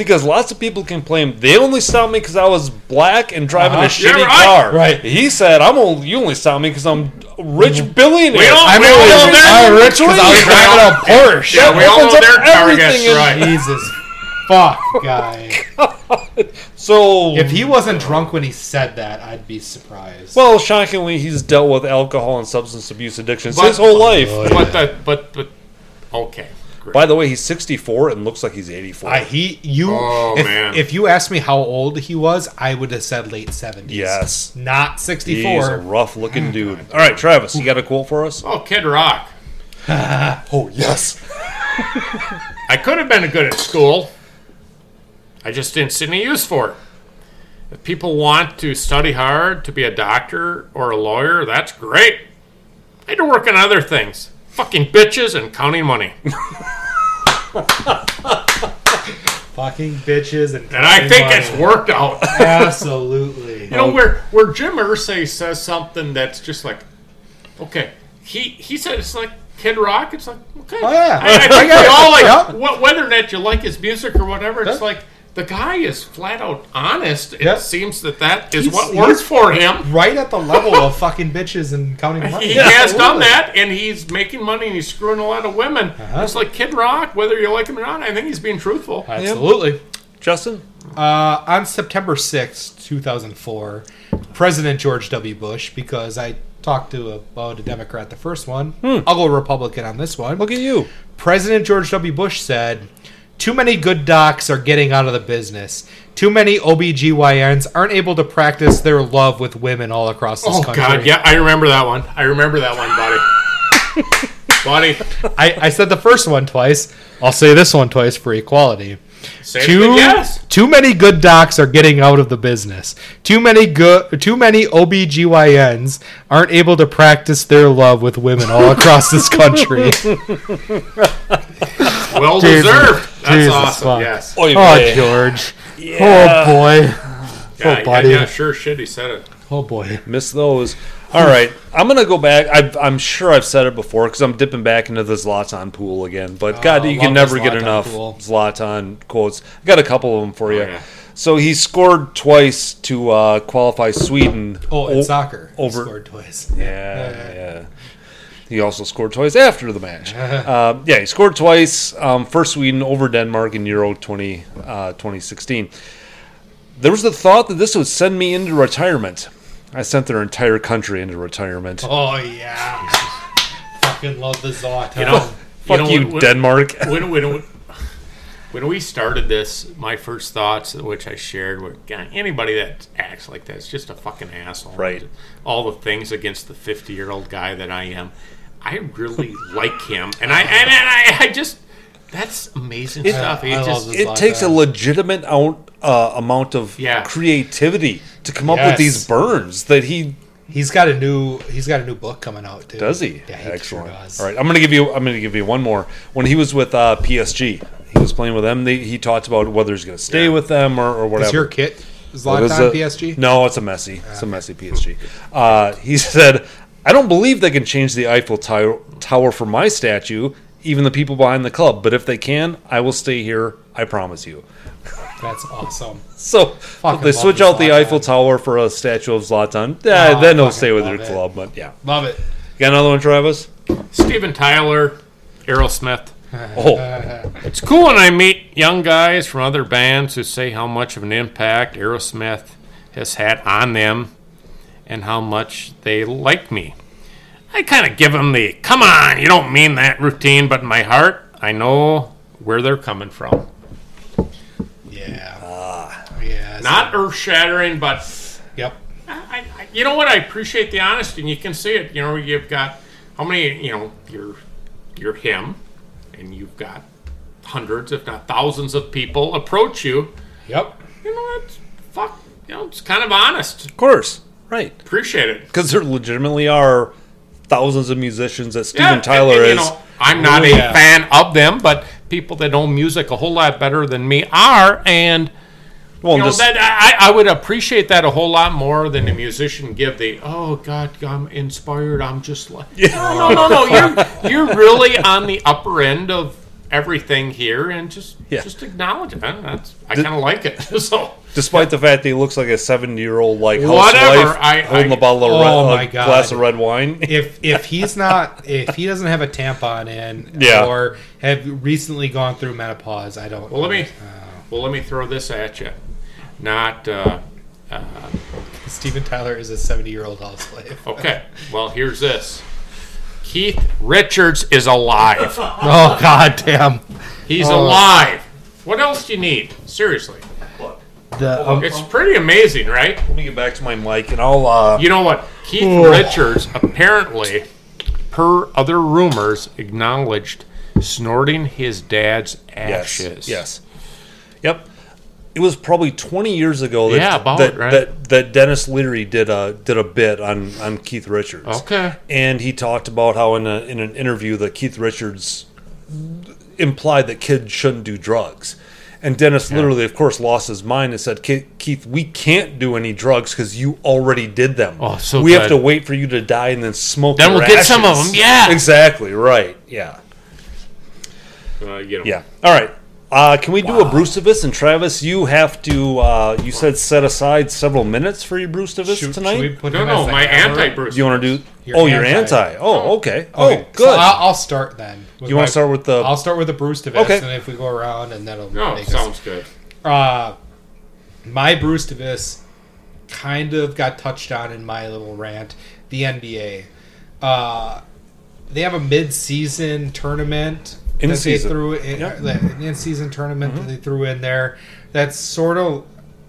[0.00, 3.76] Because lots of people complain they only stopped me because I was black and driving
[3.80, 3.88] a Uh-huh.
[3.88, 4.46] shitty You're right.
[4.46, 4.72] car.
[4.72, 4.98] Right.
[5.04, 8.64] He said, "I'm only you only stopped me because I'm a rich billionaire." We all-
[8.66, 9.66] I'm we all only know that.
[9.66, 11.54] I'm rich because I was driving a Porsche.
[11.54, 13.42] Yeah, we all know their targets, everything in- right?
[13.44, 13.90] Jesus,
[14.48, 15.64] fuck, guy.
[16.76, 20.34] So If he wasn't drunk when he said that, I'd be surprised.
[20.34, 24.28] well, shockingly, he's dealt with alcohol and substance abuse addictions But- his whole life.
[24.30, 25.48] Oh, But the but but
[26.14, 26.46] okay.
[26.80, 26.94] Great.
[26.94, 29.10] By the way, he's 64 and looks like he's 84.
[29.10, 29.90] I he you.
[29.90, 30.74] Oh, if, man.
[30.74, 33.98] if you asked me how old he was, I would have said late seventies.
[33.98, 34.56] Yes.
[34.56, 35.42] not 64.
[35.42, 36.52] he's sixty a rough looking hmm.
[36.52, 36.78] dude.
[36.90, 38.42] All right, Travis, you got a quote for us?
[38.44, 39.28] Oh, Kid Rock.
[40.52, 41.18] Oh yes.
[42.68, 44.10] I could have been good at school.
[45.44, 46.76] I just didn't see any use for it.
[47.70, 52.20] If people want to study hard to be a doctor or a lawyer, that's great.
[53.06, 54.30] I had to work on other things.
[54.60, 56.12] Fucking bitches and counting money.
[59.54, 60.66] Fucking bitches and.
[60.66, 62.22] And I think it's worked out.
[62.40, 63.50] absolutely.
[63.70, 66.78] You know, where where Jim Irsay says something that's just like,
[67.60, 67.92] okay,
[68.24, 70.12] he he said it's like Kid Rock.
[70.12, 71.20] It's like okay, Oh, yeah.
[71.22, 72.24] I, I think we all like
[72.60, 72.80] Yep.
[72.82, 74.68] whether or not you like his music or whatever.
[74.68, 75.04] It's like
[75.34, 77.34] the guy is flat out honest.
[77.34, 77.58] It Yep.
[77.60, 79.92] seems that that is He's- what works for him.
[79.92, 82.48] right at the level of fucking bitches and counting money.
[82.48, 85.90] He has done that, and he's making money, and he's screwing a lot of women.
[85.90, 86.22] Uh-huh.
[86.22, 88.02] It's like Kid Rock, whether you like him or not.
[88.02, 89.04] I think he's being truthful.
[89.08, 89.80] Absolutely.
[90.20, 90.62] Justin?
[90.96, 93.84] Uh, on September 6th, 2004,
[94.34, 95.34] President George W.
[95.34, 99.96] Bush, because I talked to about a Democrat the first one, I'll go Republican on
[99.96, 100.36] this one.
[100.38, 100.86] Look at you.
[101.16, 102.12] President George W.
[102.12, 102.88] Bush said,
[103.40, 105.88] Too many good docs are getting out of the business.
[106.14, 110.62] Too many OBGYNs aren't able to practice their love with women all across this Oh
[110.62, 110.82] country.
[110.82, 112.04] God, yeah, I remember that one.
[112.14, 114.28] I remember that one, buddy.
[114.64, 116.94] buddy, I, I said the first one twice.
[117.22, 118.98] I'll say this one twice for equality.
[119.42, 120.44] Say it Too, yes.
[120.46, 122.94] too many good docs are getting out of the business.
[123.22, 128.70] Too many good too many OBGYNs aren't able to practice their love with women all
[128.76, 129.90] across this country.
[132.14, 132.64] Well Jesus.
[132.64, 133.08] deserved.
[133.22, 133.84] That's Jesus awesome.
[133.84, 134.00] fuck.
[134.00, 134.38] Yes.
[134.38, 134.94] Oy oh vey.
[134.94, 135.54] George.
[135.78, 136.44] Yeah.
[136.46, 136.80] Oh boy.
[137.58, 138.08] Yeah, oh buddy.
[138.10, 138.78] Yeah, yeah, sure shit.
[138.78, 139.28] He said it.
[139.50, 139.98] Oh boy.
[140.06, 140.76] Miss those.
[141.12, 142.46] All right, I'm gonna go back.
[142.46, 146.04] I've, I'm sure I've said it before because I'm dipping back into the Zlatan pool
[146.04, 146.36] again.
[146.36, 148.14] But God, you can Oh, never get enough pool.
[148.20, 149.42] Zlatan quotes.
[149.62, 150.60] I got a couple of them for you.
[150.60, 150.82] yeah.
[151.14, 154.58] So he scored twice to uh, qualify Sweden.
[154.70, 155.52] Oh, in O- soccer.
[155.56, 156.50] he over- scored twice.
[156.56, 157.66] Yeah, yeah.
[158.48, 160.14] He also scored twice after the match.
[160.46, 165.68] um, yeah, he scored twice um, for Sweden over Denmark in Euro 20, uh, 2016.
[166.80, 169.28] There was the thought that this would send me into retirement.
[169.72, 171.84] I sent their entire country into retirement.
[171.88, 172.88] Oh yeah.
[173.82, 174.96] Fucking love the Zlatan.
[174.96, 175.18] You know,
[175.60, 176.74] Fuck know, you, when- Denmark.
[176.86, 177.42] when, when,
[178.52, 183.44] when we started this, my first thoughts, which I shared with anybody that acts like
[183.44, 184.72] that is just a fucking asshole.
[184.74, 185.06] Right.
[185.44, 188.10] All the things against the 50 year old guy that I am.
[188.62, 190.10] I really like him.
[190.20, 191.58] And I, and, and I, I just,
[192.10, 193.42] that's amazing stuff.
[193.42, 197.04] He I love just, it takes a legitimate out, uh, amount of Yeah.
[197.04, 200.14] creativity to come up with these burns that he
[200.50, 202.78] He's got a new he's got a new book coming out too.
[202.78, 203.22] Does he?
[203.28, 203.86] Yeah, he Excellent.
[203.86, 204.20] Sure does.
[204.20, 204.92] All right, I'm gonna give you.
[204.92, 205.86] I'm gonna give you one more.
[206.12, 208.64] When he was with uh, PSG, he was playing with them.
[208.64, 210.30] They, he talked about whether he's gonna stay Yeah.
[210.30, 211.28] with them or, or whatever.
[211.28, 211.74] Is your kit
[212.24, 212.74] What is Zlatan it?
[212.74, 213.18] PSG?
[213.18, 214.02] No, it's a Messi.
[214.10, 214.96] It's a Messi PSG.
[215.32, 216.46] Uh, he said,
[216.84, 220.34] "I don't believe they can change the Eiffel Tower, tower for my statue,
[220.64, 221.84] even the people behind the club.
[221.84, 223.56] But if they can, I will stay here.
[223.76, 224.42] I promise you."
[225.20, 226.00] That's awesome.
[226.16, 227.72] So Fucking they switch out the Zlatan.
[227.74, 229.84] Eiffel Tower for a statue of Zlatan.
[229.84, 231.06] Yeah, Oh, then they'll stay with their it.
[231.06, 231.34] club.
[231.34, 232.18] But yeah, Love it.
[232.58, 233.48] got another one, Travis.
[233.92, 234.98] Steven Tyler,
[235.46, 236.08] Aerosmith.
[236.32, 236.76] Oh,
[237.42, 241.02] It's cool when I meet young guys from other bands who say how much of
[241.02, 242.50] an impact Aerosmith
[242.92, 244.14] has had on them
[244.86, 246.74] and how much they like me.
[247.52, 250.66] I kind of give them the, come on, you don't mean that routine, but in
[250.66, 253.48] my heart, I know where they're coming from.
[255.08, 255.38] Yeah.
[255.42, 256.04] Ah.
[256.22, 256.60] yeah.
[256.62, 258.00] Not earth shattering, but
[258.56, 258.76] Yep.
[259.08, 260.06] I, I, you know what?
[260.08, 261.94] I appreciate the honesty, and you can see it.
[261.94, 262.76] You know, you've got
[263.16, 263.64] how many?
[263.66, 264.36] You know, you're
[264.96, 265.54] you're him,
[266.16, 266.82] and you've got
[267.44, 270.12] hundreds, if not thousands, of people approach you.
[270.48, 270.80] Yep.
[271.04, 271.58] You know, it's
[271.92, 272.20] fuck.
[272.46, 273.64] You know, it's kind of honest.
[273.66, 274.72] of course, right.
[274.80, 275.46] Appreciate it.
[275.46, 276.92] because there legitimately are
[277.44, 279.66] thousands of musicians that Steven Yeah, Tyler and- and, is.
[279.66, 280.72] You know, I'm not Oh, a yeah.
[280.72, 284.82] fan of them, but people that know music a whole lot better than me are,
[284.84, 285.30] and
[286.02, 286.56] Well, you know, just- that
[287.00, 290.56] I, I would appreciate that a whole lot more than a musician give the oh
[290.56, 295.40] god I'm inspired I'm just like no no no no you're you're really on the
[295.44, 296.36] upper end of
[296.72, 298.42] everything here and just Yeah.
[298.42, 302.12] just acknowledge it I, I kind of like it so Despite the fact that he
[302.14, 303.98] looks like a seventy-year-old like Whatever,
[304.32, 306.06] housewife I- holding I- a bottle of Oh red, my a God.
[306.06, 306.98] glass of red wine.
[307.02, 310.64] if if he's not if he doesn't have a tampon in Yeah.
[310.66, 313.50] or have recently gone through menopause, I don't.
[313.50, 313.86] well let me uh,
[314.50, 315.70] well let me throw this at you
[316.40, 317.18] not uh,
[318.66, 320.86] Steven Tyler is a seventy-year-old housewife.
[320.86, 321.22] okay
[321.52, 322.42] well here's this
[323.30, 326.80] Keith Richards is alive Oh god damn!
[327.28, 327.60] he's Oh.
[327.64, 328.20] alive
[328.64, 330.20] what else do you need seriously
[331.18, 334.46] The um, it's pretty amazing right Let me get back to my mic, and I'll.
[334.46, 335.26] Uh, You know what?
[335.44, 337.44] Keith Richards apparently,
[338.10, 340.44] per other rumors, acknowledged
[340.80, 343.28] snorting his dad's yes, ashes.
[343.28, 343.60] yes,
[344.42, 344.68] yep.
[345.34, 347.70] It was probably twenty years ago that Yeah, about that, right?
[347.70, 351.46] that, that Denis Leary did a did a bit on on Keith Richards.
[351.60, 351.94] Okay.
[352.08, 355.46] and he talked about how in a in an interview that Keith Richards
[356.58, 358.56] implied that kids shouldn't do drugs.
[359.02, 362.92] And Dennis literally, of course, lost his mind and said, "Keith, we can't do any
[362.92, 364.76] drugs because you already did them.
[364.78, 367.16] Oh, so we have to wait for you to die and then smoke.
[367.16, 368.50] Then we'll get some of them, yeah.
[368.52, 369.56] exactly right.
[369.66, 370.00] Yeah,
[371.62, 372.04] Uh, you know.
[372.04, 372.22] yeah.
[372.44, 372.70] All right.
[373.12, 375.02] Uh, can we do a Brucevis and Travis?
[375.02, 375.98] You have to.
[375.98, 379.32] Uh, you said set aside several minutes for your Brucevis should, tonight.
[379.32, 380.96] should we put No, no, my anti-Bruce.
[380.96, 381.42] you want to do?
[381.64, 382.36] Your oh, you're anti.
[382.50, 382.56] anti.
[382.60, 383.26] Oh, okay.
[383.34, 383.84] Oh, Okay, good.
[383.84, 385.04] So I'll, I'll start then.
[385.20, 386.02] you want to start with the?
[386.02, 387.16] I'll start with the Bruce Davis, Okay.
[387.18, 389.44] and if we go around, and that'll No, make us good.
[389.84, 390.36] uh,
[391.24, 392.44] my Bruce Davis
[393.08, 395.56] kind of got touched on in my little rant.
[395.88, 396.64] The NBA,
[397.20, 397.80] uh,
[398.52, 401.48] they have a mid-season tournament In that season.
[401.48, 402.18] they threw in, Yep.
[402.20, 404.58] an in-season tournament that they threw in there.
[404.92, 405.84] That's sort of.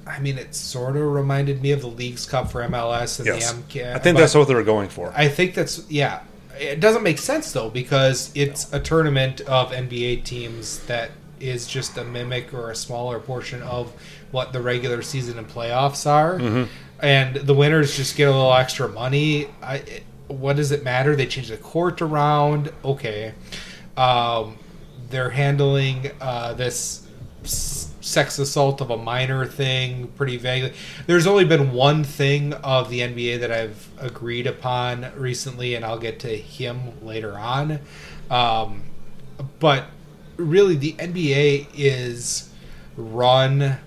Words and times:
I 0.08 0.20
mean, 0.20 0.38
it 0.38 0.54
sort 0.56 0.98
of 0.98 1.04
reminded 1.04 1.62
me 1.62 1.72
of 1.72 1.82
the 1.82 1.88
League's 1.88 2.26
Cup 2.26 2.52
for 2.52 2.62
MLS 2.68 3.20
and 3.20 3.28
yes. 3.28 3.52
the 3.54 3.62
MK. 3.62 3.96
I 3.96 4.00
think 4.00 4.18
that's 4.18 4.34
what 4.36 4.48
they 4.48 4.56
were 4.56 4.64
going 4.64 4.90
for. 4.90 5.14
I 5.16 5.28
think 5.28 5.54
that's 5.54 5.90
yeah. 5.90 6.22
It 6.60 6.80
doesn't 6.80 7.02
make 7.04 7.18
sense 7.18 7.52
though 7.54 7.70
because 7.70 8.32
it's 8.36 8.72
a 8.74 8.80
tournament 8.80 9.42
of 9.42 9.72
NBA 9.72 10.24
teams 10.26 10.80
that 10.86 11.12
is 11.40 11.66
just 11.66 11.98
a 11.98 12.04
mimic 12.04 12.54
or 12.54 12.70
a 12.72 12.76
smaller 12.76 13.20
portion 13.20 13.62
of 13.64 13.92
what 14.32 14.54
the 14.54 14.62
regular 14.62 15.02
season 15.02 15.38
and 15.40 15.48
playoffs 15.48 16.06
are, 16.10 16.38
Mm-hmm. 16.38 16.64
and 17.04 17.36
the 17.38 17.54
winners 17.54 17.96
just 17.98 18.16
get 18.16 18.26
a 18.28 18.32
little 18.32 18.54
extra 18.54 18.88
money. 18.88 19.48
I, 19.62 19.76
it- 19.78 20.04
what 20.28 20.56
does 20.56 20.72
it 20.72 20.82
matter? 20.84 21.14
They 21.16 21.26
change 21.26 21.50
the 21.50 21.58
court 21.58 22.02
around. 22.02 22.72
Okay, 22.86 23.34
um, 23.98 24.58
they're 25.10 25.30
handling 25.30 26.12
uh, 26.20 26.54
this 26.54 27.08
sex 27.44 28.40
assault 28.40 28.82
of 28.82 28.90
a 28.90 28.98
minor 28.98 29.46
thing 29.46 30.08
pretty 30.10 30.38
vaguely. 30.38 30.74
There's 31.08 31.28
only 31.28 31.46
been 31.46 31.72
one 31.72 32.04
thing 32.04 32.54
of 32.54 32.90
the 32.90 33.00
NBA 33.00 33.40
that 33.40 33.52
I've 33.52 33.90
agreed 34.00 34.48
upon 34.48 35.12
recently, 35.16 35.76
and 35.76 35.86
I'll 35.86 36.00
get 36.00 36.20
to 36.22 36.36
him 36.36 37.04
later 37.06 37.38
on. 37.38 37.80
Um, 38.30 38.84
but 39.60 39.86
really, 40.38 40.76
the 40.76 40.94
NBA 40.94 41.68
is 41.76 42.52
run 42.98 43.78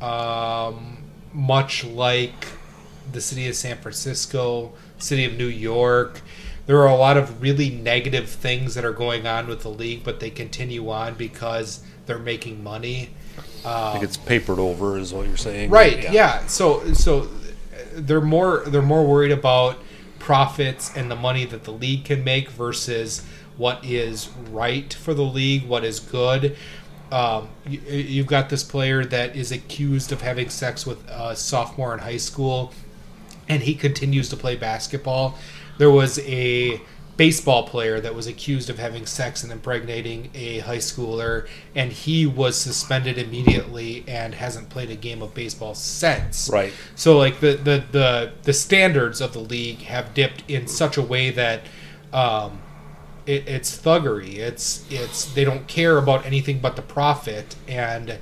um, 0.00 0.98
much 1.32 1.84
like 1.84 2.48
the 3.12 3.20
city 3.20 3.48
of 3.48 3.56
San 3.56 3.76
Francisco, 3.78 4.72
city 4.98 5.24
of 5.24 5.36
New 5.36 5.46
York. 5.46 6.20
There 6.68 6.78
are 6.82 6.86
a 6.86 6.94
lot 6.94 7.16
of 7.16 7.40
really 7.40 7.70
negative 7.70 8.28
things 8.28 8.74
that 8.74 8.84
are 8.84 8.92
going 8.92 9.26
on 9.26 9.46
with 9.46 9.62
the 9.62 9.70
league, 9.70 10.04
but 10.04 10.20
they 10.20 10.28
continue 10.28 10.90
on 10.90 11.14
because 11.14 11.82
they're 12.04 12.18
making 12.18 12.62
money. 12.62 13.08
I 13.64 13.92
think 13.92 14.04
it's 14.04 14.18
papered 14.18 14.58
over, 14.58 14.98
is 14.98 15.14
what 15.14 15.26
you're 15.26 15.38
saying, 15.38 15.70
Right. 15.70 16.12
Yeah. 16.12 16.46
So 16.46 16.92
so 16.92 17.30
they're 17.94 18.20
more 18.20 18.64
they're 18.66 18.82
more 18.82 19.06
worried 19.06 19.32
about 19.32 19.78
profits 20.18 20.94
and 20.94 21.10
the 21.10 21.16
money 21.16 21.46
that 21.46 21.64
the 21.64 21.72
league 21.72 22.04
can 22.04 22.22
make 22.22 22.50
versus 22.50 23.24
what 23.56 23.82
is 23.82 24.28
right 24.50 24.92
for 24.92 25.14
the 25.14 25.24
league, 25.24 25.66
what 25.66 25.84
is 25.84 26.00
good. 26.00 26.54
Um, 27.10 27.48
you, 27.66 27.80
you've 27.80 28.26
got 28.26 28.50
this 28.50 28.62
player 28.62 29.06
that 29.06 29.34
is 29.34 29.52
accused 29.52 30.12
of 30.12 30.20
having 30.20 30.50
sex 30.50 30.84
with 30.84 31.02
a 31.08 31.34
sophomore 31.34 31.94
in 31.94 32.00
high 32.00 32.18
school, 32.18 32.74
and 33.48 33.62
he 33.62 33.74
continues 33.74 34.28
to 34.28 34.36
play 34.36 34.54
basketball. 34.54 35.38
There 35.78 35.90
was 35.90 36.18
a 36.20 36.80
baseball 37.18 37.66
player 37.66 38.00
that 38.00 38.14
was 38.14 38.28
accused 38.28 38.70
of 38.70 38.78
having 38.78 39.04
sex 39.04 39.42
and 39.42 39.52
impregnating 39.52 40.30
a 40.34 40.60
high 40.60 40.78
schooler, 40.78 41.48
and 41.74 41.92
he 41.92 42.24
was 42.24 42.56
suspended 42.56 43.18
immediately 43.18 44.04
and 44.06 44.34
hasn't 44.34 44.70
played 44.70 44.88
a 44.88 44.94
game 44.94 45.20
of 45.20 45.34
baseball 45.34 45.74
since. 45.74 46.48
Right. 46.50 46.72
So 46.94 47.18
like 47.18 47.40
the 47.40 47.56
the 47.56 47.84
the, 47.90 48.32
the 48.44 48.52
standards 48.52 49.20
of 49.20 49.32
the 49.32 49.40
league 49.40 49.82
have 49.82 50.14
dipped 50.14 50.44
in 50.48 50.68
such 50.68 50.96
a 50.96 51.02
way 51.02 51.30
that 51.30 51.62
um, 52.12 52.62
it, 53.26 53.48
it's 53.48 53.76
thuggery. 53.76 54.36
It's 54.36 54.86
it's 54.88 55.26
they 55.34 55.44
don't 55.44 55.66
care 55.66 55.98
about 55.98 56.24
anything 56.24 56.60
but 56.60 56.76
the 56.76 56.82
profit, 56.82 57.56
and 57.66 58.18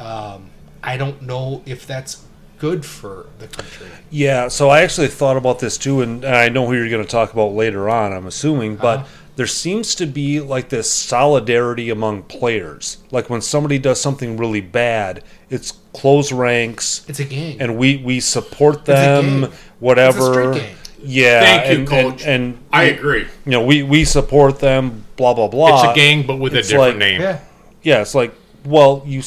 um, 0.00 0.50
I 0.82 0.96
don't 0.96 1.20
know 1.22 1.62
if 1.66 1.86
that's 1.86 2.24
good 2.58 2.84
for 2.84 3.26
the 3.38 3.46
country. 3.46 3.86
Yeah, 4.10 4.48
so 4.48 4.68
I 4.68 4.82
actually 4.82 5.08
thought 5.08 5.36
about 5.36 5.58
this 5.60 5.78
too, 5.78 6.00
and, 6.02 6.24
and 6.24 6.34
I 6.34 6.48
know 6.48 6.66
who 6.66 6.74
you're 6.74 6.88
going 6.88 7.04
to 7.04 7.08
talk 7.10 7.32
about 7.32 7.52
later 7.54 7.88
on, 7.88 8.12
I'm 8.12 8.26
assuming, 8.26 8.76
but 8.76 9.00
Uh-huh. 9.00 9.06
there 9.36 9.46
seems 9.46 9.94
to 9.96 10.06
be 10.06 10.40
like 10.40 10.68
this 10.68 10.90
solidarity 10.90 11.90
among 11.90 12.22
players. 12.24 12.98
Like 13.10 13.30
when 13.30 13.40
somebody 13.40 13.78
does 13.78 14.00
something 14.00 14.36
really 14.36 14.60
bad, 14.60 15.22
it's 15.50 15.72
close 15.92 16.32
ranks, 16.32 17.04
It's 17.08 17.20
a 17.20 17.24
gang. 17.24 17.60
and 17.60 17.76
we, 17.76 17.96
we 17.96 18.20
support 18.20 18.82
a 18.82 18.92
them, 18.92 19.52
whatever. 19.80 20.18
It's 20.52 20.58
a 20.58 20.60
street 20.60 20.62
gang. 20.68 20.74
Yeah, 21.00 21.40
Thank 21.40 21.66
you, 21.70 21.78
and, 21.78 21.88
Coach. 21.88 22.22
And, 22.22 22.28
and 22.54 22.58
I 22.72 22.84
you- 22.84 22.94
agree. 22.94 23.20
You 23.44 23.50
know, 23.52 23.62
we, 23.64 23.84
we 23.84 24.04
support 24.04 24.58
them, 24.58 25.04
blah 25.16 25.32
blah 25.34 25.46
blah. 25.48 25.82
It's 25.84 25.92
a 25.92 25.94
gang, 25.94 26.26
but 26.26 26.36
with 26.40 26.54
a 26.54 26.62
different 26.62 26.80
like- 26.82 26.96
name. 26.96 27.20
yeah. 27.20 27.38
yeah, 27.82 28.00
it's 28.02 28.16
like 28.16 28.34
well, 28.64 29.02
you 29.06 29.22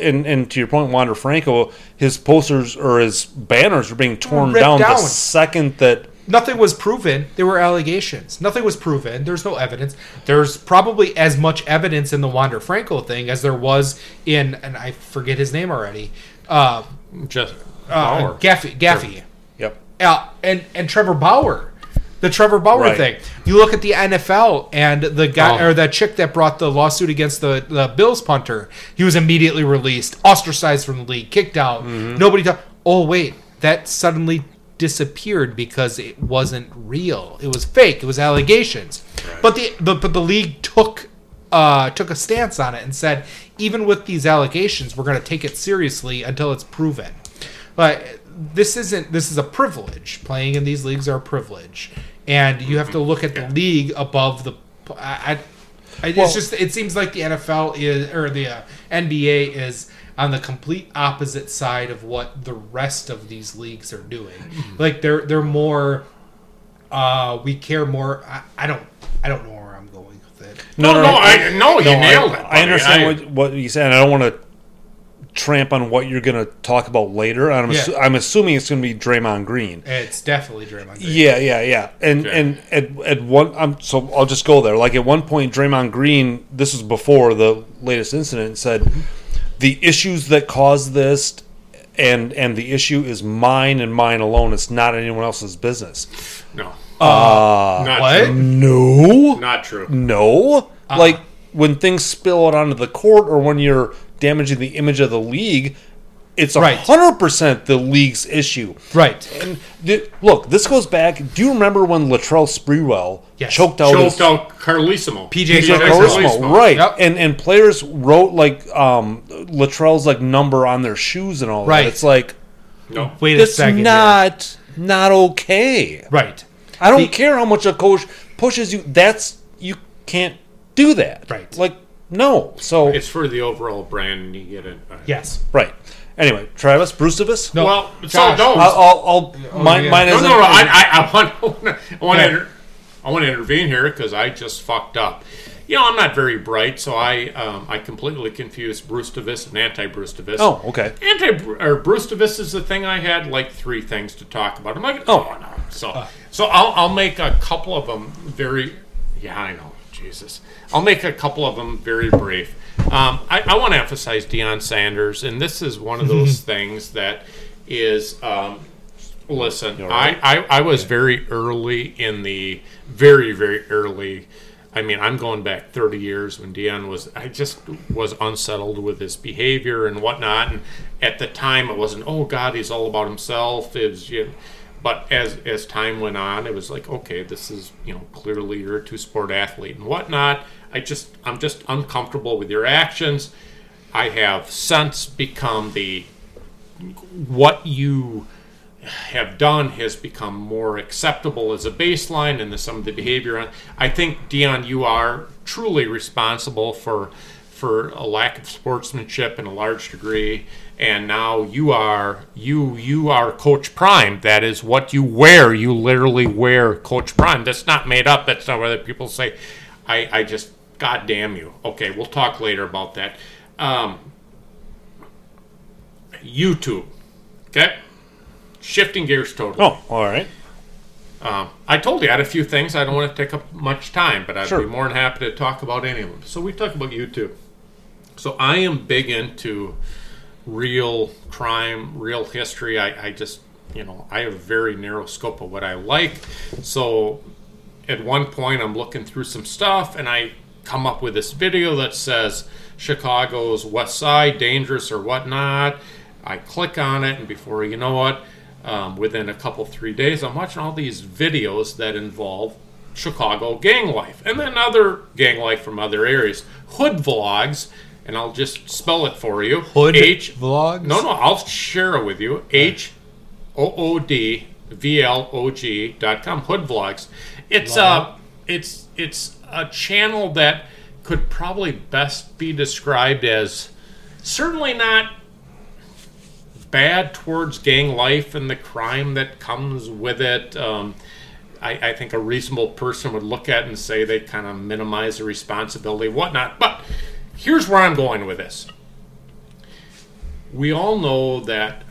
and 0.00 0.26
and 0.26 0.50
to 0.50 0.60
your 0.60 0.66
point, 0.66 0.90
Wander 0.92 1.14
Franco, 1.14 1.72
his 1.96 2.16
posters 2.18 2.76
or 2.76 3.00
his 3.00 3.24
banners 3.24 3.90
are 3.90 3.96
being 3.96 4.16
torn 4.16 4.52
Ripped 4.52 4.60
down, 4.64 4.80
the 4.80 4.96
second 4.96 5.78
that 5.78 6.06
Nothing 6.30 6.58
was 6.58 6.74
proven. 6.74 7.26
There 7.36 7.46
were 7.46 7.58
allegations. 7.58 8.38
Nothing 8.38 8.62
was 8.62 8.76
proven. 8.76 9.24
There's 9.24 9.46
no 9.46 9.54
evidence. 9.54 9.96
There's 10.26 10.58
probably 10.58 11.16
as 11.16 11.38
much 11.38 11.64
evidence 11.66 12.12
in 12.12 12.20
the 12.20 12.28
Wander 12.28 12.60
Franco 12.60 13.00
thing 13.00 13.30
as 13.30 13.40
there 13.40 13.54
was 13.54 13.98
in, 14.26 14.54
and 14.56 14.76
I 14.76 14.90
forget 14.90 15.38
his 15.38 15.54
name 15.54 15.70
already. 15.70 16.10
Uh, 16.46 16.82
Just 17.28 17.54
uh, 17.88 18.20
Bauer. 18.20 18.38
Gaffy. 18.38 18.78
Gaffy. 18.78 19.22
yep, 19.56 19.78
Uh, 20.00 20.28
and 20.42 20.64
and 20.74 20.86
Trevor 20.86 21.14
Bauer, 21.14 21.72
the 22.20 22.30
Trevor 22.30 22.58
Bauer 22.58 22.80
Right. 22.80 22.96
thing. 22.96 23.16
You 23.44 23.56
look 23.56 23.72
at 23.72 23.80
the 23.82 23.92
NFL 23.92 24.68
and 24.72 25.02
the 25.02 25.28
guy 25.28 25.60
Oh. 25.60 25.66
or 25.68 25.74
that 25.74 25.92
chick 25.92 26.16
that 26.16 26.34
brought 26.34 26.58
the 26.58 26.70
lawsuit 26.70 27.10
against 27.10 27.40
the, 27.40 27.64
the 27.68 27.88
Bills 27.96 28.20
punter. 28.22 28.68
He 28.94 29.04
was 29.04 29.14
immediately 29.16 29.64
released, 29.64 30.16
ostracized 30.24 30.84
from 30.86 30.98
the 30.98 31.04
league, 31.04 31.30
kicked 31.30 31.56
out. 31.56 31.82
Mm-hmm. 31.84 32.16
Nobody. 32.18 32.42
Ta- 32.42 32.58
oh 32.84 33.04
wait, 33.06 33.34
that 33.60 33.86
suddenly 33.88 34.44
disappeared 34.78 35.56
because 35.56 35.98
it 35.98 36.20
wasn't 36.22 36.68
real. 36.74 37.38
It 37.42 37.48
was 37.48 37.64
fake. 37.64 38.02
It 38.02 38.06
was 38.06 38.18
allegations. 38.18 39.02
But 39.42 39.54
the, 39.56 39.72
the 39.80 39.94
but 39.94 40.12
the 40.12 40.20
league 40.20 40.62
took 40.62 41.08
uh, 41.50 41.90
took 41.90 42.10
a 42.10 42.14
stance 42.14 42.60
on 42.60 42.74
it 42.74 42.82
and 42.84 42.94
said, 42.94 43.24
even 43.58 43.86
with 43.86 44.06
these 44.06 44.26
allegations, 44.26 44.96
we're 44.96 45.04
going 45.04 45.18
to 45.18 45.24
take 45.24 45.44
it 45.44 45.56
seriously 45.56 46.22
until 46.22 46.52
it's 46.52 46.62
proven. 46.64 47.12
But 47.74 48.04
this 48.54 48.76
isn't. 48.76 49.10
This 49.12 49.30
is 49.32 49.38
a 49.38 49.42
privilege. 49.42 50.22
Playing 50.24 50.54
in 50.54 50.64
these 50.64 50.84
leagues 50.84 51.08
are 51.08 51.16
a 51.16 51.20
privilege, 51.20 51.90
and 52.26 52.62
you 52.62 52.78
have 52.78 52.90
to 52.92 52.98
look 52.98 53.24
at 53.24 53.34
the 53.34 53.48
league 53.48 53.92
above 53.96 54.44
the. 54.44 54.52
I, 54.96 55.38
I, 56.02 56.12
Well- 56.16 56.26
it's 56.26 56.34
just. 56.34 56.52
It 56.52 56.72
seems 56.72 56.94
like 56.94 57.12
the 57.12 57.20
NFL 57.20 57.76
is 57.78 58.12
or 58.14 58.30
the 58.30 58.46
uh, 58.46 58.62
NBA 58.92 59.54
is 59.56 59.90
on 60.16 60.30
the 60.30 60.38
complete 60.38 60.90
opposite 60.94 61.50
side 61.50 61.90
of 61.90 62.04
what 62.04 62.44
the 62.44 62.54
rest 62.54 63.10
of 63.10 63.28
these 63.28 63.56
leagues 63.56 63.92
are 63.92 64.02
doing. 64.02 64.34
Like 64.78 65.02
they're 65.02 65.22
they're 65.26 65.42
more. 65.42 66.04
Uh, 66.90 67.38
we 67.44 67.54
care 67.54 67.84
more. 67.86 68.24
I, 68.24 68.42
I 68.56 68.66
don't. 68.66 68.82
I 69.22 69.28
don't 69.28 69.44
know 69.44 69.50
where 69.54 69.74
I'm 69.76 69.88
going 69.88 70.06
with 70.38 70.48
it. 70.48 70.64
No, 70.78 70.92
no, 70.92 71.02
no, 71.02 71.08
I 71.20 71.50
no, 71.58 71.78
you 71.80 71.84
No, 71.86 71.92
I- 71.92 72.00
nailed 72.00 72.32
it. 72.32 72.38
I, 72.48 72.62
understand 72.62 73.02
I- 73.02 73.06
what, 73.06 73.30
what 73.30 73.52
you 73.52 73.68
said. 73.68 73.92
I 73.92 74.00
don't 74.00 74.10
want 74.10 74.22
to 74.22 74.40
tramp 75.38 75.72
on 75.72 75.88
what 75.88 76.06
you're 76.08 76.20
going 76.20 76.44
to 76.44 76.50
talk 76.62 76.88
about 76.88 77.10
later. 77.12 77.50
I'm, 77.52 77.70
assu- 77.70 77.96
I'm 77.98 78.14
assuming 78.16 78.56
it's 78.56 78.68
going 78.68 78.82
to 78.82 78.88
be 78.94 78.98
Draymond 78.98 79.46
Green. 79.46 79.82
It's 79.86 80.20
definitely 80.20 80.66
Draymond. 80.66 80.96
Green. 80.98 81.08
Yeah, 81.16 81.38
yeah, 81.38 81.60
yeah. 81.62 81.90
And 82.00 82.26
Okay. 82.26 82.40
and 82.40 82.58
at, 82.70 82.98
at 83.06 83.22
one, 83.22 83.54
I'm 83.56 83.80
so 83.80 84.10
I'll 84.12 84.26
just 84.26 84.44
go 84.44 84.60
there. 84.60 84.76
Like 84.76 84.94
at 84.94 85.04
one 85.04 85.22
point, 85.22 85.54
Draymond 85.54 85.92
Green. 85.92 86.46
This 86.52 86.72
was 86.74 86.82
before 86.82 87.34
the 87.34 87.64
latest 87.80 88.12
incident. 88.14 88.58
Said 88.58 88.90
the 89.60 89.78
issues 89.82 90.28
that 90.28 90.46
caused 90.48 90.92
this. 90.92 91.42
And 92.00 92.32
and 92.34 92.54
the 92.54 92.70
issue 92.70 93.02
is 93.02 93.24
mine 93.24 93.80
and 93.80 93.92
mine 93.92 94.20
alone. 94.20 94.52
It's 94.52 94.70
not 94.70 94.94
anyone 94.94 95.24
else's 95.24 95.56
business. 95.56 96.06
no, 96.54 96.68
Uh, 97.00 97.82
not 97.84 98.00
what? 98.00 98.24
true. 98.26 98.34
no, 98.34 99.34
Not 99.34 99.64
true. 99.64 99.86
no. 99.88 100.70
Like 100.88 101.18
when 101.52 101.74
things 101.74 102.04
spill 102.04 102.46
out 102.46 102.54
onto 102.54 102.74
the 102.74 102.86
court 102.86 103.26
or 103.28 103.40
when 103.40 103.58
you're 103.58 103.94
damaging 104.20 104.58
the 104.58 104.68
image 104.68 105.00
of 105.00 105.10
the 105.10 105.20
league, 105.20 105.76
it's 106.36 106.54
a 106.54 106.60
Right. 106.60 106.78
hundred 106.78 107.18
percent 107.18 107.66
the 107.66 107.76
league's 107.76 108.24
issue. 108.26 108.74
Right. 108.94 109.28
And 109.42 109.58
th- 109.84 110.08
look, 110.22 110.50
this 110.50 110.66
goes 110.68 110.86
back. 110.86 111.20
Do 111.34 111.42
you 111.42 111.52
remember 111.52 111.84
when 111.84 112.08
Latrell 112.08 112.46
Sprewell 112.46 113.22
Yes. 113.38 113.52
choked 113.52 113.80
out 113.80 113.96
his 113.98 114.16
Choked 114.16 114.20
out 114.52 114.58
Carlesimo. 114.60 115.28
PJ 115.30 115.58
PJ 115.62 115.78
Carlesimo. 115.78 116.28
Carlesimo, 116.28 116.52
right? 116.56 116.76
Yep. 116.76 116.96
And 117.00 117.18
and 117.18 117.36
players 117.36 117.82
wrote 117.82 118.32
like 118.34 118.64
um, 118.74 119.22
Latrell's 119.28 120.06
like 120.06 120.20
number 120.20 120.66
on 120.66 120.82
their 120.82 120.96
shoes 120.96 121.42
and 121.42 121.50
all 121.50 121.66
Right. 121.66 121.82
that. 121.82 121.88
It's 121.88 122.02
like 122.04 122.34
No, 122.90 123.10
Wait 123.20 123.38
a 123.38 123.42
it's 123.42 123.54
second. 123.56 123.76
here. 123.78 123.84
not 123.84 124.56
not 124.76 125.10
okay. 125.10 126.06
right. 126.10 126.44
I 126.80 126.90
don't 126.90 127.00
The- 127.02 127.08
care 127.08 127.36
how 127.36 127.44
much 127.44 127.66
a 127.66 127.72
coach 127.72 128.06
pushes 128.36 128.72
you. 128.72 128.84
That's 128.86 129.38
you 129.58 129.74
can't 130.06 130.36
do 130.76 130.94
that. 130.94 131.24
Right. 131.28 131.58
Like 131.58 131.74
no. 132.10 132.54
So 132.56 132.88
it's 132.88 133.08
for 133.08 133.28
the 133.28 133.40
overall 133.42 133.82
brand, 133.82 134.20
and 134.20 134.36
you 134.36 134.44
get 134.44 134.66
it. 134.66 134.78
uh, 134.90 134.96
Yes. 135.06 135.44
right. 135.52 135.74
Anyway, 136.16 136.48
Travis, 136.56 136.90
Bruce 136.90 137.16
Davis. 137.16 137.54
No. 137.54 137.64
Well, 137.64 137.90
so 138.02 138.08
Josh, 138.08 138.38
no, 138.38 138.54
I'll, 138.54 138.70
I'll, 138.80 139.34
I'll 139.52 139.62
mine, 139.62 139.84
yeah. 139.84 139.90
mine 139.90 140.06
no, 140.08 140.16
is 140.16 140.22
no, 140.22 140.28
no. 140.30 140.40
I, 140.40 140.66
I, 140.68 140.98
I 140.98 141.12
want, 141.14 141.32
I 142.00 142.04
want, 142.04 142.18
Yeah. 142.18 142.26
to, 142.26 142.32
inter- 142.32 142.48
I 143.04 143.10
want 143.12 143.24
to 143.24 143.28
intervene 143.32 143.68
here 143.68 143.84
because 143.84 144.12
I 144.12 144.28
just 144.30 144.62
fucked 144.62 144.96
up. 144.96 145.24
You 145.68 145.76
know, 145.76 145.84
I'm 145.86 145.96
not 145.96 146.14
very 146.16 146.36
bright, 146.38 146.80
so 146.80 146.94
I, 146.96 147.26
um, 147.34 147.66
I 147.68 147.78
completely 147.78 148.30
confused 148.32 148.88
Bruce 148.88 149.10
Davis 149.10 149.46
and 149.46 149.56
anti-Bruce 149.56 150.14
Davis. 150.14 150.40
Oh, 150.40 150.60
okay. 150.64 150.94
Anti 151.02 151.44
or 151.62 151.76
Bruce 151.76 152.10
is 152.10 152.50
the 152.52 152.62
thing 152.62 152.84
I 152.86 152.98
had 152.98 153.28
like 153.28 153.52
three 153.52 153.82
things 153.82 154.14
to 154.16 154.24
talk 154.24 154.58
about. 154.58 154.76
I'm 154.76 154.82
like, 154.82 155.04
Oh. 155.06 155.28
oh 155.30 155.38
no. 155.38 155.48
So, 155.68 156.06
so 156.32 156.46
I'll, 156.46 156.72
I'll 156.74 156.94
make 156.94 157.18
a 157.20 157.36
couple 157.40 157.76
of 157.76 157.86
them 157.86 158.10
very. 158.24 158.74
Yeah, 159.20 159.38
I 159.38 159.52
know. 159.52 159.72
Jesus, 159.92 160.40
I'll 160.72 160.82
make 160.82 161.04
a 161.04 161.12
couple 161.12 161.46
of 161.46 161.56
them 161.56 161.78
very 161.78 162.10
brief. 162.10 162.54
Um, 162.92 163.20
I, 163.28 163.42
I 163.46 163.58
want 163.58 163.72
to 163.72 163.78
emphasize 163.78 164.24
Deion 164.26 164.62
Sanders, 164.62 165.24
and 165.24 165.40
this 165.40 165.62
is 165.62 165.78
one 165.78 166.00
of 166.00 166.08
those 166.08 166.40
things 166.40 166.92
that 166.92 167.22
is. 167.66 168.22
Um, 168.22 168.60
listen, 169.28 169.82
I, 169.82 170.18
I, 170.22 170.58
I 170.58 170.60
was 170.60 170.84
very 170.84 171.28
early 171.28 171.88
in 172.00 172.22
the 172.22 172.62
very 172.86 173.32
very 173.32 173.66
early. 173.68 174.28
I 174.74 174.82
mean, 174.82 175.00
I'm 175.00 175.16
going 175.16 175.42
back 175.42 175.72
30 175.72 175.98
years 175.98 176.38
when 176.38 176.52
Deion 176.52 176.88
was. 176.88 177.10
I 177.16 177.28
just 177.28 177.60
was 177.92 178.14
unsettled 178.20 178.78
with 178.78 179.00
his 179.00 179.16
behavior 179.16 179.86
and 179.86 180.00
whatnot. 180.00 180.52
And 180.52 180.60
at 181.02 181.18
the 181.18 181.26
time, 181.26 181.68
it 181.68 181.76
wasn't. 181.76 182.04
Oh 182.06 182.24
God, 182.24 182.54
he's 182.54 182.70
all 182.70 182.86
about 182.86 183.06
himself. 183.06 183.74
It 183.74 183.90
was. 183.90 184.10
You 184.10 184.26
know, 184.26 184.32
but 184.82 185.10
as 185.10 185.38
as 185.44 185.66
time 185.66 186.00
went 186.00 186.16
on, 186.16 186.46
it 186.46 186.54
was 186.54 186.70
like, 186.70 186.88
okay, 186.88 187.22
this 187.22 187.50
is 187.50 187.72
you 187.84 187.94
know 187.94 188.00
clearly 188.12 188.60
you're 188.60 188.76
a 188.76 188.84
two 188.84 188.98
sport 188.98 189.30
athlete 189.30 189.76
and 189.76 189.84
whatnot. 189.84 190.44
I 190.72 190.80
just 190.80 191.16
I'm 191.24 191.38
just 191.38 191.62
uncomfortable 191.68 192.38
with 192.38 192.50
your 192.50 192.66
actions. 192.66 193.32
I 193.92 194.10
have 194.10 194.50
since 194.50 195.06
become 195.06 195.72
the 195.72 196.04
what 197.26 197.66
you 197.66 198.26
have 198.82 199.38
done 199.38 199.70
has 199.70 199.96
become 199.96 200.34
more 200.34 200.78
acceptable 200.78 201.52
as 201.52 201.64
a 201.64 201.70
baseline 201.70 202.40
and 202.40 202.52
the, 202.52 202.58
some 202.58 202.76
of 202.76 202.84
the 202.84 202.92
behavior. 202.92 203.50
I 203.76 203.88
think 203.88 204.28
Deion, 204.28 204.66
you 204.66 204.84
are 204.84 205.26
truly 205.44 205.86
responsible 205.86 206.72
for 206.72 207.10
for 207.50 207.88
a 207.88 208.06
lack 208.06 208.38
of 208.38 208.48
sportsmanship 208.48 209.36
in 209.36 209.44
a 209.44 209.52
large 209.52 209.90
degree, 209.90 210.46
and 210.78 211.08
now 211.08 211.42
you 211.42 211.72
are 211.72 212.24
you 212.34 212.76
you 212.76 213.08
are 213.08 213.32
Coach 213.32 213.74
Prime. 213.74 214.20
That 214.20 214.44
is 214.44 214.62
what 214.62 214.92
you 214.92 215.02
wear. 215.02 215.52
You 215.52 215.74
literally 215.74 216.26
wear 216.26 216.76
Coach 216.76 217.16
Prime. 217.16 217.44
That's 217.44 217.66
not 217.66 217.88
made 217.88 218.06
up. 218.06 218.26
That's 218.26 218.46
not 218.46 218.60
whether 218.60 218.78
people 218.78 219.08
say, 219.08 219.36
I 219.86 220.08
I 220.12 220.22
just 220.22 220.50
God 220.78 221.06
damn 221.06 221.36
you. 221.36 221.54
Okay, 221.64 221.90
we'll 221.90 222.06
talk 222.06 222.40
later 222.40 222.64
about 222.64 222.94
that. 222.94 223.16
Um, 223.58 223.98
YouTube. 226.22 226.86
Okay 227.48 227.76
shifting 228.60 229.06
gears 229.06 229.34
totally. 229.34 229.64
Oh, 229.64 229.82
all 229.88 230.04
right. 230.04 230.26
Um, 231.22 231.48
I 231.66 231.78
told 231.78 232.02
you 232.02 232.08
I 232.08 232.12
had 232.12 232.20
a 232.20 232.24
few 232.24 232.44
things. 232.44 232.76
I 232.76 232.84
don't 232.84 232.94
want 232.94 233.14
to 233.16 233.24
take 233.24 233.32
up 233.34 233.52
much 233.52 233.92
time, 233.92 234.24
but 234.26 234.36
I'd 234.36 234.46
Sure. 234.46 234.60
be 234.60 234.66
more 234.66 234.86
than 234.86 234.94
happy 234.96 235.20
to 235.20 235.34
talk 235.34 235.62
about 235.62 235.84
any 235.86 236.02
of 236.02 236.10
them. 236.10 236.20
So 236.24 236.40
we 236.40 236.52
talk 236.52 236.74
about 236.74 236.90
YouTube. 236.90 237.32
So 238.16 238.36
I 238.38 238.58
am 238.58 238.84
big 238.86 239.08
into 239.10 239.74
real 240.46 241.08
crime, 241.30 241.98
real 241.98 242.24
history. 242.24 242.78
I, 242.78 243.06
I 243.06 243.12
just, 243.12 243.40
you 243.74 243.84
know, 243.84 244.06
I 244.10 244.20
have 244.20 244.34
a 244.34 244.36
very 244.36 244.76
narrow 244.76 245.06
scope 245.06 245.40
of 245.40 245.50
what 245.50 245.64
I 245.64 245.74
like. 245.74 246.16
So 246.62 247.20
at 247.88 248.04
one 248.04 248.26
point, 248.26 248.60
I'm 248.62 248.74
looking 248.76 249.04
through 249.04 249.24
some 249.24 249.44
stuff 249.44 249.96
and 249.96 250.08
I 250.08 250.32
come 250.68 250.86
up 250.86 251.00
with 251.00 251.14
this 251.14 251.32
video 251.32 251.74
that 251.76 251.94
says 251.94 252.46
Chicago's 252.76 253.64
West 253.64 253.98
Side 253.98 254.36
dangerous 254.36 254.92
or 254.92 255.00
whatnot. 255.00 255.78
I 256.22 256.36
click 256.36 256.76
on 256.76 257.04
it, 257.04 257.18
and 257.18 257.26
before 257.26 257.64
you 257.64 257.78
know 257.78 258.06
it, 258.06 258.16
um, 258.64 258.96
within 258.96 259.30
a 259.30 259.34
couple 259.34 259.64
three 259.64 259.94
days, 259.94 260.22
I'm 260.22 260.34
watching 260.34 260.60
all 260.60 260.72
these 260.72 261.00
videos 261.00 261.76
that 261.78 261.96
involve 261.96 262.54
Chicago 262.92 263.56
gang 263.56 263.86
life 263.86 264.22
and 264.26 264.38
then 264.38 264.58
other 264.58 265.00
gang 265.16 265.40
life 265.40 265.62
from 265.62 265.78
other 265.78 266.04
areas. 266.04 266.44
Hood 266.70 266.98
vlogs, 266.98 267.68
and 268.04 268.14
I'll 268.14 268.32
just 268.32 268.68
spell 268.68 269.06
it 269.06 269.16
for 269.16 269.42
you. 269.42 269.60
Hood 269.60 269.96
H 269.96 270.34
vlogs? 270.36 270.82
No, 270.82 271.00
no, 271.00 271.10
I'll 271.10 271.38
share 271.38 271.96
it 271.96 272.04
with 272.04 272.20
you. 272.20 272.44
H 272.50 272.92
O 273.56 273.72
O 273.74 273.98
D 273.98 274.48
V 274.68 275.02
L 275.02 275.30
O 275.32 275.50
G 275.50 275.96
dot 275.98 276.22
com. 276.22 276.42
Hood 276.42 276.62
vlogs. 276.64 277.06
It's 277.48 277.78
uh 277.78 278.16
it's 278.46 278.88
it's 278.96 279.37
a 279.50 279.68
channel 279.68 280.32
that 280.32 280.64
could 281.02 281.30
probably 281.30 281.72
best 281.72 282.36
be 282.38 282.52
described 282.52 283.24
as 283.24 283.70
certainly 284.22 284.74
not 284.74 285.12
bad 286.70 287.14
towards 287.14 287.58
gang 287.58 287.96
life 287.96 288.34
and 288.34 288.50
the 288.50 288.56
crime 288.56 289.14
that 289.14 289.38
comes 289.38 289.88
with 289.88 290.20
it. 290.20 290.56
Um, 290.56 290.94
I, 291.60 291.90
I 291.90 291.92
think 291.94 292.12
a 292.12 292.18
reasonable 292.18 292.68
person 292.68 293.12
would 293.12 293.22
look 293.22 293.48
at 293.48 293.64
and 293.64 293.78
say 293.78 294.04
they 294.04 294.20
kind 294.20 294.46
of 294.46 294.56
minimize 294.56 295.18
the 295.18 295.24
responsibility, 295.24 296.08
whatnot. 296.08 296.58
But 296.58 296.82
here's 297.36 297.68
where 297.68 297.80
I'm 297.80 297.94
going 297.94 298.26
with 298.26 298.36
this. 298.36 298.68
We 300.52 300.72
all 300.72 300.98
know 300.98 301.40
that 301.40 301.82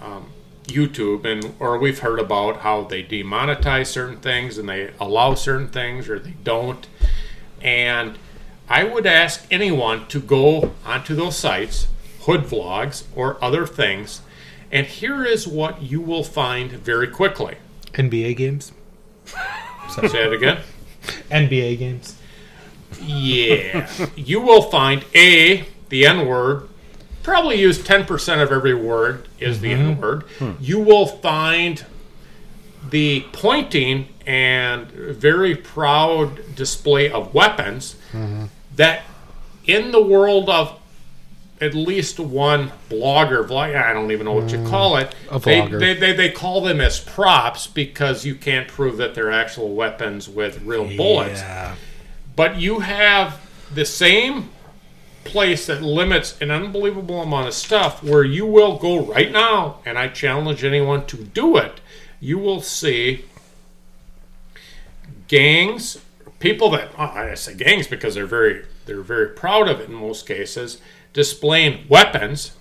um, 0.00 0.30
YouTube 0.72 1.24
and 1.24 1.54
or 1.58 1.78
we've 1.78 2.00
heard 2.00 2.18
about 2.18 2.60
how 2.60 2.84
they 2.84 3.02
demonetize 3.02 3.86
certain 3.86 4.18
things 4.18 4.58
and 4.58 4.68
they 4.68 4.92
allow 5.00 5.34
certain 5.34 5.68
things 5.68 6.08
or 6.08 6.18
they 6.18 6.34
don't. 6.44 6.86
And 7.60 8.18
I 8.68 8.84
would 8.84 9.06
ask 9.06 9.46
anyone 9.50 10.06
to 10.08 10.20
go 10.20 10.72
onto 10.84 11.14
those 11.14 11.36
sites, 11.36 11.88
hood 12.20 12.42
vlogs 12.42 13.04
or 13.14 13.42
other 13.42 13.66
things, 13.66 14.22
and 14.72 14.86
here 14.86 15.24
is 15.24 15.46
what 15.48 15.82
you 15.82 16.00
will 16.00 16.22
find 16.22 16.70
very 16.70 17.08
quickly. 17.08 17.56
NBA 17.92 18.36
games. 18.36 18.72
Say 19.88 20.24
it 20.26 20.32
again. 20.32 20.58
NBA 21.30 21.78
games. 21.78 22.16
Yeah. 23.00 23.88
you 24.16 24.40
will 24.40 24.62
find 24.62 25.04
A, 25.14 25.66
the 25.88 26.06
N 26.06 26.26
word, 26.26 26.68
probably 27.22 27.60
use 27.60 27.78
10% 27.78 28.42
of 28.42 28.52
every 28.52 28.74
word 28.74 29.28
is 29.38 29.60
the 29.60 29.72
N 29.72 29.92
mm-hmm. 29.92 30.00
word. 30.00 30.22
Hmm. 30.38 30.52
You 30.60 30.80
will 30.80 31.06
find 31.06 31.84
the 32.88 33.26
pointing 33.32 34.08
and 34.26 34.88
very 34.88 35.54
proud 35.54 36.54
display 36.54 37.10
of 37.10 37.34
weapons 37.34 37.96
mm-hmm. 38.12 38.44
that 38.76 39.02
in 39.66 39.90
the 39.90 40.02
world 40.02 40.48
of 40.48 40.80
at 41.60 41.74
least 41.74 42.18
one 42.18 42.72
blogger, 42.88 43.46
vlog, 43.46 43.76
I 43.76 43.92
don't 43.92 44.10
even 44.12 44.24
know 44.24 44.32
what 44.32 44.50
you 44.50 44.58
mm. 44.58 44.70
call 44.70 44.96
it. 44.96 45.14
They, 45.78 45.94
they, 45.94 45.94
they, 45.94 46.12
they 46.14 46.30
call 46.30 46.62
them 46.62 46.80
as 46.80 46.98
props 46.98 47.66
because 47.66 48.24
you 48.24 48.34
can't 48.34 48.66
prove 48.66 48.96
that 48.96 49.14
they're 49.14 49.30
actual 49.30 49.74
weapons 49.74 50.26
with 50.26 50.62
real 50.62 50.86
bullets. 50.96 51.40
Yeah. 51.40 51.76
But 52.34 52.58
you 52.58 52.80
have 52.80 53.46
the 53.74 53.84
same 53.84 54.48
place 55.24 55.66
that 55.66 55.82
limits 55.82 56.40
an 56.40 56.50
unbelievable 56.50 57.22
amount 57.22 57.48
of 57.48 57.54
stuff 57.54 58.02
where 58.02 58.24
you 58.24 58.46
will 58.46 58.78
go 58.78 59.04
right 59.04 59.30
now, 59.30 59.78
and 59.84 59.98
I 59.98 60.08
challenge 60.08 60.64
anyone 60.64 61.06
to 61.06 61.16
do 61.16 61.56
it. 61.56 61.80
You 62.20 62.38
will 62.38 62.60
see 62.60 63.24
gangs, 65.28 65.98
people 66.38 66.70
that 66.70 66.90
oh, 66.98 67.04
I 67.04 67.34
say 67.34 67.54
gangs 67.54 67.86
because 67.86 68.14
they're 68.14 68.26
very 68.26 68.64
they're 68.86 69.02
very 69.02 69.28
proud 69.28 69.68
of 69.68 69.80
it 69.80 69.88
in 69.88 69.94
most 69.94 70.26
cases, 70.26 70.80
displaying 71.12 71.86
weapons, 71.88 72.56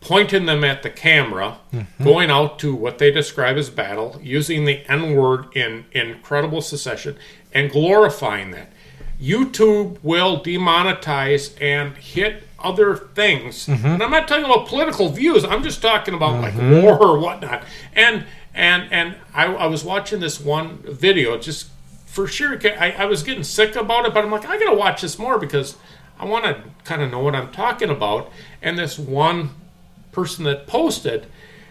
pointing 0.00 0.46
them 0.46 0.64
at 0.64 0.82
the 0.82 0.90
camera, 0.90 1.58
mm-hmm. 1.72 2.04
going 2.04 2.30
out 2.30 2.58
to 2.60 2.74
what 2.74 2.98
they 2.98 3.10
describe 3.10 3.56
as 3.56 3.70
battle, 3.70 4.18
using 4.22 4.64
the 4.64 4.84
N 4.90 5.14
word 5.14 5.54
in 5.54 5.84
incredible 5.92 6.62
succession, 6.62 7.16
and 7.52 7.70
glorifying 7.70 8.50
that. 8.50 8.72
YouTube 9.20 9.98
will 10.02 10.40
demonetize 10.40 11.60
and 11.60 11.96
hit 11.96 12.42
other 12.58 12.96
things. 12.96 13.66
Mm-hmm. 13.66 13.86
And 13.86 14.02
I'm 14.02 14.10
not 14.10 14.28
talking 14.28 14.44
about 14.44 14.66
political 14.66 15.08
views. 15.10 15.44
I'm 15.44 15.62
just 15.62 15.82
talking 15.82 16.14
about 16.14 16.40
like 16.40 16.54
mm-hmm. 16.54 16.82
war 16.82 16.98
or 16.98 17.18
whatnot. 17.18 17.64
And 17.94 18.24
and 18.54 18.92
and 18.92 19.16
I, 19.34 19.46
I 19.46 19.66
was 19.66 19.84
watching 19.84 20.20
this 20.20 20.40
one 20.40 20.78
video 20.78 21.38
just 21.38 21.68
for 22.06 22.26
sure. 22.26 22.58
I, 22.64 22.92
I 22.98 23.04
was 23.04 23.22
getting 23.22 23.44
sick 23.44 23.76
about 23.76 24.06
it, 24.06 24.14
but 24.14 24.24
I'm 24.24 24.30
like, 24.30 24.46
I 24.46 24.58
gotta 24.58 24.76
watch 24.76 25.02
this 25.02 25.18
more 25.18 25.38
because 25.38 25.76
I 26.18 26.24
want 26.24 26.44
to 26.44 26.62
kind 26.84 27.02
of 27.02 27.10
know 27.10 27.20
what 27.20 27.34
I'm 27.34 27.50
talking 27.52 27.88
about. 27.90 28.30
And 28.60 28.78
this 28.78 28.98
one 28.98 29.50
person 30.12 30.44
that 30.44 30.66
posted 30.66 31.26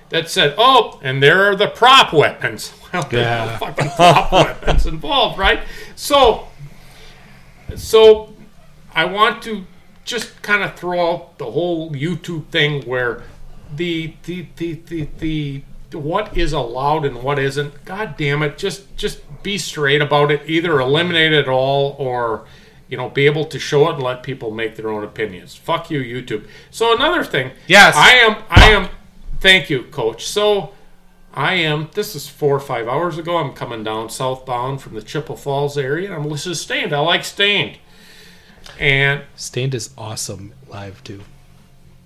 that 0.10 0.30
said, 0.30 0.56
"Oh, 0.58 1.00
and 1.04 1.22
there 1.22 1.44
are 1.50 1.56
the 1.56 1.68
prop 1.68 2.14
weapons." 2.14 2.74
Well, 2.92 3.04
there 3.04 3.20
are 3.20 3.46
Yeah. 3.46 3.58
fucking 3.60 3.90
prop 3.92 4.32
weapons 4.32 4.88
involved, 4.88 5.38
right? 5.38 5.60
So, 5.96 6.48
so 7.78 8.34
I 8.94 9.06
want 9.06 9.42
to 9.44 9.66
just 10.06 10.42
kind 10.42 10.64
of 10.64 10.76
throw 10.76 11.14
out 11.14 11.38
the 11.38 11.52
whole 11.52 11.92
YouTube 11.92 12.48
thing 12.48 12.84
where 12.84 13.24
the 13.76 14.14
the 14.24 14.48
the 14.58 14.74
the, 14.74 15.08
the 15.20 15.64
what 15.98 16.38
is 16.38 16.54
allowed 16.54 17.06
and 17.06 17.24
what 17.24 17.40
isn't. 17.40 17.86
God 17.86 18.16
damn 18.18 18.42
it! 18.44 18.58
Just 18.58 18.96
just 18.98 19.22
be 19.44 19.58
straight 19.58 20.02
about 20.02 20.32
it. 20.32 20.42
Either 20.46 20.80
eliminate 20.80 21.34
it 21.34 21.48
all 21.48 21.96
or 22.00 22.46
you 22.88 22.98
know 22.98 23.10
be 23.10 23.26
able 23.26 23.46
to 23.46 23.60
show 23.60 23.90
it 23.90 23.96
and 23.96 24.04
let 24.04 24.24
people 24.24 24.52
make 24.52 24.76
their 24.76 24.90
own 24.90 25.04
opinions. 25.04 25.56
Fuck 25.56 25.92
you, 25.92 26.02
YouTube. 26.02 26.48
So 26.72 26.96
another 26.96 27.24
thing. 27.24 27.52
Yes. 27.68 27.96
I 27.96 28.12
am. 28.16 28.44
I 28.50 28.66
am. 28.70 28.90
Thank 29.40 29.70
you, 29.70 29.84
Coach. 29.84 30.26
So. 30.26 30.74
I 31.34 31.54
am. 31.56 31.90
This 31.94 32.16
is 32.16 32.28
four 32.28 32.56
or 32.56 32.60
five 32.60 32.88
hours 32.88 33.18
ago. 33.18 33.38
I'm 33.38 33.54
coming 33.54 33.84
down 33.84 34.10
southbound 34.10 34.82
from 34.82 34.96
the 34.96 35.02
Chippewa 35.02 35.38
Falls 35.38 35.78
area. 35.78 36.08
and 36.08 36.16
I'm 36.16 36.30
listening 36.30 36.56
to 36.56 36.60
Staind. 36.60 36.94
I 36.94 37.00
like 37.00 37.24
Staind, 37.24 37.78
and 38.80 39.24
Staind 39.36 39.76
is 39.76 39.92
awesome 39.98 40.54
live 40.68 41.04
too. 41.04 41.22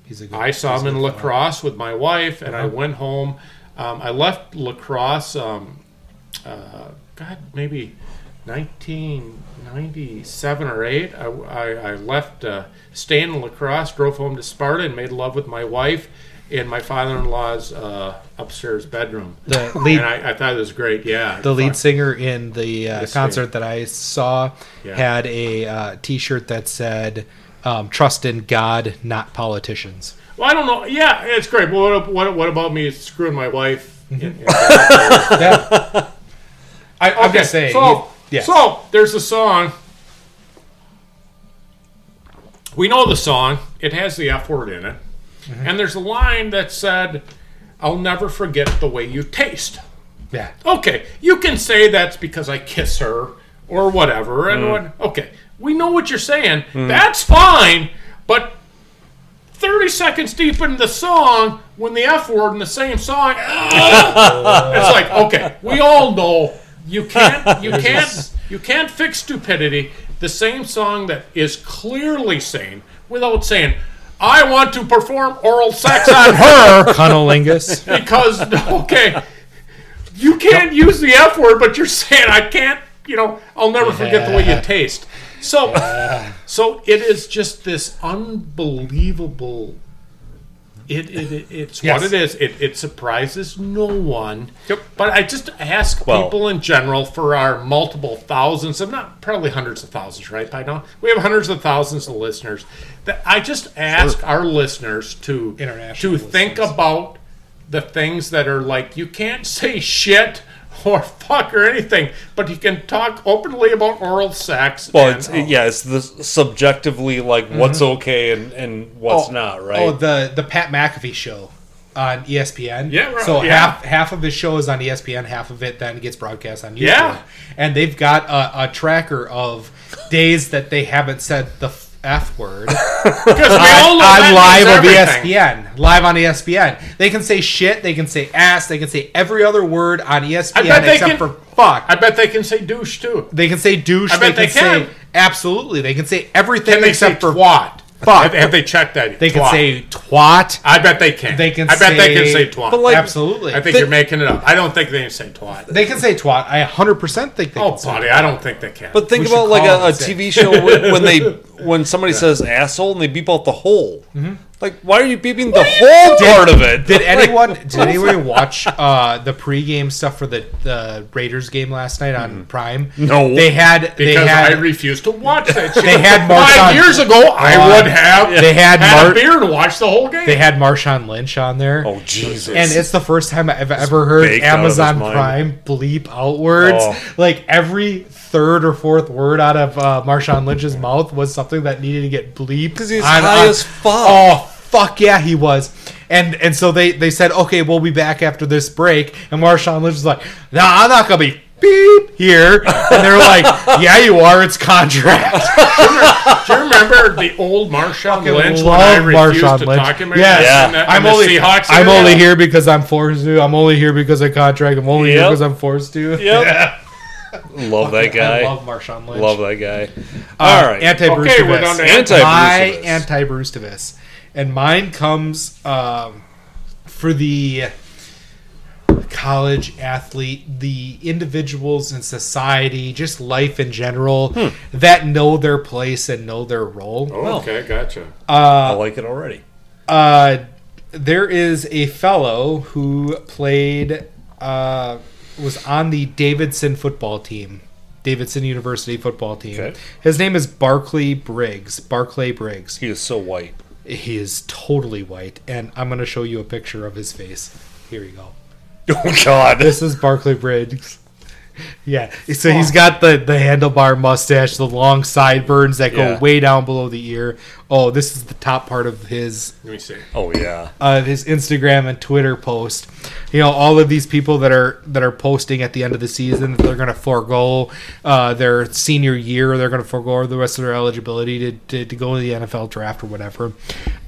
He's 0.06 0.22
a 0.22 0.28
good. 0.28 0.38
I 0.38 0.52
saw 0.52 0.80
him 0.80 0.88
in 0.88 1.02
La 1.02 1.12
Crosse 1.12 1.64
with 1.64 1.76
my 1.76 1.94
wife, 1.94 2.42
and 2.42 2.56
I 2.56 2.66
went 2.66 2.96
home. 2.96 3.36
Um, 3.78 4.02
I 4.02 4.10
left 4.10 4.56
La 4.56 4.74
Crosse. 4.74 5.36
Um, 5.36 5.80
uh, 6.46 6.90
God, 7.16 7.38
maybe 7.54 7.96
1997 8.46 10.68
or 10.68 10.84
eight. 10.84 11.14
I, 11.16 11.26
I, 11.26 11.70
I 11.72 11.96
left 11.96 12.44
uh, 12.44 12.66
staying 12.92 13.34
in 13.34 13.42
La 13.42 13.50
Crosse, 13.50 13.94
drove 13.94 14.18
home 14.18 14.36
to 14.36 14.44
Sparta, 14.44 14.84
and 14.84 14.96
made 14.96 15.12
love 15.12 15.36
with 15.36 15.48
my 15.48 15.64
wife 15.64 16.10
in 16.50 16.68
my 16.68 16.80
father-in-law's 16.82 17.72
uh, 17.74 18.22
upstairs 18.38 18.86
bedroom. 18.86 19.38
The 19.48 19.72
lead 19.80 19.98
and 20.00 20.06
I, 20.06 20.32
I 20.32 20.34
thought 20.34 20.54
it 20.54 20.58
was 20.58 20.72
great. 20.72 21.06
Yeah, 21.06 21.42
the 21.42 21.54
lead 21.54 21.76
singer 21.76 22.14
in 22.14 22.52
the 22.54 22.90
uh, 22.90 23.06
concert 23.08 23.52
that 23.54 23.64
I 23.64 23.86
saw 23.86 24.52
Yeah. 24.84 24.96
had 24.96 25.26
a 25.26 25.66
uh, 25.66 25.96
T-shirt 26.02 26.48
that 26.50 26.68
said 26.68 27.26
um, 27.64 27.90
"Trust 27.90 28.26
in 28.26 28.40
God, 28.46 28.96
not 29.04 29.34
politicians." 29.34 30.16
Well, 30.38 30.50
I 30.50 30.54
don't 30.54 30.66
know. 30.68 30.84
Yeah, 30.86 31.24
it's 31.26 31.48
great. 31.48 31.70
But 31.70 31.80
what, 31.80 32.12
what, 32.14 32.36
what 32.36 32.50
about 32.50 32.74
me 32.74 32.90
screwing 32.92 33.34
my 33.36 33.48
wife? 33.48 34.04
in- 34.12 34.22
in- 34.22 34.40
Yeah. 34.48 36.10
I, 37.02 37.12
I'm 37.14 37.30
Okay, 37.30 37.40
just 37.40 37.52
saying. 37.52 37.74
So, 37.74 38.08
you- 38.32 38.42
so 38.42 38.80
there's 38.92 39.14
a 39.14 39.20
song. 39.20 39.72
We 42.76 42.88
know 42.88 43.06
the 43.08 43.16
song. 43.16 43.60
It 43.80 43.94
has 43.94 44.16
the 44.16 44.30
F 44.30 44.50
word 44.50 44.70
in 44.70 44.86
it, 44.86 44.96
Mm-hmm. 45.46 45.68
and 45.68 45.80
there's 45.80 45.96
a 45.96 46.00
line 46.00 46.50
that 46.52 46.72
said, 46.72 47.22
"I'll 47.82 47.98
never 47.98 48.30
forget 48.30 48.68
the 48.80 48.88
way 48.88 49.06
you 49.06 49.24
taste." 49.24 49.80
yeah. 50.32 50.52
Okay, 50.66 51.06
you 51.22 51.38
can 51.38 51.58
say 51.58 51.90
that's 51.90 52.18
because 52.18 52.50
I 52.50 52.58
kiss 52.58 52.98
her 53.00 53.30
or 53.68 53.90
whatever, 53.92 54.50
and 54.50 54.64
Mm. 54.64 54.72
what? 54.72 55.10
Okay, 55.10 55.30
we 55.60 55.74
know 55.74 55.92
what 55.92 56.10
you're 56.10 56.20
saying. 56.20 56.64
That's 56.74 57.24
fine, 57.24 57.90
but. 58.28 58.54
30 59.56 59.88
seconds 59.88 60.34
deep 60.34 60.60
into 60.60 60.76
the 60.76 60.88
song, 60.90 61.62
when 61.78 61.94
the 61.94 62.04
F 62.04 62.28
word 62.30 62.52
in 62.52 62.60
the 62.60 62.66
same 62.66 62.98
song, 62.98 63.34
it's 63.38 64.92
like, 64.92 65.10
okay, 65.12 65.56
we 65.62 65.80
all 65.80 66.14
know 66.14 66.54
you 66.86 67.06
can't, 67.06 67.64
you 67.64 67.72
can't, 67.80 68.32
you 68.50 68.60
can't 68.60 68.92
fix 68.92 69.20
stupidity. 69.20 69.92
The 70.20 70.28
same 70.28 70.66
song 70.66 71.08
that 71.08 71.24
is 71.34 71.56
clearly 71.56 72.42
saying, 72.42 72.82
without 73.08 73.46
saying, 73.46 73.76
I 74.20 74.50
want 74.50 74.74
to 74.74 74.86
perform 74.86 75.38
oral 75.44 75.72
sex 75.72 76.08
on 76.10 76.34
her 76.36 76.94
Cunnilingus. 76.94 77.86
because 77.86 78.42
okay, 78.84 79.22
you 80.16 80.38
can't 80.38 80.74
use 80.74 81.00
the 81.00 81.14
F 81.14 81.38
word, 81.38 81.60
but 81.60 81.78
you're 81.78 81.86
saying 81.86 82.26
I 82.30 82.50
can't. 82.50 82.80
You 83.06 83.18
know, 83.18 83.40
I'll 83.56 83.72
never 83.72 83.92
forget 83.92 84.30
the 84.30 84.36
way 84.36 84.48
you 84.48 84.62
taste. 84.62 85.06
So, 85.42 85.74
so 86.46 86.82
it 86.86 87.02
is 87.02 87.28
just 87.28 87.66
this 87.66 87.98
unbelievable. 88.02 89.76
It, 90.90 91.10
it, 91.10 91.32
it 91.32 91.48
it's 91.50 91.84
Yes. 91.84 92.02
what 92.02 92.12
it 92.12 92.22
is. 92.22 92.36
It, 92.36 92.62
it 92.62 92.78
surprises 92.78 93.58
no 93.58 93.86
one. 93.86 94.52
Yep. 94.68 94.80
But 94.98 95.12
I 95.12 95.24
just 95.24 95.50
ask 95.60 96.06
Well- 96.06 96.24
people 96.24 96.50
in 96.50 96.60
general 96.62 97.06
for 97.06 97.36
our 97.36 97.64
multiple 97.64 98.18
thousands, 98.18 98.82
of 98.82 98.92
not 98.92 99.22
probably 99.22 99.50
hundreds 99.50 99.84
of 99.84 99.90
thousands, 99.90 100.30
right? 100.32 100.50
By 100.52 100.64
now 100.64 100.84
we 101.02 101.10
have 101.10 101.20
hundreds 101.20 101.50
of 101.50 101.62
thousands 101.62 102.08
of 102.08 102.16
listeners. 102.16 102.66
That 103.06 103.22
I 103.26 103.40
just 103.40 103.70
ask 103.78 104.24
our 104.26 104.46
listeners 104.46 105.14
to 105.16 105.56
International 105.60 106.18
to 106.18 106.18
think 106.18 106.58
about 106.58 107.18
the 107.70 107.82
things 107.82 108.30
that 108.32 108.48
are 108.48 108.62
like 108.62 108.98
you 108.98 109.08
can't 109.08 109.48
say 109.48 109.80
shit 109.80 110.42
or 110.86 111.02
fuck 111.02 111.54
or 111.54 111.66
anything, 111.66 112.12
but 112.36 112.50
you 112.50 112.58
can 112.58 112.86
talk 112.88 113.22
openly 113.26 113.72
about 113.72 114.02
oral 114.02 114.32
sex. 114.32 114.92
Well, 114.94 115.10
and- 115.10 115.18
it's, 115.18 115.30
oh, 115.30 115.36
yeah, 115.36 115.66
it's 115.66 115.84
the 115.84 116.02
subjectively 116.02 117.22
like 117.22 117.46
mm-hmm. 117.46 117.60
what's 117.60 117.82
okay 117.82 118.32
and, 118.32 118.52
and 118.54 118.96
what's 119.00 119.30
oh, 119.30 119.32
not, 119.32 119.60
oh, 119.60 119.66
right? 119.66 119.80
Oh, 119.80 119.92
the 119.92 120.32
the 120.36 120.44
Pat 120.44 120.70
McAfee 120.70 121.14
show 121.14 121.52
on 121.96 122.24
ESPN. 122.26 122.92
Yeah, 122.92 123.12
right, 123.12 123.26
So 123.26 123.44
yeah. 123.44 123.58
half 123.58 123.86
half 123.86 124.12
of 124.12 124.22
his 124.22 124.34
show 124.34 124.58
is 124.58 124.70
on 124.70 124.80
ESPN, 124.80 125.26
half 125.26 125.50
of 125.50 125.64
it 125.64 125.80
then 125.80 126.00
gets 126.00 126.16
broadcast 126.16 126.66
on 126.66 126.76
YouTube. 126.76 126.82
Yeah. 126.82 127.24
And 127.58 127.76
they've 127.76 127.96
got 127.96 128.26
a, 128.26 128.64
a 128.64 128.72
tracker 128.72 129.28
of 129.28 129.72
days 130.10 130.50
that 130.50 130.70
they 130.70 130.86
haven't 130.86 131.22
said 131.22 131.60
the 131.60 131.70
f 132.04 132.38
word 132.38 132.68
because 133.04 133.26
we 133.26 133.72
all 133.80 133.98
know 133.98 134.06
on 134.06 134.20
that 134.20 134.64
live 134.66 134.84
E. 134.84 134.88
ESPN. 135.34 135.78
Live 135.78 136.04
on 136.04 136.16
ESPN. 136.16 136.98
They 136.98 137.10
can 137.10 137.24
say 137.24 137.40
shit. 137.42 137.82
They 137.82 137.94
can 137.94 138.08
say 138.08 138.30
ass. 138.34 138.68
They 138.68 138.78
can 138.78 138.90
say 138.90 139.10
every 139.16 139.44
other 139.44 139.64
word 139.64 140.02
on 140.02 140.24
ESPN 140.24 140.66
except 140.66 141.00
can- 141.04 141.18
for 141.18 141.30
fuck. 141.56 141.86
I 141.88 141.96
bet 141.96 142.16
they 142.16 142.28
can 142.28 142.44
say 142.44 142.60
douche 142.66 143.00
too. 143.00 143.28
they 143.32 143.48
can 143.48 143.58
say 143.58 143.76
douche. 143.76 144.12
I 144.12 144.20
bet 144.20 144.36
they 144.36 144.48
they 144.48 144.52
can, 144.52 144.82
can. 144.86 144.88
say 144.90 144.94
absolutely. 145.14 145.82
They 145.82 145.94
can 145.94 146.06
say 146.06 146.28
everything 146.34 146.74
Can 146.76 146.82
they 146.82 146.94
say 146.94 147.12
except 147.14 147.22
for 147.22 147.32
twat? 147.32 147.82
Fuck. 148.06 148.24
Have, 148.24 148.34
have 148.34 148.52
they 148.52 148.64
checked 148.64 148.94
that? 148.96 149.20
They 149.20 149.30
can 149.30 149.42
Twat. 149.42 149.52
say 149.52 149.82
twat. 149.90 150.60
I 150.64 150.80
bet 150.80 151.00
they 151.00 151.12
can. 151.12 151.38
They 151.38 151.52
can 151.52 151.70
I 151.70 151.76
bet 151.78 151.98
they 151.98 152.14
can 152.14 152.26
say- 152.26 152.34
say 152.34 152.50
twat. 152.50 152.72
But 152.72 152.80
like- 152.82 152.98
absolutely. 152.98 153.54
I 153.54 153.62
think 153.62 153.78
you're 153.78 153.88
making 153.88 154.22
it 154.22 154.28
up. 154.28 154.44
I 154.46 154.56
don't 154.56 154.74
think 154.74 154.90
they 154.90 155.02
can 155.02 155.10
say 155.10 155.30
twat. 155.30 155.68
They 155.68 155.86
can 155.86 156.00
say 156.00 156.16
twat. 156.16 156.46
I 156.48 156.64
100% 156.64 157.34
think 157.34 157.54
they 157.54 157.60
Oh, 157.62 157.70
can 157.72 157.78
say 157.80 157.90
buddy, 157.92 158.10
I 158.10 158.22
don't 158.22 158.42
think 158.42 158.60
they 158.60 158.72
can. 158.72 158.92
but 158.94 159.10
think 159.10 159.26
we 159.26 159.32
about 159.32 159.50
like 159.50 159.64
a, 159.64 159.88
a 159.88 159.92
TV 159.92 160.32
show 160.32 160.52
when, 160.52 160.92
when 160.92 161.04
they 161.04 161.20
when 161.64 161.86
somebody 161.86 162.14
says 162.14 162.42
asshole 162.42 162.94
and 162.94 163.02
they 163.02 163.08
beep 163.08 163.30
out 163.30 163.46
the 163.46 163.52
hole. 163.52 164.04
Mm-hmm. 164.16 164.34
Like, 164.64 164.80
why 164.82 165.02
are 165.02 165.06
you 165.06 165.18
beeping 165.18 165.54
the 165.54 165.62
whole 165.64 166.16
part 166.36 166.48
of 166.50 166.62
it? 166.62 166.88
Did 166.88 167.02
anyone 167.16 167.50
did 167.54 167.76
anyone 167.76 168.24
watch 168.24 168.66
uh, 168.66 169.18
the 169.18 169.34
pregame 169.34 169.92
stuff 169.92 170.18
for 170.18 170.26
the, 170.26 170.46
the 170.64 171.06
Raiders 171.14 171.50
game 171.50 171.70
last 171.70 172.00
night 172.00 172.16
on 172.16 172.46
Prime? 172.46 172.92
No. 172.98 173.36
they 173.36 173.52
had 173.52 173.96
they 173.98 174.14
Because 174.14 174.28
had 174.30 174.54
I 174.54 174.60
refuse 174.60 175.02
to 175.02 175.12
watch 175.12 175.50
that 175.54 175.74
shit. 175.74 175.84
They 175.84 176.00
had 176.00 176.30
Five 176.30 176.48
Marshawn- 176.72 176.76
years 176.76 176.98
ago, 176.98 177.36
I 177.38 177.56
Uh, 177.56 177.76
would 177.76 177.88
have 177.92 178.30
they 178.42 178.54
had 178.54 178.80
had 178.80 179.04
Mar- 179.04 179.12
a 179.12 179.14
beer 179.14 179.42
and 179.44 179.52
watched 179.52 179.80
the 179.80 179.90
whole 179.90 180.08
game. 180.08 180.26
they 180.26 180.38
had 180.38 180.54
Marshawn 180.54 181.08
Lynch 181.08 181.38
on 181.38 181.58
there. 181.58 181.84
Oh 181.86 182.00
Jesus! 182.06 182.48
And 182.56 182.72
it's 182.72 182.92
the 182.92 183.02
first 183.02 183.32
time 183.32 183.50
I've 183.50 183.70
ever 183.72 184.06
heard 184.06 184.30
baked 184.30 184.46
out 184.46 184.60
of 184.60 184.66
his 184.66 184.80
Amazon 184.80 185.00
mind. 185.00 185.14
Prime 185.14 185.60
bleep 185.66 186.08
outwards. 186.10 186.78
Oh. 186.80 187.14
Like 187.18 187.44
every 187.50 188.06
third 188.34 188.66
or 188.66 188.74
fourth 188.74 189.12
word 189.12 189.40
out 189.40 189.56
of 189.56 189.78
uh, 189.78 190.02
Marshawn 190.06 190.46
Lynch's 190.46 190.76
mouth 190.76 191.14
was 191.14 191.32
something 191.32 191.62
that 191.64 191.82
needed 191.82 192.02
to 192.02 192.10
get 192.10 192.34
bleeped. 192.34 192.72
Because 192.72 192.90
he's 192.90 193.04
on- 193.04 193.22
high 193.22 193.44
on- 193.44 193.48
as 193.50 193.62
fuck. 193.62 193.94
Oh 194.10 194.52
fuck 194.64 195.00
yeah, 195.00 195.20
he 195.22 195.36
was. 195.36 195.72
And 196.10 196.34
and 196.36 196.56
so 196.56 196.72
they 196.72 196.92
they 196.94 197.12
said, 197.12 197.32
okay, 197.32 197.62
we'll 197.62 197.80
be 197.80 197.92
back 197.92 198.24
after 198.24 198.48
this 198.48 198.70
break. 198.70 199.16
And 199.32 199.40
Marshawn 199.42 199.84
Lynch 199.84 199.94
was 199.94 200.04
like, 200.06 200.22
no, 200.52 200.62
I'm 200.64 200.90
not 200.90 201.08
gonna 201.08 201.20
be 201.20 201.42
beep 201.62 202.16
here. 202.18 202.64
And 202.66 203.04
they're 203.06 203.20
like, 203.20 203.46
yeah, 203.80 204.00
you 204.00 204.20
are. 204.20 204.44
It's 204.44 204.58
contract. 204.58 205.46
Do 206.48 206.54
you 206.54 206.60
remember 206.64 207.16
the 207.16 207.36
old 207.38 207.72
Marshawn 207.72 208.24
Lynch 208.26 208.62
when 208.64 208.74
I 208.82 208.98
refused 208.98 209.44
Marshawn 209.46 209.60
to 209.60 209.66
Lynch. 209.68 209.82
talk 209.82 209.96
him 209.98 210.12
in, 210.12 210.20
Yes. 210.20 210.42
Yeah. 210.44 210.66
in 210.66 210.72
the, 210.74 210.90
I'm 210.92 211.06
only 211.06 211.28
Seahawks 211.28 211.68
I'm 211.70 211.88
only 211.88 212.16
here 212.16 212.36
because 212.36 212.68
I'm 212.68 212.82
forced 212.82 213.24
to. 213.26 213.40
I'm 213.42 213.54
only 213.56 213.78
here 213.78 213.94
because 213.94 214.22
of 214.22 214.34
contract. 214.34 214.78
I'm 214.80 214.90
only 214.90 215.12
here 215.12 215.22
because 215.24 215.42
I'm 215.42 215.56
forced 215.56 215.94
to. 215.94 216.18
Yep. 216.20 216.80
Love 217.56 217.92
that 217.92 218.14
guy. 218.14 218.40
I 218.40 218.44
love 218.44 218.66
Marshawn 218.66 219.08
Lynch. 219.08 219.22
Love 219.22 219.38
that 219.40 219.56
guy. 219.56 219.84
Uh, 220.40 220.44
All 220.44 220.64
right. 220.66 220.82
Anti 220.84 221.14
Bruce 221.14 221.34
Okay, 221.34 221.44
we're 221.44 221.62
down 221.62 221.78
to 221.78 221.84
Anti- 221.84 222.22
My 222.22 222.72
Bruce 222.74 222.86
anti 222.86 223.24
Bruce 223.24 223.98
And 224.36 224.54
mine 224.54 224.92
comes 224.92 225.64
um, 225.66 226.24
for 226.86 227.14
the 227.14 227.66
college 229.10 229.78
athlete, 229.80 230.60
the 230.60 230.98
individuals 231.02 231.92
in 231.92 232.02
society, 232.02 232.92
just 232.94 233.22
life 233.22 233.60
in 233.60 233.72
general 233.72 234.30
Hmm. 234.34 234.48
that 234.74 235.06
know 235.06 235.38
their 235.38 235.58
place 235.58 236.10
and 236.10 236.26
know 236.26 236.44
their 236.46 236.66
role. 236.66 237.10
Oh, 237.14 237.38
okay, 237.40 237.64
gotcha. 237.68 238.08
I 238.28 238.72
like 238.74 238.98
it 238.98 239.06
already. 239.06 239.42
Uh, 239.88 240.40
there 240.92 241.26
is 241.28 241.68
a 241.72 241.88
fellow 241.88 242.60
who 242.60 243.16
played, 243.28 244.06
uh, 244.40 244.98
was 245.42 245.64
on 245.66 245.90
the 245.90 246.06
Davidson 246.06 246.76
football 246.76 247.20
team, 247.20 247.62
Davidson 248.04 248.44
University 248.44 248.98
football 248.98 249.36
team. 249.36 249.60
Okay. 249.60 249.80
His 250.02 250.20
name 250.20 250.36
is 250.36 250.48
Barclay 250.48 251.14
Briggs. 251.14 251.80
Barclay 251.80 252.32
Briggs. 252.32 252.78
He 252.78 252.88
is 252.88 253.00
so 253.00 253.18
white. 253.18 253.56
He 253.86 254.18
is 254.18 254.44
totally 254.48 255.04
white, 255.04 255.40
and 255.48 255.72
I'm 255.76 255.90
going 255.90 256.00
to 256.00 256.06
show 256.06 256.24
you 256.24 256.40
a 256.40 256.44
picture 256.46 256.86
of 256.86 256.96
his 256.96 257.12
face. 257.12 257.58
Here 257.90 258.04
you 258.04 258.12
go. 258.12 258.28
Oh 259.06 259.22
God. 259.24 259.60
This 259.60 259.82
is 259.82 259.96
Barclay 259.96 260.34
Briggs. 260.34 261.00
Yeah, 261.86 262.12
so 262.34 262.50
he's 262.52 262.72
got 262.72 263.02
the 263.02 263.18
the 263.18 263.34
handlebar 263.34 264.00
mustache, 264.00 264.56
the 264.58 264.66
long 264.66 265.04
sideburns 265.04 265.78
that 265.80 265.94
go 265.94 266.12
Yeah. 266.12 266.20
way 266.20 266.40
down 266.40 266.64
below 266.66 266.88
the 266.90 267.06
ear. 267.10 267.38
Oh, 267.70 267.92
this 267.92 268.16
is 268.16 268.24
the 268.24 268.34
top 268.36 268.68
part 268.68 268.88
of 268.88 269.08
his 269.08 269.54
Let 269.66 269.72
me 269.74 269.80
see. 269.80 269.98
Oh 270.16 270.34
yeah. 270.34 270.70
uh, 270.80 271.02
his 271.02 271.26
Instagram 271.26 271.86
and 271.86 272.00
Twitter 272.00 272.36
post. 272.38 272.88
You 273.34 273.40
know, 273.40 273.52
all 273.52 273.80
of 273.80 273.90
these 273.90 274.08
people 274.08 274.38
that 274.40 274.52
are 274.54 274.82
that 274.88 275.04
are 275.04 275.12
posting 275.12 275.62
at 275.62 275.74
the 275.74 275.84
end 275.84 275.94
of 275.94 276.00
the 276.00 276.08
season 276.08 276.56
that 276.56 276.64
they're 276.64 276.76
going 276.78 276.88
to 276.88 276.94
forego 276.94 277.70
uh, 278.06 278.34
their 278.34 278.66
senior 278.72 279.16
year, 279.16 279.58
they're 279.58 279.70
going 279.70 279.82
to 279.82 279.88
forego 279.88 280.26
the 280.26 280.38
rest 280.38 280.58
of 280.58 280.64
their 280.66 280.74
eligibility 280.74 281.40
to, 281.40 281.52
to, 281.68 281.86
to 281.86 281.96
go 281.96 282.16
to 282.16 282.22
the 282.22 282.32
NFL 282.32 282.70
draft 282.70 283.04
or 283.04 283.08
whatever. 283.08 283.52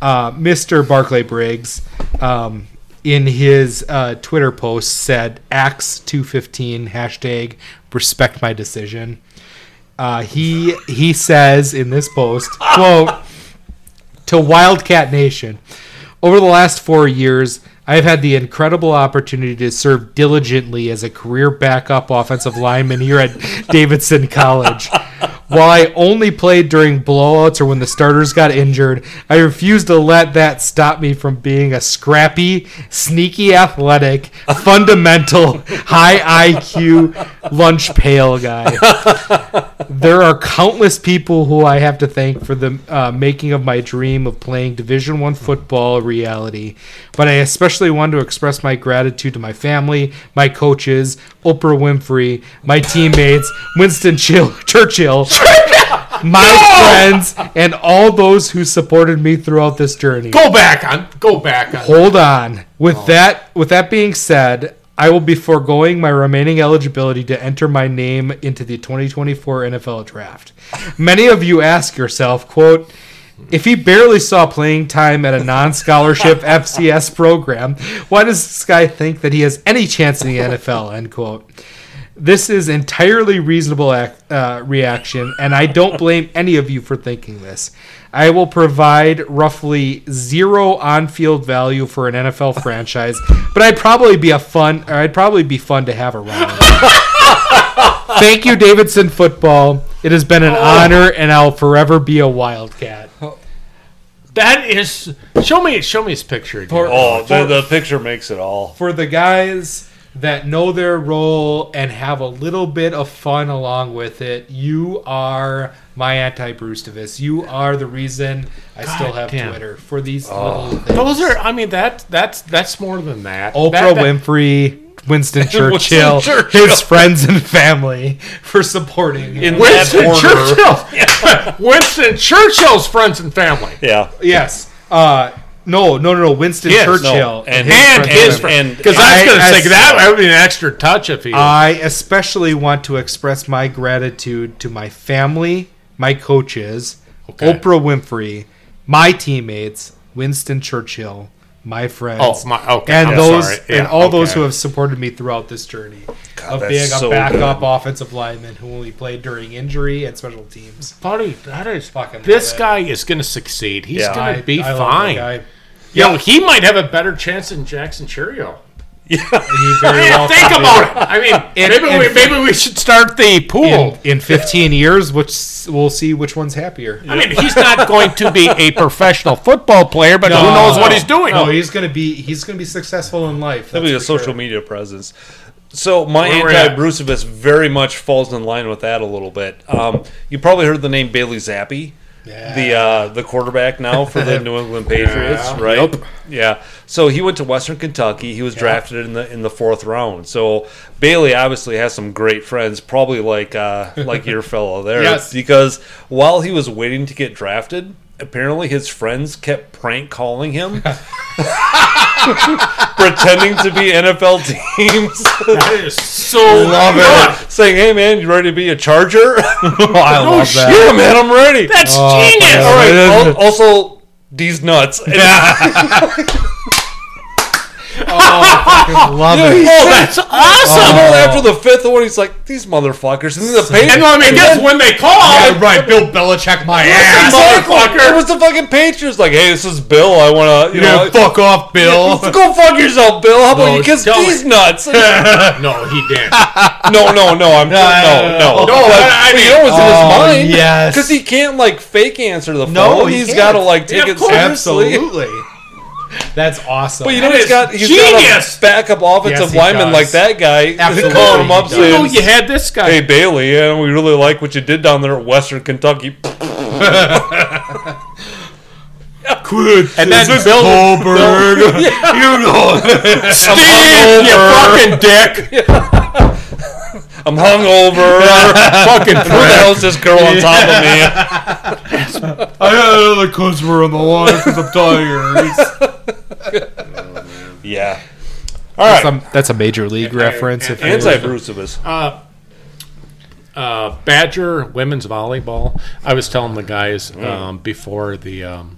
Uh, 0.02 0.32
Mr. 0.32 0.88
Barclay 0.88 1.24
Briggs, 1.24 1.82
um, 2.22 2.68
in 3.06 3.28
his 3.28 3.86
uh, 3.88 4.16
Twitter 4.16 4.52
post, 4.52 4.92
said 4.92 5.40
Axe 5.52 6.00
two 6.00 6.24
fifteen 6.24 6.90
hashtag 6.90 7.56
respect 7.94 8.42
my 8.42 8.52
decision. 8.52 9.22
Uh, 9.98 10.24
he 10.24 10.76
he 10.88 11.14
says 11.14 11.74
in 11.74 11.92
this 11.92 12.10
post 12.14 12.50
quote 12.60 13.24
to 14.26 14.40
Wildcat 14.40 15.12
Nation. 15.12 15.60
Over 16.22 16.40
the 16.40 16.48
last 16.48 16.82
four 16.82 17.08
years, 17.08 17.60
I 17.86 17.96
have 17.96 18.04
had 18.04 18.22
the 18.24 18.36
incredible 18.36 18.92
opportunity 18.92 19.56
to 19.58 19.72
serve 19.72 20.16
diligently 20.16 20.90
as 20.90 21.04
a 21.04 21.10
career 21.10 21.52
backup 21.52 22.10
offensive 22.10 22.58
lineman 22.58 23.00
here 23.00 23.20
at 23.20 23.38
Davidson 23.70 24.28
College. 24.28 24.90
While 25.48 25.70
I 25.70 25.94
only 25.96 26.32
played 26.32 26.70
during 26.70 27.04
blowouts 27.04 27.62
or 27.62 27.66
when 27.66 27.80
the 27.80 27.88
starters 27.88 28.34
got 28.34 28.52
injured, 28.52 29.04
I 29.30 29.38
refuse 29.38 29.84
to 29.86 29.98
let 29.98 30.34
that 30.34 30.62
stop 30.62 31.00
me 31.00 31.14
from 31.14 31.36
being 31.36 31.74
a 31.74 31.82
scrappy, 31.82 32.68
sneaky 32.90 33.54
athletic, 33.54 34.28
fundamental, 34.64 35.60
high 35.68 36.50
IQ 36.52 37.52
lunch 37.52 37.94
pail 37.94 38.40
guy 38.40 38.76
there 39.90 40.22
are 40.22 40.38
countless 40.38 41.00
people 41.00 41.46
who 41.46 41.66
I 41.66 41.80
have 41.80 41.98
to 42.00 42.08
thank 42.08 42.44
for 42.44 42.56
the 42.56 42.80
uh, 42.88 43.12
making 43.12 43.54
of 43.54 43.64
my 43.64 43.82
dream 43.82 44.28
of 44.28 44.40
playing 44.40 44.76
Division 44.76 45.20
One 45.20 45.36
football 45.36 45.98
a 45.98 46.02
reality. 46.02 46.76
But 47.16 47.28
I 47.28 47.34
especially 47.34 47.90
want 47.90 48.12
to 48.12 48.20
express 48.20 48.64
my 48.64 48.76
gratitude 48.76 49.34
to 49.34 49.40
my 49.40 49.54
family, 49.54 50.14
my 50.36 50.50
coaches, 50.50 51.18
Oprah 51.44 51.78
Winfrey, 51.78 52.44
my 52.64 52.80
teammates, 52.80 53.52
Winston 53.78 54.18
Chill- 54.18 54.54
Churchill, 54.66 55.26
my 56.26 57.10
friends, 57.10 57.36
and 57.56 57.74
all 57.74 58.12
those 58.12 58.52
who 58.52 58.66
supported 58.66 59.22
me 59.22 59.36
throughout 59.36 59.78
this 59.78 59.96
journey. 59.96 60.32
Go 60.32 60.52
back 60.52 60.84
on. 60.84 61.08
Go 61.20 61.40
back 61.40 61.74
on. 61.74 61.86
Hold 61.86 62.16
on. 62.16 62.66
With 62.78 62.98
oh. 62.98 63.06
that 63.06 63.56
with 63.56 63.70
that 63.70 63.90
being 63.90 64.14
said, 64.14 64.76
I 64.98 65.10
will 65.10 65.20
be 65.20 65.36
foregoing 65.36 66.00
my 66.00 66.10
remaining 66.10 66.62
eligibility 66.62 67.24
to 67.26 67.44
enter 67.44 67.68
my 67.68 67.88
name 67.88 68.32
into 68.42 68.64
the 68.64 68.78
2024 68.78 69.62
NFL 69.62 70.06
draft. 70.06 70.54
Many 70.98 71.28
of 71.28 71.44
you 71.44 71.62
ask 71.62 71.98
yourself, 71.98 72.48
quote, 72.48 72.90
if 73.52 73.66
he 73.66 73.76
barely 73.76 74.20
saw 74.20 74.48
playing 74.48 74.88
time 74.88 75.26
at 75.26 75.34
a 75.34 75.44
non-scholarship 75.44 76.40
FCS 76.40 77.14
program, 77.14 77.76
why 78.08 78.24
does 78.24 78.42
this 78.46 78.64
guy 78.64 78.88
think 78.88 79.20
that 79.22 79.34
he 79.34 79.42
has 79.42 79.62
any 79.66 79.86
chance 79.88 80.22
in 80.22 80.30
the 80.30 80.38
NFL? 80.38 80.96
End 80.96 81.12
quote. 81.12 81.50
This 82.18 82.50
is 82.50 82.70
entirely 82.70 83.40
reasonable 83.40 83.94
ac- 83.94 84.14
uh, 84.30 84.64
reaction, 84.66 85.34
and 85.40 85.54
I 85.54 85.66
don't 85.66 85.98
blame 86.00 86.30
any 86.34 86.56
of 86.56 86.70
you 86.70 86.82
for 86.82 86.96
thinking 86.96 87.42
this. 87.42 87.72
I 88.14 88.30
will 88.30 88.48
provide 88.48 89.30
roughly 89.30 90.04
zero 90.10 90.76
on-field 90.76 91.46
value 91.46 91.86
for 91.86 92.08
an 92.08 92.16
NFL 92.16 92.62
franchise, 92.64 93.20
but 93.54 93.62
I'd 93.64 93.78
probably 93.78 94.16
be 94.16 94.30
a 94.32 94.40
fun, 94.40 94.86
or 94.88 94.94
I'd 94.94 95.14
probably 95.14 95.44
be 95.44 95.58
fun 95.58 95.86
to 95.88 95.94
have 95.94 96.16
around. 96.16 96.52
Thank 98.20 98.46
you, 98.46 98.56
Davidson 98.56 99.10
Football. 99.10 99.84
It 100.02 100.14
has 100.14 100.24
been 100.24 100.44
an 100.44 100.54
honor, 100.54 101.12
and 101.12 101.32
I'll 101.32 101.52
forever 101.52 102.00
be 102.00 102.20
a 102.20 102.28
Wildcat. 102.28 103.10
That 104.36 104.70
is. 104.70 105.14
Show 105.44 105.62
me. 105.62 105.82
Show 105.82 106.04
me 106.04 106.12
his 106.12 106.24
picture. 106.24 106.62
Again. 106.62 106.88
Oh, 106.90 107.24
the, 107.24 107.46
the 107.46 107.62
picture 107.64 108.00
makes 108.00 108.32
it 108.32 108.40
all. 108.40 108.70
for 108.74 108.94
the 108.94 109.08
guys 109.08 109.90
that 110.16 110.48
know 110.48 110.72
their 110.72 110.98
role 110.98 111.72
and 111.74 111.92
have 111.92 112.20
a 112.22 112.28
little 112.28 112.68
bit 112.68 112.94
of 112.94 113.10
fun 113.10 113.50
along 113.50 113.94
with 113.94 114.22
it, 114.22 114.50
you 114.50 115.02
are 115.06 115.74
my 115.96 116.16
anti 116.16 116.52
Bruce 116.54 117.20
You 117.20 117.44
are 117.46 117.76
the 117.78 117.86
reason 117.88 118.48
I 118.78 118.84
still 118.86 119.14
have 119.14 119.32
damn. 119.32 119.50
Twitter 119.50 119.78
for 119.78 120.02
these 120.02 120.30
Oh. 120.30 120.64
little 120.66 120.80
things. 120.80 120.98
Those 120.98 121.22
are. 121.22 121.38
I 121.38 121.52
mean, 121.52 121.70
that 121.70 122.06
that's 122.10 122.42
that's 122.42 122.80
more 122.80 123.00
than 123.02 123.24
that. 123.24 123.54
Oprah 123.54 123.72
That- 123.72 123.96
that- 123.96 124.04
Winfrey, 124.04 124.82
Winston 125.08 125.48
Churchill, 125.50 126.22
Churchill. 126.22 126.68
his 126.68 126.82
friends 126.82 127.24
and 127.26 127.42
family 127.42 128.18
for 128.42 128.64
supporting 128.64 129.36
him. 129.36 129.44
In 129.44 129.60
Winston 129.60 130.04
that 130.04 130.08
order. 130.08 131.56
Churchill. 131.56 131.56
Winston 131.68 132.18
Churchill's 132.18 132.88
friends 132.88 133.20
and 133.20 133.34
family. 133.34 133.74
Yeah. 133.82 134.12
yes. 134.22 134.72
Uh, 134.90 135.32
no, 135.66 135.98
no, 135.98 136.14
no, 136.14 136.22
no. 136.22 136.32
Winston 136.32 136.72
Yes, 136.72 136.86
Churchill 136.86 137.16
no, 137.16 137.44
and- 137.48 137.68
And 137.72 138.06
his 138.10 138.34
and 138.36 138.42
friends. 138.42 138.68
and- 138.70 138.78
Because 138.78 138.96
I 138.98 139.14
was 139.18 139.26
going 139.26 139.38
to 139.40 139.44
I- 139.46 139.52
say 139.52 139.58
I- 139.66 139.70
that, 139.70 139.96
that 139.98 140.10
would 140.10 140.18
be 140.18 140.26
an 140.26 140.32
extra 140.32 140.72
touch 140.72 141.10
if 141.10 141.24
he. 141.24 141.34
I 141.34 141.70
especially 141.82 142.54
want 142.54 142.84
to 142.86 142.98
express 142.98 143.48
my 143.48 143.68
gratitude 143.68 144.60
to 144.60 144.70
my 144.70 144.90
family, 144.90 145.70
my 145.98 146.14
coaches, 146.14 146.98
Okay. 147.30 147.52
Oprah 147.54 147.82
Winfrey, 147.82 148.46
my 148.86 149.12
teammates, 149.12 149.94
Winston 150.14 150.62
Churchill, 150.62 151.30
my 151.64 151.88
friends, 151.88 152.22
Oh, 152.24 152.48
my- 152.48 152.64
okay, 152.68 152.94
and 152.94 153.10
I'm 153.10 153.16
those 153.18 153.46
sorry. 153.46 153.58
and 153.70 153.78
Yeah, 153.86 153.90
all 153.90 154.10
those 154.10 154.30
okay. 154.30 154.36
who 154.40 154.44
have 154.44 154.54
supported 154.54 155.00
me 155.00 155.10
throughout 155.10 155.48
this 155.50 155.66
journey 155.66 156.04
of 156.48 156.60
that's 156.60 156.70
being 156.72 156.84
a 156.84 156.88
so 156.88 157.10
backup 157.10 157.60
good. 157.62 157.66
offensive 157.66 158.14
lineman 158.14 158.58
who 158.58 158.68
only 158.72 158.92
played 158.92 159.24
during 159.24 159.54
injury 159.54 160.06
and 160.06 160.16
special 160.16 160.44
teams. 160.44 160.92
Buddy, 161.02 161.36
that 161.46 161.66
is 161.66 161.90
Fucking 161.90 162.22
this 162.22 162.54
it. 162.54 162.60
guy 162.60 162.78
is 162.80 163.04
going 163.04 163.18
to 163.18 163.24
succeed. 163.24 163.88
He's 163.88 164.02
Yeah. 164.02 164.14
going 164.14 164.28
I- 164.28 164.36
to 164.36 164.44
be 164.44 164.62
I 164.62 164.70
love 164.74 164.78
that 164.78 164.86
fine. 164.92 165.16
guy. 165.16 165.40
You 165.96 166.02
know, 166.04 166.18
he 166.18 166.40
might 166.40 166.64
have 166.64 166.76
a 166.76 166.88
better 166.88 167.16
chance 167.16 167.50
than 167.50 167.66
Jackson 167.66 168.06
Chourio. 168.06 168.60
He 169.08 169.18
very 169.30 169.38
Yeah, 170.06 170.18
well 170.18 170.28
think 170.28 170.48
about 170.52 170.84
it. 170.84 171.10
I 171.10 171.20
mean, 171.22 171.34
In- 171.56 171.70
maybe, 171.70 171.94
in- 171.94 172.00
we, 172.00 172.14
maybe 172.14 172.40
we 172.44 172.54
should 172.54 172.78
start 172.78 173.16
the 173.18 173.40
pool. 173.48 173.98
In, 174.04 174.14
in 174.14 174.20
15 174.20 174.72
years, 174.74 175.14
which 175.14 175.32
we'll 175.70 175.92
see 175.92 176.14
which 176.16 176.36
one's 176.36 176.56
happier. 176.56 177.04
I 177.08 177.16
mean, 177.16 177.30
he's 177.30 177.56
not 177.56 177.88
going 177.88 178.12
to 178.16 178.32
be 178.32 178.50
a 178.50 178.72
professional 178.72 179.36
football 179.36 179.86
player, 179.86 180.18
but 180.18 180.32
who 180.32 180.38
No, 180.40 180.54
knows 180.54 180.78
what 180.78 180.92
he's 180.92 181.04
doing? 181.04 181.34
No, 181.36 181.46
he's 181.46 181.70
gonna 181.70 181.88
be 181.88 182.16
he's 182.16 182.44
gonna 182.44 182.58
be 182.58 182.66
successful 182.66 183.30
in 183.30 183.40
life. 183.40 183.72
He'll 183.72 183.82
be 183.84 183.94
a 183.94 184.00
social 184.00 184.26
sure. 184.26 184.34
media 184.34 184.60
presence. 184.62 185.14
So 185.70 186.06
my 186.06 186.30
Where 186.30 186.44
we're 186.44 186.50
anti 186.52 186.72
at. 186.72 186.76
Brucevus 186.76 187.24
very 187.24 187.70
much 187.70 187.98
falls 187.98 188.34
in 188.34 188.44
line 188.44 188.68
with 188.70 188.80
that 188.80 189.02
a 189.02 189.06
little 189.06 189.30
bit. 189.32 189.62
Um, 189.72 190.04
you 190.30 190.40
probably 190.40 190.66
heard 190.66 190.82
the 190.82 190.90
name 190.90 191.12
Bailey 191.12 191.38
Zappe, 191.38 191.92
the 192.26 192.74
uh, 192.74 193.08
the 193.10 193.24
quarterback 193.24 193.80
now 193.80 194.04
for 194.06 194.22
the 194.22 194.40
New 194.40 194.58
England 194.58 194.88
Patriots, 194.90 195.44
Yeah. 195.46 195.62
right? 195.62 195.78
Yep. 195.94 196.04
Yeah. 196.30 196.64
So 196.88 197.08
he 197.08 197.22
went 197.22 197.38
to 197.38 197.44
Western 197.44 197.78
Kentucky. 197.78 198.34
He 198.34 198.42
was 198.42 198.56
drafted 198.56 199.06
in 199.06 199.14
the 199.14 199.32
in 199.32 199.42
the 199.44 199.50
fourth 199.50 199.84
round. 199.84 200.28
So 200.28 200.68
Bailey 201.00 201.34
obviously 201.36 201.78
has 201.78 201.94
some 201.94 202.12
great 202.14 202.44
friends, 202.44 202.80
probably 202.80 203.20
like 203.22 203.56
uh, 203.56 203.92
like 203.98 204.26
your 204.26 204.42
fellow 204.54 204.84
there, 204.84 205.04
Yes. 205.04 205.32
because 205.32 205.82
while 206.10 206.42
he 206.42 206.52
was 206.52 206.70
waiting 206.70 207.06
to 207.06 207.14
get 207.14 207.34
drafted. 207.36 207.96
Apparently, 208.20 208.68
his 208.70 208.88
friends 208.88 209.36
kept 209.36 209.74
prank 209.74 210.10
calling 210.10 210.54
him, 210.54 210.76
pretending 212.96 213.56
to 213.58 213.72
be 213.74 213.92
NFL 213.92 214.44
teams. 214.46 215.22
That 215.46 215.82
is 215.84 215.96
so 215.96 216.38
love 216.40 216.96
it. 216.98 217.52
saying, 217.52 217.76
"Hey 217.76 217.92
man, 217.94 218.20
you 218.20 218.28
ready 218.30 218.50
to 218.50 218.56
be 218.56 218.70
a 218.70 218.76
Charger?" 218.76 219.36
Oh, 219.38 219.94
I 219.96 220.18
Oh, 220.20 220.38
love 220.38 220.54
that. 220.54 220.70
yeah, 220.72 220.94
man, 220.96 221.16
I'm 221.18 221.30
ready. 221.32 221.68
That's 221.68 221.94
Oh, 221.98 222.22
genius. 222.22 222.54
yeah. 222.54 222.64
All 222.64 222.76
right. 222.76 222.88
It 222.90 222.96
is. 222.96 223.36
al- 223.36 223.38
Also, 223.38 224.02
these 224.32 224.62
nuts. 224.64 225.02
Oh, 228.08 229.12
love 229.18 229.40
it. 229.40 229.66
Oh, 229.68 229.90
that's 229.90 230.18
awesome. 230.20 230.96
Oh, 230.96 231.14
after 231.26 231.42
the 231.42 231.54
fifth 231.54 231.86
one, 231.86 232.04
he's 232.04 232.18
like, 232.18 232.46
"These 232.46 232.66
motherfuckers." 232.66 233.38
And 233.38 233.46
then 233.48 233.54
the 233.54 233.60
And 233.60 233.70
Patriots. 233.70 234.02
let 234.04 234.20
me 234.20 234.32
guess, 234.38 234.62
when 234.62 234.78
they 234.78 234.94
call, 234.94 235.18
Yeah, 235.20 235.60
right. 235.60 235.86
Bill 235.88 236.08
Belichick, 236.08 236.66
my 236.66 236.84
ass. 236.86 237.34
motherfucker. 237.34 238.10
It 238.12 238.16
was 238.16 238.26
the 238.28 238.40
fucking 238.40 238.68
Patriots. 238.68 239.18
Like, 239.20 239.32
hey, 239.32 239.52
this 239.52 239.66
is 239.66 239.80
Bill. 239.80 240.20
I 240.20 240.30
want 240.32 240.72
to, 240.74 240.78
you 240.78 240.84
Yeah, 240.84 240.96
know, 241.06 241.10
fuck 241.12 241.38
off, 241.40 241.74
Bill. 241.74 242.20
go 242.32 242.54
fuck 242.54 242.78
yourself, 242.80 243.22
Bill. 243.24 243.44
How 243.44 243.54
about 243.54 243.66
No, 243.66 243.76
you 243.78 243.84
kiss 243.84 244.04
tell 244.04 244.20
these 244.22 244.44
me. 244.44 244.50
nuts? 244.50 244.88
no, 245.62 245.86
he 245.90 246.06
didn't. 246.08 246.32
no, 246.92 247.12
no, 247.12 247.34
no. 247.36 247.52
I'm 247.52 247.70
no, 247.70 247.82
no, 247.82 248.38
no. 248.40 248.66
No, 248.66 248.66
But- 248.66 248.92
I- 248.92 249.30
I 249.30 249.32
but 249.34 249.40
you 249.40 249.46
mean- 249.46 249.50
know 249.58 249.64
what's 249.64 249.78
in 249.80 249.86
his 249.86 249.94
Oh, 249.96 250.10
mind? 250.20 250.50
yes. 250.50 250.94
because 250.96 251.10
he 251.10 251.24
can't 251.24 251.58
like 251.58 251.80
fake 251.80 252.20
answer 252.20 252.54
the 252.54 252.66
phone. 252.66 252.74
No, 252.74 253.06
he's 253.06 253.34
got 253.34 253.54
to 253.54 253.60
like 253.60 253.88
take 253.88 254.06
Yeah, 254.06 254.12
it 254.14 254.18
course. 254.18 254.32
seriously. 254.32 254.94
Absolutely. 254.96 255.28
That's 256.36 256.60
awesome. 256.66 257.06
But 257.06 257.14
you 257.16 257.22
know 257.22 257.30
That 257.32 257.36
he's 257.36 257.44
is 257.46 257.50
got 257.50 257.72
he's 257.74 257.88
genius. 257.88 258.58
got 258.58 258.58
a 258.58 258.62
backup 258.62 259.00
offensive 259.02 259.40
Yes, 259.46 259.52
he 259.52 259.58
lineman 259.58 259.88
does. 259.88 259.94
like 259.94 260.10
that 260.12 260.38
guy 260.40 260.76
Absolutely, 260.78 261.14
calling 261.14 261.42
him 261.46 261.52
up 261.52 261.66
does. 261.70 261.78
You 261.78 261.84
know, 261.84 262.04
saying, 262.04 262.14
you 262.16 262.22
had 262.22 262.48
this 262.48 262.72
guy. 262.72 262.90
"Hey 262.92 263.02
Bailey, 263.02 263.52
yeah, 263.54 263.80
we 263.80 263.90
really 263.90 264.16
like 264.16 264.42
what 264.42 264.54
you 264.56 264.62
did 264.62 264.82
down 264.82 265.02
there 265.02 265.18
at 265.18 265.26
Western 265.26 265.62
Kentucky." 265.64 266.18
quit. 269.44 269.88
And 269.98 270.12
then 270.12 270.28
Bill, 270.44 270.62
Goldberg. 270.64 271.58
you 271.86 272.32
know. 272.42 272.82
Steve, 273.32 274.26
you 274.26 274.36
fucking 274.56 275.00
dick. 275.00 275.32
I'm 277.26 277.36
hungover. 277.36 278.22
fucking 278.86 279.16
Who 279.16 279.24
the 279.24 279.56
hell's 279.58 279.82
this 279.82 279.96
girl 279.98 280.20
on 280.20 280.38
top 280.38 280.64
of 280.64 280.82
me? 280.84 281.02
I 282.62 282.70
had 282.70 283.14
another 283.14 283.32
customer 283.32 283.84
on 283.84 283.92
the 283.92 283.98
line 283.98 284.36
because 284.38 284.58
I'm 284.58 284.72
tired. 284.72 285.52
Yeah. 287.64 288.00
All 288.78 288.86
right. 288.86 289.02
Some, 289.02 289.24
that's 289.34 289.50
a 289.50 289.56
major 289.56 289.90
league 289.90 290.14
reference. 290.14 290.70
If 290.70 290.82
you 290.82 290.86
Anti 290.86 291.18
Brucevus. 291.18 291.80
uh, 291.84 292.22
Badger 294.06 294.66
women's 294.66 295.08
volleyball. 295.08 295.82
I 296.04 296.14
was 296.14 296.30
telling 296.30 296.54
the 296.54 296.62
guys 296.62 297.16
um, 297.16 297.58
before 297.58 298.18
the 298.18 298.44
um, 298.44 298.78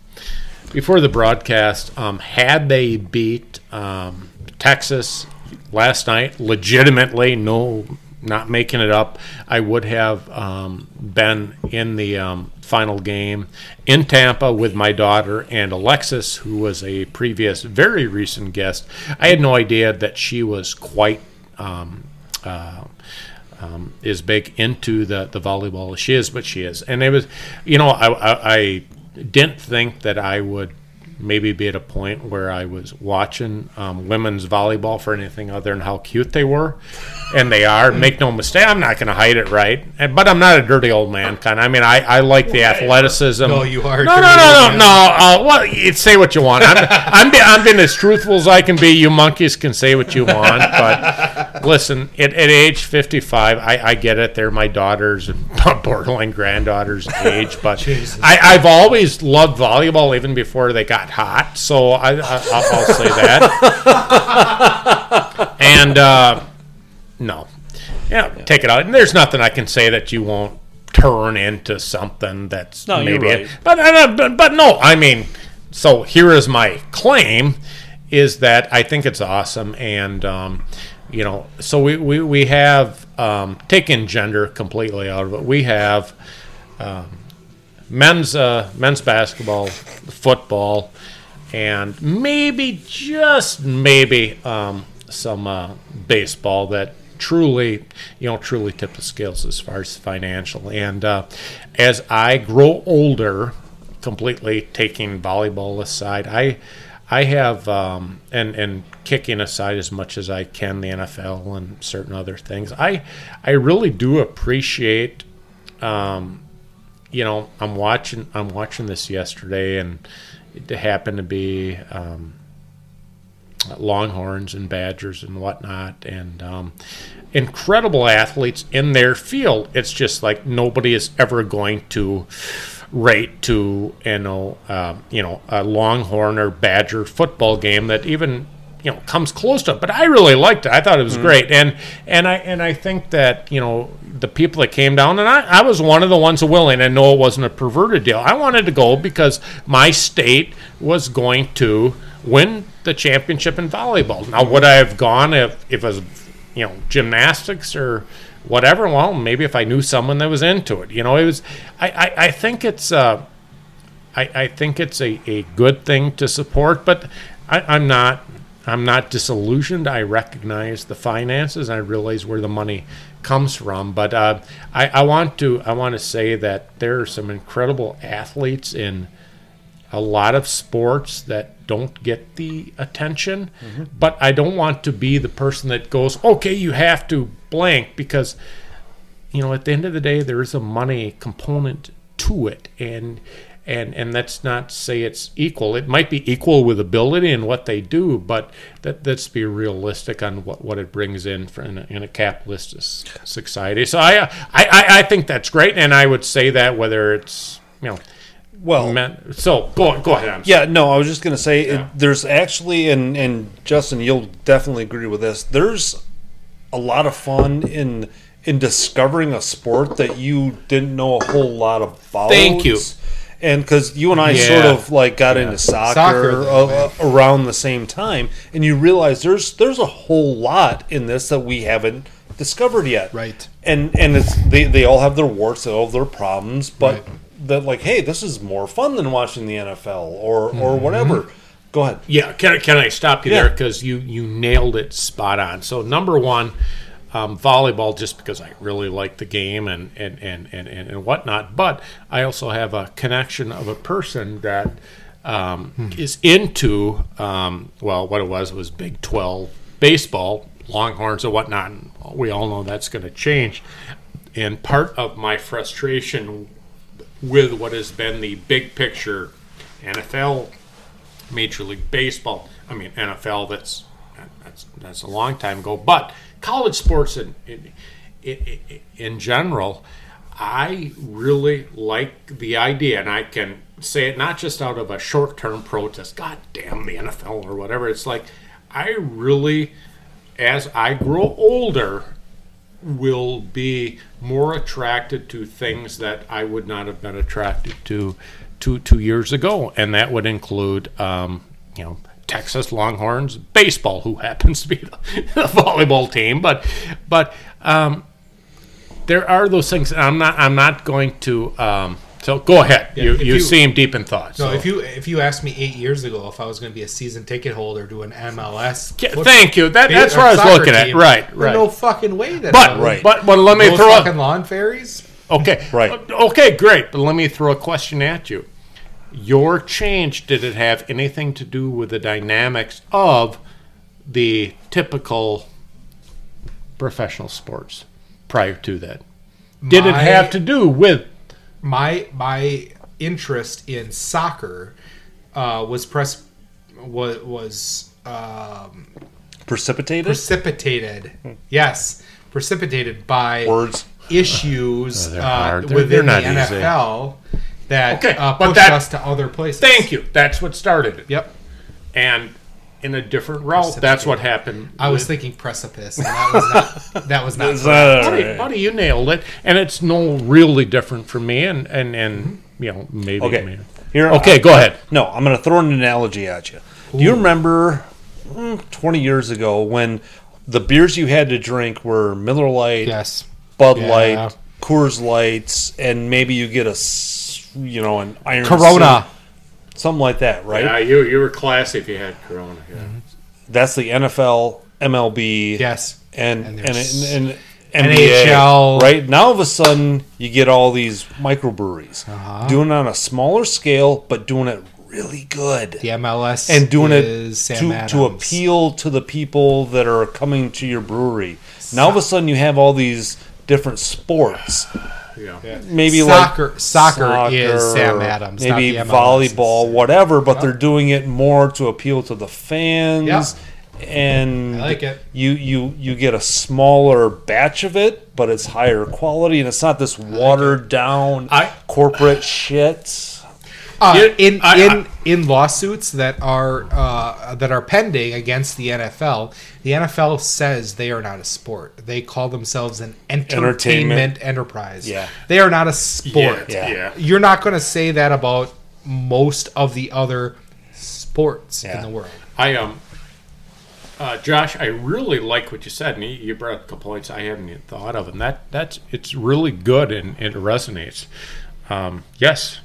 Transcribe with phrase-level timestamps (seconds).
[0.72, 4.30] before the broadcast, um, had they beat um,
[4.60, 5.26] Texas
[5.72, 7.86] last night, legitimately, no,
[8.22, 13.48] not making it up, I would have um, been in the um, final game
[13.86, 18.88] in Tampa with my daughter and Alexis, who was a previous, very recent guest.
[19.20, 21.22] I had no idea that she was quite.
[21.58, 22.04] Um,
[22.44, 22.86] uh,
[23.60, 26.84] um, is big into the, the volleyball she is, but she is.
[26.84, 27.28] And it was,
[27.66, 28.84] you know, I, I, I
[29.16, 30.74] didn't think that I would
[31.20, 35.72] maybe be at a point where I was watching um, women's volleyball for anything other
[35.72, 36.78] than how cute they were.
[37.36, 37.92] And they are.
[37.92, 39.86] Make no mistake, I'm not going to hide it, right?
[40.00, 41.60] And, but I'm not a dirty old man kind.
[41.60, 43.48] I mean, I, I like the athleticism.
[43.48, 45.16] No, you are No, no, no, no, no.
[45.18, 46.64] Uh, well, say what you want.
[46.66, 48.90] I'm, I'm, be, I'm being as truthful as I can be.
[48.90, 53.96] You monkeys can say what you want, but listen, at, at age 55, I, I
[53.96, 54.36] get it.
[54.36, 55.50] They're my daughters and
[55.84, 57.86] borderline granddaughters age, but
[58.24, 61.58] I, I've always loved volleyball even before they got hot.
[61.58, 63.48] So I, I, I'll, I'll say that.
[65.60, 66.44] and uh,
[67.20, 67.48] no,
[68.10, 68.86] yeah, take it out.
[68.86, 70.60] And there's nothing I can say that you won't
[70.94, 73.28] turn into something that's No, maybe.
[73.28, 73.48] right.
[73.64, 75.26] But, uh, but but no, I mean,
[75.72, 77.56] so here is my claim:
[78.10, 80.64] is that I think it's awesome, and um,
[81.12, 85.44] you know, so we we we have um, taken gender completely out of it.
[85.44, 86.14] We have
[86.80, 87.08] um,
[87.90, 90.92] men's uh, men's basketball, football,
[91.54, 95.76] and maybe just maybe um, some uh,
[96.08, 97.86] baseball that truly,
[98.20, 100.70] you know, truly tip the scales as far as financial.
[100.70, 101.26] And uh,
[101.76, 103.54] as I grow older,
[104.02, 106.58] completely taking volleyball aside, I
[107.10, 111.84] I have um, and and kicking aside as much as I can the NFL and
[111.84, 112.74] certain other things.
[112.74, 113.04] I
[113.44, 115.24] I really do appreciate
[115.82, 116.44] um,
[117.12, 118.28] you know, I'm watching.
[118.34, 120.08] I'm watching this yesterday, and
[120.54, 122.34] it happened to be um,
[123.78, 126.74] Longhorns and Badgers and whatnot, and um,
[127.34, 129.70] incredible athletes in their field.
[129.74, 132.28] It's just like nobody is ever going to
[132.92, 138.48] rate to you know, uh, you know, a Longhorn or Badger football game that even
[138.84, 139.82] you know comes close to it.
[139.82, 140.72] But I really liked it.
[140.72, 141.76] I thought it was great, and
[142.06, 145.60] and I and I think that you know the people that came down, and I,
[145.60, 146.82] I was one of the ones willing.
[146.82, 148.20] I know it wasn't a perverted deal.
[148.20, 151.94] I wanted to go because my state was going to
[152.24, 154.28] win the championship in volleyball.
[154.30, 156.02] Now, would I have gone if if it was
[156.56, 158.06] you know gymnastics or
[158.48, 158.88] whatever?
[158.88, 160.90] Well, maybe if I knew someone that was into it.
[160.90, 161.44] You know, it was.
[161.80, 162.92] I I, I think it's.
[162.92, 163.26] Uh,
[164.16, 167.08] I, I think it's a, a good thing to support, but
[167.48, 168.24] I, I'm not
[168.66, 169.88] I'm not disillusioned.
[169.88, 171.70] I recognize the finances.
[171.70, 172.86] I realize where the money
[173.22, 173.92] comes from.
[173.92, 174.40] But uh,
[174.74, 179.10] I, I want to I want to say that there are some incredible athletes in
[179.92, 183.52] a lot of sports that don't get the attention.
[184.00, 187.96] But I don't want to be the person that goes, okay, you have to blank
[187.96, 188.36] because
[189.32, 192.70] you know, at the end of the day, there is a money component to it,
[192.80, 193.20] and
[193.66, 195.76] and and that's not say it's equal.
[195.76, 200.24] It might be equal with ability and what they do, but that let's be realistic
[200.24, 203.86] on what, what it brings in for in a, in a capitalist society.
[203.86, 204.24] So I
[204.54, 208.00] I I think that's great, and I would say that whether it's you know.
[208.68, 210.28] Well, men- so go go ahead.
[210.30, 211.74] I'm Yeah, no, I was just gonna say Yeah.
[211.74, 215.42] it, there's actually, and and Justin, you'll definitely agree with this.
[215.44, 216.04] There's
[216.74, 218.10] a lot of fun in
[218.44, 222.30] in discovering a sport that you didn't know a whole lot about.
[222.30, 222.78] Thank you.
[223.42, 224.48] And because you and I Yeah.
[224.48, 228.66] sort of like got into soccer, Soccer, uh, though, uh, around the same time, and
[228.66, 232.08] you realize there's there's a whole lot in this that we haven't
[232.38, 233.14] discovered yet.
[233.14, 233.48] Right.
[233.64, 236.96] And and it's they they all have their warts, they all have their problems, but
[236.96, 237.04] Right.
[237.48, 240.62] That like, hey, this is more fun than watching the NFL or Mm-hmm.
[240.62, 241.28] or whatever.
[241.72, 242.00] Go ahead.
[242.08, 243.44] Yeah, can I, can I stop you Yeah.
[243.44, 245.62] there because you you nailed it spot on.
[245.62, 246.54] So number one,
[247.14, 251.06] um, volleyball, just because I really like the game and and, and, and and and
[251.06, 254.72] whatnot, but I also have a connection of a person that
[255.26, 259.50] um, is into um, well, what it was was Big Twelve
[259.80, 261.72] baseball, Longhorns and whatnot.
[261.72, 263.62] And we all know that's going to change.
[264.36, 266.48] And part of my frustration
[267.22, 269.32] with what has been the big picture
[269.82, 270.50] NFL
[271.32, 272.50] Major League Baseball.
[272.70, 273.50] I mean NFL.
[273.50, 273.86] That's
[274.44, 275.78] that's that's a long time ago.
[275.78, 276.12] But
[276.42, 277.74] college sports in in,
[278.24, 278.60] in,
[278.98, 279.84] in general,
[280.34, 285.00] I really like the idea, and I can say it not just out of a
[285.00, 286.16] short-term protest.
[286.16, 287.88] God damn the NFL or whatever.
[287.88, 288.26] It's like
[288.72, 289.74] I really,
[290.38, 292.04] as I grow older,
[292.82, 298.16] will be more attracted to things that I would not have been attracted to
[298.60, 301.44] two two years ago, and that would include, um,
[301.76, 301.98] you know,
[302.28, 304.98] Texas Longhorns baseball, who happens to be the,
[305.36, 306.66] the volleyball team, but
[307.10, 308.04] but um,
[309.08, 309.92] there are those things.
[309.94, 311.58] I'm not I'm not going to.
[311.58, 312.92] Um, so go ahead.
[312.96, 314.38] you you, you- seem deep in thought.
[314.40, 314.52] No, so.
[314.54, 316.84] if you if you asked me eight years ago if I was going to be
[316.84, 319.70] a season ticket holder to an MLS, Yeah, foot- thank you.
[319.70, 320.86] That, that's or what I was soccer looking at.
[320.86, 321.54] team, Right, right.
[321.54, 322.54] No fucking way that.
[322.54, 323.04] but I Right.
[323.04, 323.90] but but let me those throw.
[323.90, 325.08] fucking lawn fairies.
[325.30, 325.68] Okay.
[325.74, 325.92] Right.
[326.10, 326.92] Okay, great.
[326.92, 328.46] But let me throw a question at you.
[329.12, 333.38] Your change, did it have anything to do with the dynamics of
[334.10, 335.48] the typical
[336.78, 337.86] professional sports
[338.28, 339.02] prior to that?
[339.68, 341.06] Did it have to do with
[341.62, 342.70] my my
[343.00, 344.74] interest in soccer
[345.36, 346.24] uh, was press
[346.80, 348.88] was was um,
[349.46, 351.12] Precipitated precipitated.
[351.50, 353.86] Yes, precipitated by words.
[354.10, 355.68] issues they're uh, hard.
[355.70, 356.56] They're- within the not easy.
[356.56, 357.16] NFL
[357.70, 359.62] that Okay, uh, but pushed that- us to other places.
[359.62, 360.06] Thank you.
[360.14, 361.06] That's what started it.
[361.10, 361.34] Yep.
[361.96, 362.34] And
[362.84, 364.70] in a different route, that's what happened.
[364.80, 367.08] I was with- thinking precipice, and that was not.
[367.08, 367.56] That was not.
[367.58, 368.38] That buddy, all right?
[368.38, 369.24] buddy, you nailed it.
[369.44, 373.42] And it's no really different for me and and, and you know, maybe Okay.
[373.44, 373.64] maybe-
[373.94, 374.10] Here.
[374.14, 374.78] Okay, go ahead.
[374.92, 376.60] No, I'm going to throw an analogy at you.
[376.92, 377.84] Do you remember
[378.30, 380.02] mm, 20 years ago when
[380.48, 383.26] the beers you had to drink were Miller Lite, Yes.
[383.58, 383.88] Bud Yeah.
[383.90, 386.76] Light, Coors Lights, and maybe you get a
[387.60, 389.02] you know, an Iron Corona.
[389.04, 389.17] City,
[389.78, 390.64] something like that, right?
[390.66, 392.56] Yeah, you you were classy if you had Corona.
[392.70, 392.84] Yeah.
[393.50, 396.00] That's the NFL, MLB, Yes.
[396.14, 397.38] and And and, and,
[397.74, 398.82] and NBA, NHL.
[398.82, 399.08] right?
[399.08, 402.48] Now, all of a sudden, you get all these microbreweries Uh-huh.
[402.48, 405.74] doing it on a smaller scale, but doing it really good.
[405.82, 407.92] The MLS and doing it Sam to, Adams.
[407.92, 411.38] to appeal to the people that are coming to your brewery.
[411.74, 413.18] Now all of a sudden you have all these
[413.48, 414.66] different sports.
[415.18, 415.62] Yeah.
[415.70, 420.22] Maybe Soccer- like soccer is Sam Adams, not maybe the volleyball, whatever.
[420.22, 423.08] But they're doing it more to appeal to the fans.
[423.08, 423.24] Yeah.
[423.88, 425.00] And I like it.
[425.14, 429.62] You you you get a smaller batch of it, but it's higher quality, and it's
[429.62, 433.17] not this watered down I- corporate shit.
[433.80, 438.70] Uh, in I- in I- in lawsuits that are uh, that are pending against the
[438.70, 439.34] NFL,
[439.64, 441.78] the NFL says they are not a sport.
[441.86, 444.18] They call themselves an entertainment, Entertainment.
[444.22, 444.90] enterprise.
[444.90, 445.08] Yeah.
[445.28, 446.50] they are not a sport.
[446.50, 446.68] Yeah.
[446.68, 446.74] Yeah.
[446.74, 446.94] yeah.
[446.98, 450.36] You're not going to say that about most of the other
[450.74, 451.76] sports Yeah.
[451.78, 452.10] in the world.
[452.38, 452.80] I um,
[454.00, 456.92] uh, Josh, I really like what you said, and you, you brought up a couple
[456.92, 461.06] points I hadn't even thought of, and that that's it's really good and it resonates.
[461.70, 462.60] Um, yes,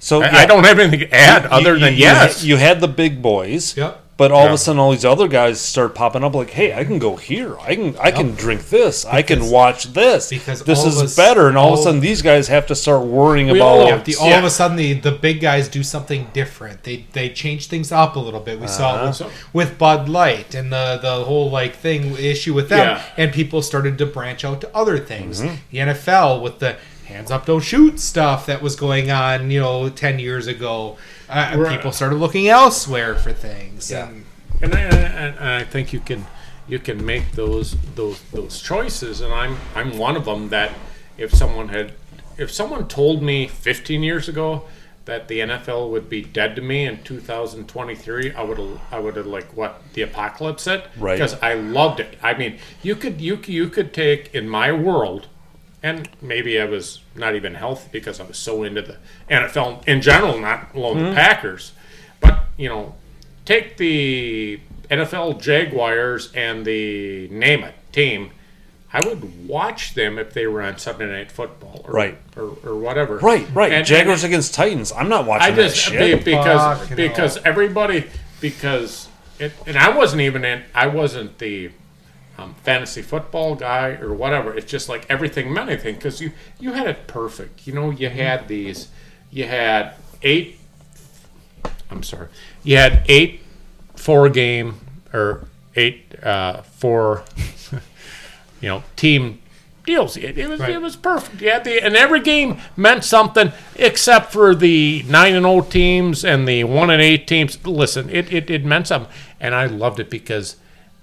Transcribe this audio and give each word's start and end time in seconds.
So 0.00 0.22
I, 0.22 0.26
yeah. 0.26 0.36
I 0.38 0.46
don't 0.46 0.64
have 0.64 0.78
anything 0.78 1.00
to 1.00 1.14
add 1.14 1.44
You- 1.44 1.48
other 1.50 1.74
you- 1.74 1.80
than 1.80 1.92
you 1.94 1.98
yes. 2.00 2.40
had- 2.40 2.46
You 2.48 2.56
had 2.56 2.80
the 2.80 2.88
big 2.88 3.20
boys. 3.22 3.76
Yep. 3.76 4.04
But 4.18 4.32
all 4.32 4.48
of 4.48 4.52
a 4.52 4.58
sudden, 4.58 4.80
all 4.80 4.90
these 4.90 5.04
other 5.04 5.28
guys 5.28 5.60
start 5.60 5.94
popping 5.94 6.24
up. 6.24 6.34
Like, 6.34 6.50
hey, 6.50 6.74
I 6.74 6.82
can 6.82 6.98
go 6.98 7.14
here. 7.14 7.56
I 7.60 7.76
can 7.76 7.96
I 8.02 8.10
can 8.10 8.34
drink 8.34 8.68
this. 8.68 9.04
I 9.06 9.22
can 9.22 9.48
watch 9.48 9.92
this. 9.92 10.28
because 10.28 10.64
this 10.64 10.84
is 10.84 11.00
us- 11.00 11.14
better. 11.14 11.46
And 11.46 11.56
all, 11.56 11.74
of 11.74 11.78
a 11.78 11.82
sudden, 11.84 12.00
these 12.00 12.20
guys 12.20 12.48
have 12.48 12.66
to 12.66 12.74
start 12.74 13.04
worrying 13.06 13.48
about. 13.48 13.62
all- 13.62 13.86
Yeah, 13.86 13.98
the, 14.02 14.16
all 14.16 14.28
Yeah. 14.28 14.38
of 14.40 14.44
a 14.44 14.50
sudden 14.50 14.76
the, 14.76 14.94
the 14.94 15.12
big 15.12 15.40
guys 15.40 15.68
do 15.68 15.84
something 15.84 16.26
different. 16.32 16.82
They 16.82 17.04
they 17.12 17.28
change 17.28 17.68
things 17.68 17.92
up 17.92 18.16
a 18.16 18.18
little 18.18 18.40
bit. 18.40 18.58
We 18.58 18.66
saw 18.66 19.06
it 19.08 19.12
So- 19.12 19.26
with, 19.26 19.34
with 19.52 19.78
Bud 19.78 20.08
Light 20.08 20.52
and 20.52 20.72
the 20.72 20.98
the 21.00 21.22
whole 21.22 21.48
like 21.48 21.76
thing 21.76 22.16
issue 22.18 22.54
with 22.54 22.70
them, 22.70 22.80
Yeah. 22.96 23.02
and 23.16 23.32
people 23.32 23.62
started 23.62 23.98
to 23.98 24.06
branch 24.06 24.44
out 24.44 24.60
to 24.62 24.70
other 24.76 24.98
things. 24.98 25.42
Mm-hmm. 25.42 25.54
The 25.70 25.78
NFL 25.78 26.42
with 26.42 26.58
the 26.58 26.74
hands 27.08 27.30
up, 27.30 27.46
don't 27.46 27.60
shoot 27.62 27.98
stuff 28.00 28.46
that 28.46 28.62
was 28.62 28.76
going 28.76 29.10
on, 29.10 29.50
you 29.50 29.60
know, 29.60 29.88
ten 29.88 30.18
years 30.18 30.46
ago. 30.46 30.96
Uh, 31.28 31.54
Right. 31.58 31.76
people 31.76 31.92
started 31.92 32.16
looking 32.16 32.48
elsewhere 32.48 33.14
for 33.14 33.32
things. 33.32 33.90
Yeah. 33.90 34.08
And 34.08 34.24
and 34.62 34.74
I, 34.74 34.80
and 34.80 35.38
I 35.38 35.64
think 35.64 35.92
you 35.92 36.00
can 36.00 36.26
you 36.68 36.78
can 36.78 37.04
make 37.04 37.32
those 37.32 37.76
those 37.94 38.20
those 38.32 38.60
choices, 38.62 39.20
and 39.20 39.32
I'm 39.32 39.56
I'm 39.74 39.98
one 39.98 40.16
of 40.16 40.24
them. 40.24 40.48
That 40.50 40.72
if 41.16 41.32
someone 41.34 41.68
had 41.68 41.92
if 42.36 42.50
someone 42.50 42.86
told 42.88 43.22
me 43.22 43.46
15 43.48 44.02
years 44.02 44.28
ago 44.28 44.64
that 45.06 45.26
the 45.28 45.38
NFL 45.40 45.90
would 45.90 46.08
be 46.10 46.22
dead 46.22 46.54
to 46.56 46.62
me 46.62 46.84
in 46.84 47.02
2023, 47.02 48.32
I 48.34 48.42
would 48.42 48.58
have 48.58 48.80
I 48.92 48.98
would 48.98 49.16
have 49.16 49.26
like 49.26 49.56
what 49.56 49.82
the 49.94 50.02
apocalypse 50.02 50.64
hit 50.66 50.84
Right. 50.98 51.14
because 51.16 51.34
I 51.40 51.54
loved 51.54 52.00
it. 52.00 52.16
I 52.22 52.34
mean, 52.34 52.58
you 52.82 52.94
could 52.94 53.20
you 53.20 53.38
you 53.46 53.68
could 53.68 53.92
take 53.94 54.34
in 54.34 54.48
my 54.48 54.72
world. 54.72 55.26
And 55.82 56.08
maybe 56.20 56.60
I 56.60 56.64
was 56.64 57.00
not 57.14 57.36
even 57.36 57.54
healthy 57.54 57.88
because 57.92 58.20
I 58.20 58.24
was 58.24 58.36
so 58.36 58.64
into 58.64 58.82
the 58.82 58.96
NFL 59.30 59.86
in 59.86 60.00
general, 60.02 60.38
not 60.38 60.74
alone 60.74 60.98
the 60.98 61.08
hmm. 61.10 61.14
Packers. 61.14 61.72
But 62.20 62.44
you 62.56 62.68
know, 62.68 62.94
take 63.44 63.76
the 63.76 64.60
NFL 64.90 65.40
Jaguars 65.40 66.32
and 66.34 66.64
the 66.64 67.28
name 67.28 67.62
it 67.62 67.74
team. 67.92 68.30
I 68.92 69.06
would 69.06 69.46
watch 69.46 69.94
them 69.94 70.18
if 70.18 70.32
they 70.32 70.46
were 70.46 70.62
on 70.62 70.78
Sunday 70.78 71.06
Night 71.06 71.30
Football, 71.30 71.82
or, 71.84 71.92
Right. 71.92 72.18
or, 72.36 72.56
or 72.64 72.74
whatever. 72.74 73.18
Right, 73.18 73.46
right. 73.54 73.70
And- 73.70 73.86
Jaguars 73.86 74.24
and 74.24 74.32
against 74.32 74.54
Titans. 74.54 74.92
I'm 74.92 75.10
not 75.10 75.26
watching 75.26 75.52
I 75.52 75.54
just 75.54 75.90
that 75.90 75.92
be- 75.92 75.98
shit. 75.98 76.24
because 76.24 76.78
Fuck, 76.78 76.90
you 76.90 76.96
know. 76.96 77.08
because 77.08 77.36
everybody 77.44 78.04
because 78.40 79.08
it, 79.38 79.52
and 79.66 79.76
I 79.76 79.90
wasn't 79.94 80.22
even 80.22 80.44
in. 80.44 80.64
I 80.74 80.86
wasn't 80.86 81.38
the 81.38 81.70
um, 82.38 82.54
fantasy 82.62 83.02
football 83.02 83.54
guy 83.56 83.90
or 84.00 84.14
whatever. 84.14 84.54
It's 84.54 84.70
just 84.70 84.88
like 84.88 85.04
everything 85.10 85.52
meant 85.52 85.68
anything 85.70 85.96
because 85.96 86.20
you 86.20 86.32
you 86.60 86.72
had 86.72 86.86
it 86.86 87.06
perfect. 87.06 87.66
You 87.66 87.72
know, 87.74 87.90
you 87.90 88.08
had 88.08 88.48
these. 88.48 88.88
You 89.30 89.44
had 89.44 89.94
eight. 90.22 90.58
I'm 91.90 92.02
sorry. 92.02 92.28
You 92.62 92.76
had 92.76 93.02
eight 93.08 93.40
four 93.96 94.28
game 94.28 94.78
or 95.12 95.48
eight 95.74 96.14
uh, 96.22 96.62
four. 96.62 97.24
you 98.60 98.68
know, 98.68 98.84
team 98.96 99.40
deals. 99.84 100.16
It, 100.16 100.38
it 100.38 100.48
was 100.48 100.60
Right. 100.60 100.70
it 100.70 100.80
was 100.80 100.96
perfect. 100.96 101.40
Yeah, 101.42 101.58
the 101.58 101.80
and 101.84 101.96
every 101.96 102.20
game 102.20 102.58
meant 102.76 103.04
something 103.04 103.52
except 103.76 104.32
for 104.32 104.54
the 104.54 105.04
nine 105.08 105.34
and 105.34 105.44
zero 105.44 105.60
teams 105.62 106.24
and 106.24 106.46
the 106.46 106.64
one 106.64 106.90
and 106.90 107.02
eight 107.02 107.26
teams. 107.26 107.64
Listen, 107.66 108.08
it, 108.10 108.32
it 108.32 108.48
it 108.50 108.64
meant 108.64 108.86
something, 108.86 109.10
and 109.40 109.54
I 109.54 109.66
loved 109.66 109.98
it 109.98 110.08
because 110.10 110.56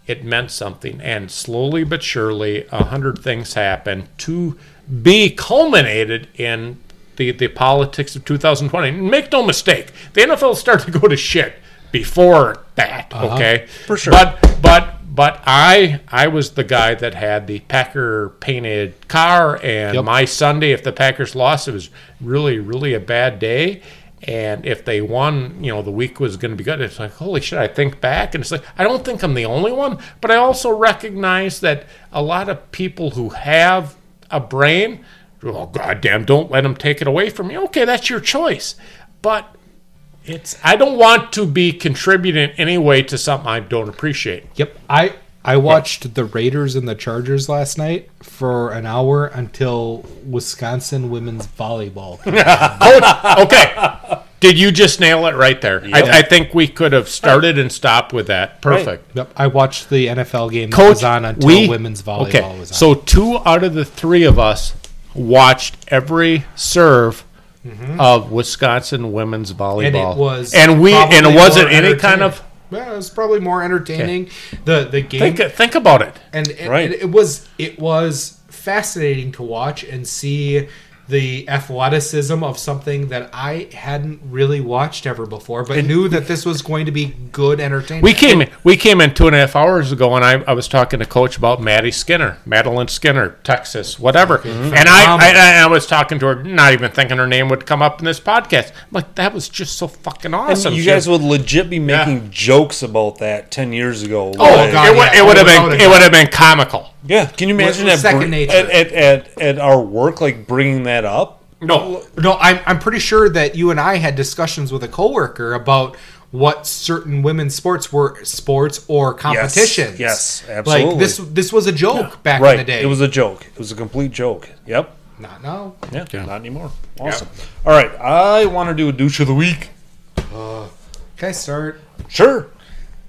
it 0.07 0.23
meant 0.23 0.51
something. 0.51 1.01
And 1.01 1.31
slowly 1.31 1.83
but 1.83 2.03
surely, 2.03 2.65
a 2.71 2.85
hundred 2.85 3.19
things 3.19 3.53
happened 3.53 4.07
to 4.19 4.57
be 5.01 5.29
culminated 5.31 6.27
in 6.35 6.77
the 7.15 7.31
the 7.31 7.47
politics 7.47 8.15
of 8.15 8.25
2020. 8.25 8.89
And 8.89 9.09
make 9.09 9.31
no 9.31 9.43
mistake, 9.43 9.91
the 10.13 10.21
NFL 10.21 10.55
started 10.55 10.91
to 10.91 10.99
go 10.99 11.07
to 11.07 11.17
shit 11.17 11.55
before 11.91 12.63
that. 12.75 13.11
Uh-huh. 13.13 13.35
Okay, 13.35 13.67
For 13.85 13.97
sure. 13.97 14.11
But 14.11 14.59
but 14.61 14.95
but 15.15 15.41
I 15.45 16.01
I 16.09 16.27
was 16.27 16.51
the 16.51 16.63
guy 16.63 16.93
that 16.95 17.13
had 17.15 17.47
the 17.47 17.59
Packer 17.61 18.29
painted 18.41 19.07
car, 19.07 19.57
and 19.63 19.95
Yep. 19.95 20.03
my 20.03 20.25
Sunday, 20.25 20.71
if 20.71 20.83
the 20.83 20.91
Packers 20.91 21.35
lost, 21.35 21.67
it 21.67 21.71
was 21.71 21.89
really 22.19 22.59
really 22.59 22.93
a 22.93 22.99
bad 22.99 23.39
day. 23.39 23.81
And 24.23 24.65
if 24.65 24.83
they 24.85 25.01
won, 25.01 25.63
you 25.63 25.71
know, 25.71 25.81
the 25.81 25.91
week 25.91 26.19
was 26.19 26.37
going 26.37 26.51
to 26.51 26.57
be 26.57 26.63
good. 26.63 26.81
It's 26.81 26.99
like, 26.99 27.13
holy 27.13 27.41
shit! 27.41 27.59
I 27.59 27.67
think 27.67 28.01
back, 28.01 28.33
and 28.33 28.41
it's 28.41 28.51
like, 28.51 28.63
I 28.77 28.83
don't 28.83 29.05
think 29.05 29.21
I'm 29.21 29.33
the 29.33 29.45
only 29.45 29.71
one, 29.71 29.99
but 30.21 30.31
I 30.31 30.35
also 30.35 30.71
recognize 30.71 31.59
that 31.59 31.85
a 32.11 32.23
lot 32.23 32.49
of 32.49 32.71
people 32.71 33.11
who 33.11 33.29
have 33.29 33.95
a 34.31 34.39
brain, 34.39 35.05
oh 35.43 35.67
goddamn, 35.67 36.25
don't 36.25 36.49
let 36.49 36.61
them 36.61 36.75
take 36.75 37.01
it 37.01 37.07
away 37.07 37.29
from 37.29 37.51
you. 37.51 37.63
Okay, 37.65 37.85
that's 37.85 38.09
your 38.09 38.19
choice, 38.19 38.75
but 39.21 39.55
it's 40.23 40.57
I 40.63 40.75
don't 40.75 40.97
want 40.97 41.31
to 41.33 41.45
be 41.45 41.71
contributing 41.71 42.49
in 42.49 42.55
any 42.57 42.77
way 42.77 43.03
to 43.03 43.17
something 43.17 43.47
I 43.47 43.59
don't 43.59 43.89
appreciate. 43.89 44.45
Yep. 44.55 44.77
I 44.89 45.15
I 45.45 45.57
watched 45.57 46.15
the 46.15 46.25
Raiders 46.25 46.75
and 46.75 46.87
the 46.87 46.95
Chargers 46.95 47.47
last 47.47 47.77
night 47.77 48.09
for 48.23 48.71
an 48.71 48.87
hour 48.87 49.27
until 49.27 50.03
Wisconsin 50.27 51.11
women's 51.11 51.47
volleyball. 51.47 52.19
Oh, 52.87 53.43
okay. 53.43 54.21
Did 54.39 54.59
you 54.59 54.71
just 54.71 54.99
nail 54.99 55.25
it 55.27 55.35
right 55.35 55.59
there? 55.61 55.83
I, 55.93 56.19
I 56.19 56.21
think 56.21 56.53
we 56.53 56.67
could 56.67 56.93
have 56.93 57.07
started 57.07 57.57
and 57.57 57.71
stopped 57.71 58.11
with 58.11 58.27
that. 58.27 58.61
Perfect. 58.61 59.15
yep. 59.15 59.31
I 59.35 59.47
watched 59.47 59.89
the 59.89 60.07
NFL 60.07 60.51
game 60.51 60.69
that 60.69 60.75
Coach, 60.75 60.95
was 60.95 61.03
on 61.03 61.25
until 61.25 61.47
we 61.47 61.69
women's 61.69 62.01
volleyball 62.01 62.27
okay. 62.27 62.59
was 62.59 62.71
on. 62.71 62.75
So 62.77 62.95
two 62.95 63.39
out 63.45 63.63
of 63.63 63.73
the 63.73 63.85
three 63.85 64.23
of 64.23 64.37
us 64.37 64.75
watched 65.13 65.77
every 65.87 66.45
serve 66.55 67.23
mm-hmm. 67.65 67.99
of 67.99 68.31
Wisconsin 68.31 69.13
women's 69.13 69.53
volleyball, 69.53 69.85
and 69.87 69.95
it 69.95 70.17
was 70.17 70.53
and 70.53 70.81
we 70.81 70.93
and 70.93 71.09
probably 71.09 71.31
it 71.31 71.35
wasn't 71.35 71.71
any 71.71 71.95
kind 71.95 72.21
of 72.21 72.43
well, 72.75 72.93
it 72.93 72.97
was 72.97 73.09
probably 73.09 73.39
more 73.39 73.63
entertaining. 73.63 74.29
The 74.65 74.87
the 74.89 75.01
game 75.01 75.35
think 75.35 75.51
think 75.53 75.75
about 75.75 76.01
it. 76.01 76.13
and 76.33 76.47
Right. 76.67 76.91
it, 76.91 77.01
it 77.03 77.11
was 77.11 77.47
it 77.57 77.79
was 77.79 78.39
fascinating 78.47 79.31
to 79.33 79.43
watch 79.43 79.83
and 79.83 80.07
see 80.07 80.67
the 81.07 81.47
athleticism 81.47 82.43
of 82.43 82.57
something 82.57 83.09
that 83.09 83.29
I 83.33 83.69
hadn't 83.73 84.21
really 84.25 84.59
watched 84.61 85.05
ever 85.05 85.25
before, 85.25 85.63
but 85.63 85.85
knew 85.85 86.07
that 86.09 86.27
this 86.27 86.45
was 86.45 86.61
going 86.61 86.85
to 86.87 86.91
be 86.91 87.13
good 87.31 87.59
entertainment. 87.59 88.03
We 88.03 88.13
came 88.13 88.41
in, 88.41 88.49
we 88.63 88.75
came 88.75 89.01
in 89.01 89.13
two 89.13 89.27
and 89.27 89.35
a 89.35 89.39
half 89.39 89.55
hours 89.55 89.91
ago, 89.91 90.15
and 90.15 90.25
I, 90.25 90.41
I 90.49 90.53
was 90.53 90.67
talking 90.67 90.99
to 90.99 91.05
Coach 91.05 91.37
about 91.37 91.61
Maddie 91.61 91.91
Skinner, 91.91 92.37
Madeline 92.45 92.87
Skinner, 92.87 93.37
Texas, 93.43 93.99
whatever. 93.99 94.39
And 94.45 94.73
um, 94.73 95.19
I, 95.19 95.33
I 95.35 95.63
I 95.63 95.67
was 95.67 95.85
talking 95.85 96.17
to 96.19 96.25
her, 96.27 96.43
not 96.43 96.73
even 96.73 96.91
thinking 96.91 97.17
her 97.17 97.27
name 97.27 97.49
would 97.49 97.65
come 97.65 97.81
up 97.81 97.99
in 97.99 98.05
this 98.05 98.19
podcast. 98.19 98.71
I'm 98.71 98.87
like, 98.91 99.15
that 99.15 99.33
was 99.33 99.47
just 99.47 99.77
so 99.77 99.87
fucking 99.87 100.33
awesome. 100.33 100.73
you 100.73 100.81
She 100.81 100.85
guys 100.87 101.07
was- 101.07 101.19
would 101.19 101.27
legit 101.27 101.69
be 101.69 101.79
making 101.79 102.31
jokes 102.31 102.81
about 102.81 103.19
that 103.19 103.51
ten 103.51 103.73
years 103.73 104.01
ago. 104.03 104.33
Oh, 104.37 104.43
Like- 104.43 104.71
God, 104.71 104.87
it, 104.87 104.97
would, 104.97 104.97
yeah. 105.13 105.21
it 105.21 105.25
would 105.25 105.37
have 105.37 105.47
oh, 105.47 105.69
been 105.69 105.81
it 105.81 105.87
would 105.87 106.01
have 106.01 106.11
been 106.11 106.27
comical. 106.27 106.89
Yeah. 107.05 107.25
Can 107.25 107.49
you 107.49 107.55
imagine 107.55 107.85
was 107.85 108.01
that 108.01 108.11
second 108.11 108.21
br- 108.21 108.27
nature. 108.27 108.51
at, 108.53 108.69
at, 108.69 108.91
at, 108.91 109.41
at 109.41 109.59
our 109.59 109.79
work, 109.81 110.21
like 110.21 110.47
bringing 110.47 110.83
that 110.83 111.05
up? 111.05 111.43
No, 111.61 112.03
No, 112.17 112.33
I'm 112.39 112.59
I'm 112.65 112.79
pretty 112.79 112.99
sure 112.99 113.29
that 113.29 113.55
you 113.55 113.71
and 113.71 113.79
I 113.79 113.95
had 113.95 114.15
discussions 114.15 114.71
with 114.71 114.83
a 114.83 114.87
coworker 114.87 115.53
about 115.53 115.95
what 116.31 116.67
certain 116.67 117.21
women's 117.23 117.55
sports 117.55 117.93
were 117.93 118.21
sports 118.25 118.83
or 118.89 119.13
competitions. 119.13 119.99
yes, 119.99 120.43
Like 120.47 120.57
absolutely. 120.57 120.99
this 120.99 121.17
this 121.17 121.53
was 121.53 121.65
a 121.65 121.71
joke 121.71 122.21
back 122.23 122.41
right. 122.41 122.59
in 122.59 122.65
the 122.65 122.71
day. 122.71 122.81
It 122.81 122.87
was 122.87 122.99
a 123.01 123.07
joke. 123.07 123.45
It 123.45 123.57
was 123.57 123.71
a 123.71 123.75
complete 123.75 124.11
joke. 124.11 124.49
Yep. 124.67 124.95
not 125.17 125.41
now. 125.41 125.75
Yeah. 125.93 126.05
Yeah. 126.11 126.25
Not 126.25 126.41
anymore. 126.41 126.71
Awesome. 126.99 127.29
All 127.65 127.71
right. 127.71 127.89
I 127.99 128.45
want 128.47 128.69
to 128.69 128.75
do 128.75 128.89
a 128.89 128.91
douche 128.91 129.21
of 129.21 129.27
the 129.27 129.33
week. 129.33 129.69
Can 130.17 131.29
I 131.29 131.31
start? 131.31 131.79
Sure. 132.09 132.47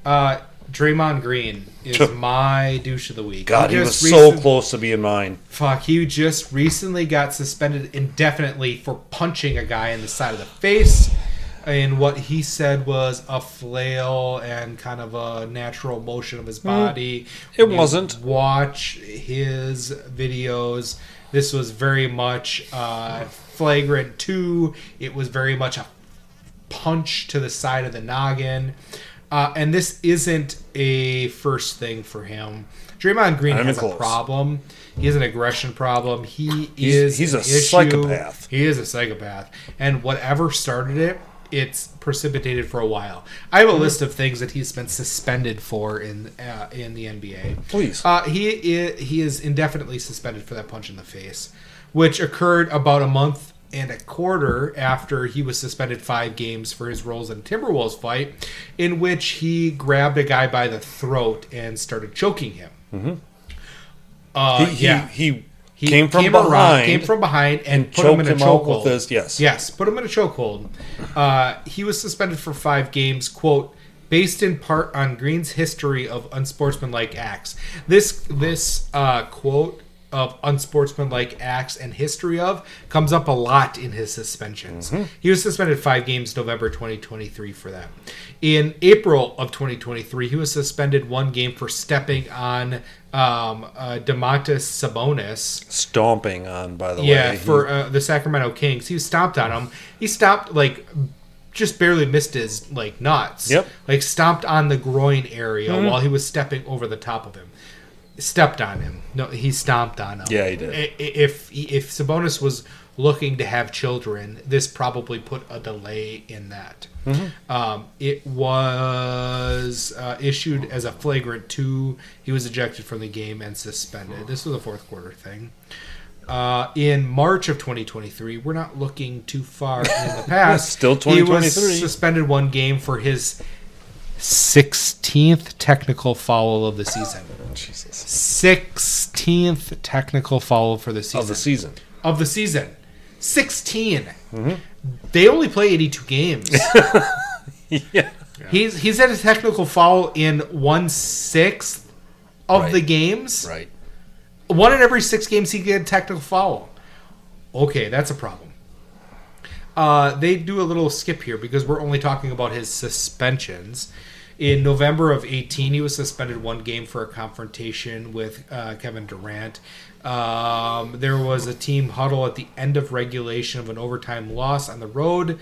Uh, 0.05 0.41
Draymond 0.71 1.23
Green 1.23 1.67
is 1.85 2.11
my 2.13 2.81
douche 2.83 3.11
of 3.11 3.17
the 3.17 3.23
week. 3.23 3.47
God, 3.47 3.71
he 3.71 3.79
was 3.79 4.01
just 4.01 4.11
so 4.11 4.39
close 4.39 4.71
to 4.71 4.79
being 4.79 5.01
mine. 5.01 5.39
Fuck, 5.49 5.83
he 5.83 6.05
just 6.07 6.53
recently 6.53 7.07
got 7.07 7.33
suspended 7.33 7.95
indefinitely 7.95 8.77
for 8.79 8.97
punching 9.11 9.57
a 9.57 9.65
guy 9.65 9.91
in 9.91 10.01
the 10.01 10.09
side 10.09 10.33
of 10.35 10.41
the 10.41 10.47
face. 10.47 11.15
And 11.65 11.99
what 11.99 12.17
he 12.17 12.43
said 12.43 12.87
was 12.87 13.25
a 13.29 13.41
flail 13.41 14.39
and 14.39 14.79
kind 14.79 15.01
of 15.01 15.15
a 15.15 15.47
natural 15.49 16.01
motion 16.01 16.39
of 16.39 16.47
his 16.47 16.61
body. 16.61 17.23
Mm. 17.25 17.27
it 17.57 17.71
you 17.71 17.77
wasn't. 17.77 18.21
Watch 18.21 18.99
his 18.99 19.91
videos. 19.91 20.99
This 21.33 21.53
was 21.53 21.73
very 21.73 22.07
much 22.07 22.69
uh, 22.73 23.25
flagrant 23.25 24.17
too. 24.19 24.75
It 25.01 25.13
was 25.13 25.27
very 25.27 25.57
much 25.57 25.77
a 25.77 25.87
punch 26.69 27.27
to 27.29 27.41
the 27.41 27.51
side 27.51 27.85
of 27.85 27.93
the 27.93 28.01
noggin. 28.01 28.75
Uh, 29.37 29.53
and 29.55 29.75
this 29.75 30.01
isn't 30.03 30.57
a 30.75 31.29
first 31.29 31.77
thing 31.77 32.03
for 32.03 32.25
him. 32.25 32.65
Draymond 32.99 33.37
Green 33.37 33.55
has 33.55 33.77
a 33.83 33.95
problem. 33.95 34.61
He 34.99 35.05
has 35.09 35.15
an 35.15 35.21
aggression 35.21 35.75
problem. 35.75 36.25
He 36.25 36.71
is 36.79 37.19
he's 37.19 37.35
an 37.35 37.41
a 37.41 37.43
issue. 37.43 37.59
psychopath. 37.59 38.49
He 38.49 38.65
is 38.65 38.79
a 38.79 38.87
psychopath. 38.87 39.51
And 39.79 40.03
whatever 40.03 40.51
started 40.51 40.97
it, 40.97 41.21
it's 41.51 41.89
precipitated 42.01 42.71
for 42.71 42.81
a 42.81 42.87
while. 42.87 43.27
I 43.53 43.61
have 43.61 43.69
a 43.69 43.73
list 43.75 44.01
of 44.01 44.15
things 44.15 44.41
that 44.41 44.53
he's 44.53 44.73
been 44.73 44.89
suspended 44.89 45.61
for 45.61 46.01
in 46.01 46.29
uh, 46.41 46.71
in 46.73 46.95
the 46.95 47.05
NBA. 47.05 47.69
Please. 47.69 48.03
Uh, 48.07 48.23
he 48.23 48.93
he 48.93 49.21
is 49.21 49.39
indefinitely 49.39 49.99
suspended 49.99 50.45
for 50.45 50.55
that 50.55 50.67
punch 50.67 50.89
in 50.89 50.97
the 50.97 51.03
face, 51.03 51.53
which 51.93 52.21
occurred 52.21 52.71
about 52.71 53.03
a 53.03 53.07
month 53.07 53.53
and 53.73 53.91
a 53.91 53.99
quarter 53.99 54.73
after 54.77 55.27
he 55.27 55.43
was 55.43 55.59
suspended 55.59 56.01
five 56.03 56.37
games 56.37 56.73
for 56.73 56.89
his 56.89 57.05
roles 57.05 57.31
in 57.31 57.43
Timberwolves 57.43 57.99
fight, 57.99 58.49
in 58.79 59.01
which 59.01 59.27
he 59.41 59.71
grabbed 59.71 60.17
a 60.19 60.25
guy 60.25 60.47
by 60.47 60.69
the 60.69 60.79
throat 60.81 61.47
and 61.53 61.79
started 61.79 62.15
choking 62.15 62.53
him. 62.53 62.71
Mm-hmm. 62.95 63.15
Uh, 64.35 64.67
He, 64.67 64.85
yeah. 64.85 65.09
he, 65.09 65.45
He 65.75 65.87
came 65.89 66.09
from 66.09 66.25
around- 66.27 66.43
behind. 66.51 66.87
came 66.87 67.01
from 67.03 67.21
behind, 67.21 67.61
and, 67.61 67.85
and 67.85 67.93
put 67.93 68.07
him 68.07 68.21
in 68.21 68.29
a 68.29 68.35
chokehold. 68.35 69.11
yes. 69.11 69.41
yes, 69.41 69.71
put 69.71 69.89
him 69.89 69.99
in 69.99 70.05
a 70.05 70.09
chokehold. 70.09 70.69
Uh, 71.15 71.57
he 71.67 71.85
was 71.85 72.01
suspended 72.01 72.39
for 72.39 72.53
five 72.55 72.91
games. 72.91 73.29
"Quote: 73.29 73.75
Based 74.09 74.43
in 74.43 74.59
part 74.59 74.95
on 74.95 75.17
Green's 75.17 75.53
history 75.53 76.09
of 76.09 76.29
unsportsmanlike 76.33 77.17
acts." 77.17 77.57
This 77.89 78.23
this 78.31 78.89
uh, 78.95 79.25
quote 79.25 79.83
of 80.13 80.39
unsportsmanlike 80.43 81.37
acts 81.41 81.77
and 81.77 81.95
history 81.95 82.39
of 82.39 82.67
comes 82.89 83.13
up 83.13 83.29
a 83.29 83.33
lot 83.33 83.77
in 83.77 83.93
his 83.93 84.13
suspensions. 84.13 84.91
Mm-hmm. 84.91 85.05
He 85.21 85.31
was 85.31 85.43
suspended 85.43 85.79
five 85.79 86.07
games 86.07 86.37
November 86.37 86.71
2023 86.71 87.53
for 87.53 87.71
that. 87.71 87.89
In 88.41 88.75
April 88.83 89.35
of 89.39 89.51
2023, 89.51 90.29
he 90.29 90.37
was 90.37 90.53
suspended 90.53 91.09
one 91.09 91.33
game 91.33 91.55
for 91.55 91.69
stepping 91.69 92.31
on 92.31 92.75
um, 93.13 93.65
uh, 93.77 93.99
Domantas 94.05 94.63
Sabonis. 94.63 95.71
stomping 95.71 96.47
on, 96.47 96.77
by 96.77 96.95
the 96.95 97.03
Yeah, 97.03 97.31
way. 97.31 97.35
Yeah, 97.35 97.41
for 97.41 97.69
uh, 97.69 97.89
the 97.89 98.01
Sacramento 98.01 98.51
Kings. 98.51 98.89
He 98.89 98.99
stomped 98.99 99.39
on 99.39 99.51
him. 99.51 99.71
He 99.99 100.07
stopped 100.07 100.53
like 100.55 100.87
just 101.53 101.79
barely 101.79 102.05
missed 102.05 102.35
his 102.35 102.71
like 102.71 103.01
nuts. 103.01 103.51
Yep. 103.51 103.65
Mm-hmm. 103.65 103.91
Like 103.93 104.03
stomped 104.03 104.45
on 104.45 104.69
the 104.69 104.77
groin 104.77 105.27
area 105.33 105.73
while 105.73 106.01
he 106.01 106.09
was 106.09 106.27
stepping 106.27 106.65
over 106.67 106.87
the 106.87 106.97
top 106.99 107.27
of 107.27 107.35
him. 107.35 107.49
Stepped 108.19 108.61
on 108.61 108.81
him. 108.81 109.03
No, 109.15 109.27
he 109.27 109.53
stomped 109.53 110.01
on 110.01 110.21
him. 110.21 110.27
Yeah, 110.31 110.49
he 110.49 110.57
did. 110.57 110.95
If 110.99 111.53
if 111.53 111.91
Sabonis 111.91 112.41
was 112.41 112.65
looking 112.97 113.37
to 113.37 113.45
have 113.45 113.73
children, 113.73 114.41
this 114.47 114.67
probably 114.67 115.19
put 115.19 115.43
a 115.51 115.61
delay 115.61 116.25
in 116.29 116.49
that. 116.49 116.89
Mm-hmm. 117.05 117.53
Um, 117.53 117.87
it 118.01 118.27
was 118.27 119.93
uh, 119.97 120.17
issued 120.21 120.65
as 120.67 120.85
a 120.85 120.93
flagrant 120.93 121.49
two. 121.49 121.99
He 122.23 122.33
was 122.33 122.47
ejected 122.47 122.85
from 122.85 123.01
the 123.01 123.09
game 123.09 123.43
and 123.43 123.57
suspended. 123.57 124.27
This 124.27 124.47
was 124.47 124.55
a 124.57 124.61
fourth 124.61 124.89
quarter 124.89 125.13
thing. 125.13 125.53
Uh, 126.29 126.73
in 126.75 127.07
March 127.07 127.49
of 127.49 127.57
2023, 127.59 128.39
we're 128.39 128.53
not 128.53 128.77
looking 128.77 129.23
too 129.25 129.43
far 129.43 129.81
in 129.81 129.85
the 129.85 130.25
past. 130.29 130.71
Still 130.71 130.97
2023. 130.97 131.63
He 131.63 131.69
was 131.69 131.79
suspended 131.79 132.27
one 132.27 132.51
game 132.51 132.79
for 132.79 132.99
his 132.99 133.41
16th 134.19 135.55
technical 135.59 136.15
foul 136.15 136.67
of 136.67 136.77
the 136.77 136.85
season. 136.85 137.23
Jesus. 137.55 138.05
16th 138.05 139.77
technical 139.83 140.41
foul 140.41 140.79
for 140.79 140.93
the 140.93 141.03
season. 141.03 141.21
Of 141.21 141.29
the 141.29 141.35
season. 141.35 141.73
Of 142.05 142.19
the 142.19 142.27
season. 142.27 142.77
16. 143.21 144.03
Mm-hmm. 144.33 144.55
They 145.13 145.29
only 145.29 145.49
play 145.49 145.69
82 145.69 146.05
games. 146.05 146.51
Yeah. 147.69 148.11
He's 148.49 148.79
he's 148.79 148.99
had 148.99 149.11
a 149.11 149.17
technical 149.17 149.67
foul 149.67 150.13
in 150.15 150.39
one 150.53 150.89
sixth 150.89 151.93
of 152.49 152.63
Right. 152.63 152.73
the 152.75 152.81
games. 152.81 153.45
Right. 153.49 153.69
One 154.47 154.73
in 154.73 154.81
every 154.81 155.01
six 155.01 155.27
games 155.27 155.51
he 155.51 155.59
get 155.59 155.81
a 155.81 155.85
technical 155.85 156.21
foul. 156.21 156.69
Okay, 157.53 157.89
that's 157.89 158.13
a 158.13 158.15
problem. 158.15 158.46
Uh, 159.77 160.15
they 160.15 160.37
do 160.37 160.61
a 160.61 160.63
little 160.63 160.89
skip 160.89 161.23
here 161.23 161.37
because 161.37 161.67
we're 161.67 161.81
only 161.81 161.99
talking 161.99 162.31
about 162.31 162.53
his 162.53 162.69
suspensions. 162.69 163.93
In 164.39 164.63
November 164.63 165.13
of 165.13 165.25
18, 165.25 165.73
he 165.75 165.81
was 165.81 165.97
suspended 165.97 166.43
one 166.43 166.61
game 166.61 166.87
for 166.87 167.03
a 167.03 167.07
confrontation 167.07 168.13
with 168.13 168.45
uh, 168.51 168.75
Kevin 168.77 169.07
Durant. 169.07 169.61
Um, 170.05 171.01
there 171.01 171.17
was 171.19 171.47
a 171.47 171.55
team 171.55 171.91
huddle 171.91 172.27
at 172.27 172.35
the 172.35 172.47
end 172.57 172.77
of 172.77 172.93
regulation 172.93 173.61
of 173.61 173.69
an 173.71 173.79
overtime 173.79 174.35
loss 174.35 174.69
on 174.69 174.81
the 174.81 174.87
road. 174.87 175.39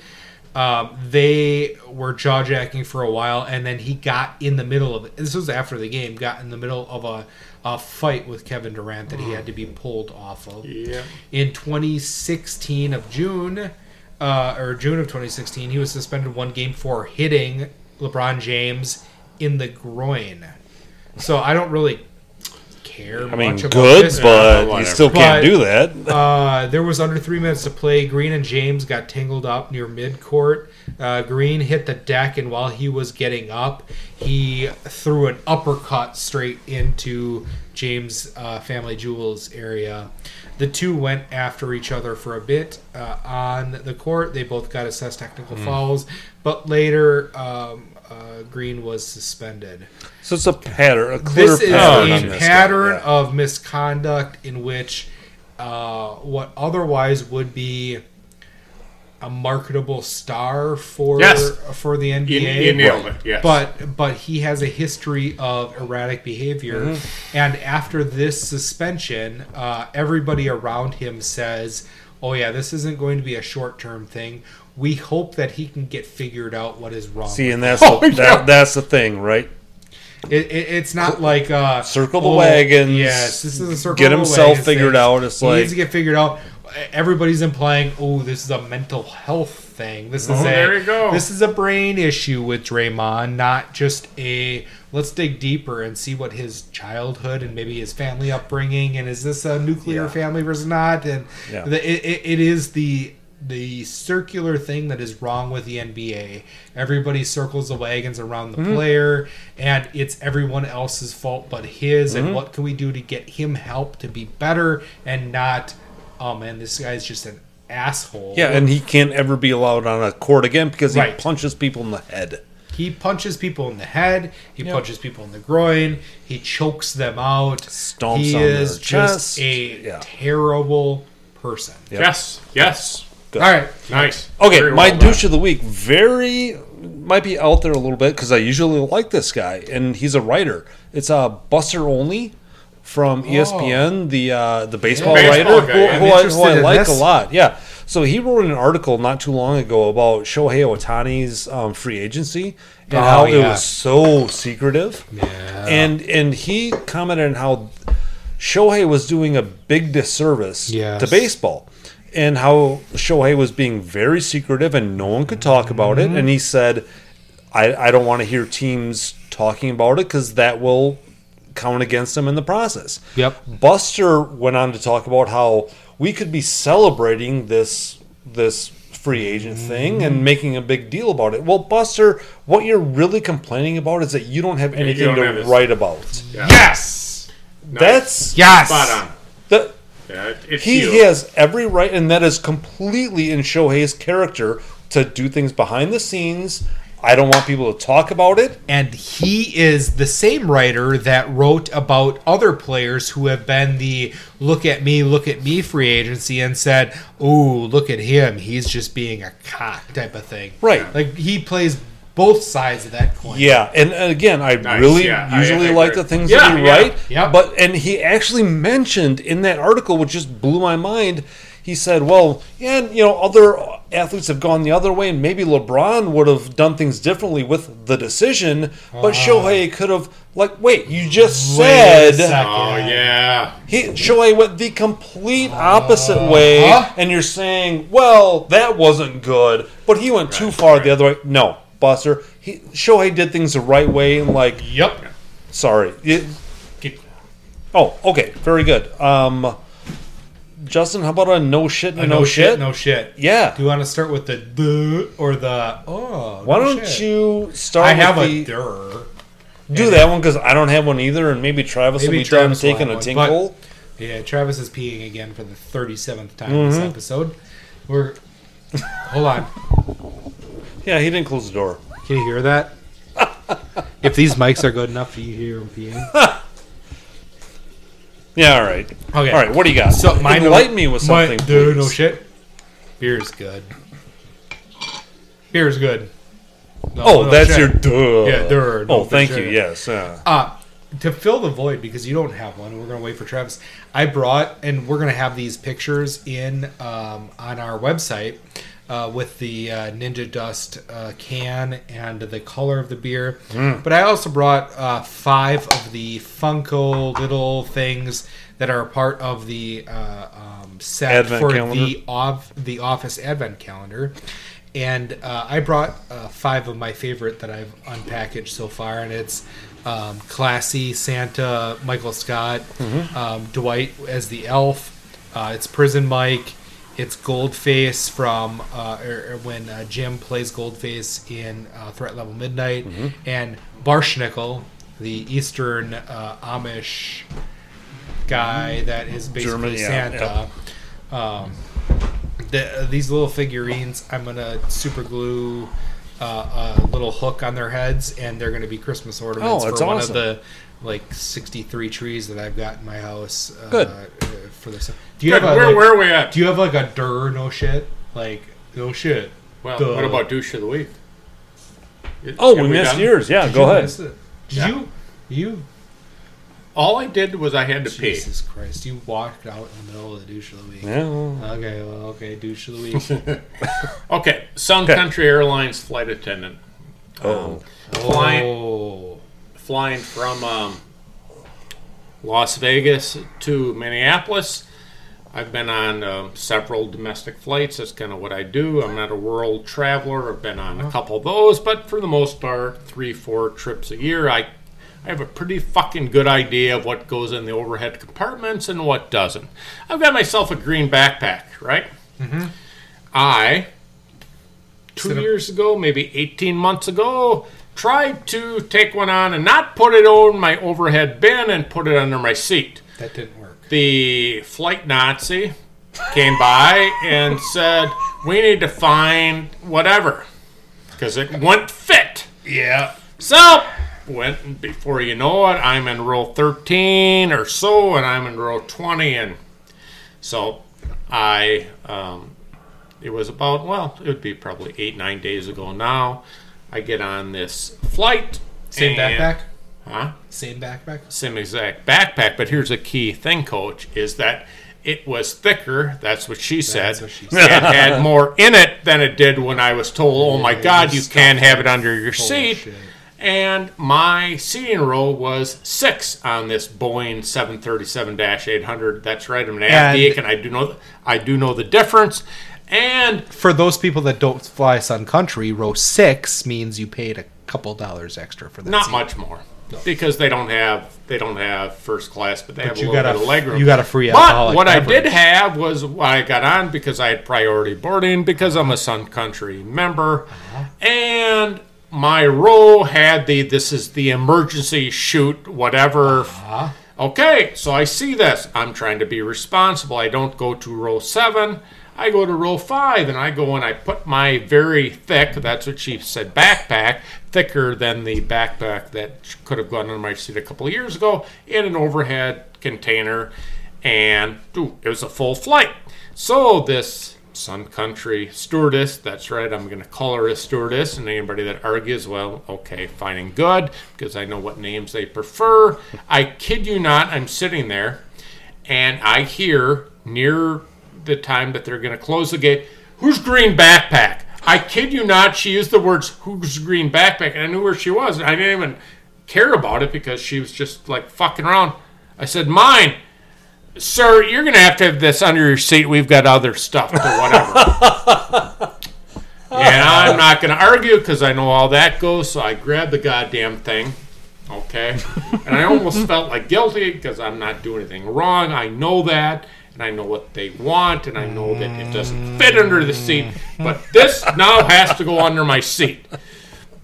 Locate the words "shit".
251.69-251.95, 252.25-252.53, 252.53-252.59, 252.73-253.13, 256.87-257.01, 281.95-282.23, 287.51-287.59, 357.51-357.87, 358.93-359.31, 452.57-452.75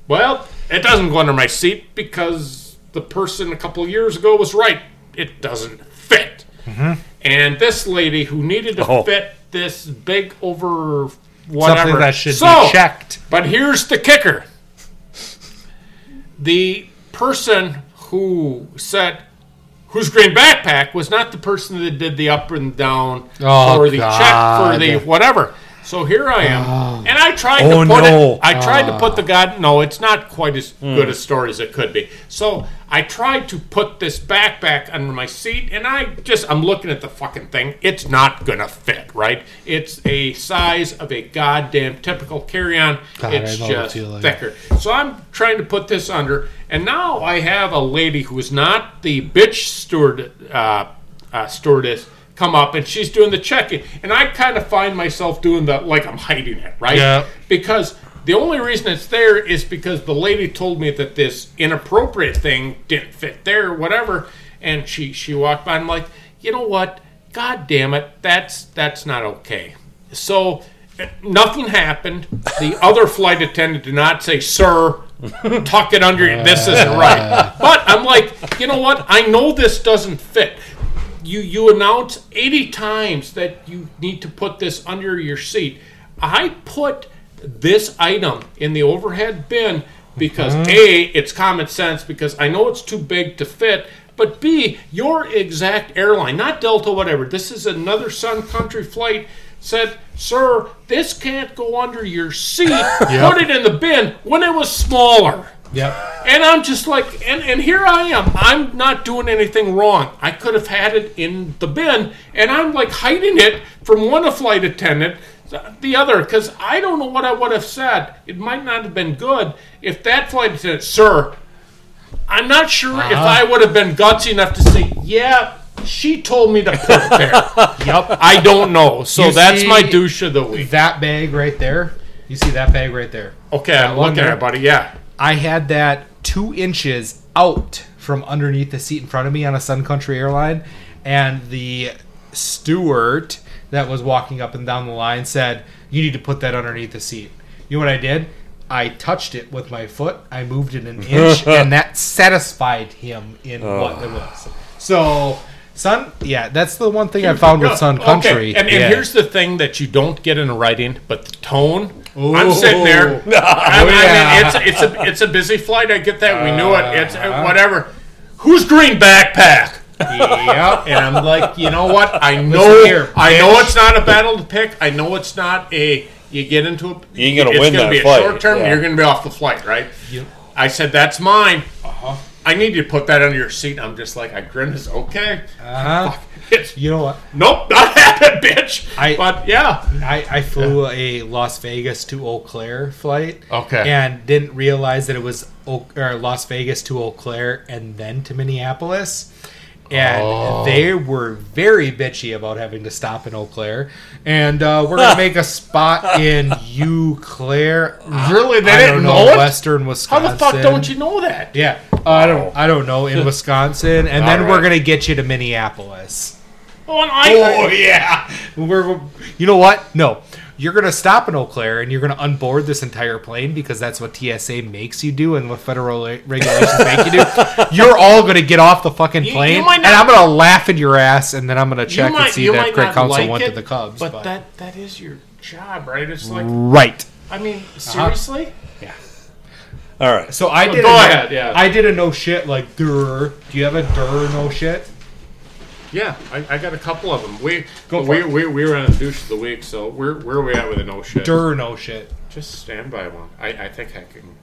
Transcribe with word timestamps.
Well, 0.09 0.47
it 0.69 0.83
doesn't 0.83 1.09
go 1.11 1.19
under 1.19 1.33
my 1.33 1.47
seat 1.47 1.95
because 1.95 2.77
the 2.93 3.01
person 3.01 3.53
a 3.53 3.57
couple 3.57 3.89
years 3.89 4.17
ago 4.17 4.35
was 4.37 4.55
right. 4.55 4.81
It 5.15 5.41
doesn't 5.41 5.85
fit. 5.87 6.45
Mm-hmm. 6.65 7.01
And 7.23 7.59
this 7.59 7.87
lady 7.87 8.25
who 8.25 8.43
needed 8.43 8.77
to 8.77 8.87
Oh. 8.87 9.03
fit 9.05 9.35
this 9.53 9.87
big 9.87 10.35
over 10.43 11.09
whatever. 11.47 11.81
Something 11.81 12.01
that 12.01 12.15
should 12.15 12.35
So, 12.35 12.65
be 12.67 12.73
checked. 12.73 13.21
But 13.31 13.47
here's 13.47 13.87
the 13.87 13.99
kicker. 13.99 14.45
The 16.39 16.89
person 17.13 17.83
who 17.95 18.69
said 18.77 19.23
whose 19.91 20.09
green 20.09 20.35
backpack 20.35 20.95
was 20.95 21.11
not 21.11 21.33
the 21.33 21.39
person 21.39 21.83
that 21.85 21.93
did 21.99 22.17
the 22.17 22.29
up 22.29 22.51
and 22.51 22.77
down 22.77 23.29
Oh, 23.41 23.79
or 23.79 23.91
the 23.91 23.99
check 23.99 24.73
for 24.73 24.79
the 24.79 24.97
whatever. 25.05 25.55
So 25.91 26.05
here 26.05 26.29
I 26.29 26.45
am, 26.45 27.05
and 27.05 27.19
I 27.19 27.35
tried 27.35 27.63
Oh, 27.65 27.83
to 27.83 27.91
put 27.93 28.05
no. 28.05 28.35
it. 28.35 28.41
I 28.45 28.61
tried 28.61 28.87
to 28.87 28.97
put 28.97 29.17
the 29.17 29.25
god. 29.25 29.59
No, 29.61 29.81
it's 29.81 29.99
not 29.99 30.29
quite 30.29 30.55
as 30.55 30.71
good 30.81 31.09
a 31.09 31.15
story 31.15 31.51
as 31.51 31.59
it 31.59 31.73
could 31.73 31.93
be. 31.93 32.09
So 32.29 32.69
I 32.89 33.03
tried 33.03 33.49
to 33.49 33.59
put 33.59 33.99
this 33.99 34.17
backpack 34.21 34.89
under 34.95 35.13
my 35.13 35.27
seat, 35.27 35.71
and 35.73 35.89
I 35.89 36.15
just 36.23 36.49
I'm 36.49 36.63
looking 36.63 36.93
at 36.93 37.01
the 37.01 37.09
fucking 37.09 37.49
thing. 37.49 37.75
It's 37.83 38.09
not 38.09 38.45
gonna 38.45 38.69
fit, 38.69 39.13
right? 39.17 39.43
It's 39.67 40.01
a 40.07 40.33
size 40.35 40.93
of 40.93 41.11
a 41.11 41.23
goddamn 41.23 41.99
typical 42.03 42.43
carry-on. 42.43 43.01
God, 43.19 43.35
it's 43.35 43.57
I 43.57 43.59
know 43.59 43.67
the 43.67 43.73
just 43.83 43.95
feeling. 43.95 44.23
thicker. 44.23 44.55
So 44.79 44.93
I'm 44.93 45.17
trying 45.33 45.59
to 45.59 45.65
put 45.65 45.89
this 45.89 46.09
under, 46.09 46.49
and 46.69 46.85
now 46.85 47.19
I 47.19 47.41
have 47.41 47.73
a 47.73 47.81
lady 47.81 48.23
who 48.23 48.39
is 48.39 48.53
not 48.53 49.03
the 49.03 49.23
bitch 49.29 49.67
steward 49.67 50.31
uh, 50.53 50.87
uh, 51.33 51.49
stewardess 51.49 52.07
come 52.41 52.55
up, 52.55 52.75
and 52.75 52.89
she's 52.89 53.11
doing 53.11 53.31
the 53.31 53.39
checking, 53.39 53.83
and 54.03 54.11
I 54.11 54.29
kind 54.29 54.57
of 54.57 54.67
find 54.67 54.97
myself 54.97 55.43
doing 55.43 55.67
the 55.67 55.79
like 55.83 56.07
I'm 56.07 56.17
hiding 56.17 56.57
it, 56.57 56.75
right? 56.81 56.97
Yeah. 56.97 57.27
Because 57.49 57.97
the 58.25 58.33
only 58.33 58.59
reason 58.59 58.91
it's 58.91 59.07
there 59.07 59.37
is 59.37 59.63
because 59.63 60.05
the 60.05 60.15
lady 60.15 60.49
told 60.49 60.81
me 60.81 60.91
that 60.91 61.17
this 61.17 61.51
inappropriate 61.59 62.39
thing 62.39 62.77
didn't 62.89 63.13
fit 63.13 63.45
there, 63.45 63.69
or 63.69 63.75
whatever, 63.75 64.27
and 64.63 64.89
she 64.89 65.13
she 65.13 65.35
walked 65.35 65.67
by. 65.67 65.75
and 65.75 65.83
I'm 65.83 65.87
like, 65.87 66.07
you 66.41 66.51
know 66.51 66.67
what? 66.67 67.01
God 67.35 67.67
damn 67.67 67.93
it, 67.93 68.09
that's 68.23 68.65
that's 68.65 69.05
not 69.05 69.23
okay. 69.23 69.75
So 70.13 70.63
nothing 71.23 71.67
happened. 71.67 72.27
The 72.59 72.79
other 72.83 73.07
flight 73.07 73.43
attendant 73.43 73.85
did 73.85 73.95
not 73.95 74.23
say, 74.23 74.41
"Sir, 74.41 74.99
tuck 75.67 75.93
it 75.93 76.03
under. 76.03 76.27
your 76.27 76.43
This 76.43 76.67
isn't 76.67 76.97
right." 76.97 77.55
But 77.61 77.83
I'm 77.87 78.03
like, 78.07 78.59
you 78.59 78.67
know 78.67 78.79
what? 78.79 79.05
I 79.09 79.27
know 79.27 79.53
this 79.53 79.83
doesn't 79.83 80.23
fit. 80.23 80.59
You 81.23 81.41
you 81.41 81.75
announce 81.75 82.27
80 82.33 82.71
times 82.71 83.33
that 83.35 83.69
you 83.69 83.89
need 84.01 84.23
to 84.23 84.29
put 84.29 84.59
this 84.59 84.87
under 84.87 85.19
your 85.19 85.37
seat. 85.37 85.79
I 86.21 86.51
put 86.65 87.09
this 87.43 87.97
item 87.99 88.43
in 88.57 88.73
the 88.73 88.83
overhead 88.83 89.49
bin 89.49 89.85
because 90.17 90.55
mm-hmm. 90.55 90.71
A, 90.71 91.03
it's 91.15 91.33
common 91.33 91.67
sense 91.67 92.05
because 92.05 92.39
I 92.39 92.49
know 92.49 92.69
it's 92.69 92.83
too 92.83 92.99
big 92.99 93.37
to 93.39 93.45
fit, 93.45 93.87
but 94.17 94.41
B, 94.41 94.79
your 94.93 95.27
exact 95.27 95.97
airline, 95.97 96.37
not 96.37 96.61
Delta, 96.61 96.93
whatever, 96.93 97.25
this 97.25 97.51
is 97.51 97.67
another 97.67 98.11
Sun 98.11 98.43
Country 98.49 98.85
flight, 98.85 99.27
said, 99.61 99.99
Sir, 100.15 100.69
this 100.89 101.15
can't 101.15 101.55
go 101.55 101.81
under 101.81 102.05
your 102.05 102.33
seat. 102.33 102.69
Put 102.99 103.41
it 103.41 103.51
in 103.51 103.63
the 103.63 103.79
bin 103.81 104.15
when 104.25 104.43
it 104.43 104.55
was 104.55 104.75
smaller. 104.75 105.49
Yep. 105.73 105.95
And 106.27 106.43
I'm 106.43 106.63
just 106.63 106.87
like, 106.87 107.27
and, 107.29 107.43
and 107.43 107.61
here 107.63 107.85
I 107.87 108.03
am. 108.09 108.31
I'm 108.35 108.77
not 108.77 109.05
doing 109.05 109.29
anything 109.29 109.75
wrong. 109.75 110.17
I 110.21 110.31
could 110.33 110.55
have 110.55 110.67
had 110.67 110.95
it 110.95 111.15
in 111.17 111.55
the 111.61 111.67
bin, 111.67 112.13
and 112.35 112.51
I'm 112.51 112.73
like 112.73 112.91
hiding 112.91 113.39
it 113.39 113.63
from 113.85 114.11
one 114.11 114.31
flight 114.33 114.65
attendant, 114.65 115.17
the 115.81 115.97
other, 115.97 116.21
because 116.23 116.53
I 116.61 116.81
don't 116.81 116.99
know 116.99 117.07
what 117.07 117.25
I 117.25 117.33
would 117.33 117.53
have 117.53 117.65
said. 117.65 118.15
It 118.27 118.37
might 118.37 118.65
not 118.65 118.85
have 118.85 118.95
been 118.95 119.15
good 119.15 119.55
if 119.83 120.03
that 120.03 120.31
flight 120.31 120.53
attendant, 120.55 120.83
sir, 120.83 121.37
I'm 122.29 122.49
not 122.49 122.71
sure 122.71 122.93
if 122.99 123.13
Uh-huh. 123.13 123.25
I 123.25 123.45
would 123.45 123.61
have 123.61 123.73
been 123.73 123.95
gutsy 123.97 124.33
enough 124.33 124.55
to 124.55 124.63
say, 124.63 124.93
yeah, 125.03 125.59
she 125.85 126.23
told 126.23 126.53
me 126.53 126.63
to 126.63 126.71
put 126.73 127.01
it 127.03 127.11
there. 127.11 127.33
Yep. 127.87 128.19
I 128.21 128.41
don't 128.41 128.73
know. 128.73 129.05
So 129.05 129.27
You 129.27 129.33
that's 129.33 129.65
my 129.65 129.83
douche 129.83 130.23
of 130.23 130.33
the 130.35 130.43
week. 130.45 130.71
That 130.71 131.01
bag 131.01 131.33
right 131.33 131.59
there. 131.59 131.95
You 132.29 132.37
see 132.37 132.51
that 132.51 132.73
bag 132.73 132.93
right 132.93 133.11
there? 133.11 133.33
Okay, 133.53 133.77
I'm 133.77 133.97
looking 133.99 134.19
at 134.21 134.35
it, 134.35 134.39
buddy. 134.41 134.61
Yeah. 134.61 134.95
I 135.21 135.35
had 135.35 135.69
that 135.69 136.07
two 136.23 136.55
inches 136.55 137.23
out 137.37 137.85
from 137.99 138.25
underneath 138.25 138.71
the 138.71 138.79
seat 138.79 139.03
in 139.03 139.09
front 139.09 139.29
of 139.29 139.33
me 139.33 139.45
on 139.45 139.55
a 139.55 139.61
Sun 139.61 139.85
Country 139.85 140.19
airline, 140.19 140.65
and 141.05 141.49
the 141.51 141.93
steward 142.33 143.37
that 143.71 143.89
was 143.89 144.03
walking 144.03 144.41
up 144.41 144.55
and 144.55 144.67
down 144.67 144.87
the 144.87 144.93
line 144.93 145.27
said, 145.27 145.65
"You 145.91 146.03
need 146.03 146.15
to 146.15 146.19
put 146.19 146.41
that 146.41 146.55
underneath 146.55 146.93
the 146.93 147.01
seat." 147.01 147.31
You 147.69 147.77
know 147.77 147.85
what 147.85 147.93
I 147.93 147.99
did? 147.99 148.27
I 148.71 148.89
touched 148.89 149.35
it 149.35 149.53
with 149.53 149.71
my 149.71 149.87
foot. 149.87 150.17
I 150.31 150.45
moved 150.45 150.75
it 150.75 150.87
an 150.87 151.03
inch, 151.09 151.47
and 151.47 151.73
that 151.73 151.99
satisfied 151.99 152.95
him 152.95 153.39
in 153.45 153.63
what 153.63 154.03
it 154.03 154.09
oh. 154.09 154.15
was. 154.15 154.49
So, 154.79 155.39
Sun, 155.75 156.13
yeah, 156.23 156.49
that's 156.49 156.77
the 156.77 156.89
one 156.89 157.09
thing 157.09 157.27
I 157.27 157.35
found 157.37 157.61
with 157.61 157.77
Sun 157.77 157.97
Okay, 157.97 158.05
Country. 158.05 158.57
And, 158.57 158.69
and 158.69 158.81
yeah. 158.81 158.89
here's 158.89 159.13
the 159.13 159.23
thing 159.23 159.59
that 159.59 159.81
you 159.81 159.87
don't 159.87 160.23
get 160.23 160.39
in 160.39 160.51
writing, 160.51 160.99
but 161.09 161.27
the 161.27 161.33
tone. 161.37 162.00
I'm 162.17 162.53
sitting 162.53 162.85
there. 162.85 163.23
I, 163.27 163.83
oh, 163.83 163.87
mean, 163.87 163.95
yeah. 163.95 164.47
it's 164.47 164.57
it's 164.69 164.83
a 164.83 165.03
it's 165.03 165.21
a 165.21 165.29
busy 165.29 165.57
flight. 165.57 165.91
I 165.91 165.99
get 165.99 166.21
that. 166.21 166.45
We 166.45 166.51
knew 166.51 166.75
it. 166.75 166.85
Uh, 166.85 167.03
it's 167.03 167.15
uh, 167.15 167.19
uh-huh. 167.19 167.45
whatever. 167.45 167.95
Who's 168.39 168.65
green 168.65 168.99
backpack? 168.99 169.81
Yep. 170.01 170.87
And 170.87 171.17
I'm 171.17 171.25
like, 171.25 171.59
you 171.59 171.71
know 171.71 171.87
what? 171.87 172.19
I 172.23 172.41
know. 172.43 172.85
here, 172.85 173.13
I 173.15 173.39
know 173.39 173.61
it's 173.61 173.77
not 173.77 173.97
a 173.97 174.05
battle 174.05 174.39
to 174.39 174.45
pick. 174.45 174.77
I 174.81 174.91
know 174.91 175.15
it's 175.15 175.37
not 175.37 175.73
a. 175.73 176.09
You 176.31 176.47
get 176.47 176.67
into 176.67 176.87
a. 176.87 177.01
You 177.13 177.27
ain't 177.27 177.39
gonna 177.39 177.51
it's 177.51 177.61
win 177.61 177.73
gonna 177.75 177.85
that 177.85 177.91
be 177.91 177.99
a 177.99 178.03
flight, 178.03 178.23
short 178.23 178.41
term. 178.41 178.59
yeah. 178.59 178.71
You're 178.71 178.81
going 178.81 178.93
to 178.93 178.97
be 178.97 179.03
off 179.03 179.25
the 179.25 179.31
flight, 179.31 179.65
right? 179.67 179.89
Yep. 180.11 180.27
I 180.57 180.69
said 180.69 180.93
that's 180.93 181.21
mine. 181.21 181.65
Uh-huh. 181.85 182.17
I 182.45 182.55
need 182.55 182.75
you 182.75 182.83
to 182.83 182.89
put 182.89 183.07
that 183.09 183.21
under 183.23 183.37
your 183.37 183.51
seat. 183.51 183.79
I'm 183.79 183.97
just 183.97 184.17
like, 184.17 184.33
I 184.33 184.41
grin. 184.41 184.73
It's 184.73 184.89
okay. 184.89 185.45
Uh-huh. 185.63 186.19
It's, 186.51 186.77
You 186.77 186.91
know 186.91 187.03
what? 187.03 187.17
nope, 187.35 187.71
not 187.71 187.97
happening, 187.97 188.41
bitch. 188.57 188.93
I- 188.99 189.17
but 189.17 189.47
yeah. 189.47 189.87
I, 190.03 190.27
I 190.29 190.43
flew 190.43 190.87
a 190.89 191.23
Las 191.23 191.59
Vegas 191.61 192.05
to 192.07 192.27
Eau 192.27 192.41
Claire 192.41 192.91
flight. 192.93 193.43
Okay. 193.51 193.89
And 193.89 194.25
didn't 194.27 194.55
realize 194.55 195.07
that 195.07 195.17
it 195.17 195.23
was 195.23 195.49
Oak, 195.67 195.97
or 195.97 196.15
Las 196.17 196.47
Vegas 196.47 196.83
to 196.85 197.01
Eau 197.03 197.11
Claire 197.13 197.65
and 197.69 197.97
then 197.97 198.23
to 198.25 198.35
Minneapolis. 198.35 199.33
And 199.91 200.23
Oh. 200.23 200.65
they 200.65 200.95
were 200.95 201.33
very 201.35 201.91
bitchy 201.91 202.35
about 202.37 202.57
having 202.59 202.85
to 202.85 202.91
stop 202.91 203.27
in 203.27 203.35
Eau 203.35 203.47
Claire. 203.47 203.91
And 204.25 204.63
uh, 204.63 204.87
we're 204.89 204.99
going 204.99 205.11
to 205.11 205.17
make 205.17 205.35
a 205.37 205.43
spot 205.45 206.21
in 206.21 206.53
Eau 206.53 207.19
Claire. 207.21 207.99
Really? 208.31 208.61
They 208.61 208.71
I 208.71 208.79
didn't 208.81 209.03
don't 209.03 209.03
know 209.03 209.33
it? 209.33 209.37
Western 209.37 209.87
Wisconsin. 209.87 210.27
How 210.27 210.33
the 210.33 210.39
fuck 210.39 210.63
don't 210.63 210.89
you 210.89 210.95
know 210.97 211.21
that? 211.23 211.57
Yeah. 211.57 211.81
I 212.07 212.27
don't. 212.27 212.55
I 212.57 212.67
don't 212.67 212.87
know 212.87 213.09
in 213.09 213.25
Wisconsin, 213.27 214.07
and 214.09 214.27
then 214.27 214.43
All 214.45 214.49
we're 214.49 214.63
gonna 214.63 214.79
get 214.79 215.07
you 215.09 215.15
to 215.17 215.23
Minneapolis. 215.23 216.41
Oh, 216.89 217.03
and 217.03 217.11
I, 217.13 217.35
Oh 217.35 217.69
yeah, 217.69 218.31
we're. 218.57 218.99
You 219.37 219.47
know 219.47 219.59
what? 219.59 219.95
No, 219.95 220.23
you're 220.61 220.75
gonna 220.75 220.93
stop 220.93 221.27
in 221.27 221.35
Eau 221.35 221.47
Claire 221.47 221.81
and 221.81 221.91
you're 221.91 222.03
gonna 222.03 222.17
unboard 222.17 222.67
this 222.67 222.83
entire 222.83 223.19
plane 223.19 223.55
because 223.55 223.81
that's 223.81 223.99
what 223.99 224.15
TSA 224.15 224.61
makes 224.61 225.03
you 225.03 225.11
do 225.11 225.37
and 225.37 225.49
what 225.49 225.59
federal 225.59 226.05
regulations 226.05 226.79
make 226.85 227.07
you 227.07 227.13
do. 227.13 227.25
You're 227.73 227.97
all 227.97 228.23
gonna 228.27 228.43
get 228.43 228.61
off 228.61 228.83
the 228.83 228.91
fucking 228.91 229.25
plane, 229.25 229.57
you 229.57 229.65
might 229.65 229.79
and 229.79 229.87
I'm 229.87 230.07
gonna 230.07 230.31
laugh 230.31 230.69
in 230.69 230.77
your 230.77 230.97
ass, 230.97 231.33
and 231.33 231.49
then 231.49 231.57
I'm 231.57 231.71
gonna 231.71 231.87
check 231.87 232.13
might, 232.13 232.27
and 232.27 232.35
see 232.35 232.45
you 232.45 232.53
that 232.53 232.59
might 232.61 232.75
Craig 232.75 232.87
not 232.89 232.95
Counsell 232.95 233.21
like 233.21 233.31
went 233.31 233.45
it, 233.45 233.49
to 233.49 233.55
the 233.55 233.63
Cubs. 233.63 233.99
but, 233.99 234.13
But, 234.13 234.25
that 234.25 234.55
that 234.59 234.77
is 234.77 235.01
your 235.01 235.17
job, 235.41 235.89
right? 235.89 236.09
It's 236.09 236.29
like, 236.29 236.45
right. 236.47 237.07
I 237.31 237.39
mean, 237.39 237.57
uh-huh. 237.57 237.79
seriously. 237.79 238.53
Yeah. 238.83 238.93
All 239.99 240.15
right. 240.15 240.35
So 240.35 240.49
I 240.49 240.67
Well, 240.67 240.75
did. 240.75 240.83
go 240.83 240.93
a, 240.93 241.07
ahead, 241.07 241.33
yeah. 241.33 241.53
I 241.55 241.71
did 241.71 241.87
a 241.87 241.93
no 241.93 242.11
shit 242.11 242.47
like 242.47 242.77
dur. 242.77 243.33
Do 243.51 243.59
you 243.59 243.65
have 243.65 243.77
a 243.77 243.83
dur 243.95 244.29
no 244.35 244.51
shit? 244.51 244.87
Yeah, 245.93 246.17
I, 246.33 246.45
I 246.55 246.59
got 246.59 246.73
a 246.73 246.79
couple 246.79 247.13
of 247.13 247.23
them. 247.23 247.43
We 247.43 247.67
Go 247.89 248.03
we, 248.03 248.21
it. 248.21 248.29
we, 248.29 248.47
we 248.47 248.65
were 248.65 248.77
on 248.77 248.85
a 248.87 248.91
douche 248.97 249.23
of 249.23 249.29
the 249.29 249.37
week, 249.37 249.63
so 249.65 249.89
where 249.89 250.15
where 250.15 250.37
are 250.37 250.43
we 250.43 250.55
at 250.55 250.69
with 250.69 250.79
a 250.79 250.85
no 250.85 251.03
shit? 251.03 251.25
Dur 251.25 251.55
no 251.55 251.75
shit. 251.77 252.13
Just 252.29 252.53
stand 252.61 252.91
by 252.93 253.09
one. 253.09 253.29
I, 253.41 253.49
I 253.49 253.69
think 253.69 253.97
I 253.97 254.05
can. 254.05 254.37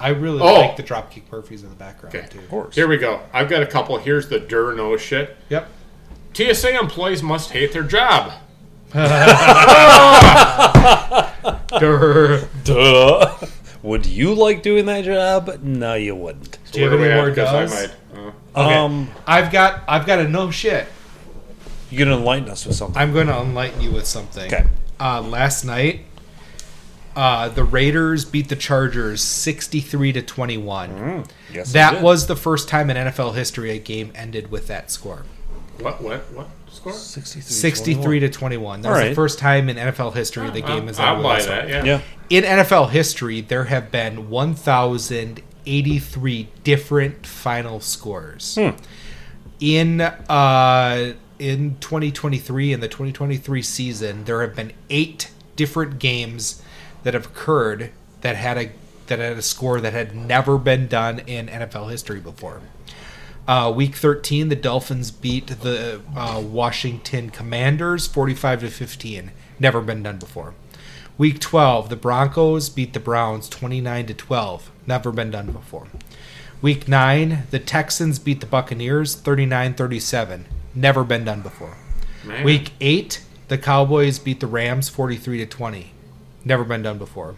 I 0.00 0.08
really 0.08 0.40
Oh. 0.40 0.54
like 0.60 0.76
the 0.76 0.82
Dropkick 0.82 1.30
Murphys 1.30 1.62
in 1.62 1.68
the 1.68 1.76
background 1.76 2.16
Okay. 2.16 2.26
too. 2.28 2.38
Of 2.40 2.48
course. 2.48 2.74
Here 2.74 2.88
we 2.88 2.96
go. 2.96 3.20
I've 3.32 3.48
got 3.50 3.62
a 3.62 3.66
couple. 3.66 3.98
Here's 3.98 4.28
the 4.28 4.40
dur 4.40 4.74
no 4.74 4.96
shit. 4.96 5.36
Yep. 5.50 5.68
TSA 6.34 6.78
employees 6.78 7.22
must 7.22 7.50
hate 7.50 7.72
their 7.72 7.82
job. 7.82 8.32
Dur. 11.78 12.48
Duh. 12.64 13.36
Would 13.82 14.06
you 14.06 14.34
like 14.34 14.62
doing 14.62 14.86
that 14.86 15.04
job? 15.04 15.60
No, 15.62 15.94
you 15.94 16.14
wouldn't. 16.14 16.58
Do 16.72 16.80
you 16.80 16.90
have 16.90 17.00
any 17.00 17.14
more 17.14 17.28
at? 17.28 17.34
'Cause 17.36 17.70
does? 17.70 17.72
I 17.72 17.80
might. 17.86 17.90
Uh, 18.14 18.30
Okay. 18.54 18.74
Um, 18.74 19.08
I've 19.26 19.50
got 19.50 19.82
I've 19.88 20.04
got 20.06 20.18
a 20.18 20.28
no 20.28 20.50
shit. 20.50 20.86
you 21.90 21.96
can 21.98 22.08
enlighten 22.12 22.50
us 22.50 22.66
with 22.66 22.76
something. 22.76 23.00
I'm 23.00 23.12
going 23.12 23.26
to 23.28 23.36
enlighten 23.38 23.80
you 23.80 23.90
with 23.90 24.06
something. 24.06 24.52
Okay. 24.52 24.64
Uh, 25.00 25.20
last 25.22 25.64
night, 25.64 26.00
uh, 27.16 27.48
the 27.48 27.64
Raiders 27.64 28.24
beat 28.24 28.48
the 28.48 28.56
Chargers 28.56 29.22
63 29.22 30.12
to 30.12 30.22
21. 30.22 31.24
Yes, 31.52 31.68
you 31.68 31.72
That 31.74 31.90
did. 31.94 32.02
was 32.02 32.26
the 32.26 32.36
first 32.36 32.68
time 32.68 32.88
in 32.90 32.96
NFL 32.96 33.32
history 33.32 33.70
a 33.70 33.78
game 33.78 34.12
ended 34.14 34.50
with 34.50 34.66
that 34.68 34.90
score. 34.90 35.22
what 35.78 36.00
what 36.02 36.20
what 36.32 36.48
score? 36.70 36.92
63, 36.92 37.42
63 37.42 38.20
to 38.20 38.28
21. 38.28 38.82
That 38.82 38.88
All 38.88 38.92
was 38.94 39.00
right. 39.02 39.08
the 39.08 39.14
first 39.14 39.38
time 39.38 39.68
in 39.68 39.76
NFL 39.78 40.12
history 40.14 40.48
the 40.50 40.60
game 40.60 40.88
is 40.88 40.98
I'll 40.98 41.08
ended 41.16 41.22
buy 41.24 41.36
with 41.36 41.46
that. 41.46 41.68
Yeah. 41.68 41.84
Yeah. 41.84 42.00
In 42.30 42.44
NFL 42.44 42.90
history, 42.90 43.40
there 43.40 43.64
have 43.64 43.90
been 43.90 44.30
1,083 45.64 46.48
different 46.64 47.26
final 47.26 47.80
scores. 47.80 48.56
Hmm. 48.56 48.70
In 49.60 50.00
uh, 50.00 51.14
in 51.38 51.76
2023, 51.80 52.72
in 52.72 52.80
the 52.80 52.88
2023 52.88 53.62
season, 53.62 54.24
there 54.24 54.40
have 54.40 54.56
been 54.56 54.72
eight 54.90 55.30
different 55.56 55.98
games 55.98 56.62
that 57.02 57.14
have 57.14 57.26
occurred 57.26 57.90
that 58.22 58.36
had 58.36 58.58
a 58.58 58.70
that 59.06 59.18
had 59.18 59.36
a 59.36 59.42
score 59.42 59.80
that 59.80 59.92
had 59.92 60.14
never 60.14 60.58
been 60.58 60.88
done 60.88 61.20
in 61.20 61.46
NFL 61.46 61.90
history 61.90 62.20
before. 62.20 62.60
Uh, 63.46 63.72
week 63.74 63.96
13, 63.96 64.48
the 64.48 64.56
Dolphins 64.56 65.10
beat 65.10 65.48
the 65.48 66.00
uh, 66.16 66.40
Washington 66.40 67.30
Commanders 67.30 68.06
45 68.06 68.60
to 68.60 68.70
15. 68.70 69.32
Never 69.58 69.80
been 69.80 70.02
done 70.04 70.18
before. 70.18 70.54
Week 71.18 71.38
12, 71.38 71.90
the 71.90 71.96
Broncos 71.96 72.68
beat 72.70 72.94
the 72.94 73.00
Browns 73.00 73.48
29 73.48 74.06
to 74.06 74.14
12. 74.14 74.70
Never 74.86 75.12
been 75.12 75.30
done 75.30 75.52
before. 75.52 75.86
Week 76.62 76.88
9, 76.88 77.44
the 77.50 77.58
Texans 77.58 78.18
beat 78.18 78.40
the 78.40 78.46
Buccaneers 78.46 79.14
39 79.14 79.74
37. 79.74 80.46
Never 80.74 81.04
been 81.04 81.24
done 81.24 81.42
before. 81.42 81.76
Man. 82.24 82.44
Week 82.44 82.72
8, 82.80 83.22
the 83.48 83.58
Cowboys 83.58 84.18
beat 84.18 84.40
the 84.40 84.46
Rams 84.46 84.88
43 84.88 85.38
to 85.38 85.46
20. 85.46 85.92
Never 86.44 86.64
been 86.64 86.82
done 86.82 86.98
before. 86.98 87.34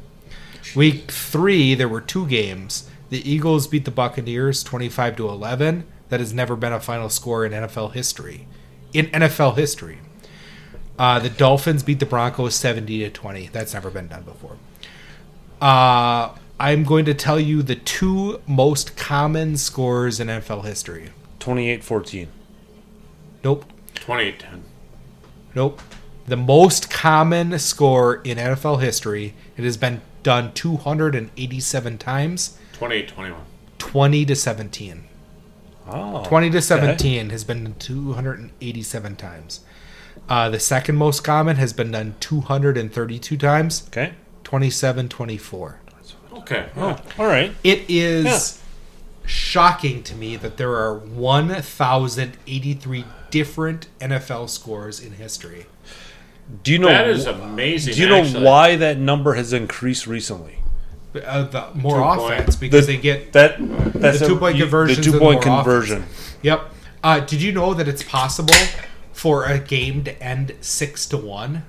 Week 0.76 1.10
3, 1.10 1.74
there 1.74 1.88
were 1.88 2.00
two 2.00 2.26
games. 2.26 2.88
The 3.10 3.28
Eagles 3.28 3.66
beat 3.66 3.84
the 3.84 3.90
Buccaneers 3.90 4.62
25 4.62 5.16
to 5.16 5.28
11. 5.28 5.84
That 6.10 6.20
has 6.20 6.32
never 6.32 6.54
been 6.54 6.72
a 6.72 6.80
final 6.80 7.08
score 7.08 7.44
in 7.44 7.52
NFL 7.52 7.92
history. 7.92 8.46
In 8.92 9.06
NFL 9.06 9.56
history. 9.56 9.98
Uh, 10.98 11.18
the 11.18 11.31
Dolphins 11.31 11.82
beat 11.82 11.98
the 12.00 12.06
Broncos 12.06 12.55
70 12.55 13.00
to 13.00 13.10
20. 13.10 13.48
That's 13.48 13.74
never 13.74 13.90
been 13.90 14.08
done 14.08 14.23
before. 14.23 14.56
Uh, 15.60 16.31
I'm 16.60 16.84
going 16.84 17.05
to 17.06 17.14
tell 17.14 17.40
you 17.40 17.62
the 17.62 17.74
two 17.74 18.40
most 18.47 18.97
common 18.97 19.56
scores 19.56 20.20
in 20.20 20.28
NFL 20.28 20.64
history. 20.64 21.10
28 21.40 21.82
14. 21.82 22.28
Nope. 23.42 23.64
28-10. 23.94 24.62
Nope. 25.55 25.81
The 26.26 26.36
most 26.36 26.90
common 26.90 27.58
score 27.58 28.16
in 28.16 28.39
NFL 28.39 28.81
history. 28.81 29.34
It 29.56 29.64
has 29.64 29.76
been 29.76 30.00
done 30.23 30.52
287 30.55 31.98
times. 31.98 32.58
28-21. 32.73 33.34
20 33.78 34.24
to 34.24 34.34
17. 34.34 35.05
Oh. 35.86 36.24
20 36.24 36.50
to 36.50 36.62
17 36.62 37.31
has 37.31 37.44
been 37.44 37.74
287 37.78 39.16
times. 39.16 39.60
Uh, 40.28 40.48
the 40.48 40.60
second 40.60 40.96
most 40.96 41.20
common 41.22 41.56
has 41.56 41.72
been 41.72 41.90
done 41.90 42.14
232 42.20 43.36
times. 43.36 43.84
Okay. 43.88 44.14
27 44.44 45.08
24. 45.08 45.80
Okay. 46.38 46.66
Oh, 46.76 46.98
all 47.18 47.26
right. 47.26 47.52
It 47.62 47.84
is 47.88 48.60
shocking 49.26 50.02
to 50.02 50.14
me 50.14 50.36
that 50.36 50.56
there 50.58 50.74
are 50.74 50.94
1,083 50.98 53.04
different 53.30 53.86
NFL 54.00 54.48
scores 54.50 55.00
in 55.00 55.12
history. 55.12 55.66
Do 56.62 56.72
you 56.72 56.78
know 56.78 56.88
That 56.88 57.08
is 57.08 57.26
amazing. 57.26 57.94
Do 57.94 58.00
you 58.02 58.08
know 58.08 58.20
actually. 58.22 58.44
why 58.44 58.76
that 58.76 58.98
number 58.98 59.32
has 59.34 59.52
increased 59.54 60.06
recently? 60.06 60.58
Uh, 61.14 61.44
the 61.44 61.68
more 61.74 61.96
Two 61.96 62.02
offense 62.22 62.56
point. 62.56 62.60
because 62.60 62.86
The- 62.86 62.96
they 62.96 63.02
get 63.02 63.32
That 63.32 63.56
that's 63.94 64.18
The 64.18 64.26
a- 64.26 64.28
two-point 64.28 64.56
you- 64.56 64.64
conversions 64.64 64.98
The 65.06 65.12
two 65.12 65.18
point 65.18 65.46
more 65.46 65.56
conversion. 65.56 66.04
Yep. 66.42 66.70
Uh, 67.02 67.20
did 67.20 67.40
you 67.40 67.52
know 67.52 67.72
that 67.74 67.88
it's 67.88 68.02
possible 68.02 68.54
for 69.24 69.46
a 69.46 69.58
game 69.58 70.04
to 70.04 70.22
end 70.22 70.54
six 70.60 71.06
to 71.06 71.16
one? 71.16 71.62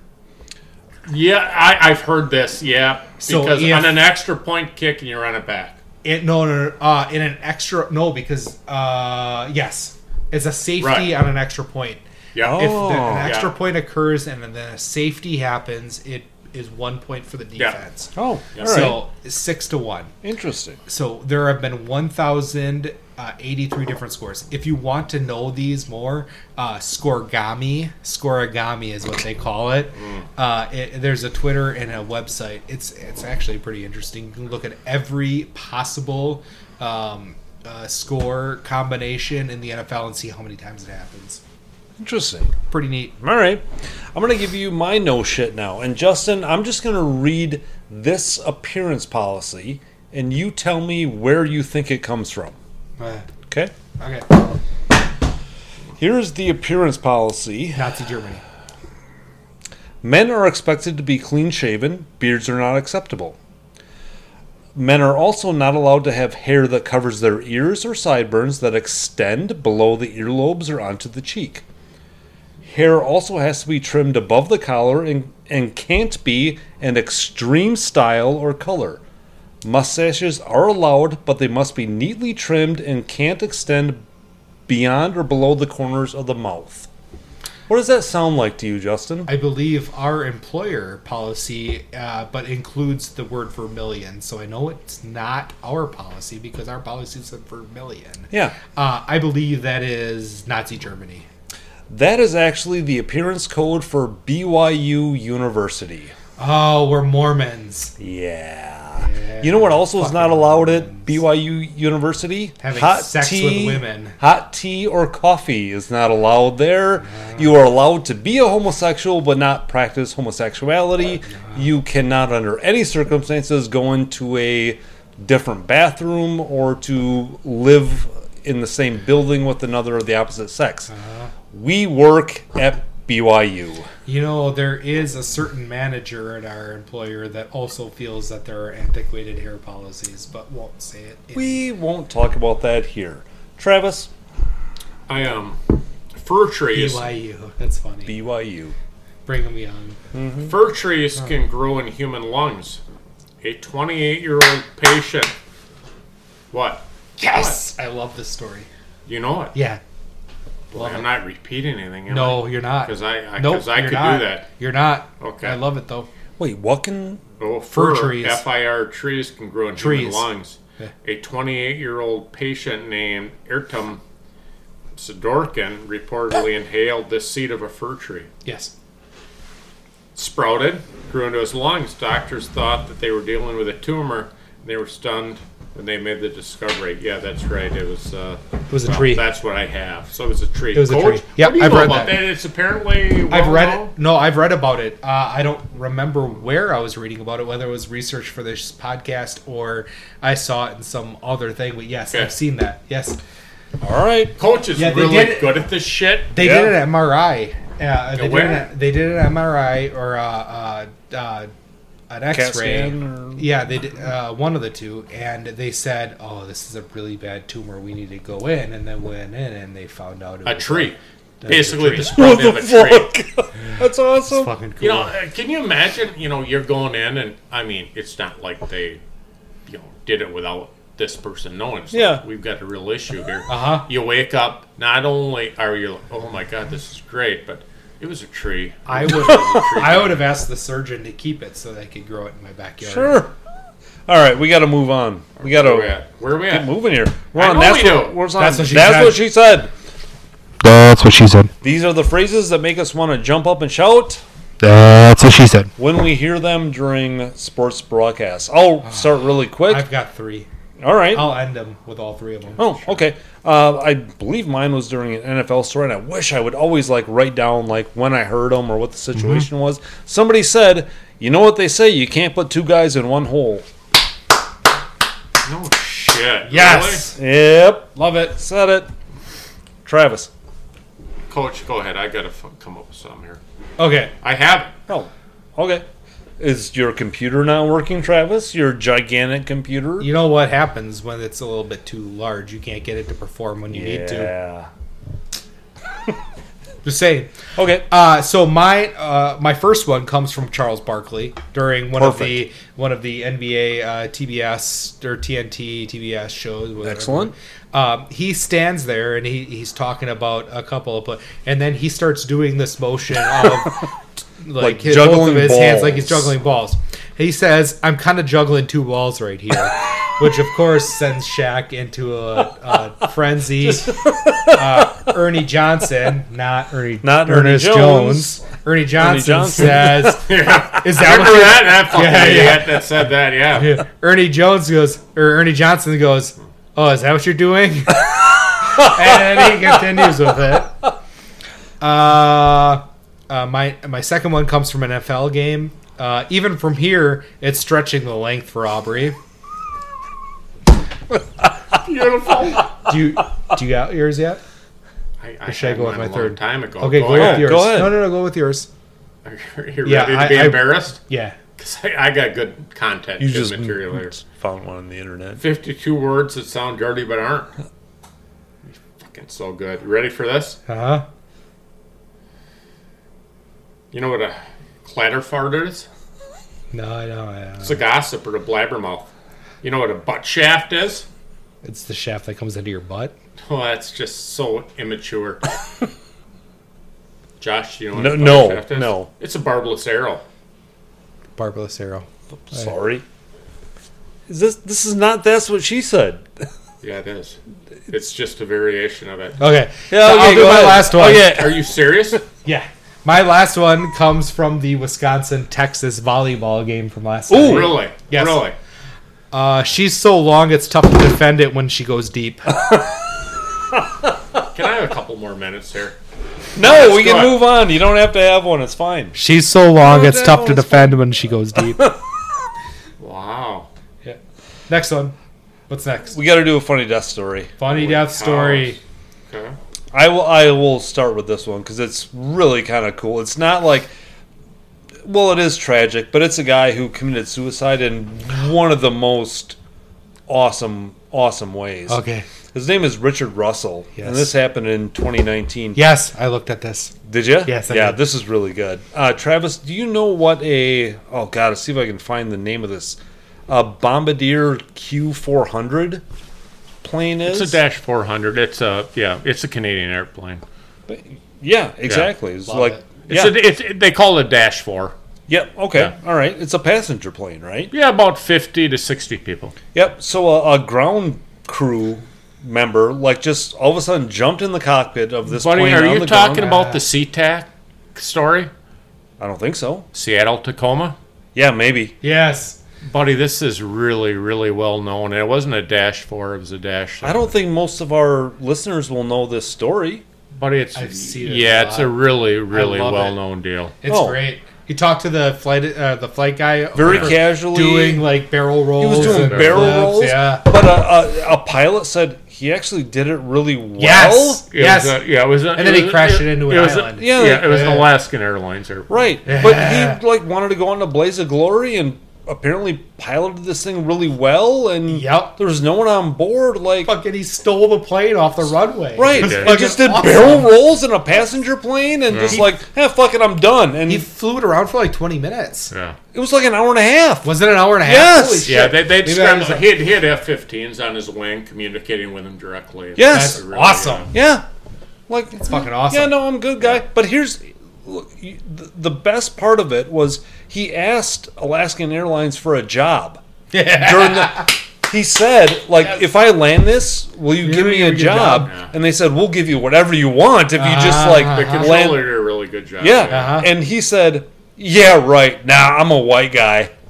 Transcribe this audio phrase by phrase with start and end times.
[1.13, 2.61] Yeah, I, I've heard this.
[2.61, 5.79] Yeah, So because if- on an extra point kick and you run it back.
[6.03, 9.97] It no no, no uh, in an extra no because uh, yes,
[10.33, 11.13] it's a safety Right.
[11.13, 11.97] on an extra point.
[12.33, 12.55] Yeah.
[12.57, 12.89] If the, Oh.
[12.91, 13.55] an extra Yeah.
[13.57, 16.23] point occurs and then a safety happens, it
[16.55, 17.71] is one point for the Yeah.
[17.71, 18.11] defense.
[18.17, 18.67] Oh, all right.
[18.67, 20.05] So six to one.
[20.23, 20.77] Interesting.
[20.87, 24.45] So there have been 1,083 different scores.
[24.51, 26.27] If you want to know these more,
[26.57, 29.91] uh, Scorigami, Scorigami is what they call it.
[30.37, 31.01] Uh, it.
[31.01, 32.61] There's a Twitter and a website.
[32.67, 34.25] It's it's actually pretty interesting.
[34.25, 36.43] You can look at every possible
[36.79, 37.35] um,
[37.65, 41.41] uh, score combination in the NFL and see how many times it happens.
[41.99, 42.53] Interesting.
[42.71, 43.13] Pretty neat.
[43.21, 43.61] All right.
[44.15, 45.81] I'm going to give you my no shit now.
[45.81, 49.79] And Justin, I'm just going to read this appearance policy
[50.11, 52.53] and you tell me where you think it comes from.
[53.47, 53.69] Okay?
[54.01, 54.21] okay,
[55.97, 57.73] Here's the appearance policy.
[57.77, 58.39] Nazi Germany.
[60.01, 63.35] Men are expected to be clean shaven, beards are not acceptable.
[64.75, 68.75] Men are also not allowed to have hair that covers their ears or sideburns that
[68.75, 71.63] extend below the earlobes or onto the cheek.
[72.75, 77.77] Hair also has to be trimmed above the collar and, and can't be an extreme
[77.77, 78.99] style or color.
[79.65, 84.05] Mustaches are allowed, but they must be neatly trimmed and can't extend
[84.67, 86.89] beyond or below the corners of the mouth.
[87.69, 89.23] What does that sound like to you, Justin?
[89.29, 94.19] I believe our employer policy, uh, but includes the word vermilion.
[94.19, 98.27] So I know it's not our policy because our policy is vermilion.
[98.31, 98.53] Yeah.
[98.75, 101.23] Uh, I believe that is Nazi Germany.
[101.89, 106.11] That is actually the appearance code for BYU University.
[106.39, 107.95] Oh, we're Mormons.
[107.99, 109.41] Yeah.
[109.41, 112.51] You know what also is not allowed at BYU University?
[112.61, 114.11] Having sex with women.
[114.19, 117.05] Hot tea or coffee is not allowed there.
[117.37, 121.21] You are allowed to be a homosexual but not practice homosexuality.
[121.57, 124.79] You cannot, under any circumstances, go into a
[125.23, 128.07] different bathroom or to live
[128.43, 130.89] in the same building with another of the opposite sex.
[130.89, 131.27] Uh-huh.
[131.55, 133.85] We work at BYU.
[134.05, 138.65] You know, there is a certain manager at our employer that also feels that there
[138.65, 141.17] are antiquated hair policies, but won't say it.
[141.29, 143.23] in- We won't talk about that here.
[143.57, 144.09] Travis,
[145.09, 145.57] I um,
[146.15, 146.93] fir trees.
[146.93, 147.51] BYU.
[147.57, 148.05] That's funny.
[148.05, 148.71] BYU.
[149.25, 150.47] Bring them young.
[150.49, 152.81] Fir trees can grow in human lungs.
[153.43, 155.25] A 28 year old patient.
[156.51, 156.81] What?
[157.19, 157.77] Yes!
[157.79, 158.61] I love this story.
[159.07, 159.51] You know it.
[159.55, 159.79] Yeah.
[160.75, 162.09] Boy, I'm not repeating anything.
[162.09, 162.87] am No, you're not.
[162.87, 164.19] Because I, I, Nope, 'cause I you're could not.
[164.19, 164.49] do that.
[164.59, 165.09] You're not.
[165.21, 165.47] Okay.
[165.47, 166.09] I love it though.
[166.37, 168.27] Wait, what can Oh, Fir fir, trees.
[168.41, 170.01] FIR trees can grow in Trees.
[170.01, 170.59] human lungs.
[170.79, 170.89] Yeah.
[171.07, 173.99] A 28 year old patient named Artyom
[174.97, 178.23] Sidorkin reportedly inhaled the seed of a fir tree.
[178.43, 178.75] Yes.
[180.13, 180.81] Sprouted,
[181.11, 181.93] grew into his lungs.
[181.93, 184.29] Doctors thought that they were dealing with a tumor.
[184.65, 185.37] They were stunned
[185.75, 186.97] when they made the discovery.
[187.01, 187.71] Yeah, that's right.
[187.71, 188.13] It was.
[188.13, 189.13] Uh, It was a well, tree.
[189.13, 190.11] That's what I have.
[190.11, 190.75] So it was a tree.
[190.75, 191.21] It was a tree.
[191.35, 192.15] Yep, what do you I've read about that.
[192.15, 192.23] that?
[192.23, 193.29] It's apparently.
[193.31, 193.87] I've read known.
[193.89, 193.97] it.
[193.99, 194.97] No, I've read about it.
[195.03, 198.41] Uh, I don't remember where I was reading about it, whether it was research for
[198.41, 199.85] this podcast or
[200.21, 201.75] I saw it in some other thing.
[201.75, 202.23] But yes, Okay.
[202.23, 202.81] I've seen that.
[202.89, 203.17] Yes,
[203.89, 204.35] All right.
[204.39, 206.21] Coach is Yeah, really good at this shit.
[206.35, 206.61] they Yeah.
[206.61, 207.53] did it at MRI.
[207.79, 211.47] Uh, they, did it at, they did it at MRI or uh, uh, uh,
[212.09, 212.91] an X-ray.
[212.91, 216.75] or- Yeah, they did uh, one of the two, and they said, "Oh, this is
[216.75, 217.79] a really bad tumor.
[217.79, 220.53] We need to go in." And then went in, and they found out it A
[220.55, 220.95] was tree.
[221.41, 221.97] a- Basically, tree.
[221.97, 223.33] the sprout of a tree.
[223.79, 224.45] That's awesome.
[224.45, 224.81] fucking cool.
[224.83, 226.09] You know, uh, can you imagine?
[226.17, 229.01] You know, you're going in, and I mean, it's not like they,
[229.69, 231.83] you know, did it without this person knowing.
[231.83, 232.25] It's like, Yeah.
[232.25, 233.43] we've got a real issue here.
[233.49, 233.85] Uh-huh.
[233.89, 237.63] You wake up, not only are you, like, oh my god, this is great, but
[238.05, 238.73] it was a tree.
[238.85, 239.25] I would
[239.83, 242.33] I would have asked the surgeon to keep it so that I could grow it
[242.37, 242.93] in my backyard.
[242.93, 243.33] Sure.
[244.07, 245.23] All right, we got to move on.
[245.43, 246.07] We got Where we to?
[246.19, 246.67] Where are we get at?
[246.67, 247.07] moving here.
[247.33, 248.15] We're I know That's we what, do.
[248.15, 248.31] we're on.
[248.33, 249.71] That's what she That's what she said.
[250.63, 251.49] That's what she said.
[251.63, 254.23] These are the phrases that make us want to jump up and shout
[254.59, 255.67] That's what she said.
[255.77, 258.49] when we hear them during sports broadcasts.
[258.53, 259.75] I'll start really quick.
[259.75, 260.45] I've got three.
[260.83, 261.17] All right.
[261.17, 262.55] I'll end them with all three of them.
[262.59, 263.15] Oh, okay.
[263.45, 266.89] Uh, I believe mine was during an NFL story, and I wish I would always
[266.89, 269.79] like write down like when I heard them or what the situation was.
[270.05, 271.89] Somebody said, "You know what they say?
[271.89, 273.61] You can't put two guys in one hole."
[275.49, 276.51] No shit.
[276.51, 278.39] Yes, Yep, love it.
[278.39, 278.83] said it.
[279.85, 280.31] Travis.
[281.29, 281.95] Coach, go ahead.
[281.97, 283.39] I gotta f- come up with something here.
[283.79, 284.67] Okay, I have it.
[284.89, 285.07] Oh,
[285.57, 285.83] okay.
[286.39, 288.53] Is your computer not working, Travis?
[288.53, 290.01] Your gigantic computer?
[290.01, 292.51] you know what happens when it's a little bit too large?
[292.51, 294.15] You can't get it to perform when you need to.
[296.07, 296.13] Yeah.
[296.83, 297.29] Just saying.
[297.57, 297.83] Okay.
[297.91, 302.51] Uh, so my uh, my first one comes from Charles Barkley during one of the
[302.75, 306.75] one of the NBA uh, TBS or TNT TBS shows.
[306.75, 306.95] whatever.
[306.95, 307.33] Excellent.
[307.73, 311.89] Um, he stands there and he, he's talking about a couple of, and then he
[311.89, 313.51] starts doing this motion of
[314.45, 316.75] like, Like both juggling of his hands, like he's juggling balls.
[317.17, 319.71] He says, "I'm kind of juggling two balls right here,"
[320.21, 323.71] which of course sends Shaq into a, a frenzy.
[324.47, 328.45] Uh, Ernie Johnson, not Ernie, Not Ernie Ernest Jones.
[328.65, 329.65] Ernie Johnson, Johnson.
[329.65, 330.81] says, Yeah.
[330.85, 331.63] "Is that Remember what that?
[331.63, 332.65] That fucking Yeah, yeah.
[332.65, 333.33] that said that.
[333.33, 333.87] Yeah.
[334.03, 336.37] Ernie Jones goes, or Ernie Johnson goes,
[336.75, 340.63] "Oh, is that what you're doing?" and then he continues with it.
[341.81, 342.84] Uh,
[343.29, 345.71] uh, my my second one comes from an NFL game.
[345.97, 349.15] Uh, even from here, it's stretching the length for Aubrey.
[351.85, 352.53] Beautiful.
[352.91, 353.15] Do you
[353.57, 354.39] do you got yours yet?
[355.23, 356.37] I, I should I go with my a long third?
[356.37, 356.79] time ago.
[356.81, 357.33] Okay, go, ahead.
[357.33, 357.49] with yours.
[357.51, 357.79] go ahead.
[357.79, 358.71] No, no, no, go with yours.
[359.25, 361.01] Are you Yeah, ready to I- be I- embarrassed?
[361.09, 361.33] Yeah.
[361.57, 364.11] 'Cause I, I got good content, You just material here.
[364.39, 365.37] found one on the internet.
[365.37, 367.47] 52 words that sound dirty but aren't.
[368.99, 369.81] Fucking so good.
[369.81, 370.61] You ready for this?
[370.67, 371.05] Uh huh.
[373.95, 374.35] You know what a
[374.83, 375.87] clatter fart is?
[376.73, 377.27] No, I know.
[377.29, 377.53] I know.
[377.61, 379.05] It's a gossip or a blabbermouth.
[379.63, 381.07] You know what a butt shaft is?
[381.63, 383.13] It's the shaft that comes into your butt.
[383.49, 385.39] Oh, that's just so immature.
[387.39, 388.79] Josh, you know what No- a no, shaft is?
[388.79, 389.11] no.
[389.21, 390.19] It's a barbless arrow.
[391.37, 392.03] Barbarous arrow.
[392.47, 393.01] Sorry.
[394.27, 396.27] Is this this is not that's what she said.
[396.83, 397.39] Yeah, it is.
[397.87, 399.33] It's just a variation of it.
[399.41, 399.71] Okay.
[399.89, 400.65] Yeah, so okay, I'll do go my ahead.
[400.65, 401.05] last one.
[401.05, 401.43] Oh, yeah.
[401.43, 402.13] Are you serious?
[402.45, 402.67] Yeah.
[403.05, 407.35] My last one comes from the Wisconsin Texas volleyball game from last Ooh.
[407.35, 407.53] night.
[407.55, 407.89] really?
[408.09, 408.25] Yes.
[408.25, 408.51] Really?
[409.31, 412.41] Uh, she's so long it's tough to defend it when she goes deep.
[412.41, 412.55] Can
[414.65, 415.93] I have a couple more minutes here?
[416.57, 417.27] No, we can ahead.
[417.29, 417.69] move on.
[417.69, 418.61] You don't have to have one.
[418.61, 419.11] It's fine.
[419.13, 421.79] She's so long Oh, it's that tough to one's defend when she goes deep.
[422.99, 423.67] Wow.
[424.05, 424.15] Yeah.
[424.69, 425.13] Next one.
[425.67, 426.15] What's next?
[426.17, 427.47] We got to do a funny death story.
[427.57, 428.17] Funny Holy death cows.
[428.17, 428.77] story.
[429.33, 429.51] Okay.
[429.95, 430.21] I will.
[430.25, 433.21] I will start with this one because it's really kind of cool.
[433.21, 433.87] It's not like,
[435.05, 438.05] well, it is tragic, but it's a guy who committed suicide in
[438.51, 439.55] one of the most
[440.27, 441.91] awesome, awesome ways.
[441.91, 442.23] Okay.
[442.53, 444.07] His name is Richard Russell, Yes.
[444.07, 445.73] and this happened in 2019.
[445.75, 446.97] Yes, I looked at this.
[447.09, 447.41] Did you?
[447.47, 447.97] Yes, I yeah, did.
[447.97, 448.79] this is really good.
[448.93, 450.95] Uh, Travis, do you know what a?
[451.11, 452.97] Oh God, let's see if I can find the name of this.
[453.49, 456.01] A Bombardier Q400
[456.85, 457.41] plane is.
[457.41, 458.37] It's a Dash 400.
[458.37, 459.19] It's a yeah.
[459.25, 460.41] It's a Canadian airplane.
[461.41, 462.33] Yeah, exactly.
[462.33, 462.73] It's Love like.
[462.73, 462.85] it.
[463.09, 463.31] It's Yeah.
[463.31, 464.93] a, it's, they call it a Dash 4.
[465.27, 465.57] Yep.
[465.57, 465.79] Okay.
[465.79, 465.99] Yeah.
[466.05, 466.35] All right.
[466.39, 467.71] It's a passenger plane, right?
[467.73, 469.53] Yeah, about 50 to 60 people.
[469.73, 470.01] Yep.
[470.01, 471.97] So a, a ground crew
[472.43, 475.73] member, like, just all of a sudden jumped in the cockpit of this Buddy, plane.
[475.73, 476.47] are you the talking ground.
[476.47, 477.45] about the SeaTac
[477.95, 478.49] story?
[479.19, 479.85] I don't think so.
[479.93, 480.95] Seattle Tacoma?
[481.33, 481.95] Yeah, maybe.
[482.01, 482.63] Yes.
[482.91, 485.11] Buddy, this is really, really well known.
[485.13, 487.01] And it wasn't a Dash 4, it was a Dash.
[487.03, 490.03] I don't think most of our listeners will know this story.
[490.39, 493.71] Buddy, it's I've seen it yeah, a it's a really, really well known deal.
[493.81, 494.07] It's Oh.
[494.07, 494.39] great.
[494.67, 497.57] He talked to the flight uh, the flight guy Very casually.
[497.57, 498.93] doing like barrel rolls.
[498.93, 500.03] He was doing and barrel flips, rolls.
[500.05, 500.41] Yeah.
[500.43, 503.79] But a, a, a pilot said he actually did it really well.
[503.79, 504.47] Yes.
[504.47, 504.85] It yes.
[504.85, 505.45] was a, yeah, it was.
[505.45, 506.99] A, And then he crashed it into an was a- island.
[506.99, 507.67] Yeah, yeah, it was an.
[507.67, 508.87] Alaskan Airlines airplane.
[508.89, 509.21] Right.
[509.27, 509.43] Yeah.
[509.43, 513.63] But he like wanted to go on a blaze of glory and apparently piloted this
[513.63, 515.37] thing really well and Yep.
[515.37, 518.97] there was no one on board like Fucking he stole the plane off the runway.
[518.97, 519.23] Right.
[519.23, 519.51] It Yeah.
[519.51, 520.03] He just did awesome.
[520.05, 523.75] barrel rolls in a passenger plane and just like, eh, fuck it, I'm done.
[523.75, 525.71] And He flew it around for like 20 minutes.
[525.75, 525.95] Yeah.
[526.13, 527.25] it was like an hour and a half.
[527.25, 527.95] Was it an hour and a half?
[527.95, 528.25] Yes.
[528.27, 528.49] Holy shit.
[528.49, 532.13] Yeah, they, they Maybe described I- he had, he had F-15s on his wing, communicating
[532.13, 532.93] with him directly.
[532.97, 533.39] Yes.
[533.39, 534.07] It's awesome.
[534.13, 534.45] Yeah.
[535.09, 535.99] Like it's fucking awesome.
[536.01, 536.79] Yeah, no, I'm good guy.
[536.93, 537.39] But here's
[537.85, 542.63] look, you- the, the best part of it was he asked Alaskan Airlines for a
[542.63, 543.21] job.
[543.51, 543.89] Yeah.
[543.91, 544.53] during the
[544.91, 548.03] he said like if i land this will you give me a give me a
[548.05, 548.49] job job.
[548.49, 548.71] Yeah.
[548.73, 551.11] and they said we'll give you whatever you want if you just Uh-huh.
[551.11, 551.51] like The Uh-huh.
[551.57, 552.85] controller land did a really good job.
[552.85, 553.41] yeah Uh-huh.
[553.45, 556.69] and he said yeah right now i'm a white guy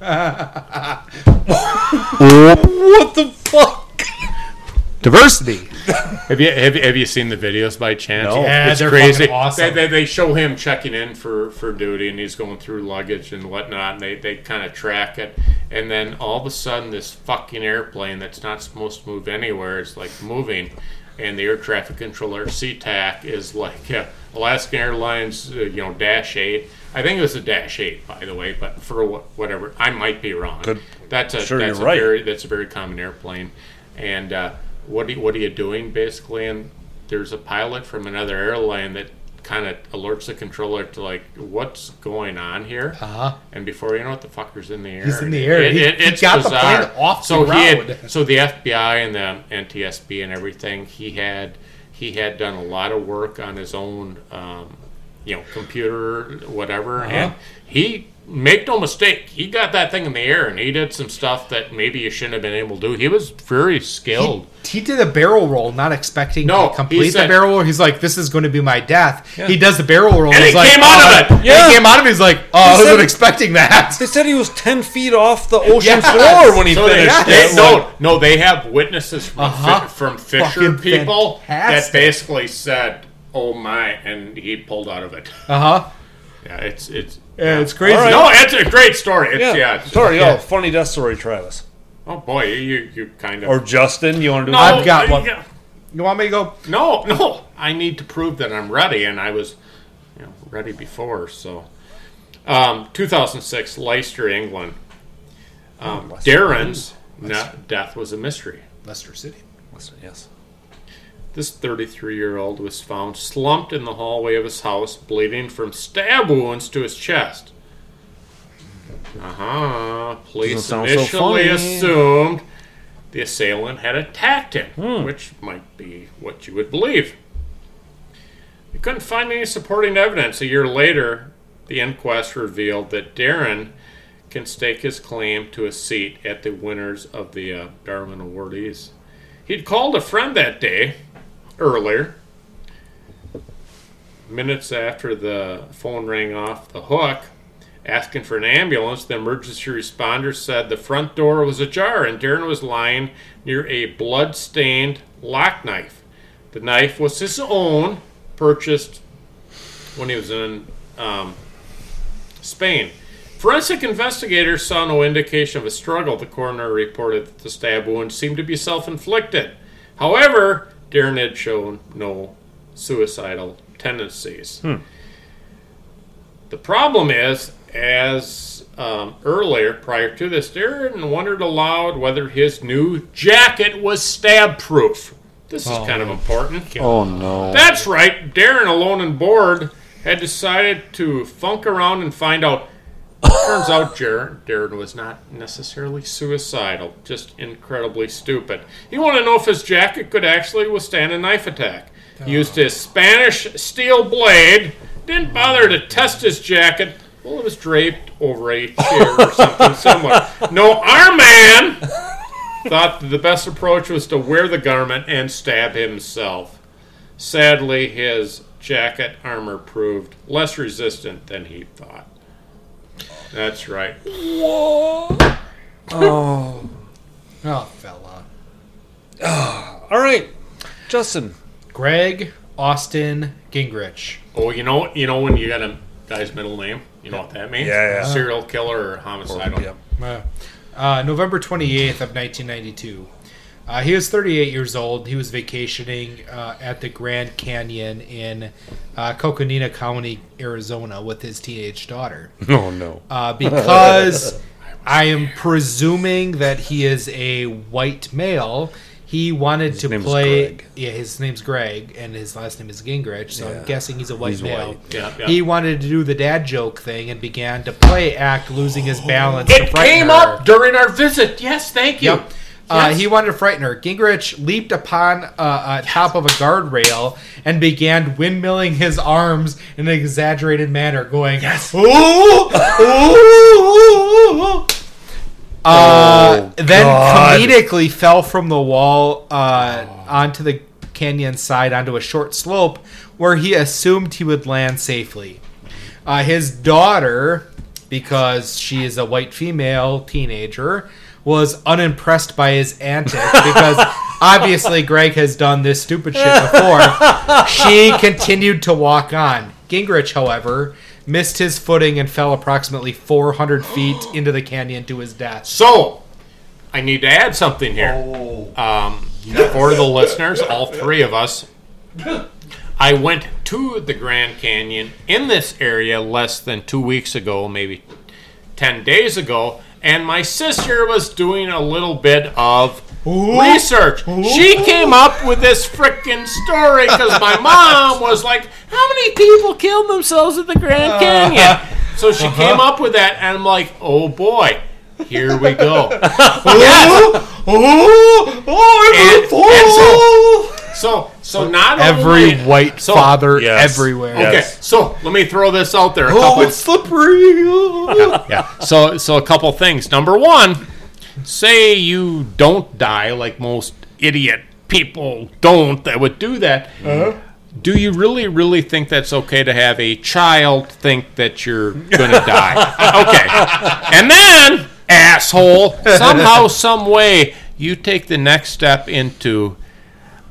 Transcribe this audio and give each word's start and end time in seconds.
what 2.18 3.14
the 3.14 3.30
fuck 3.44 4.02
Diversity. 5.02 5.68
Have 6.28 6.40
you 6.40 6.50
have, 6.50 6.74
have 6.74 6.96
you 6.96 7.06
seen 7.06 7.28
the 7.28 7.36
videos 7.36 7.78
by 7.78 7.94
chance? 7.94 8.34
No. 8.34 8.42
Yeah, 8.42 8.70
it's 8.70 8.80
they're 8.80 8.88
crazy. 8.90 9.28
awesome. 9.28 9.68
They, 9.74 9.82
they, 9.82 9.86
they 9.86 10.04
show 10.04 10.34
him 10.34 10.56
checking 10.56 10.92
in 10.94 11.14
for, 11.14 11.50
for 11.52 11.72
duty, 11.72 12.08
and 12.08 12.18
he's 12.18 12.34
going 12.34 12.58
through 12.58 12.82
luggage 12.82 13.32
and 13.32 13.44
whatnot. 13.50 13.94
And 13.94 14.00
they, 14.00 14.16
they 14.16 14.36
kind 14.36 14.64
of 14.64 14.72
track 14.72 15.18
it, 15.18 15.38
and 15.70 15.88
then 15.90 16.14
all 16.14 16.40
of 16.40 16.46
a 16.46 16.50
sudden, 16.50 16.90
this 16.90 17.12
fucking 17.12 17.62
airplane 17.64 18.18
that's 18.18 18.42
not 18.42 18.62
supposed 18.62 19.02
to 19.04 19.08
move 19.08 19.28
anywhere 19.28 19.78
is 19.80 19.96
like 19.96 20.10
moving, 20.22 20.70
and 21.18 21.38
the 21.38 21.44
air 21.44 21.56
traffic 21.56 21.96
controller 21.98 22.46
SeaTac 22.46 23.24
is 23.24 23.54
like 23.54 23.88
uh, 23.90 24.06
Alaskan 24.34 24.80
Airlines, 24.80 25.52
uh, 25.52 25.60
you 25.60 25.76
know, 25.82 25.92
Dash 25.94 26.36
Eight. 26.36 26.68
I 26.94 27.02
think 27.02 27.18
it 27.18 27.22
was 27.22 27.36
a 27.36 27.40
Dash 27.40 27.78
Eight, 27.78 28.06
by 28.06 28.24
the 28.24 28.34
way, 28.34 28.52
but 28.58 28.80
for 28.80 29.06
wh- 29.06 29.38
whatever, 29.38 29.72
I 29.78 29.90
might 29.90 30.20
be 30.20 30.32
wrong. 30.34 30.62
Good. 30.62 30.80
That's 31.08 31.34
a 31.34 31.40
Sure, 31.40 31.58
that's 31.60 31.78
you're 31.78 31.82
a 31.86 31.90
right. 31.90 32.00
very 32.00 32.22
that's 32.22 32.44
a 32.44 32.48
very 32.48 32.66
common 32.66 32.98
airplane, 32.98 33.52
and 33.96 34.32
uh, 34.32 34.54
what 34.88 35.06
are 35.06 35.12
you, 35.12 35.20
what 35.20 35.34
are 35.34 35.38
you 35.38 35.50
doing 35.50 35.90
basically? 35.92 36.46
And 36.46 36.70
there's 37.08 37.32
a 37.32 37.38
pilot 37.38 37.86
from 37.86 38.06
another 38.06 38.36
airline 38.36 38.94
that 38.94 39.10
kind 39.42 39.64
of 39.66 39.76
alerts 39.92 40.26
the 40.26 40.34
controller 40.34 40.82
to 40.82 41.00
like 41.02 41.22
what's 41.36 41.90
going 42.00 42.36
on 42.36 42.64
here, 42.64 42.96
Uh-huh. 43.00 43.34
and 43.52 43.64
before 43.64 43.96
you 43.96 44.02
know 44.02 44.12
it, 44.12 44.20
the 44.20 44.26
fucker's 44.28 44.72
in 44.72 44.82
the 44.82 44.90
air. 44.90 45.04
He's 45.04 45.22
in 45.22 45.30
the 45.30 45.44
air. 45.44 45.62
He- 45.70 45.78
he 45.78 45.84
it's 45.84 46.20
got 46.20 46.42
the 46.42 46.48
plane 46.48 46.90
off 46.98 47.20
the 47.20 47.26
so 47.26 47.40
he 47.44 47.50
ground. 47.52 47.88
had, 47.90 48.10
so 48.10 48.24
the 48.24 48.38
FBI 48.38 48.96
and 49.06 49.14
the 49.14 49.54
NTSB 49.54 50.24
and 50.24 50.32
everything, 50.32 50.86
he 50.86 51.12
had 51.12 51.58
he 51.92 52.12
had 52.12 52.36
done 52.38 52.54
a 52.54 52.62
lot 52.62 52.90
of 52.92 53.06
work 53.06 53.38
on 53.38 53.56
his 53.56 53.72
own, 53.72 54.18
um, 54.32 54.76
you 55.24 55.36
know, 55.36 55.42
computer, 55.54 56.38
whatever, 56.48 57.04
Uh-huh. 57.04 57.10
and 57.12 57.32
he. 57.64 58.08
Make 58.28 58.66
no 58.66 58.80
mistake, 58.80 59.28
he 59.28 59.46
got 59.46 59.70
that 59.70 59.92
thing 59.92 60.04
in 60.04 60.12
the 60.12 60.20
air 60.20 60.46
and 60.48 60.58
he 60.58 60.72
did 60.72 60.92
some 60.92 61.08
stuff 61.08 61.48
that 61.50 61.72
maybe 61.72 62.00
you 62.00 62.10
shouldn't 62.10 62.32
have 62.32 62.42
been 62.42 62.54
able 62.54 62.74
to 62.76 62.88
do. 62.88 62.92
He 62.94 63.06
was 63.06 63.30
very 63.30 63.78
skilled. 63.78 64.48
He 64.64 64.80
did 64.80 64.98
a 64.98 65.06
barrel 65.06 65.46
roll, 65.46 65.70
not 65.70 65.92
expecting 65.92 66.48
No, 66.48 66.70
to 66.70 66.74
complete 66.74 67.12
said- 67.12 67.24
the 67.24 67.28
barrel 67.28 67.50
roll. 67.50 67.60
He's 67.60 67.78
like, 67.78 68.00
"This 68.00 68.18
is 68.18 68.28
going 68.28 68.42
to 68.42 68.50
be 68.50 68.60
my 68.60 68.80
death." 68.80 69.32
He 69.36 69.56
does 69.56 69.76
the 69.76 69.84
barrel 69.84 70.20
roll, 70.20 70.34
And 70.34 70.42
he's 70.42 70.54
he 70.54 70.58
like, 70.58 70.70
came 70.72 70.82
out 70.82 71.22
of 71.22 71.30
"Oh." 71.30 71.36
it! 71.40 71.44
Yeah. 71.44 71.68
he 71.68 71.74
came 71.76 71.86
out 71.86 72.00
of 72.00 72.06
it. 72.06 72.08
He's 72.08 72.18
like, 72.18 72.40
"Oh, 72.52 72.58
I 72.58 72.76
wasn't 72.82 73.00
expecting 73.00 73.52
that." 73.52 73.94
they 74.00 74.06
said 74.06 74.26
he 74.26 74.34
was 74.34 74.48
10 74.50 74.82
feet 74.82 75.14
off 75.14 75.48
the 75.48 75.60
ocean 75.60 75.82
Yes. 76.02 76.10
floor 76.10 76.56
when 76.58 76.66
he 76.66 76.74
So 76.74 76.88
they, 76.88 77.06
finished 77.06 77.26
they- 77.26 77.44
it. 77.44 77.54
no, 77.54 77.90
no, 78.00 78.18
they 78.18 78.38
have 78.38 78.66
witnesses 78.66 79.28
from, 79.28 79.44
Uh-huh. 79.44 79.80
fi- 79.82 79.86
from 79.86 80.18
Fisher 80.18 80.46
Fucking 80.46 80.78
people 80.78 81.42
fantastic. 81.46 81.92
that 81.92 81.98
basically 81.98 82.48
said, 82.48 83.06
"Oh 83.32 83.54
my," 83.54 83.90
and 84.04 84.36
he 84.36 84.56
pulled 84.56 84.88
out 84.88 85.04
of 85.04 85.12
it. 85.14 85.28
Uh 85.46 85.60
huh. 85.60 85.84
Yeah, 86.44 86.56
it's 86.56 86.88
it's 86.88 87.18
Yeah, 87.38 87.60
it's 87.60 87.72
crazy. 87.72 87.96
All 87.96 88.02
right. 88.04 88.10
no, 88.10 88.28
it's 88.32 88.52
a 88.54 88.70
great 88.70 88.96
story. 88.96 89.28
It's, 89.28 89.40
yeah, 89.40 89.54
yeah, 89.54 89.74
it's- 89.76 89.92
sorry 89.92 90.18
yeah. 90.18 90.34
oh 90.34 90.38
funny 90.38 90.70
death 90.70 90.88
story 90.88 91.16
travis 91.16 91.64
Oh 92.06 92.18
boy, 92.18 92.44
you 92.44 92.90
you 92.94 93.10
kind 93.18 93.42
of 93.42 93.48
or 93.50 93.58
justin 93.60 94.22
you 94.22 94.30
want 94.30 94.46
to 94.46 94.52
do 94.52 94.52
no, 94.52 94.58
I've 94.58 94.84
got 94.84 95.08
one. 95.10 95.24
yeah. 95.24 95.42
You 95.94 96.02
want 96.02 96.18
me 96.18 96.26
to 96.26 96.30
go? 96.30 96.52
No, 96.68 97.02
no, 97.04 97.44
I 97.56 97.72
need 97.72 97.96
to 97.98 98.04
prove 98.04 98.38
that 98.38 98.52
I'm 98.52 98.70
ready, 98.70 99.04
and 99.04 99.18
I 99.18 99.30
was, 99.30 99.54
you 100.18 100.26
know, 100.26 100.32
ready 100.50 100.72
before. 100.72 101.26
So, 101.28 101.64
um, 102.46 102.90
2006, 102.92 103.78
Leicester, 103.78 104.28
England. 104.28 104.74
Um, 105.80 106.10
Leicester. 106.10 106.30
Darren's 106.30 106.94
na- 107.18 107.50
death 107.66 107.96
was 107.96 108.12
a 108.12 108.16
mystery. 108.18 108.62
Leicester 108.84 109.14
City. 109.14 109.38
yes 110.02 110.28
This 111.36 111.50
33 111.50 112.16
year 112.16 112.38
old 112.38 112.58
was 112.60 112.80
found 112.80 113.16
slumped 113.18 113.70
in 113.74 113.84
the 113.84 113.94
hallway 113.94 114.36
of 114.36 114.44
his 114.44 114.62
house, 114.62 114.96
bleeding 114.96 115.50
from 115.50 115.72
stab 115.74 116.30
wounds 116.30 116.70
to 116.70 116.80
his 116.80 116.96
chest. 116.96 117.52
Uh 119.20 119.32
huh. 119.32 120.16
Police 120.32 120.54
Doesn't 120.54 120.68
sound 120.68 120.88
so 120.88 120.94
initially 120.94 121.42
funny. 121.44 121.48
assumed 121.54 122.40
the 123.12 123.20
assailant 123.20 123.80
had 123.80 123.94
attacked 123.96 124.54
him, 124.54 124.70
Hmm. 124.76 125.04
which 125.04 125.32
might 125.42 125.76
be 125.76 126.08
what 126.20 126.46
you 126.48 126.54
would 126.54 126.70
believe. 126.70 127.14
They 128.72 128.78
couldn't 128.78 129.00
find 129.02 129.30
any 129.30 129.44
supporting 129.44 129.98
evidence. 129.98 130.40
A 130.40 130.46
year 130.46 130.66
later, 130.66 131.32
the 131.66 131.80
inquest 131.80 132.34
revealed 132.34 132.88
that 132.90 133.14
Darren 133.14 133.72
can 134.30 134.46
stake 134.46 134.80
his 134.80 135.00
claim 135.00 135.50
to 135.50 135.66
a 135.66 135.72
seat 135.72 136.16
at 136.24 136.42
the 136.42 136.50
winners 136.50 137.04
of 137.06 137.32
the 137.32 137.52
uh, 137.52 137.68
Darwin 137.84 138.20
awardees. 138.20 138.88
He'd 139.44 139.66
called 139.66 139.94
a 139.94 140.00
friend 140.00 140.34
that 140.34 140.60
day, 140.60 140.94
earlier, 141.58 142.14
minutes 144.28 144.72
after 144.72 145.14
the 145.14 145.64
phone 145.70 146.06
rang 146.06 146.34
off 146.34 146.68
the 146.68 146.82
hook, 146.82 147.22
asking 147.84 148.24
for 148.24 148.36
an 148.36 148.44
ambulance. 148.44 149.04
The 149.04 149.16
emergency 149.16 149.70
responder 149.70 150.34
said 150.34 150.68
the 150.68 150.76
front 150.76 151.14
door 151.14 151.44
was 151.44 151.60
ajar 151.60 152.04
and 152.04 152.20
Darren 152.20 152.46
was 152.46 152.62
lying 152.62 153.10
near 153.44 153.66
a 153.66 153.86
blood-stained 153.86 155.00
lock 155.22 155.64
knife. 155.64 156.02
The 156.52 156.60
knife 156.60 156.98
was 156.98 157.18
his 157.18 157.38
own, 157.38 158.00
purchased 158.36 159.00
when 159.96 160.08
he 160.08 160.16
was 160.16 160.30
in 160.30 160.66
um, 160.98 161.34
Spain. 162.42 162.90
Forensic 163.38 163.82
investigators 163.82 164.64
saw 164.64 164.86
no 164.86 165.02
indication 165.02 165.60
of 165.60 165.66
a 165.66 165.70
struggle. 165.70 166.16
The 166.16 166.26
coroner 166.26 166.72
reported 166.72 167.26
that 167.26 167.38
the 167.38 167.50
stab 167.50 167.86
wound 167.86 168.12
seemed 168.12 168.38
to 168.38 168.42
be 168.42 168.56
self 168.56 168.88
inflicted. 168.88 169.52
However, 169.96 170.72
Darren 170.90 171.18
had 171.18 171.36
shown 171.36 171.80
no 171.94 172.36
suicidal 172.74 173.56
tendencies. 173.78 174.62
The 176.50 176.56
problem 176.56 177.10
is, 177.10 177.52
as 177.74 178.64
um, 178.78 179.16
earlier, 179.24 179.72
prior 179.74 180.14
to 180.16 180.28
this, 180.28 180.50
Darren 180.50 181.10
wondered 181.10 181.40
aloud 181.40 181.96
whether 181.98 182.28
his 182.28 182.62
new 182.62 183.08
jacket 183.12 183.82
was 183.82 184.02
stab 184.02 184.58
proof. 184.58 185.14
This 185.48 185.62
is 185.66 185.78
kind 185.86 186.02
of 186.02 186.08
important. 186.08 186.76
Oh 186.78 187.04
no. 187.04 187.52
That's 187.52 187.86
right. 187.86 188.32
Darren, 188.34 188.66
alone 188.66 189.00
and 189.00 189.18
bored, 189.18 189.70
had 190.04 190.20
decided 190.20 190.92
to 190.94 191.24
funk 191.24 191.66
around 191.66 192.02
and 192.02 192.14
find 192.14 192.44
out. 192.44 192.68
Turns 193.46 193.70
out 193.70 193.96
Darren 193.96 194.76
was 194.76 194.94
not 194.94 195.32
necessarily 195.32 196.02
suicidal, 196.02 196.94
just 197.04 197.38
incredibly 197.38 198.08
stupid. 198.08 198.60
He 198.90 198.98
wanted 198.98 199.20
to 199.20 199.24
know 199.24 199.36
if 199.36 199.44
his 199.46 199.62
jacket 199.62 200.10
could 200.10 200.24
actually 200.24 200.68
withstand 200.68 201.12
a 201.12 201.18
knife 201.18 201.46
attack. 201.46 201.90
He 202.24 202.32
used 202.32 202.56
his 202.56 202.74
Spanish 202.74 203.52
steel 203.54 204.04
blade, 204.04 204.72
didn't 205.06 205.34
bother 205.34 205.68
to 205.68 205.86
test 205.86 206.22
his 206.22 206.40
jacket. 206.40 206.96
Well, 207.22 207.38
it 207.38 207.44
was 207.44 207.56
draped 207.56 208.10
over 208.20 208.50
a 208.50 208.68
chair 208.68 209.20
or 209.20 209.32
something 209.32 209.74
similar. 209.74 210.26
No, 210.50 210.80
our 210.80 211.16
man 211.16 211.76
thought 212.66 213.00
that 213.00 213.08
the 213.10 213.18
best 213.18 213.46
approach 213.46 213.88
was 213.90 214.06
to 214.08 214.18
wear 214.18 214.48
the 214.48 214.58
garment 214.58 215.06
and 215.08 215.30
stab 215.30 215.74
himself. 215.74 216.60
Sadly, 217.16 217.88
his 217.88 218.42
jacket 218.60 219.16
armor 219.22 219.58
proved 219.58 220.14
less 220.26 220.58
resistant 220.58 221.26
than 221.28 221.46
he 221.46 221.64
thought. 221.76 222.08
That's 223.36 223.68
right. 223.68 223.94
Whoa. 224.06 225.08
Oh, 225.92 226.70
oh, 227.44 227.64
fella. 227.76 228.24
All 229.90 229.98
right, 230.00 230.30
Justin. 230.88 231.34
Greg 231.74 232.32
Austin 232.56 233.34
Gingrich. 233.52 234.16
Oh, 234.34 234.48
you 234.48 234.62
know, 234.62 234.90
you 234.94 235.06
know 235.06 235.20
when 235.20 235.36
you 235.36 235.48
got 235.48 235.60
a 235.60 235.76
guy's 236.08 236.34
middle 236.34 236.56
name, 236.56 236.80
you 237.02 237.10
know 237.10 237.18
what 237.18 237.30
that 237.32 237.50
means? 237.50 237.68
Yeah, 237.68 237.96
yeah. 237.96 238.04
Serial 238.04 238.42
killer 238.42 238.92
or 238.92 238.96
homicidal. 238.96 239.60
Yep. 239.60 239.76
Uh, 240.00 240.20
uh, 240.74 241.02
November 241.02 241.38
28th 241.38 242.00
of 242.00 242.14
1992. 242.14 243.06
Uh, 243.68 243.82
he 243.82 243.94
was 243.94 244.08
38 244.08 244.52
years 244.52 244.76
old. 244.76 245.08
He 245.08 245.16
was 245.16 245.30
vacationing 245.30 246.20
uh, 246.30 246.56
at 246.60 246.80
the 246.80 246.88
Grand 246.88 247.36
Canyon 247.36 248.00
in 248.00 248.50
uh, 248.96 249.14
Coconino 249.14 249.68
County, 249.70 250.20
Arizona, 250.38 251.02
with 251.02 251.20
his 251.22 251.40
teenage 251.40 251.86
daughter. 251.86 252.30
Oh 252.48 252.70
no. 252.70 253.02
Uh, 253.10 253.32
because 253.32 254.40
I 254.86 255.04
am 255.04 255.28
presuming 255.34 256.32
that 256.38 256.58
he 256.60 256.84
is 256.86 257.08
a 257.08 257.46
white 257.46 258.12
male. 258.12 258.72
He 259.04 259.30
wanted 259.32 259.78
to 259.80 259.88
name 259.88 260.00
is 260.00 260.06
play. 260.06 260.46
Greg. 260.54 260.64
Yeah, 260.74 260.90
his 260.90 261.18
name's 261.20 261.40
Greg, 261.40 261.94
and 261.96 262.12
his 262.14 262.34
last 262.36 262.58
name 262.60 262.68
is 262.70 262.82
Gingrich. 262.82 263.30
So 263.32 263.48
Yeah. 263.50 263.58
I'm 263.60 263.64
guessing 263.64 263.98
he's 263.98 264.10
a 264.10 264.16
white 264.16 264.30
He's 264.30 264.42
male. 264.42 264.68
white. 264.70 264.94
Yeah, 264.94 265.14
yeah. 265.18 265.26
He 265.28 265.42
wanted 265.42 265.80
to 265.80 265.88
do 265.88 266.02
the 266.04 266.14
dad 266.14 266.44
joke 266.44 266.80
thing 266.80 267.10
and 267.10 267.20
began 267.20 267.62
to 267.64 267.72
play 267.72 268.16
act, 268.16 268.50
losing 268.50 268.84
his 268.84 269.00
balance. 269.00 269.48
to 269.54 269.62
It 269.64 269.72
came 269.74 270.06
her. 270.06 270.12
up 270.12 270.44
during 270.44 270.74
our 270.74 270.88
visit. 270.88 271.40
Yes, 271.40 271.70
thank 271.72 272.02
you. 272.02 272.10
Yep. 272.12 272.30
Uh, 272.68 272.88
Yes. 272.90 272.98
he 273.00 273.06
wanted 273.06 273.26
to 273.28 273.32
frighten 273.32 273.62
her. 273.62 273.76
Gingrich 273.76 274.44
leaped 274.44 274.72
upon 274.72 275.22
uh, 275.24 275.30
uh, 275.38 275.82
top 275.84 276.14
of 276.16 276.26
a 276.26 276.30
guardrail 276.30 277.16
and 277.44 277.60
began 277.60 278.16
windmilling 278.16 278.72
his 278.72 278.98
arms 278.98 279.56
in 279.76 279.86
an 279.86 279.94
exaggerated 279.94 280.68
manner, 280.70 281.04
going, 281.04 281.40
"Yes, 281.42 281.72
ooh, 281.72 281.78
ooh, 281.86 283.62
ooh." 284.60 284.66
Uh, 285.64 286.50
then 286.56 286.84
God. 286.84 287.40
comedically 287.40 287.90
fell 287.90 288.22
from 288.22 288.48
the 288.48 288.60
wall 288.60 289.26
uh, 289.30 289.84
onto 290.08 290.42
the 290.44 290.60
canyon 290.94 291.36
side 291.36 291.72
onto 291.72 291.96
a 291.96 292.00
short 292.00 292.34
slope 292.34 292.78
where 293.16 293.36
he 293.36 293.54
assumed 293.54 294.14
he 294.14 294.24
would 294.24 294.46
land 294.46 294.78
safely. 294.80 295.40
Uh, 296.06 296.22
his 296.22 296.50
daughter, 296.52 297.48
because 297.88 298.58
she 298.58 298.84
is 298.84 298.96
a 298.96 299.04
white 299.04 299.34
female 299.34 300.00
teenager, 300.00 300.88
was 301.26 301.60
unimpressed 301.66 302.36
by 302.36 302.52
his 302.52 302.78
antics 302.78 303.32
because 303.32 303.76
obviously 304.20 304.80
Greg 304.80 305.14
has 305.14 305.34
done 305.34 305.62
this 305.62 305.82
stupid 305.82 306.14
shit 306.14 306.52
before. 306.52 306.80
she 307.48 307.92
continued 307.98 308.62
to 308.62 308.72
walk 308.72 309.12
on. 309.12 309.52
Gingrich, 309.68 310.12
however, 310.14 310.76
missed 311.04 311.38
his 311.38 311.58
footing 311.58 311.98
and 311.98 312.08
fell 312.08 312.32
approximately 312.32 312.92
400 312.92 313.66
feet 313.74 314.06
into 314.14 314.30
the 314.30 314.40
canyon 314.40 314.84
to 314.84 315.00
his 315.00 315.12
death. 315.12 315.46
So, 315.46 316.04
I 316.72 316.80
need 316.80 317.00
to 317.00 317.08
add 317.08 317.34
something 317.34 317.72
here. 317.74 317.92
Oh. 317.96 318.52
Um, 318.56 319.06
for 319.50 319.74
the 319.74 319.82
listeners, 319.82 320.40
all 320.40 320.66
three 320.66 321.02
of 321.02 321.12
us, 321.12 321.48
I 322.78 322.92
went 322.92 323.26
to 323.46 323.80
the 323.80 323.94
Grand 323.94 324.38
Canyon 324.38 324.92
in 325.08 325.26
this 325.26 325.60
area 325.60 326.00
less 326.00 326.38
than 326.38 326.64
two 326.64 326.80
weeks 326.80 327.16
ago, 327.16 327.48
maybe 327.48 327.82
10 328.54 328.84
days 328.84 329.16
ago, 329.16 329.60
and 329.86 330.04
my 330.04 330.22
sister 330.22 330.86
was 330.86 331.08
doing 331.08 331.48
a 331.48 331.60
little 331.60 331.94
bit 331.94 332.26
of 332.36 332.82
research. 333.06 334.04
She 334.04 334.56
came 334.64 334.92
up 334.92 335.24
with 335.24 335.40
this 335.40 335.66
freaking 335.66 336.26
story 336.26 336.86
because 336.86 337.20
my 337.20 337.36
mom 337.40 338.00
was 338.00 338.24
like, 338.24 338.48
How 338.68 338.88
many 338.88 339.12
people 339.14 339.54
killed 339.54 339.88
themselves 339.88 340.38
at 340.38 340.46
the 340.48 340.58
Grand 340.58 341.00
Canyon? 341.00 341.58
So 341.96 342.12
she 342.12 342.28
came 342.32 342.58
up 342.60 342.80
with 342.80 342.92
that, 342.94 343.14
and 343.20 343.38
I'm 343.38 343.44
like, 343.44 343.72
Oh 343.80 344.08
boy. 344.08 344.60
Here 345.06 345.36
we 345.36 345.52
go. 345.54 345.88
Yes. 346.00 347.22
Oh, 347.48 348.42
oh, 348.48 348.92
And- 348.96 350.66
and 350.68 350.76
so, 350.76 351.10
so 351.26 351.48
not 351.48 351.78
Every 351.80 352.32
only, 352.32 352.44
white 352.44 352.80
so- 352.80 352.94
father 352.94 353.40
Yes. 353.40 353.72
everywhere. 353.72 354.14
Okay, 354.14 354.32
Yes. 354.32 354.64
so 354.64 354.96
let 355.02 355.12
me 355.12 355.24
throw 355.24 355.50
this 355.50 355.74
out 355.74 355.94
there. 355.94 356.08
A 356.08 356.14
Oh, 356.14 356.20
couple, 356.20 356.42
it's 356.44 356.56
slippery. 356.56 357.42
yeah. 358.30 358.46
So, 358.60 358.96
so 358.96 359.16
a 359.16 359.22
couple 359.22 359.50
things. 359.52 359.90
Number 359.90 360.16
one, 360.16 360.66
say 361.24 361.74
you 361.74 362.26
don't 362.36 362.76
die 362.78 363.10
like 363.12 363.40
most 363.40 363.74
idiot 363.98 364.42
people 364.68 365.28
don't 365.40 365.84
that 365.84 365.98
would 366.00 366.18
do 366.18 366.38
that. 366.38 366.68
Uh-huh. 366.84 367.12
Do 367.60 367.72
you 367.78 367.90
really, 367.92 368.28
really 368.28 368.60
think 368.62 368.88
that's 368.90 369.12
okay 369.12 369.42
to 369.42 369.52
have 369.52 369.80
a 369.80 369.96
child 369.96 370.68
think 370.68 371.14
that 371.14 371.46
you're 371.46 371.72
gonna 371.72 372.24
die? 372.26 372.54
okay, 373.88 373.96
and 373.96 374.10
then 374.10 374.66
asshole, 374.88 375.70
somehow, 375.96 376.48
some 376.48 376.86
way, 376.86 377.34
you 377.56 377.74
take 377.74 378.06
the 378.08 378.18
next 378.18 378.50
step 378.50 378.88
into. 378.88 379.56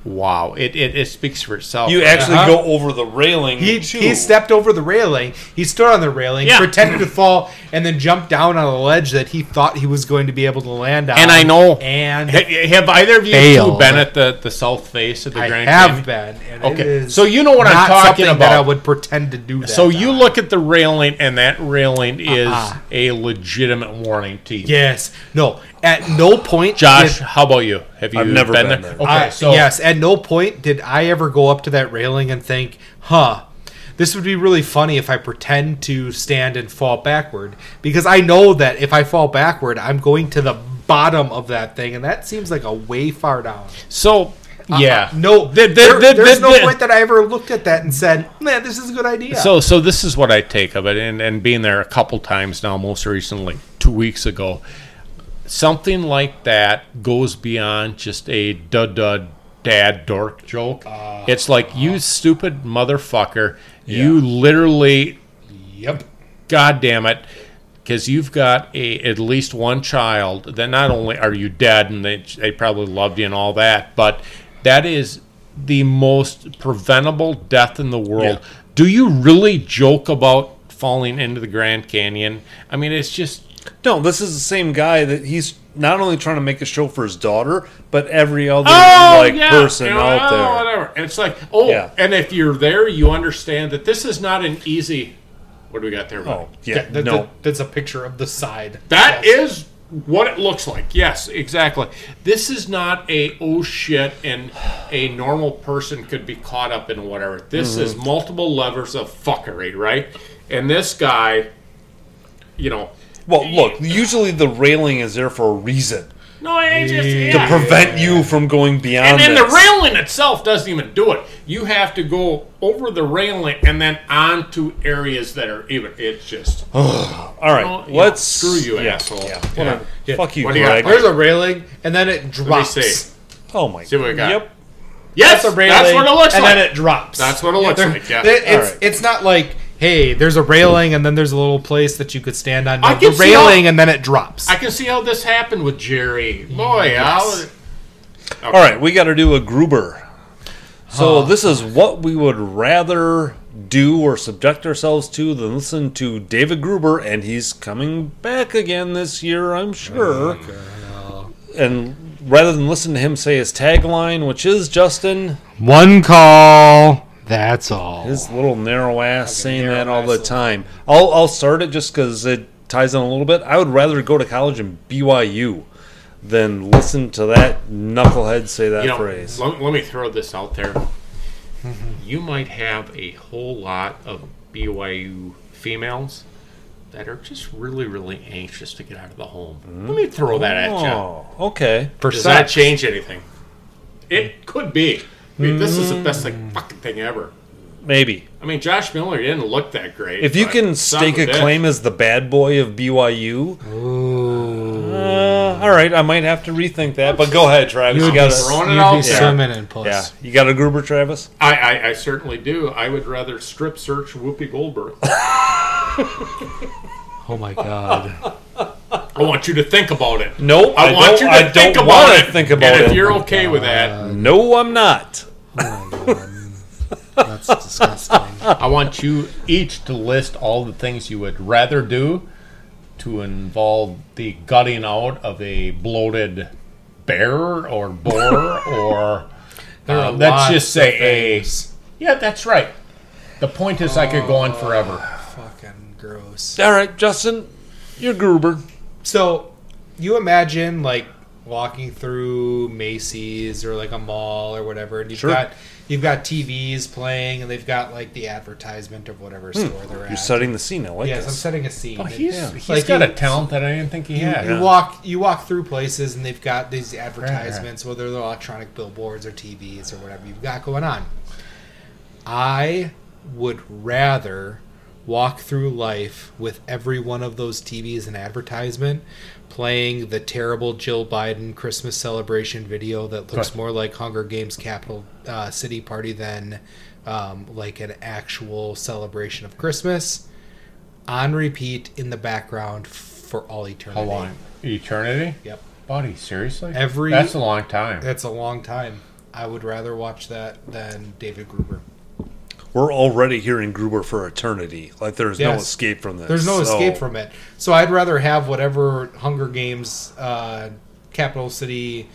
Wow, 0.05 0.53
it, 0.53 0.75
it, 0.75 0.95
it 0.95 1.07
speaks 1.07 1.41
for 1.41 1.55
itself. 1.55 1.89
You 1.89 2.03
actually 2.03 2.35
Uh-huh. 2.37 2.45
go 2.57 2.61
over 2.63 2.93
the 2.93 3.05
railing. 3.07 3.57
He, 3.57 3.79
too. 3.79 3.97
he 3.97 4.13
stepped 4.13 4.51
over 4.51 4.71
the 4.71 4.83
railing. 4.83 5.33
He 5.55 5.63
stood 5.63 5.91
on 5.91 5.99
the 5.99 6.11
railing, 6.11 6.45
Yeah. 6.47 6.59
pretended 6.59 6.99
to 6.99 7.07
fall, 7.07 7.49
and 7.73 7.83
then 7.83 7.97
jumped 7.97 8.29
down 8.29 8.55
on 8.55 8.65
a 8.65 8.77
ledge 8.79 9.09
that 9.13 9.29
he 9.29 9.41
thought 9.41 9.79
he 9.79 9.87
was 9.87 10.05
going 10.05 10.27
to 10.27 10.31
be 10.33 10.45
able 10.45 10.61
to 10.61 10.69
land 10.69 11.09
on. 11.09 11.17
And 11.17 11.31
I 11.31 11.41
know. 11.41 11.77
And 11.77 12.29
Ha- 12.29 12.67
Have 12.67 12.87
either 12.87 13.17
of 13.17 13.25
you 13.25 13.33
two 13.33 13.39
Failed. 13.39 13.79
been 13.79 13.95
at 13.95 14.13
the, 14.13 14.37
the 14.39 14.51
south 14.51 14.89
face 14.89 15.25
of 15.25 15.33
the 15.33 15.39
I 15.41 15.47
Grand 15.47 15.69
have 15.71 16.05
Canyon? 16.05 16.05
been. 16.05 16.53
And 16.53 16.63
Okay, 16.65 16.81
it 16.81 16.87
is 16.87 17.15
so 17.15 17.23
you 17.23 17.41
know 17.41 17.53
what 17.53 17.65
I'm 17.65 17.87
talking 17.87 18.25
about. 18.27 18.39
That 18.39 18.53
I 18.53 18.61
would 18.61 18.83
pretend 18.83 19.31
to 19.31 19.39
do 19.39 19.61
that. 19.61 19.69
So 19.69 19.89
you 19.89 20.09
on. 20.11 20.19
look 20.19 20.37
at 20.37 20.51
the 20.51 20.59
railing, 20.59 21.15
and 21.19 21.35
that 21.39 21.55
railing 21.59 22.19
is 22.19 22.47
Uh-uh. 22.47 22.77
a 22.91 23.11
legitimate 23.11 23.91
warning 23.93 24.37
to 24.45 24.55
you. 24.55 24.65
Yes. 24.67 25.11
No. 25.33 25.61
At 25.85 26.09
no 26.09 26.37
point, 26.37 26.77
Josh, 26.77 27.19
did- 27.19 27.23
how 27.23 27.43
about 27.43 27.59
you? 27.59 27.81
Have 27.99 28.13
you 28.13 28.21
I've 28.21 28.27
never 28.27 28.51
been, 28.53 28.67
been 28.67 28.81
there? 28.81 28.91
there. 28.93 29.01
Okay, 29.01 29.11
I- 29.25 29.29
so 29.29 29.51
yes. 29.51 29.79
At 29.79 29.97
no 29.97 30.17
point 30.17 30.61
did 30.61 30.81
I 30.81 31.05
ever 31.05 31.29
go 31.29 31.47
up 31.49 31.61
to 31.63 31.69
that 31.69 31.91
railing 31.91 32.31
and 32.31 32.43
think, 32.43 32.77
"Huh." 33.01 33.41
This 33.97 34.13
would 34.13 34.25
be 34.25 34.35
really 34.35 34.61
funny 34.61 34.97
if 34.97 35.09
I 35.09 35.15
pretend 35.15 35.81
to 35.83 36.11
stand 36.11 36.57
and 36.57 36.69
fall 36.69 36.97
backward 36.97 37.55
because 37.81 38.05
I 38.05 38.19
know 38.19 38.53
that 38.55 38.81
if 38.81 38.91
I 38.91 39.05
fall 39.05 39.29
backward, 39.29 39.77
I'm 39.79 39.99
going 39.99 40.29
to 40.31 40.41
the 40.41 40.55
bottom 40.85 41.31
of 41.31 41.47
that 41.47 41.75
thing, 41.77 41.95
and 41.95 42.03
that 42.03 42.27
seems 42.27 42.51
like 42.51 42.63
a 42.65 42.73
way 42.73 43.11
far 43.11 43.41
down. 43.41 43.63
so 43.87 44.33
uh-huh. 44.67 44.81
Yeah. 44.81 45.09
No, 45.13 45.45
The- 45.45 45.67
the- 45.67 45.73
there- 45.75 45.93
the- 45.99 46.13
there's 46.23 46.39
the- 46.39 46.49
no 46.49 46.59
point 46.59 46.79
that 46.79 46.89
I 46.89 46.99
ever 47.01 47.23
looked 47.23 47.51
at 47.51 47.65
that 47.65 47.83
and 47.83 47.93
said, 47.93 48.25
"Man, 48.41 48.63
this 48.63 48.79
is 48.79 48.89
a 48.89 48.93
good 48.93 49.05
idea." 49.05 49.35
So, 49.35 49.59
so 49.59 49.79
this 49.79 50.03
is 50.03 50.17
what 50.17 50.31
I 50.31 50.41
take 50.41 50.73
of 50.73 50.87
it, 50.87 50.97
and, 50.97 51.21
and 51.21 51.43
being 51.43 51.61
there 51.61 51.79
a 51.79 51.85
couple 51.85 52.17
times 52.17 52.63
now, 52.63 52.75
most 52.75 53.05
recently 53.05 53.57
two 53.77 53.91
weeks 53.91 54.25
ago, 54.25 54.61
something 55.45 56.03
like 56.03 56.43
that 56.43 57.03
goes 57.03 57.35
beyond 57.35 57.97
just 57.97 58.29
a 58.29 58.53
dud 58.53 58.95
dud 58.95 59.29
dad 59.63 60.05
dork 60.05 60.45
joke. 60.45 60.85
Uh, 60.85 61.25
it's 61.27 61.49
like 61.49 61.75
you 61.75 61.91
uh-huh. 61.91 61.99
stupid 61.99 62.63
motherfucker, 62.63 63.57
you 63.85 64.21
literally, 64.21 65.19
yep. 65.73 66.03
god 66.47 66.81
damn 66.81 67.05
it, 67.05 67.25
because 67.83 68.07
you've 68.07 68.31
got 68.31 68.73
a 68.75 68.99
at 69.01 69.19
least 69.19 69.53
one 69.53 69.81
child. 69.81 70.55
Then 70.55 70.71
not 70.71 70.91
only 70.91 71.17
are 71.17 71.33
you 71.33 71.49
dead, 71.49 71.89
and 71.89 72.05
they 72.05 72.17
they 72.37 72.51
probably 72.51 72.87
loved 72.87 73.19
you 73.19 73.25
and 73.25 73.33
all 73.33 73.53
that, 73.53 73.95
but 73.95 74.21
that 74.63 74.85
is 74.85 75.21
the 75.57 75.83
most 75.83 76.59
preventable 76.59 77.33
death 77.33 77.79
in 77.79 77.89
the 77.89 77.99
world. 77.99 78.39
Yeah. 78.41 78.47
Do 78.75 78.87
you 78.87 79.09
really 79.09 79.57
joke 79.57 80.09
about 80.09 80.57
falling 80.69 81.19
into 81.19 81.39
the 81.39 81.47
Grand 81.47 81.87
Canyon? 81.87 82.41
I 82.69 82.75
mean, 82.75 82.91
it's 82.91 83.11
just 83.11 83.44
No, 83.83 83.99
this 83.99 84.21
is 84.21 84.33
the 84.33 84.39
same 84.39 84.73
guy 84.73 85.05
that 85.05 85.25
he's 85.25 85.55
not 85.75 85.99
only 85.99 86.17
trying 86.17 86.35
to 86.35 86.41
make 86.41 86.61
a 86.61 86.65
show 86.65 86.87
for 86.87 87.03
his 87.03 87.15
daughter, 87.15 87.67
but 87.91 88.07
every 88.07 88.49
other 88.49 88.69
oh 88.69 89.15
like 89.19 89.35
yeah, 89.35 89.49
person 89.49 89.87
you 89.87 89.93
know, 89.93 89.99
out 89.99 90.31
oh, 90.31 90.35
there. 90.35 90.65
Whatever. 90.65 90.93
And 90.95 91.05
it's 91.05 91.17
like, 91.17 91.37
oh, 91.51 91.69
Yeah. 91.69 91.91
and 91.97 92.13
if 92.13 92.31
you're 92.31 92.55
there, 92.55 92.87
you 92.87 93.11
understand 93.11 93.71
that 93.71 93.85
this 93.85 94.05
is 94.05 94.21
not 94.21 94.45
an 94.45 94.59
easy. 94.65 95.15
What 95.69 95.81
do 95.81 95.85
we 95.85 95.91
got 95.91 96.09
there? 96.09 96.23
buddy? 96.23 96.45
Oh, 96.45 96.49
yeah, 96.63 96.85
That- 96.89 97.03
no. 97.03 97.17
that- 97.17 97.43
that's 97.43 97.59
a 97.59 97.65
picture 97.65 98.05
of 98.05 98.17
the 98.17 98.27
side. 98.27 98.79
That 98.89 99.21
Yes. 99.23 99.51
is 99.51 99.65
what 100.05 100.27
it 100.27 100.39
looks 100.39 100.67
like. 100.67 100.85
Yes, 100.93 101.27
exactly. 101.27 101.87
This 102.23 102.49
is 102.49 102.67
not 102.67 103.09
a 103.09 103.37
oh 103.39 103.61
shit 103.61 104.13
and 104.23 104.51
a 104.91 105.09
normal 105.09 105.51
person 105.51 106.05
could 106.05 106.25
be 106.25 106.35
caught 106.35 106.71
up 106.71 106.89
in 106.89 107.05
whatever. 107.05 107.39
This 107.49 107.77
is 107.77 107.93
mm-hmm. 107.93 108.05
multiple 108.05 108.55
levers 108.55 108.95
of 108.95 109.11
fuckery, 109.11 109.75
right? 109.75 110.07
And 110.49 110.69
this 110.69 110.93
guy, 110.93 111.47
you 112.57 112.69
know, 112.69 112.89
Well, 113.27 113.49
look, 113.49 113.81
usually 113.81 114.31
the 114.31 114.47
railing 114.47 114.99
is 114.99 115.15
there 115.15 115.29
for 115.29 115.51
a 115.51 115.53
reason 115.53 116.11
no, 116.45 116.59
it 116.59 116.87
just 116.87 117.35
to 117.37 117.47
prevent 117.47 117.97
you 117.99 118.23
from 118.23 118.47
going 118.47 118.79
beyond. 118.79 119.07
And 119.07 119.19
then 119.19 119.33
the 119.33 119.51
railing 119.51 119.95
itself 119.95 120.43
doesn't 120.43 120.71
even 120.71 120.93
do 120.93 121.11
it. 121.13 121.21
You 121.47 121.65
have 121.65 121.95
to 121.95 122.03
go 122.03 122.45
over 122.61 122.91
the 122.91 123.01
railing 123.03 123.55
and 123.65 123.81
then 123.81 123.99
onto 124.09 124.73
areas 124.83 125.33
that 125.33 125.49
are 125.49 125.67
even. 125.69 125.93
It's 125.97 126.27
just 126.27 126.65
All 126.73 127.33
right, 127.41 127.65
Well, 127.65 127.85
yeah, 127.87 127.99
let's 127.99 128.21
screw 128.21 128.59
you, 128.59 128.79
yeah, 128.79 128.93
asshole. 128.93 129.23
Yeah, 129.23 129.41
Yeah. 129.57 129.79
Yeah. 130.05 130.15
Fuck 130.17 130.37
you, 130.37 130.45
What 130.45 130.53
do 130.53 130.59
you. 130.59 130.65
There's 130.67 131.03
a 131.03 131.13
railing, 131.13 131.63
and 131.83 131.95
then 131.95 132.09
it 132.09 132.29
drops. 132.29 132.71
see. 132.71 133.11
oh 133.55 133.67
my. 133.67 133.83
See 133.83 133.97
what 133.97 134.09
we 134.09 134.13
got. 134.13 134.29
Yep. 134.29 134.51
yes, 135.15 135.41
That's 135.41 135.53
a 135.53 135.57
railing, 135.57 135.71
that's 135.81 135.93
what 135.95 136.05
it 136.05 136.11
looks 136.11 136.33
and 136.35 136.43
like. 136.43 136.55
then 136.55 136.69
it 136.69 136.75
drops. 136.75 137.17
That's 137.17 137.41
what 137.41 137.55
it 137.55 137.57
looks 137.57 137.79
There- 137.79 137.89
like, 137.89 138.07
yeah. 138.07 138.21
there- 138.21 138.35
It's 138.35 138.47
All 138.51 138.59
right. 138.73 138.77
it's 138.81 139.01
not 139.01 139.23
like 139.23 139.55
hey, 139.77 140.13
there's 140.13 140.35
a 140.35 140.41
railing, 140.43 140.93
and 140.93 141.05
then 141.05 141.15
there's 141.15 141.31
a 141.31 141.37
little 141.37 141.59
place 141.59 141.97
that 141.97 142.13
you 142.15 142.21
could 142.21 142.35
stand 142.35 142.67
on. 142.67 142.81
No, 142.81 142.87
I 142.87 142.93
the 142.95 142.99
can 143.07 143.13
see 143.13 143.33
how- 143.33 143.47
railing, 143.47 143.67
and 143.67 143.77
then 143.79 143.89
it 143.89 144.01
drops. 144.01 144.47
I 144.49 144.55
can 144.55 144.71
see 144.71 144.85
how 144.85 145.01
this 145.01 145.23
happened 145.23 145.63
with 145.63 145.77
Jerry. 145.77 146.45
Boy, 146.45 146.95
I'll, 146.97 147.45
All 148.43 148.51
right, 148.53 148.79
we 148.79 148.91
got 148.91 149.03
to 149.05 149.15
do 149.15 149.35
a 149.35 149.39
Gruber. 149.39 150.01
So 150.89 151.23
this 151.23 151.43
is 151.43 151.61
what 151.61 152.03
we 152.03 152.15
would 152.15 152.37
rather 152.37 153.35
do 153.67 154.01
or 154.01 154.15
subject 154.15 154.65
ourselves 154.65 155.09
to 155.09 155.33
than 155.33 155.55
listen 155.55 155.91
to 155.95 156.19
David 156.21 156.61
Gruber, 156.61 156.99
and 156.99 157.23
he's 157.23 157.51
coming 157.51 158.07
back 158.21 158.53
again 158.55 158.93
this 158.93 159.21
year, 159.21 159.53
I'm 159.53 159.73
sure. 159.73 160.37
And 161.57 162.17
rather 162.25 162.51
than 162.53 162.67
listen 162.67 162.93
to 162.93 162.99
him 162.99 163.15
say 163.15 163.37
his 163.37 163.51
tagline, 163.53 164.27
which 164.27 164.45
is 164.45 164.67
Justin, 164.69 165.37
One 165.57 166.01
call. 166.01 167.07
That's 167.25 167.71
all. 167.71 168.03
his 168.03 168.29
little 168.29 168.55
narrow 168.55 169.01
ass 169.01 169.35
saying 169.35 169.65
narrow 169.65 169.75
that 169.75 169.87
all 169.87 170.05
the 170.05 170.19
time. 170.19 170.65
I'll 170.87 171.11
I'll 171.13 171.27
start 171.27 171.61
it 171.61 171.71
just 171.71 171.93
because 171.93 172.25
it 172.25 172.47
ties 172.67 172.93
in 172.93 173.01
a 173.01 173.07
little 173.09 173.25
bit. 173.25 173.41
I 173.43 173.57
would 173.57 173.69
rather 173.69 174.01
go 174.01 174.17
to 174.17 174.25
college 174.25 174.59
in 174.59 174.77
BYU 174.89 175.63
than 176.21 176.71
listen 176.71 177.11
to 177.11 177.25
that 177.27 177.67
knucklehead 177.67 178.47
say 178.47 178.69
that 178.69 178.83
you 178.83 178.89
know, 178.89 178.97
phrase. 178.97 179.39
let, 179.39 179.61
let 179.61 179.73
me 179.73 179.81
throw 179.81 180.09
this 180.09 180.33
out 180.33 180.55
there. 180.55 180.73
You 182.03 182.21
might 182.21 182.47
have 182.47 182.95
a 182.95 183.11
whole 183.11 183.55
lot 183.57 183.97
of 184.05 184.27
BYU 184.53 185.33
females 185.51 186.23
that 186.91 187.07
are 187.09 187.15
just 187.15 187.51
really, 187.51 187.85
really 187.85 188.23
anxious 188.29 188.73
to 188.75 188.83
get 188.83 188.97
out 188.97 189.09
of 189.09 189.17
the 189.17 189.25
home. 189.25 189.85
Let 189.87 189.95
me 189.95 190.07
throw 190.07 190.37
that 190.39 190.55
at 190.55 190.69
you. 190.69 190.87
Oh, 190.87 191.25
okay. 191.39 191.91
For 191.99 192.11
Does 192.11 192.23
that 192.23 192.47
change 192.47 192.85
anything? 192.85 193.21
It 194.09 194.45
could 194.45 194.71
be. 194.71 195.01
I 195.37 195.41
mean, 195.41 195.57
this 195.57 195.77
is 195.77 195.89
the 195.89 196.01
best 196.01 196.23
like, 196.23 196.53
fucking 196.53 196.79
thing 196.79 196.99
ever. 196.99 197.31
Maybe. 197.85 198.27
I 198.41 198.45
mean, 198.45 198.61
Josh 198.61 198.93
Miller 198.93 199.17
didn't 199.17 199.45
look 199.45 199.71
that 199.73 199.95
great. 199.95 200.23
If 200.23 200.35
you 200.35 200.45
but 200.45 200.53
can 200.53 200.75
son 200.75 201.01
stake 201.01 201.17
of 201.19 201.29
a 201.29 201.31
bitch. 201.31 201.39
claim 201.39 201.65
as 201.65 201.81
the 201.81 201.91
bad 201.91 202.29
boy 202.31 202.59
of 202.59 202.69
BYU, 202.75 203.59
uh, 204.91 205.61
all 205.61 205.69
right, 205.69 205.93
I 205.93 206.01
might 206.01 206.23
have 206.23 206.43
to 206.45 206.51
rethink 206.51 206.95
that. 206.95 207.15
But 207.15 207.31
go 207.31 207.47
ahead, 207.47 207.69
Travis. 207.69 208.01
You 208.01 208.13
got 208.13 208.29
be, 208.29 208.35
throwing 208.35 208.71
it 208.71 208.79
out 208.79 209.03
there. 209.03 209.17
swimming 209.17 209.51
in 209.51 209.67
puss. 209.67 209.85
yeah, 209.85 210.05
you 210.21 210.31
got 210.31 210.47
a 210.49 210.53
Gruber, 210.53 210.81
Travis. 210.81 211.29
I, 211.39 211.55
I, 211.55 211.87
I 211.89 211.93
certainly 211.93 212.37
do. 212.37 212.69
I 212.69 212.89
would 212.89 213.05
rather 213.05 213.39
strip 213.39 213.77
search 213.77 214.13
Whoopi 214.13 214.51
Goldberg. 214.51 214.95
Oh 217.27 217.37
my 217.37 217.53
god. 217.53 218.15
I 218.57 219.23
want 219.23 219.47
you 219.47 219.53
to 219.55 219.63
think 219.63 219.91
about 219.91 220.21
it. 220.21 220.39
No, 220.39 220.73
I, 220.73 220.89
I, 220.89 220.93
want 220.93 221.19
don't. 221.19 221.21
you 221.21 221.27
to 221.27 221.31
I 221.31 221.51
think 221.51 221.75
don't 221.75 221.85
about 221.85 222.07
want 222.09 222.19
it. 222.19 222.25
to 222.25 222.31
think 222.31 222.49
about 222.49 222.73
and 222.73 222.81
it. 222.81 222.87
if 222.87 222.93
you're 222.93 223.13
okay 223.13 223.47
with 223.47 223.61
that, 223.61 224.13
no, 224.13 224.57
I'm 224.57 224.73
not. 224.73 225.25
That's 227.15 227.47
disgusting. 227.47 228.19
I 228.41 228.67
want 228.67 229.01
you 229.01 229.29
each 229.47 229.83
to 229.85 229.93
list 229.93 230.35
all 230.35 230.65
the 230.65 230.73
things 230.73 231.09
you 231.09 231.19
would 231.19 231.39
rather 231.39 231.81
do 231.81 232.27
to 232.99 233.21
involve 233.21 233.97
the 234.15 234.33
gutting 234.45 234.83
out 234.83 235.23
of 235.23 235.41
a 235.41 235.71
bloated 235.71 236.49
bear 237.05 237.67
or 237.67 237.89
boar 237.89 238.67
or 238.67 239.29
uh, 239.87 240.11
let's 240.11 240.51
just 240.51 240.71
say 240.73 241.39
a 241.39 241.43
yeah 241.99 242.15
that's 242.15 242.45
right 242.45 242.69
the 243.41 243.47
point 243.47 243.79
is 243.79 243.95
i 243.95 244.07
could 244.07 244.25
go 244.25 244.37
on 244.37 244.53
forever 244.53 244.97
Fucking 244.97 245.14
gross. 246.07 246.59
All 246.59 246.71
right, 246.71 246.95
Justin, 246.97 247.47
you're 247.97 248.13
Gruber. 248.13 248.59
So, 249.03 249.53
you 249.97 250.17
imagine 250.17 250.83
like 250.83 251.05
walking 251.45 251.91
through 251.91 252.69
Macy's 252.69 253.63
or 253.63 253.75
like 253.75 253.91
a 253.91 253.99
mall 253.99 254.55
or 254.55 254.63
whatever, 254.63 255.01
and 255.01 255.11
you've 255.11 255.19
Sure. 255.19 255.31
got 255.31 255.51
you've 255.87 256.01
got 256.01 256.25
TVs 256.25 256.91
playing, 256.91 257.43
and 257.43 257.51
they've 257.51 257.65
got 257.65 257.93
like 257.93 258.13
the 258.13 258.27
advertisement 258.27 259.07
of 259.07 259.21
whatever 259.21 259.51
hmm. 259.51 259.59
store 259.59 259.85
they're 259.85 260.03
at. 260.03 260.09
You're 260.09 260.17
setting 260.17 260.51
the 260.51 260.59
scene. 260.59 260.85
I 260.85 260.89
like 260.89 261.07
yes, 261.07 261.25
I'm 261.25 261.31
setting 261.31 261.65
a 261.65 261.69
scene. 261.69 261.99
oh, 261.99 262.03
And 262.03 262.13
he's, 262.13 262.35
Yeah. 262.35 262.51
he's 262.51 262.69
Like 262.69 262.87
got 262.87 263.01
you- 263.01 263.07
a 263.07 263.13
talent 263.13 263.51
that 263.51 263.63
i 263.63 263.69
didn't 263.75 263.91
think 263.91 264.07
he 264.07 264.15
you, 264.19 264.25
had 264.25 264.45
you 264.45 264.59
walk 264.59 264.99
you 265.03 265.19
walk 265.19 265.47
through 265.47 265.65
places, 265.65 266.15
and 266.15 266.25
they've 266.25 266.41
got 266.41 266.71
these 266.71 266.93
advertisements, 266.93 267.85
Right, 267.85 267.89
whether 267.89 268.09
they're 268.11 268.21
electronic 268.21 268.73
billboards 268.73 269.25
or 269.25 269.31
TVs 269.31 269.93
or 269.93 269.97
whatever 269.97 270.25
you've 270.25 270.41
got 270.41 270.63
going 270.63 270.83
on. 270.83 271.05
I 272.25 272.91
would 273.33 273.61
rather 273.69 274.59
walk 275.05 275.39
through 275.39 275.69
life 275.69 276.31
with 276.39 276.59
every 276.67 276.99
one 276.99 277.21
of 277.21 277.35
those 277.37 277.61
TVs 277.61 278.07
and 278.07 278.17
advertisement 278.17 279.03
playing 279.49 280.07
the 280.07 280.19
terrible 280.19 280.73
Jill 280.73 281.05
Biden 281.05 281.55
Christmas 281.55 281.95
celebration 281.95 282.65
video 282.65 283.07
that 283.07 283.31
looks 283.31 283.49
Right. 283.49 283.55
more 283.55 283.71
like 283.71 283.93
Hunger 283.93 284.23
Games 284.23 284.57
Capitol 284.57 285.05
uh, 285.27 285.51
City 285.51 285.79
Party 285.79 286.11
than 286.11 286.59
um, 287.05 287.45
like 287.53 287.79
an 287.79 287.93
actual 288.01 288.75
celebration 288.75 289.45
of 289.45 289.57
Christmas 289.57 290.27
on 291.07 291.33
repeat 291.35 291.91
in 291.95 292.09
the 292.09 292.17
background 292.17 292.87
for 292.87 293.41
all 293.43 293.67
eternity. 293.67 294.01
how 294.01 294.07
long 294.07 294.31
eternity 294.63 295.35
Yep. 295.43 295.61
buddy 295.85 296.15
seriously 296.15 296.73
Every- 296.75 297.11
that's 297.11 297.35
a 297.35 297.39
long 297.39 297.65
time 297.65 298.01
That's 298.01 298.23
a 298.23 298.29
long 298.29 298.63
time. 298.63 299.01
I 299.33 299.45
would 299.45 299.63
rather 299.63 299.95
watch 299.95 300.29
that 300.29 300.57
than 300.65 301.13
David 301.19 301.47
Gruber. 301.49 301.81
We're 302.75 302.91
already 302.93 303.39
hearing 303.39 303.71
Gruber 303.71 304.03
for 304.03 304.27
eternity. 304.27 304.91
Like 304.99 305.15
there's 305.15 305.39
no 305.39 305.53
escape 305.53 306.01
from 306.01 306.17
this. 306.17 306.27
There's 306.27 306.45
no 306.45 306.61
So- 306.61 306.73
escape 306.73 306.97
from 306.97 307.15
it. 307.15 307.31
So 307.57 307.71
I'd 307.71 307.89
rather 307.89 308.17
have 308.19 308.49
whatever 308.49 309.11
Hunger 309.19 309.47
Games, 309.47 310.11
uh, 310.17 310.71
Capitol 311.13 311.49
City 311.49 312.09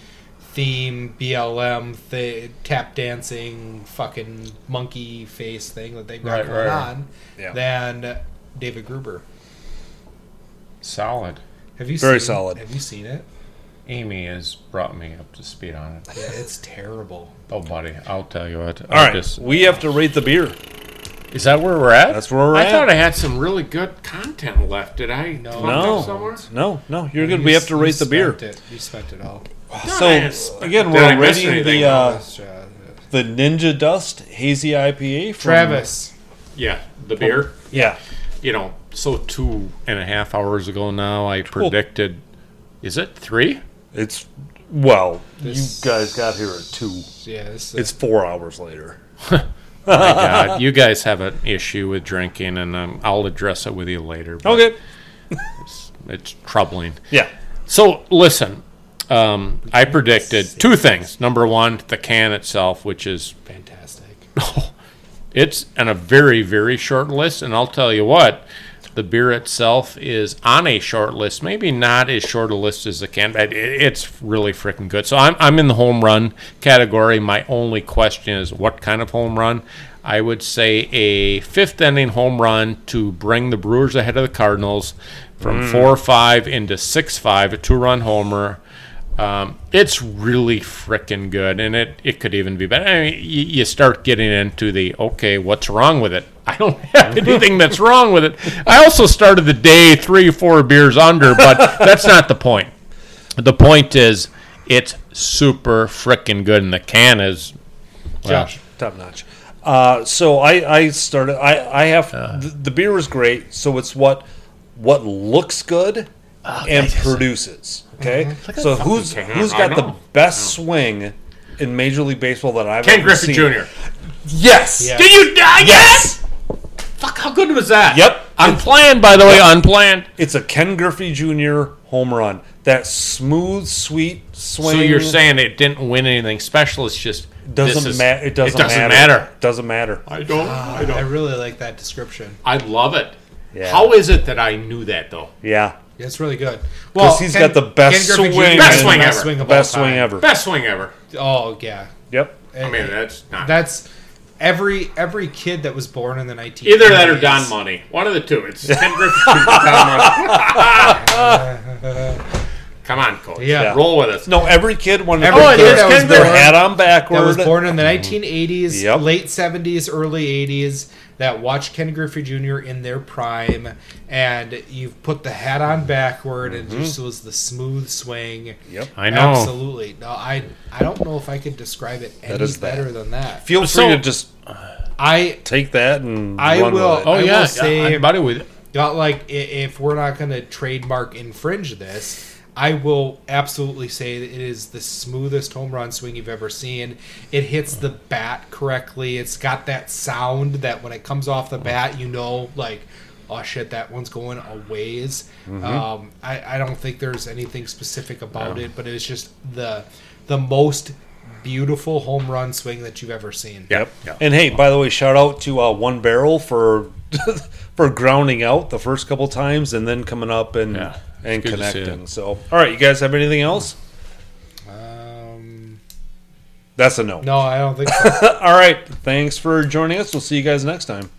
theme, 0.52 1.14
BLM, 1.18 1.96
th- 2.10 2.50
tap 2.62 2.94
dancing, 2.94 3.84
fucking 3.86 4.52
monkey 4.68 5.24
face 5.24 5.70
thing 5.70 5.94
that 5.94 6.06
they've 6.08 6.22
got 6.22 6.40
Right, 6.40 6.46
going 6.46 6.66
right. 6.66 6.68
on 6.68 7.08
Yeah. 7.38 7.52
than 7.54 8.18
David 8.58 8.84
Gruber. 8.86 9.22
solid 10.82 11.40
Have 11.78 11.88
you 11.90 11.96
Very 11.98 12.20
seen, 12.20 12.26
solid. 12.26 12.58
Have 12.58 12.70
you 12.74 12.80
seen 12.80 13.06
it? 13.06 13.24
Amy 13.90 14.26
has 14.26 14.54
brought 14.54 14.96
me 14.96 15.14
up 15.14 15.30
to 15.32 15.42
speed 15.42 15.74
on 15.74 15.96
it 15.96 16.08
Yeah, 16.16 16.30
it's 16.32 16.58
terrible. 16.58 17.32
oh 17.50 17.60
buddy 17.62 17.94
i'll 18.06 18.24
tell 18.24 18.48
you 18.48 18.58
what 18.58 18.80
All 18.90 19.04
right, 19.12 19.38
we 19.38 19.62
have 19.62 19.80
to 19.80 19.90
rate 19.90 20.14
the 20.14 20.22
beer. 20.22 20.52
Is 21.32 21.44
that 21.44 21.60
where 21.60 21.78
we're 21.78 21.92
at? 21.92 22.12
That's 22.12 22.28
where 22.28 22.40
we're 22.40 22.56
I 22.56 22.62
at. 22.62 22.66
I 22.68 22.72
thought 22.72 22.88
I 22.90 22.94
had 22.94 23.14
some 23.14 23.38
really 23.38 23.62
good 23.62 24.02
content 24.02 24.68
left. 24.68 24.96
Did 24.96 25.10
I? 25.12 25.34
No. 25.34 25.60
No, 25.64 26.40
no, 26.52 26.80
no. 26.88 27.10
You're 27.12 27.28
good. 27.28 27.38
You 27.38 27.44
We 27.44 27.52
have 27.52 27.68
to 27.68 27.76
you 27.76 27.82
rate 27.82 27.94
the 27.94 28.06
beer. 28.06 28.36
spent 28.36 28.56
It. 28.56 28.62
You 28.72 28.78
spent 28.80 29.12
it 29.12 29.20
all. 29.20 29.44
So 29.86 30.08
again, 30.60 30.90
we're 30.90 31.14
miss 31.16 31.44
rating 31.44 31.64
the 31.64 31.84
uh, 31.84 32.20
the 33.12 33.22
Ninja 33.22 33.78
Dust 33.78 34.22
Hazy 34.22 34.70
IPA. 34.70 35.36
From, 35.36 35.40
Travis. 35.40 36.14
Yeah, 36.56 36.80
the 37.06 37.14
beer. 37.14 37.52
Yeah. 37.70 37.96
You 38.42 38.52
know, 38.52 38.74
so 38.92 39.18
two 39.18 39.70
and 39.86 40.00
a 40.00 40.04
half 40.06 40.34
hours 40.34 40.66
ago 40.66 40.90
now, 40.90 41.28
I 41.28 41.42
predicted. 41.42 42.20
Is 42.82 42.96
it 42.98 43.14
three? 43.14 43.60
It's 43.94 44.26
well, 44.70 45.20
This- 45.40 45.84
you 45.84 45.90
guys 45.90 46.14
got 46.14 46.36
here 46.36 46.50
at 46.50 46.62
two. 46.72 47.02
Yeah, 47.24 47.44
this, 47.50 47.74
It's 47.74 47.90
four 47.90 48.24
hours 48.24 48.58
later. 48.60 49.00
My 49.30 49.42
God, 49.86 50.60
you 50.60 50.72
guys 50.72 51.02
have 51.04 51.20
an 51.20 51.38
issue 51.44 51.88
with 51.88 52.04
drinking, 52.04 52.58
and 52.58 52.76
um, 52.76 53.00
I'll 53.02 53.26
address 53.26 53.66
it 53.66 53.74
with 53.74 53.88
you 53.88 54.00
later. 54.00 54.36
but 54.36 54.50
Okay. 54.52 54.76
it's 56.08 56.34
troubling. 56.46 56.92
Yeah. 57.10 57.28
So 57.66 58.04
listen, 58.10 58.62
um, 59.08 59.60
I 59.72 59.84
predicted 59.86 60.46
two 60.46 60.76
things. 60.76 61.18
Number 61.20 61.46
one, 61.46 61.80
the 61.88 61.96
can 61.96 62.32
itself, 62.32 62.84
which 62.84 63.06
is 63.06 63.30
fantastic. 63.44 64.04
it's 65.34 65.66
on 65.78 65.88
a 65.88 65.94
very 65.94 66.42
very 66.42 66.76
short 66.76 67.08
list, 67.08 67.42
and 67.42 67.54
I'll 67.54 67.66
tell 67.66 67.92
you 67.92 68.04
what, 68.04 68.46
the 68.94 69.02
beer 69.02 69.32
itself 69.32 69.96
is 69.98 70.36
on 70.42 70.66
a 70.66 70.78
short 70.78 71.14
list. 71.14 71.42
Maybe 71.42 71.70
not 71.70 72.10
as 72.10 72.22
short 72.22 72.50
a 72.50 72.54
list 72.54 72.86
as 72.86 73.00
the 73.00 73.08
can, 73.08 73.32
but 73.32 73.52
it's 73.52 74.22
really 74.22 74.52
freaking 74.52 74.88
good. 74.88 75.06
So 75.06 75.16
I'm 75.16 75.36
I'm 75.38 75.58
in 75.58 75.68
the 75.68 75.74
home 75.74 76.04
run 76.04 76.34
category. 76.60 77.18
My 77.20 77.44
only 77.48 77.80
question 77.80 78.36
is 78.38 78.52
what 78.52 78.80
kind 78.80 79.00
of 79.00 79.10
home 79.10 79.38
run. 79.38 79.62
I 80.02 80.20
would 80.20 80.42
say 80.42 80.88
a 80.92 81.40
fifth 81.40 81.80
inning 81.80 82.10
home 82.10 82.40
run 82.40 82.82
to 82.86 83.12
bring 83.12 83.50
the 83.50 83.56
Brewers 83.56 83.94
ahead 83.94 84.16
of 84.16 84.22
the 84.22 84.34
Cardinals 84.34 84.94
from 85.36 85.66
four 85.66 85.96
five 85.96 86.48
into 86.48 86.76
six 86.78 87.18
five, 87.18 87.52
a 87.52 87.58
two 87.58 87.74
run 87.74 88.00
homer. 88.00 88.60
Um, 89.18 89.58
it's 89.70 90.00
really 90.00 90.60
freaking 90.60 91.30
good, 91.30 91.60
and 91.60 91.76
it, 91.76 92.00
it 92.02 92.20
could 92.20 92.34
even 92.34 92.56
be 92.56 92.64
better. 92.64 92.86
I 92.86 93.10
mean, 93.10 93.14
you, 93.22 93.42
you 93.42 93.64
start 93.66 94.02
getting 94.02 94.30
into 94.30 94.72
the 94.72 94.94
okay, 94.98 95.36
what's 95.36 95.68
wrong 95.68 96.00
with 96.00 96.14
it? 96.14 96.24
I 96.50 96.56
don't 96.56 96.78
have 96.78 97.16
anything 97.16 97.58
that's 97.58 97.78
wrong 97.78 98.12
with 98.12 98.24
it. 98.24 98.36
I 98.66 98.82
also 98.84 99.06
started 99.06 99.42
the 99.42 99.52
day 99.52 99.96
three 99.96 100.30
four 100.30 100.62
beers 100.62 100.96
under, 100.96 101.34
but 101.34 101.78
that's 101.78 102.06
not 102.06 102.28
the 102.28 102.34
point. 102.34 102.68
The 103.36 103.52
point 103.52 103.94
is, 103.94 104.28
it's 104.66 104.94
super 105.12 105.86
freaking 105.86 106.44
good, 106.44 106.62
and 106.62 106.72
the 106.72 106.80
can 106.80 107.20
is 107.20 107.52
well, 108.24 108.44
Josh. 108.44 108.60
Top 108.78 108.96
notch. 108.96 109.24
Uh, 109.62 110.04
so 110.04 110.38
I, 110.38 110.76
I 110.78 110.88
started. 110.90 111.36
I, 111.36 111.82
I 111.82 111.84
have 111.86 112.10
the, 112.10 112.48
the 112.62 112.70
beer 112.70 112.96
is 112.98 113.06
great. 113.06 113.52
So 113.52 113.78
it's 113.78 113.94
what 113.94 114.26
what 114.76 115.04
looks 115.04 115.62
good 115.62 116.08
and 116.44 116.90
produces. 116.90 117.84
Okay. 118.00 118.34
So 118.54 118.76
who's 118.76 119.12
can. 119.12 119.30
who's 119.30 119.52
I 119.52 119.68
got 119.68 119.76
the 119.76 119.94
best 120.12 120.54
swing 120.54 121.12
in 121.58 121.76
Major 121.76 122.02
League 122.02 122.20
Baseball 122.20 122.52
that 122.54 122.66
I've 122.66 122.84
Ken 122.84 123.00
ever 123.00 123.08
Griffey 123.08 123.34
seen? 123.34 123.34
Jr. 123.34 123.68
Yes. 124.26 124.86
Yeah. 124.86 124.96
Did 124.96 125.12
you 125.12 125.34
die 125.34 125.60
Yes. 125.66 126.19
Fuck, 127.00 127.18
how 127.18 127.32
good 127.32 127.48
was 127.54 127.68
that? 127.68 127.96
Yep. 127.96 128.26
Unplanned, 128.38 129.00
by 129.02 129.16
the 129.16 129.24
way, 129.24 129.38
unplanned. 129.42 130.04
It's 130.18 130.34
a 130.34 130.40
Ken 130.42 130.76
Griffey 130.76 131.12
Jr. 131.12 131.62
home 131.86 132.12
run. 132.12 132.42
That 132.64 132.86
smooth, 132.86 133.66
sweet 133.66 134.22
swing. 134.36 134.76
So 134.76 134.82
you're 134.82 135.00
saying 135.00 135.38
it 135.38 135.56
didn't 135.56 135.86
win 135.88 136.06
anything 136.06 136.40
special? 136.40 136.84
It's 136.86 136.96
just 136.96 137.26
this 137.46 137.74
doesn't 137.74 137.90
is- 137.92 137.98
matter? 137.98 138.26
It 138.26 138.34
doesn't, 138.34 138.60
It 138.60 138.62
doesn't 138.62 138.78
matter. 138.78 138.94
matter. 138.94 139.28
Doesn't 139.40 139.66
matter. 139.66 140.02
I 140.06 140.22
don't. 140.22 140.46
I 140.46 140.78
I 140.80 140.84
don't. 140.84 140.96
I 140.96 141.00
really 141.00 141.34
like 141.36 141.58
that 141.58 141.78
description. 141.78 142.36
I 142.44 142.58
love 142.58 142.94
it. 142.94 143.12
Yeah. 143.54 143.70
How 143.70 143.92
is 143.94 144.08
it 144.10 144.26
that 144.26 144.38
I 144.38 144.56
knew 144.56 144.84
that 144.84 145.10
though? 145.10 145.30
Yeah. 145.42 145.76
Yeah, 145.98 146.06
it's 146.06 146.20
really 146.20 146.36
good. 146.36 146.60
Well, 146.94 147.16
he's 147.18 147.34
got 147.34 147.52
the 147.54 147.62
best 147.62 148.08
Ken 148.08 148.16
swing 148.16 148.32
Jr. 148.32 148.38
Best 148.38 148.60
has 148.60 148.76
the 148.76 148.82
swing 148.84 148.98
best 149.00 149.16
ever. 149.18 149.22
swing 149.36 149.48
Best 149.48 149.72
swing 149.72 149.94
ever. 149.94 150.18
Best 150.18 150.44
swing 150.44 150.64
ever. 150.66 150.92
Oh 151.18 151.58
yeah. 151.60 151.86
Yep. 152.12 152.36
I 152.56 152.70
mean, 152.70 152.86
that's 152.88 153.24
not 153.30 153.46
That's 153.46 153.88
every 154.40 154.90
every 154.96 155.28
kid 155.28 155.62
that 155.62 155.74
was 155.74 155.86
born 155.86 156.18
in 156.18 156.26
the 156.26 156.34
19 156.34 156.68
either 156.68 156.88
that 156.88 157.08
or 157.08 157.20
Don 157.20 157.48
Money. 157.48 157.82
One 157.90 158.06
of 158.06 158.14
the 158.14 158.20
two. 158.20 158.46
It's 158.46 158.66
Ken 158.66 158.94
Griffey 158.96 159.20
Jr. 159.26 159.32
Don 159.44 159.86
Money. 161.86 162.24
Come 162.90 162.98
on, 162.98 163.18
coach. 163.18 163.42
Yeah. 163.42 163.74
Roll 163.74 163.98
with 163.98 164.08
us. 164.08 164.26
No, 164.26 164.46
every 164.46 164.74
kid 164.74 165.02
wanted 165.02 165.26
Every 165.26 165.40
to 165.40 165.46
put 165.46 165.56
kid 165.58 165.64
their, 165.64 165.76
that 165.76 165.88
was 165.94 166.08
their 166.08 166.24
born- 166.24 166.34
hat 166.34 166.54
on 166.56 166.76
backward. 166.76 167.20
that 167.20 167.26
was 167.26 167.36
born 167.36 167.64
in 167.64 167.76
the 167.76 167.84
mm-hmm. 167.84 168.24
1980s, 168.24 168.82
Yep. 168.82 169.00
late 169.00 169.26
70s, 169.26 169.88
early 169.92 170.26
80s, 170.48 170.90
that 171.20 171.38
watched 171.38 171.74
Ken 171.74 171.92
Griffey 171.92 172.22
Jr. 172.22 172.60
in 172.60 172.80
their 172.80 172.98
prime, 172.98 173.76
and 174.08 174.64
you've 174.70 175.02
put 175.02 175.22
the 175.22 175.30
hat 175.30 175.60
on 175.60 175.84
backward, 175.84 176.54
and 176.54 176.66
mm-hmm. 176.70 176.78
just 176.78 176.98
was 176.98 177.20
the 177.20 177.30
smooth 177.30 177.90
swing. 177.90 178.54
Yep. 178.70 178.88
I 178.96 179.10
know. 179.10 179.32
Absolutely. 179.32 179.96
No, 180.00 180.08
I 180.08 180.44
I 180.72 180.78
don't 180.78 181.04
know 181.04 181.18
if 181.18 181.28
I 181.28 181.36
could 181.36 181.58
describe 181.58 182.00
it 182.00 182.12
any 182.22 182.42
is 182.42 182.58
that. 182.60 182.74
better 182.74 182.90
than 182.90 183.10
that. 183.10 183.46
Feel 183.46 183.60
free 183.60 183.66
So- 183.66 183.88
to 183.90 183.98
just 183.98 184.28
uh, 184.46 184.76
I 184.98 185.38
take 185.44 185.72
that 185.72 186.00
and 186.00 186.40
I 186.40 186.62
run 186.62 186.72
will- 186.72 186.90
with 186.92 187.00
it. 187.00 187.06
Oh 187.06 187.12
I 187.12 187.18
will 187.18 187.26
yeah, 187.26 187.44
say- 187.44 187.84
I'm 187.84 187.94
about 187.96 188.16
it 188.16 188.20
with 188.20 188.38
it. 188.38 188.46
got 188.72 188.96
like 188.96 189.26
if 189.28 189.78
we're 189.78 189.96
not 189.96 190.16
going 190.16 190.30
to 190.30 190.40
trademark 190.40 191.14
infringe 191.14 191.78
this 191.78 192.29
i 192.60 192.74
will 192.74 193.18
absolutely 193.26 193.88
say 193.88 194.18
that 194.20 194.26
it 194.26 194.40
is 194.40 194.66
the 194.66 194.80
smoothest 194.80 195.54
home 195.54 195.70
run 195.70 195.90
swing 195.90 196.14
you've 196.14 196.28
ever 196.28 196.50
seen. 196.50 196.98
It 197.32 197.44
hits 197.44 197.74
the 197.74 197.88
bat 197.88 198.50
correctly. 198.50 199.16
It's 199.16 199.38
got 199.38 199.64
that 199.66 199.90
sound 199.90 200.56
that 200.56 200.82
when 200.82 200.92
it 200.92 201.02
comes 201.02 201.26
off 201.26 201.48
the 201.48 201.58
bat 201.58 201.98
you 201.98 202.06
know 202.06 202.50
like 202.56 202.82
oh 203.30 203.42
shit 203.42 203.70
that 203.70 203.90
one's 203.90 204.10
going 204.10 204.38
a 204.38 204.62
ways. 204.68 205.30
Um, 205.48 206.10
I, 206.22 206.56
I 206.56 206.58
don't 206.58 206.76
think 206.76 206.98
there's 206.98 207.26
anything 207.26 207.66
specific 207.66 208.20
about 208.20 208.58
it 208.58 208.76
but 208.76 208.86
it's 208.86 209.06
just 209.06 209.30
the 209.54 209.84
the 210.26 210.36
most 210.38 210.92
beautiful 211.42 212.00
home 212.00 212.30
run 212.30 212.52
swing 212.52 212.82
that 212.82 213.00
you've 213.00 213.10
ever 213.10 213.32
seen. 213.32 213.66
Yep. 213.70 214.18
And 214.20 214.34
hey, 214.34 214.50
by 214.50 214.68
the 214.68 214.78
way, 214.78 214.90
shout 214.90 215.16
out 215.16 215.40
to 215.42 215.60
uh, 215.60 215.72
One 215.72 216.02
Barrel 216.02 216.38
for 216.38 216.90
for 217.74 217.88
grounding 217.88 218.42
out 218.42 218.68
the 218.68 218.78
first 218.78 219.08
couple 219.08 219.28
times 219.28 219.72
and 219.72 219.88
then 219.88 220.04
coming 220.04 220.30
up 220.30 220.56
and 220.56 220.76
Yeah, 220.76 220.98
and 221.24 221.42
good 221.42 221.52
connecting. 221.52 222.06
So, 222.06 222.26
all 222.26 222.38
right, 222.52 222.72
you 222.72 222.78
guys 222.78 223.00
have 223.00 223.14
anything 223.14 223.40
else? 223.40 223.76
um, 224.68 225.80
That's 226.76 226.98
a 226.98 227.02
no. 227.02 227.20
no 227.20 227.38
i 227.38 227.58
don't 227.58 227.76
think 227.76 227.88
so 227.90 228.38
All 228.40 228.52
right, 228.54 228.86
thanks 228.88 229.36
for 229.38 229.64
joining 229.64 229.98
us. 229.98 230.12
We'll 230.14 230.20
see 230.20 230.36
you 230.36 230.42
guys 230.42 230.64
next 230.64 230.86
time. 230.86 231.10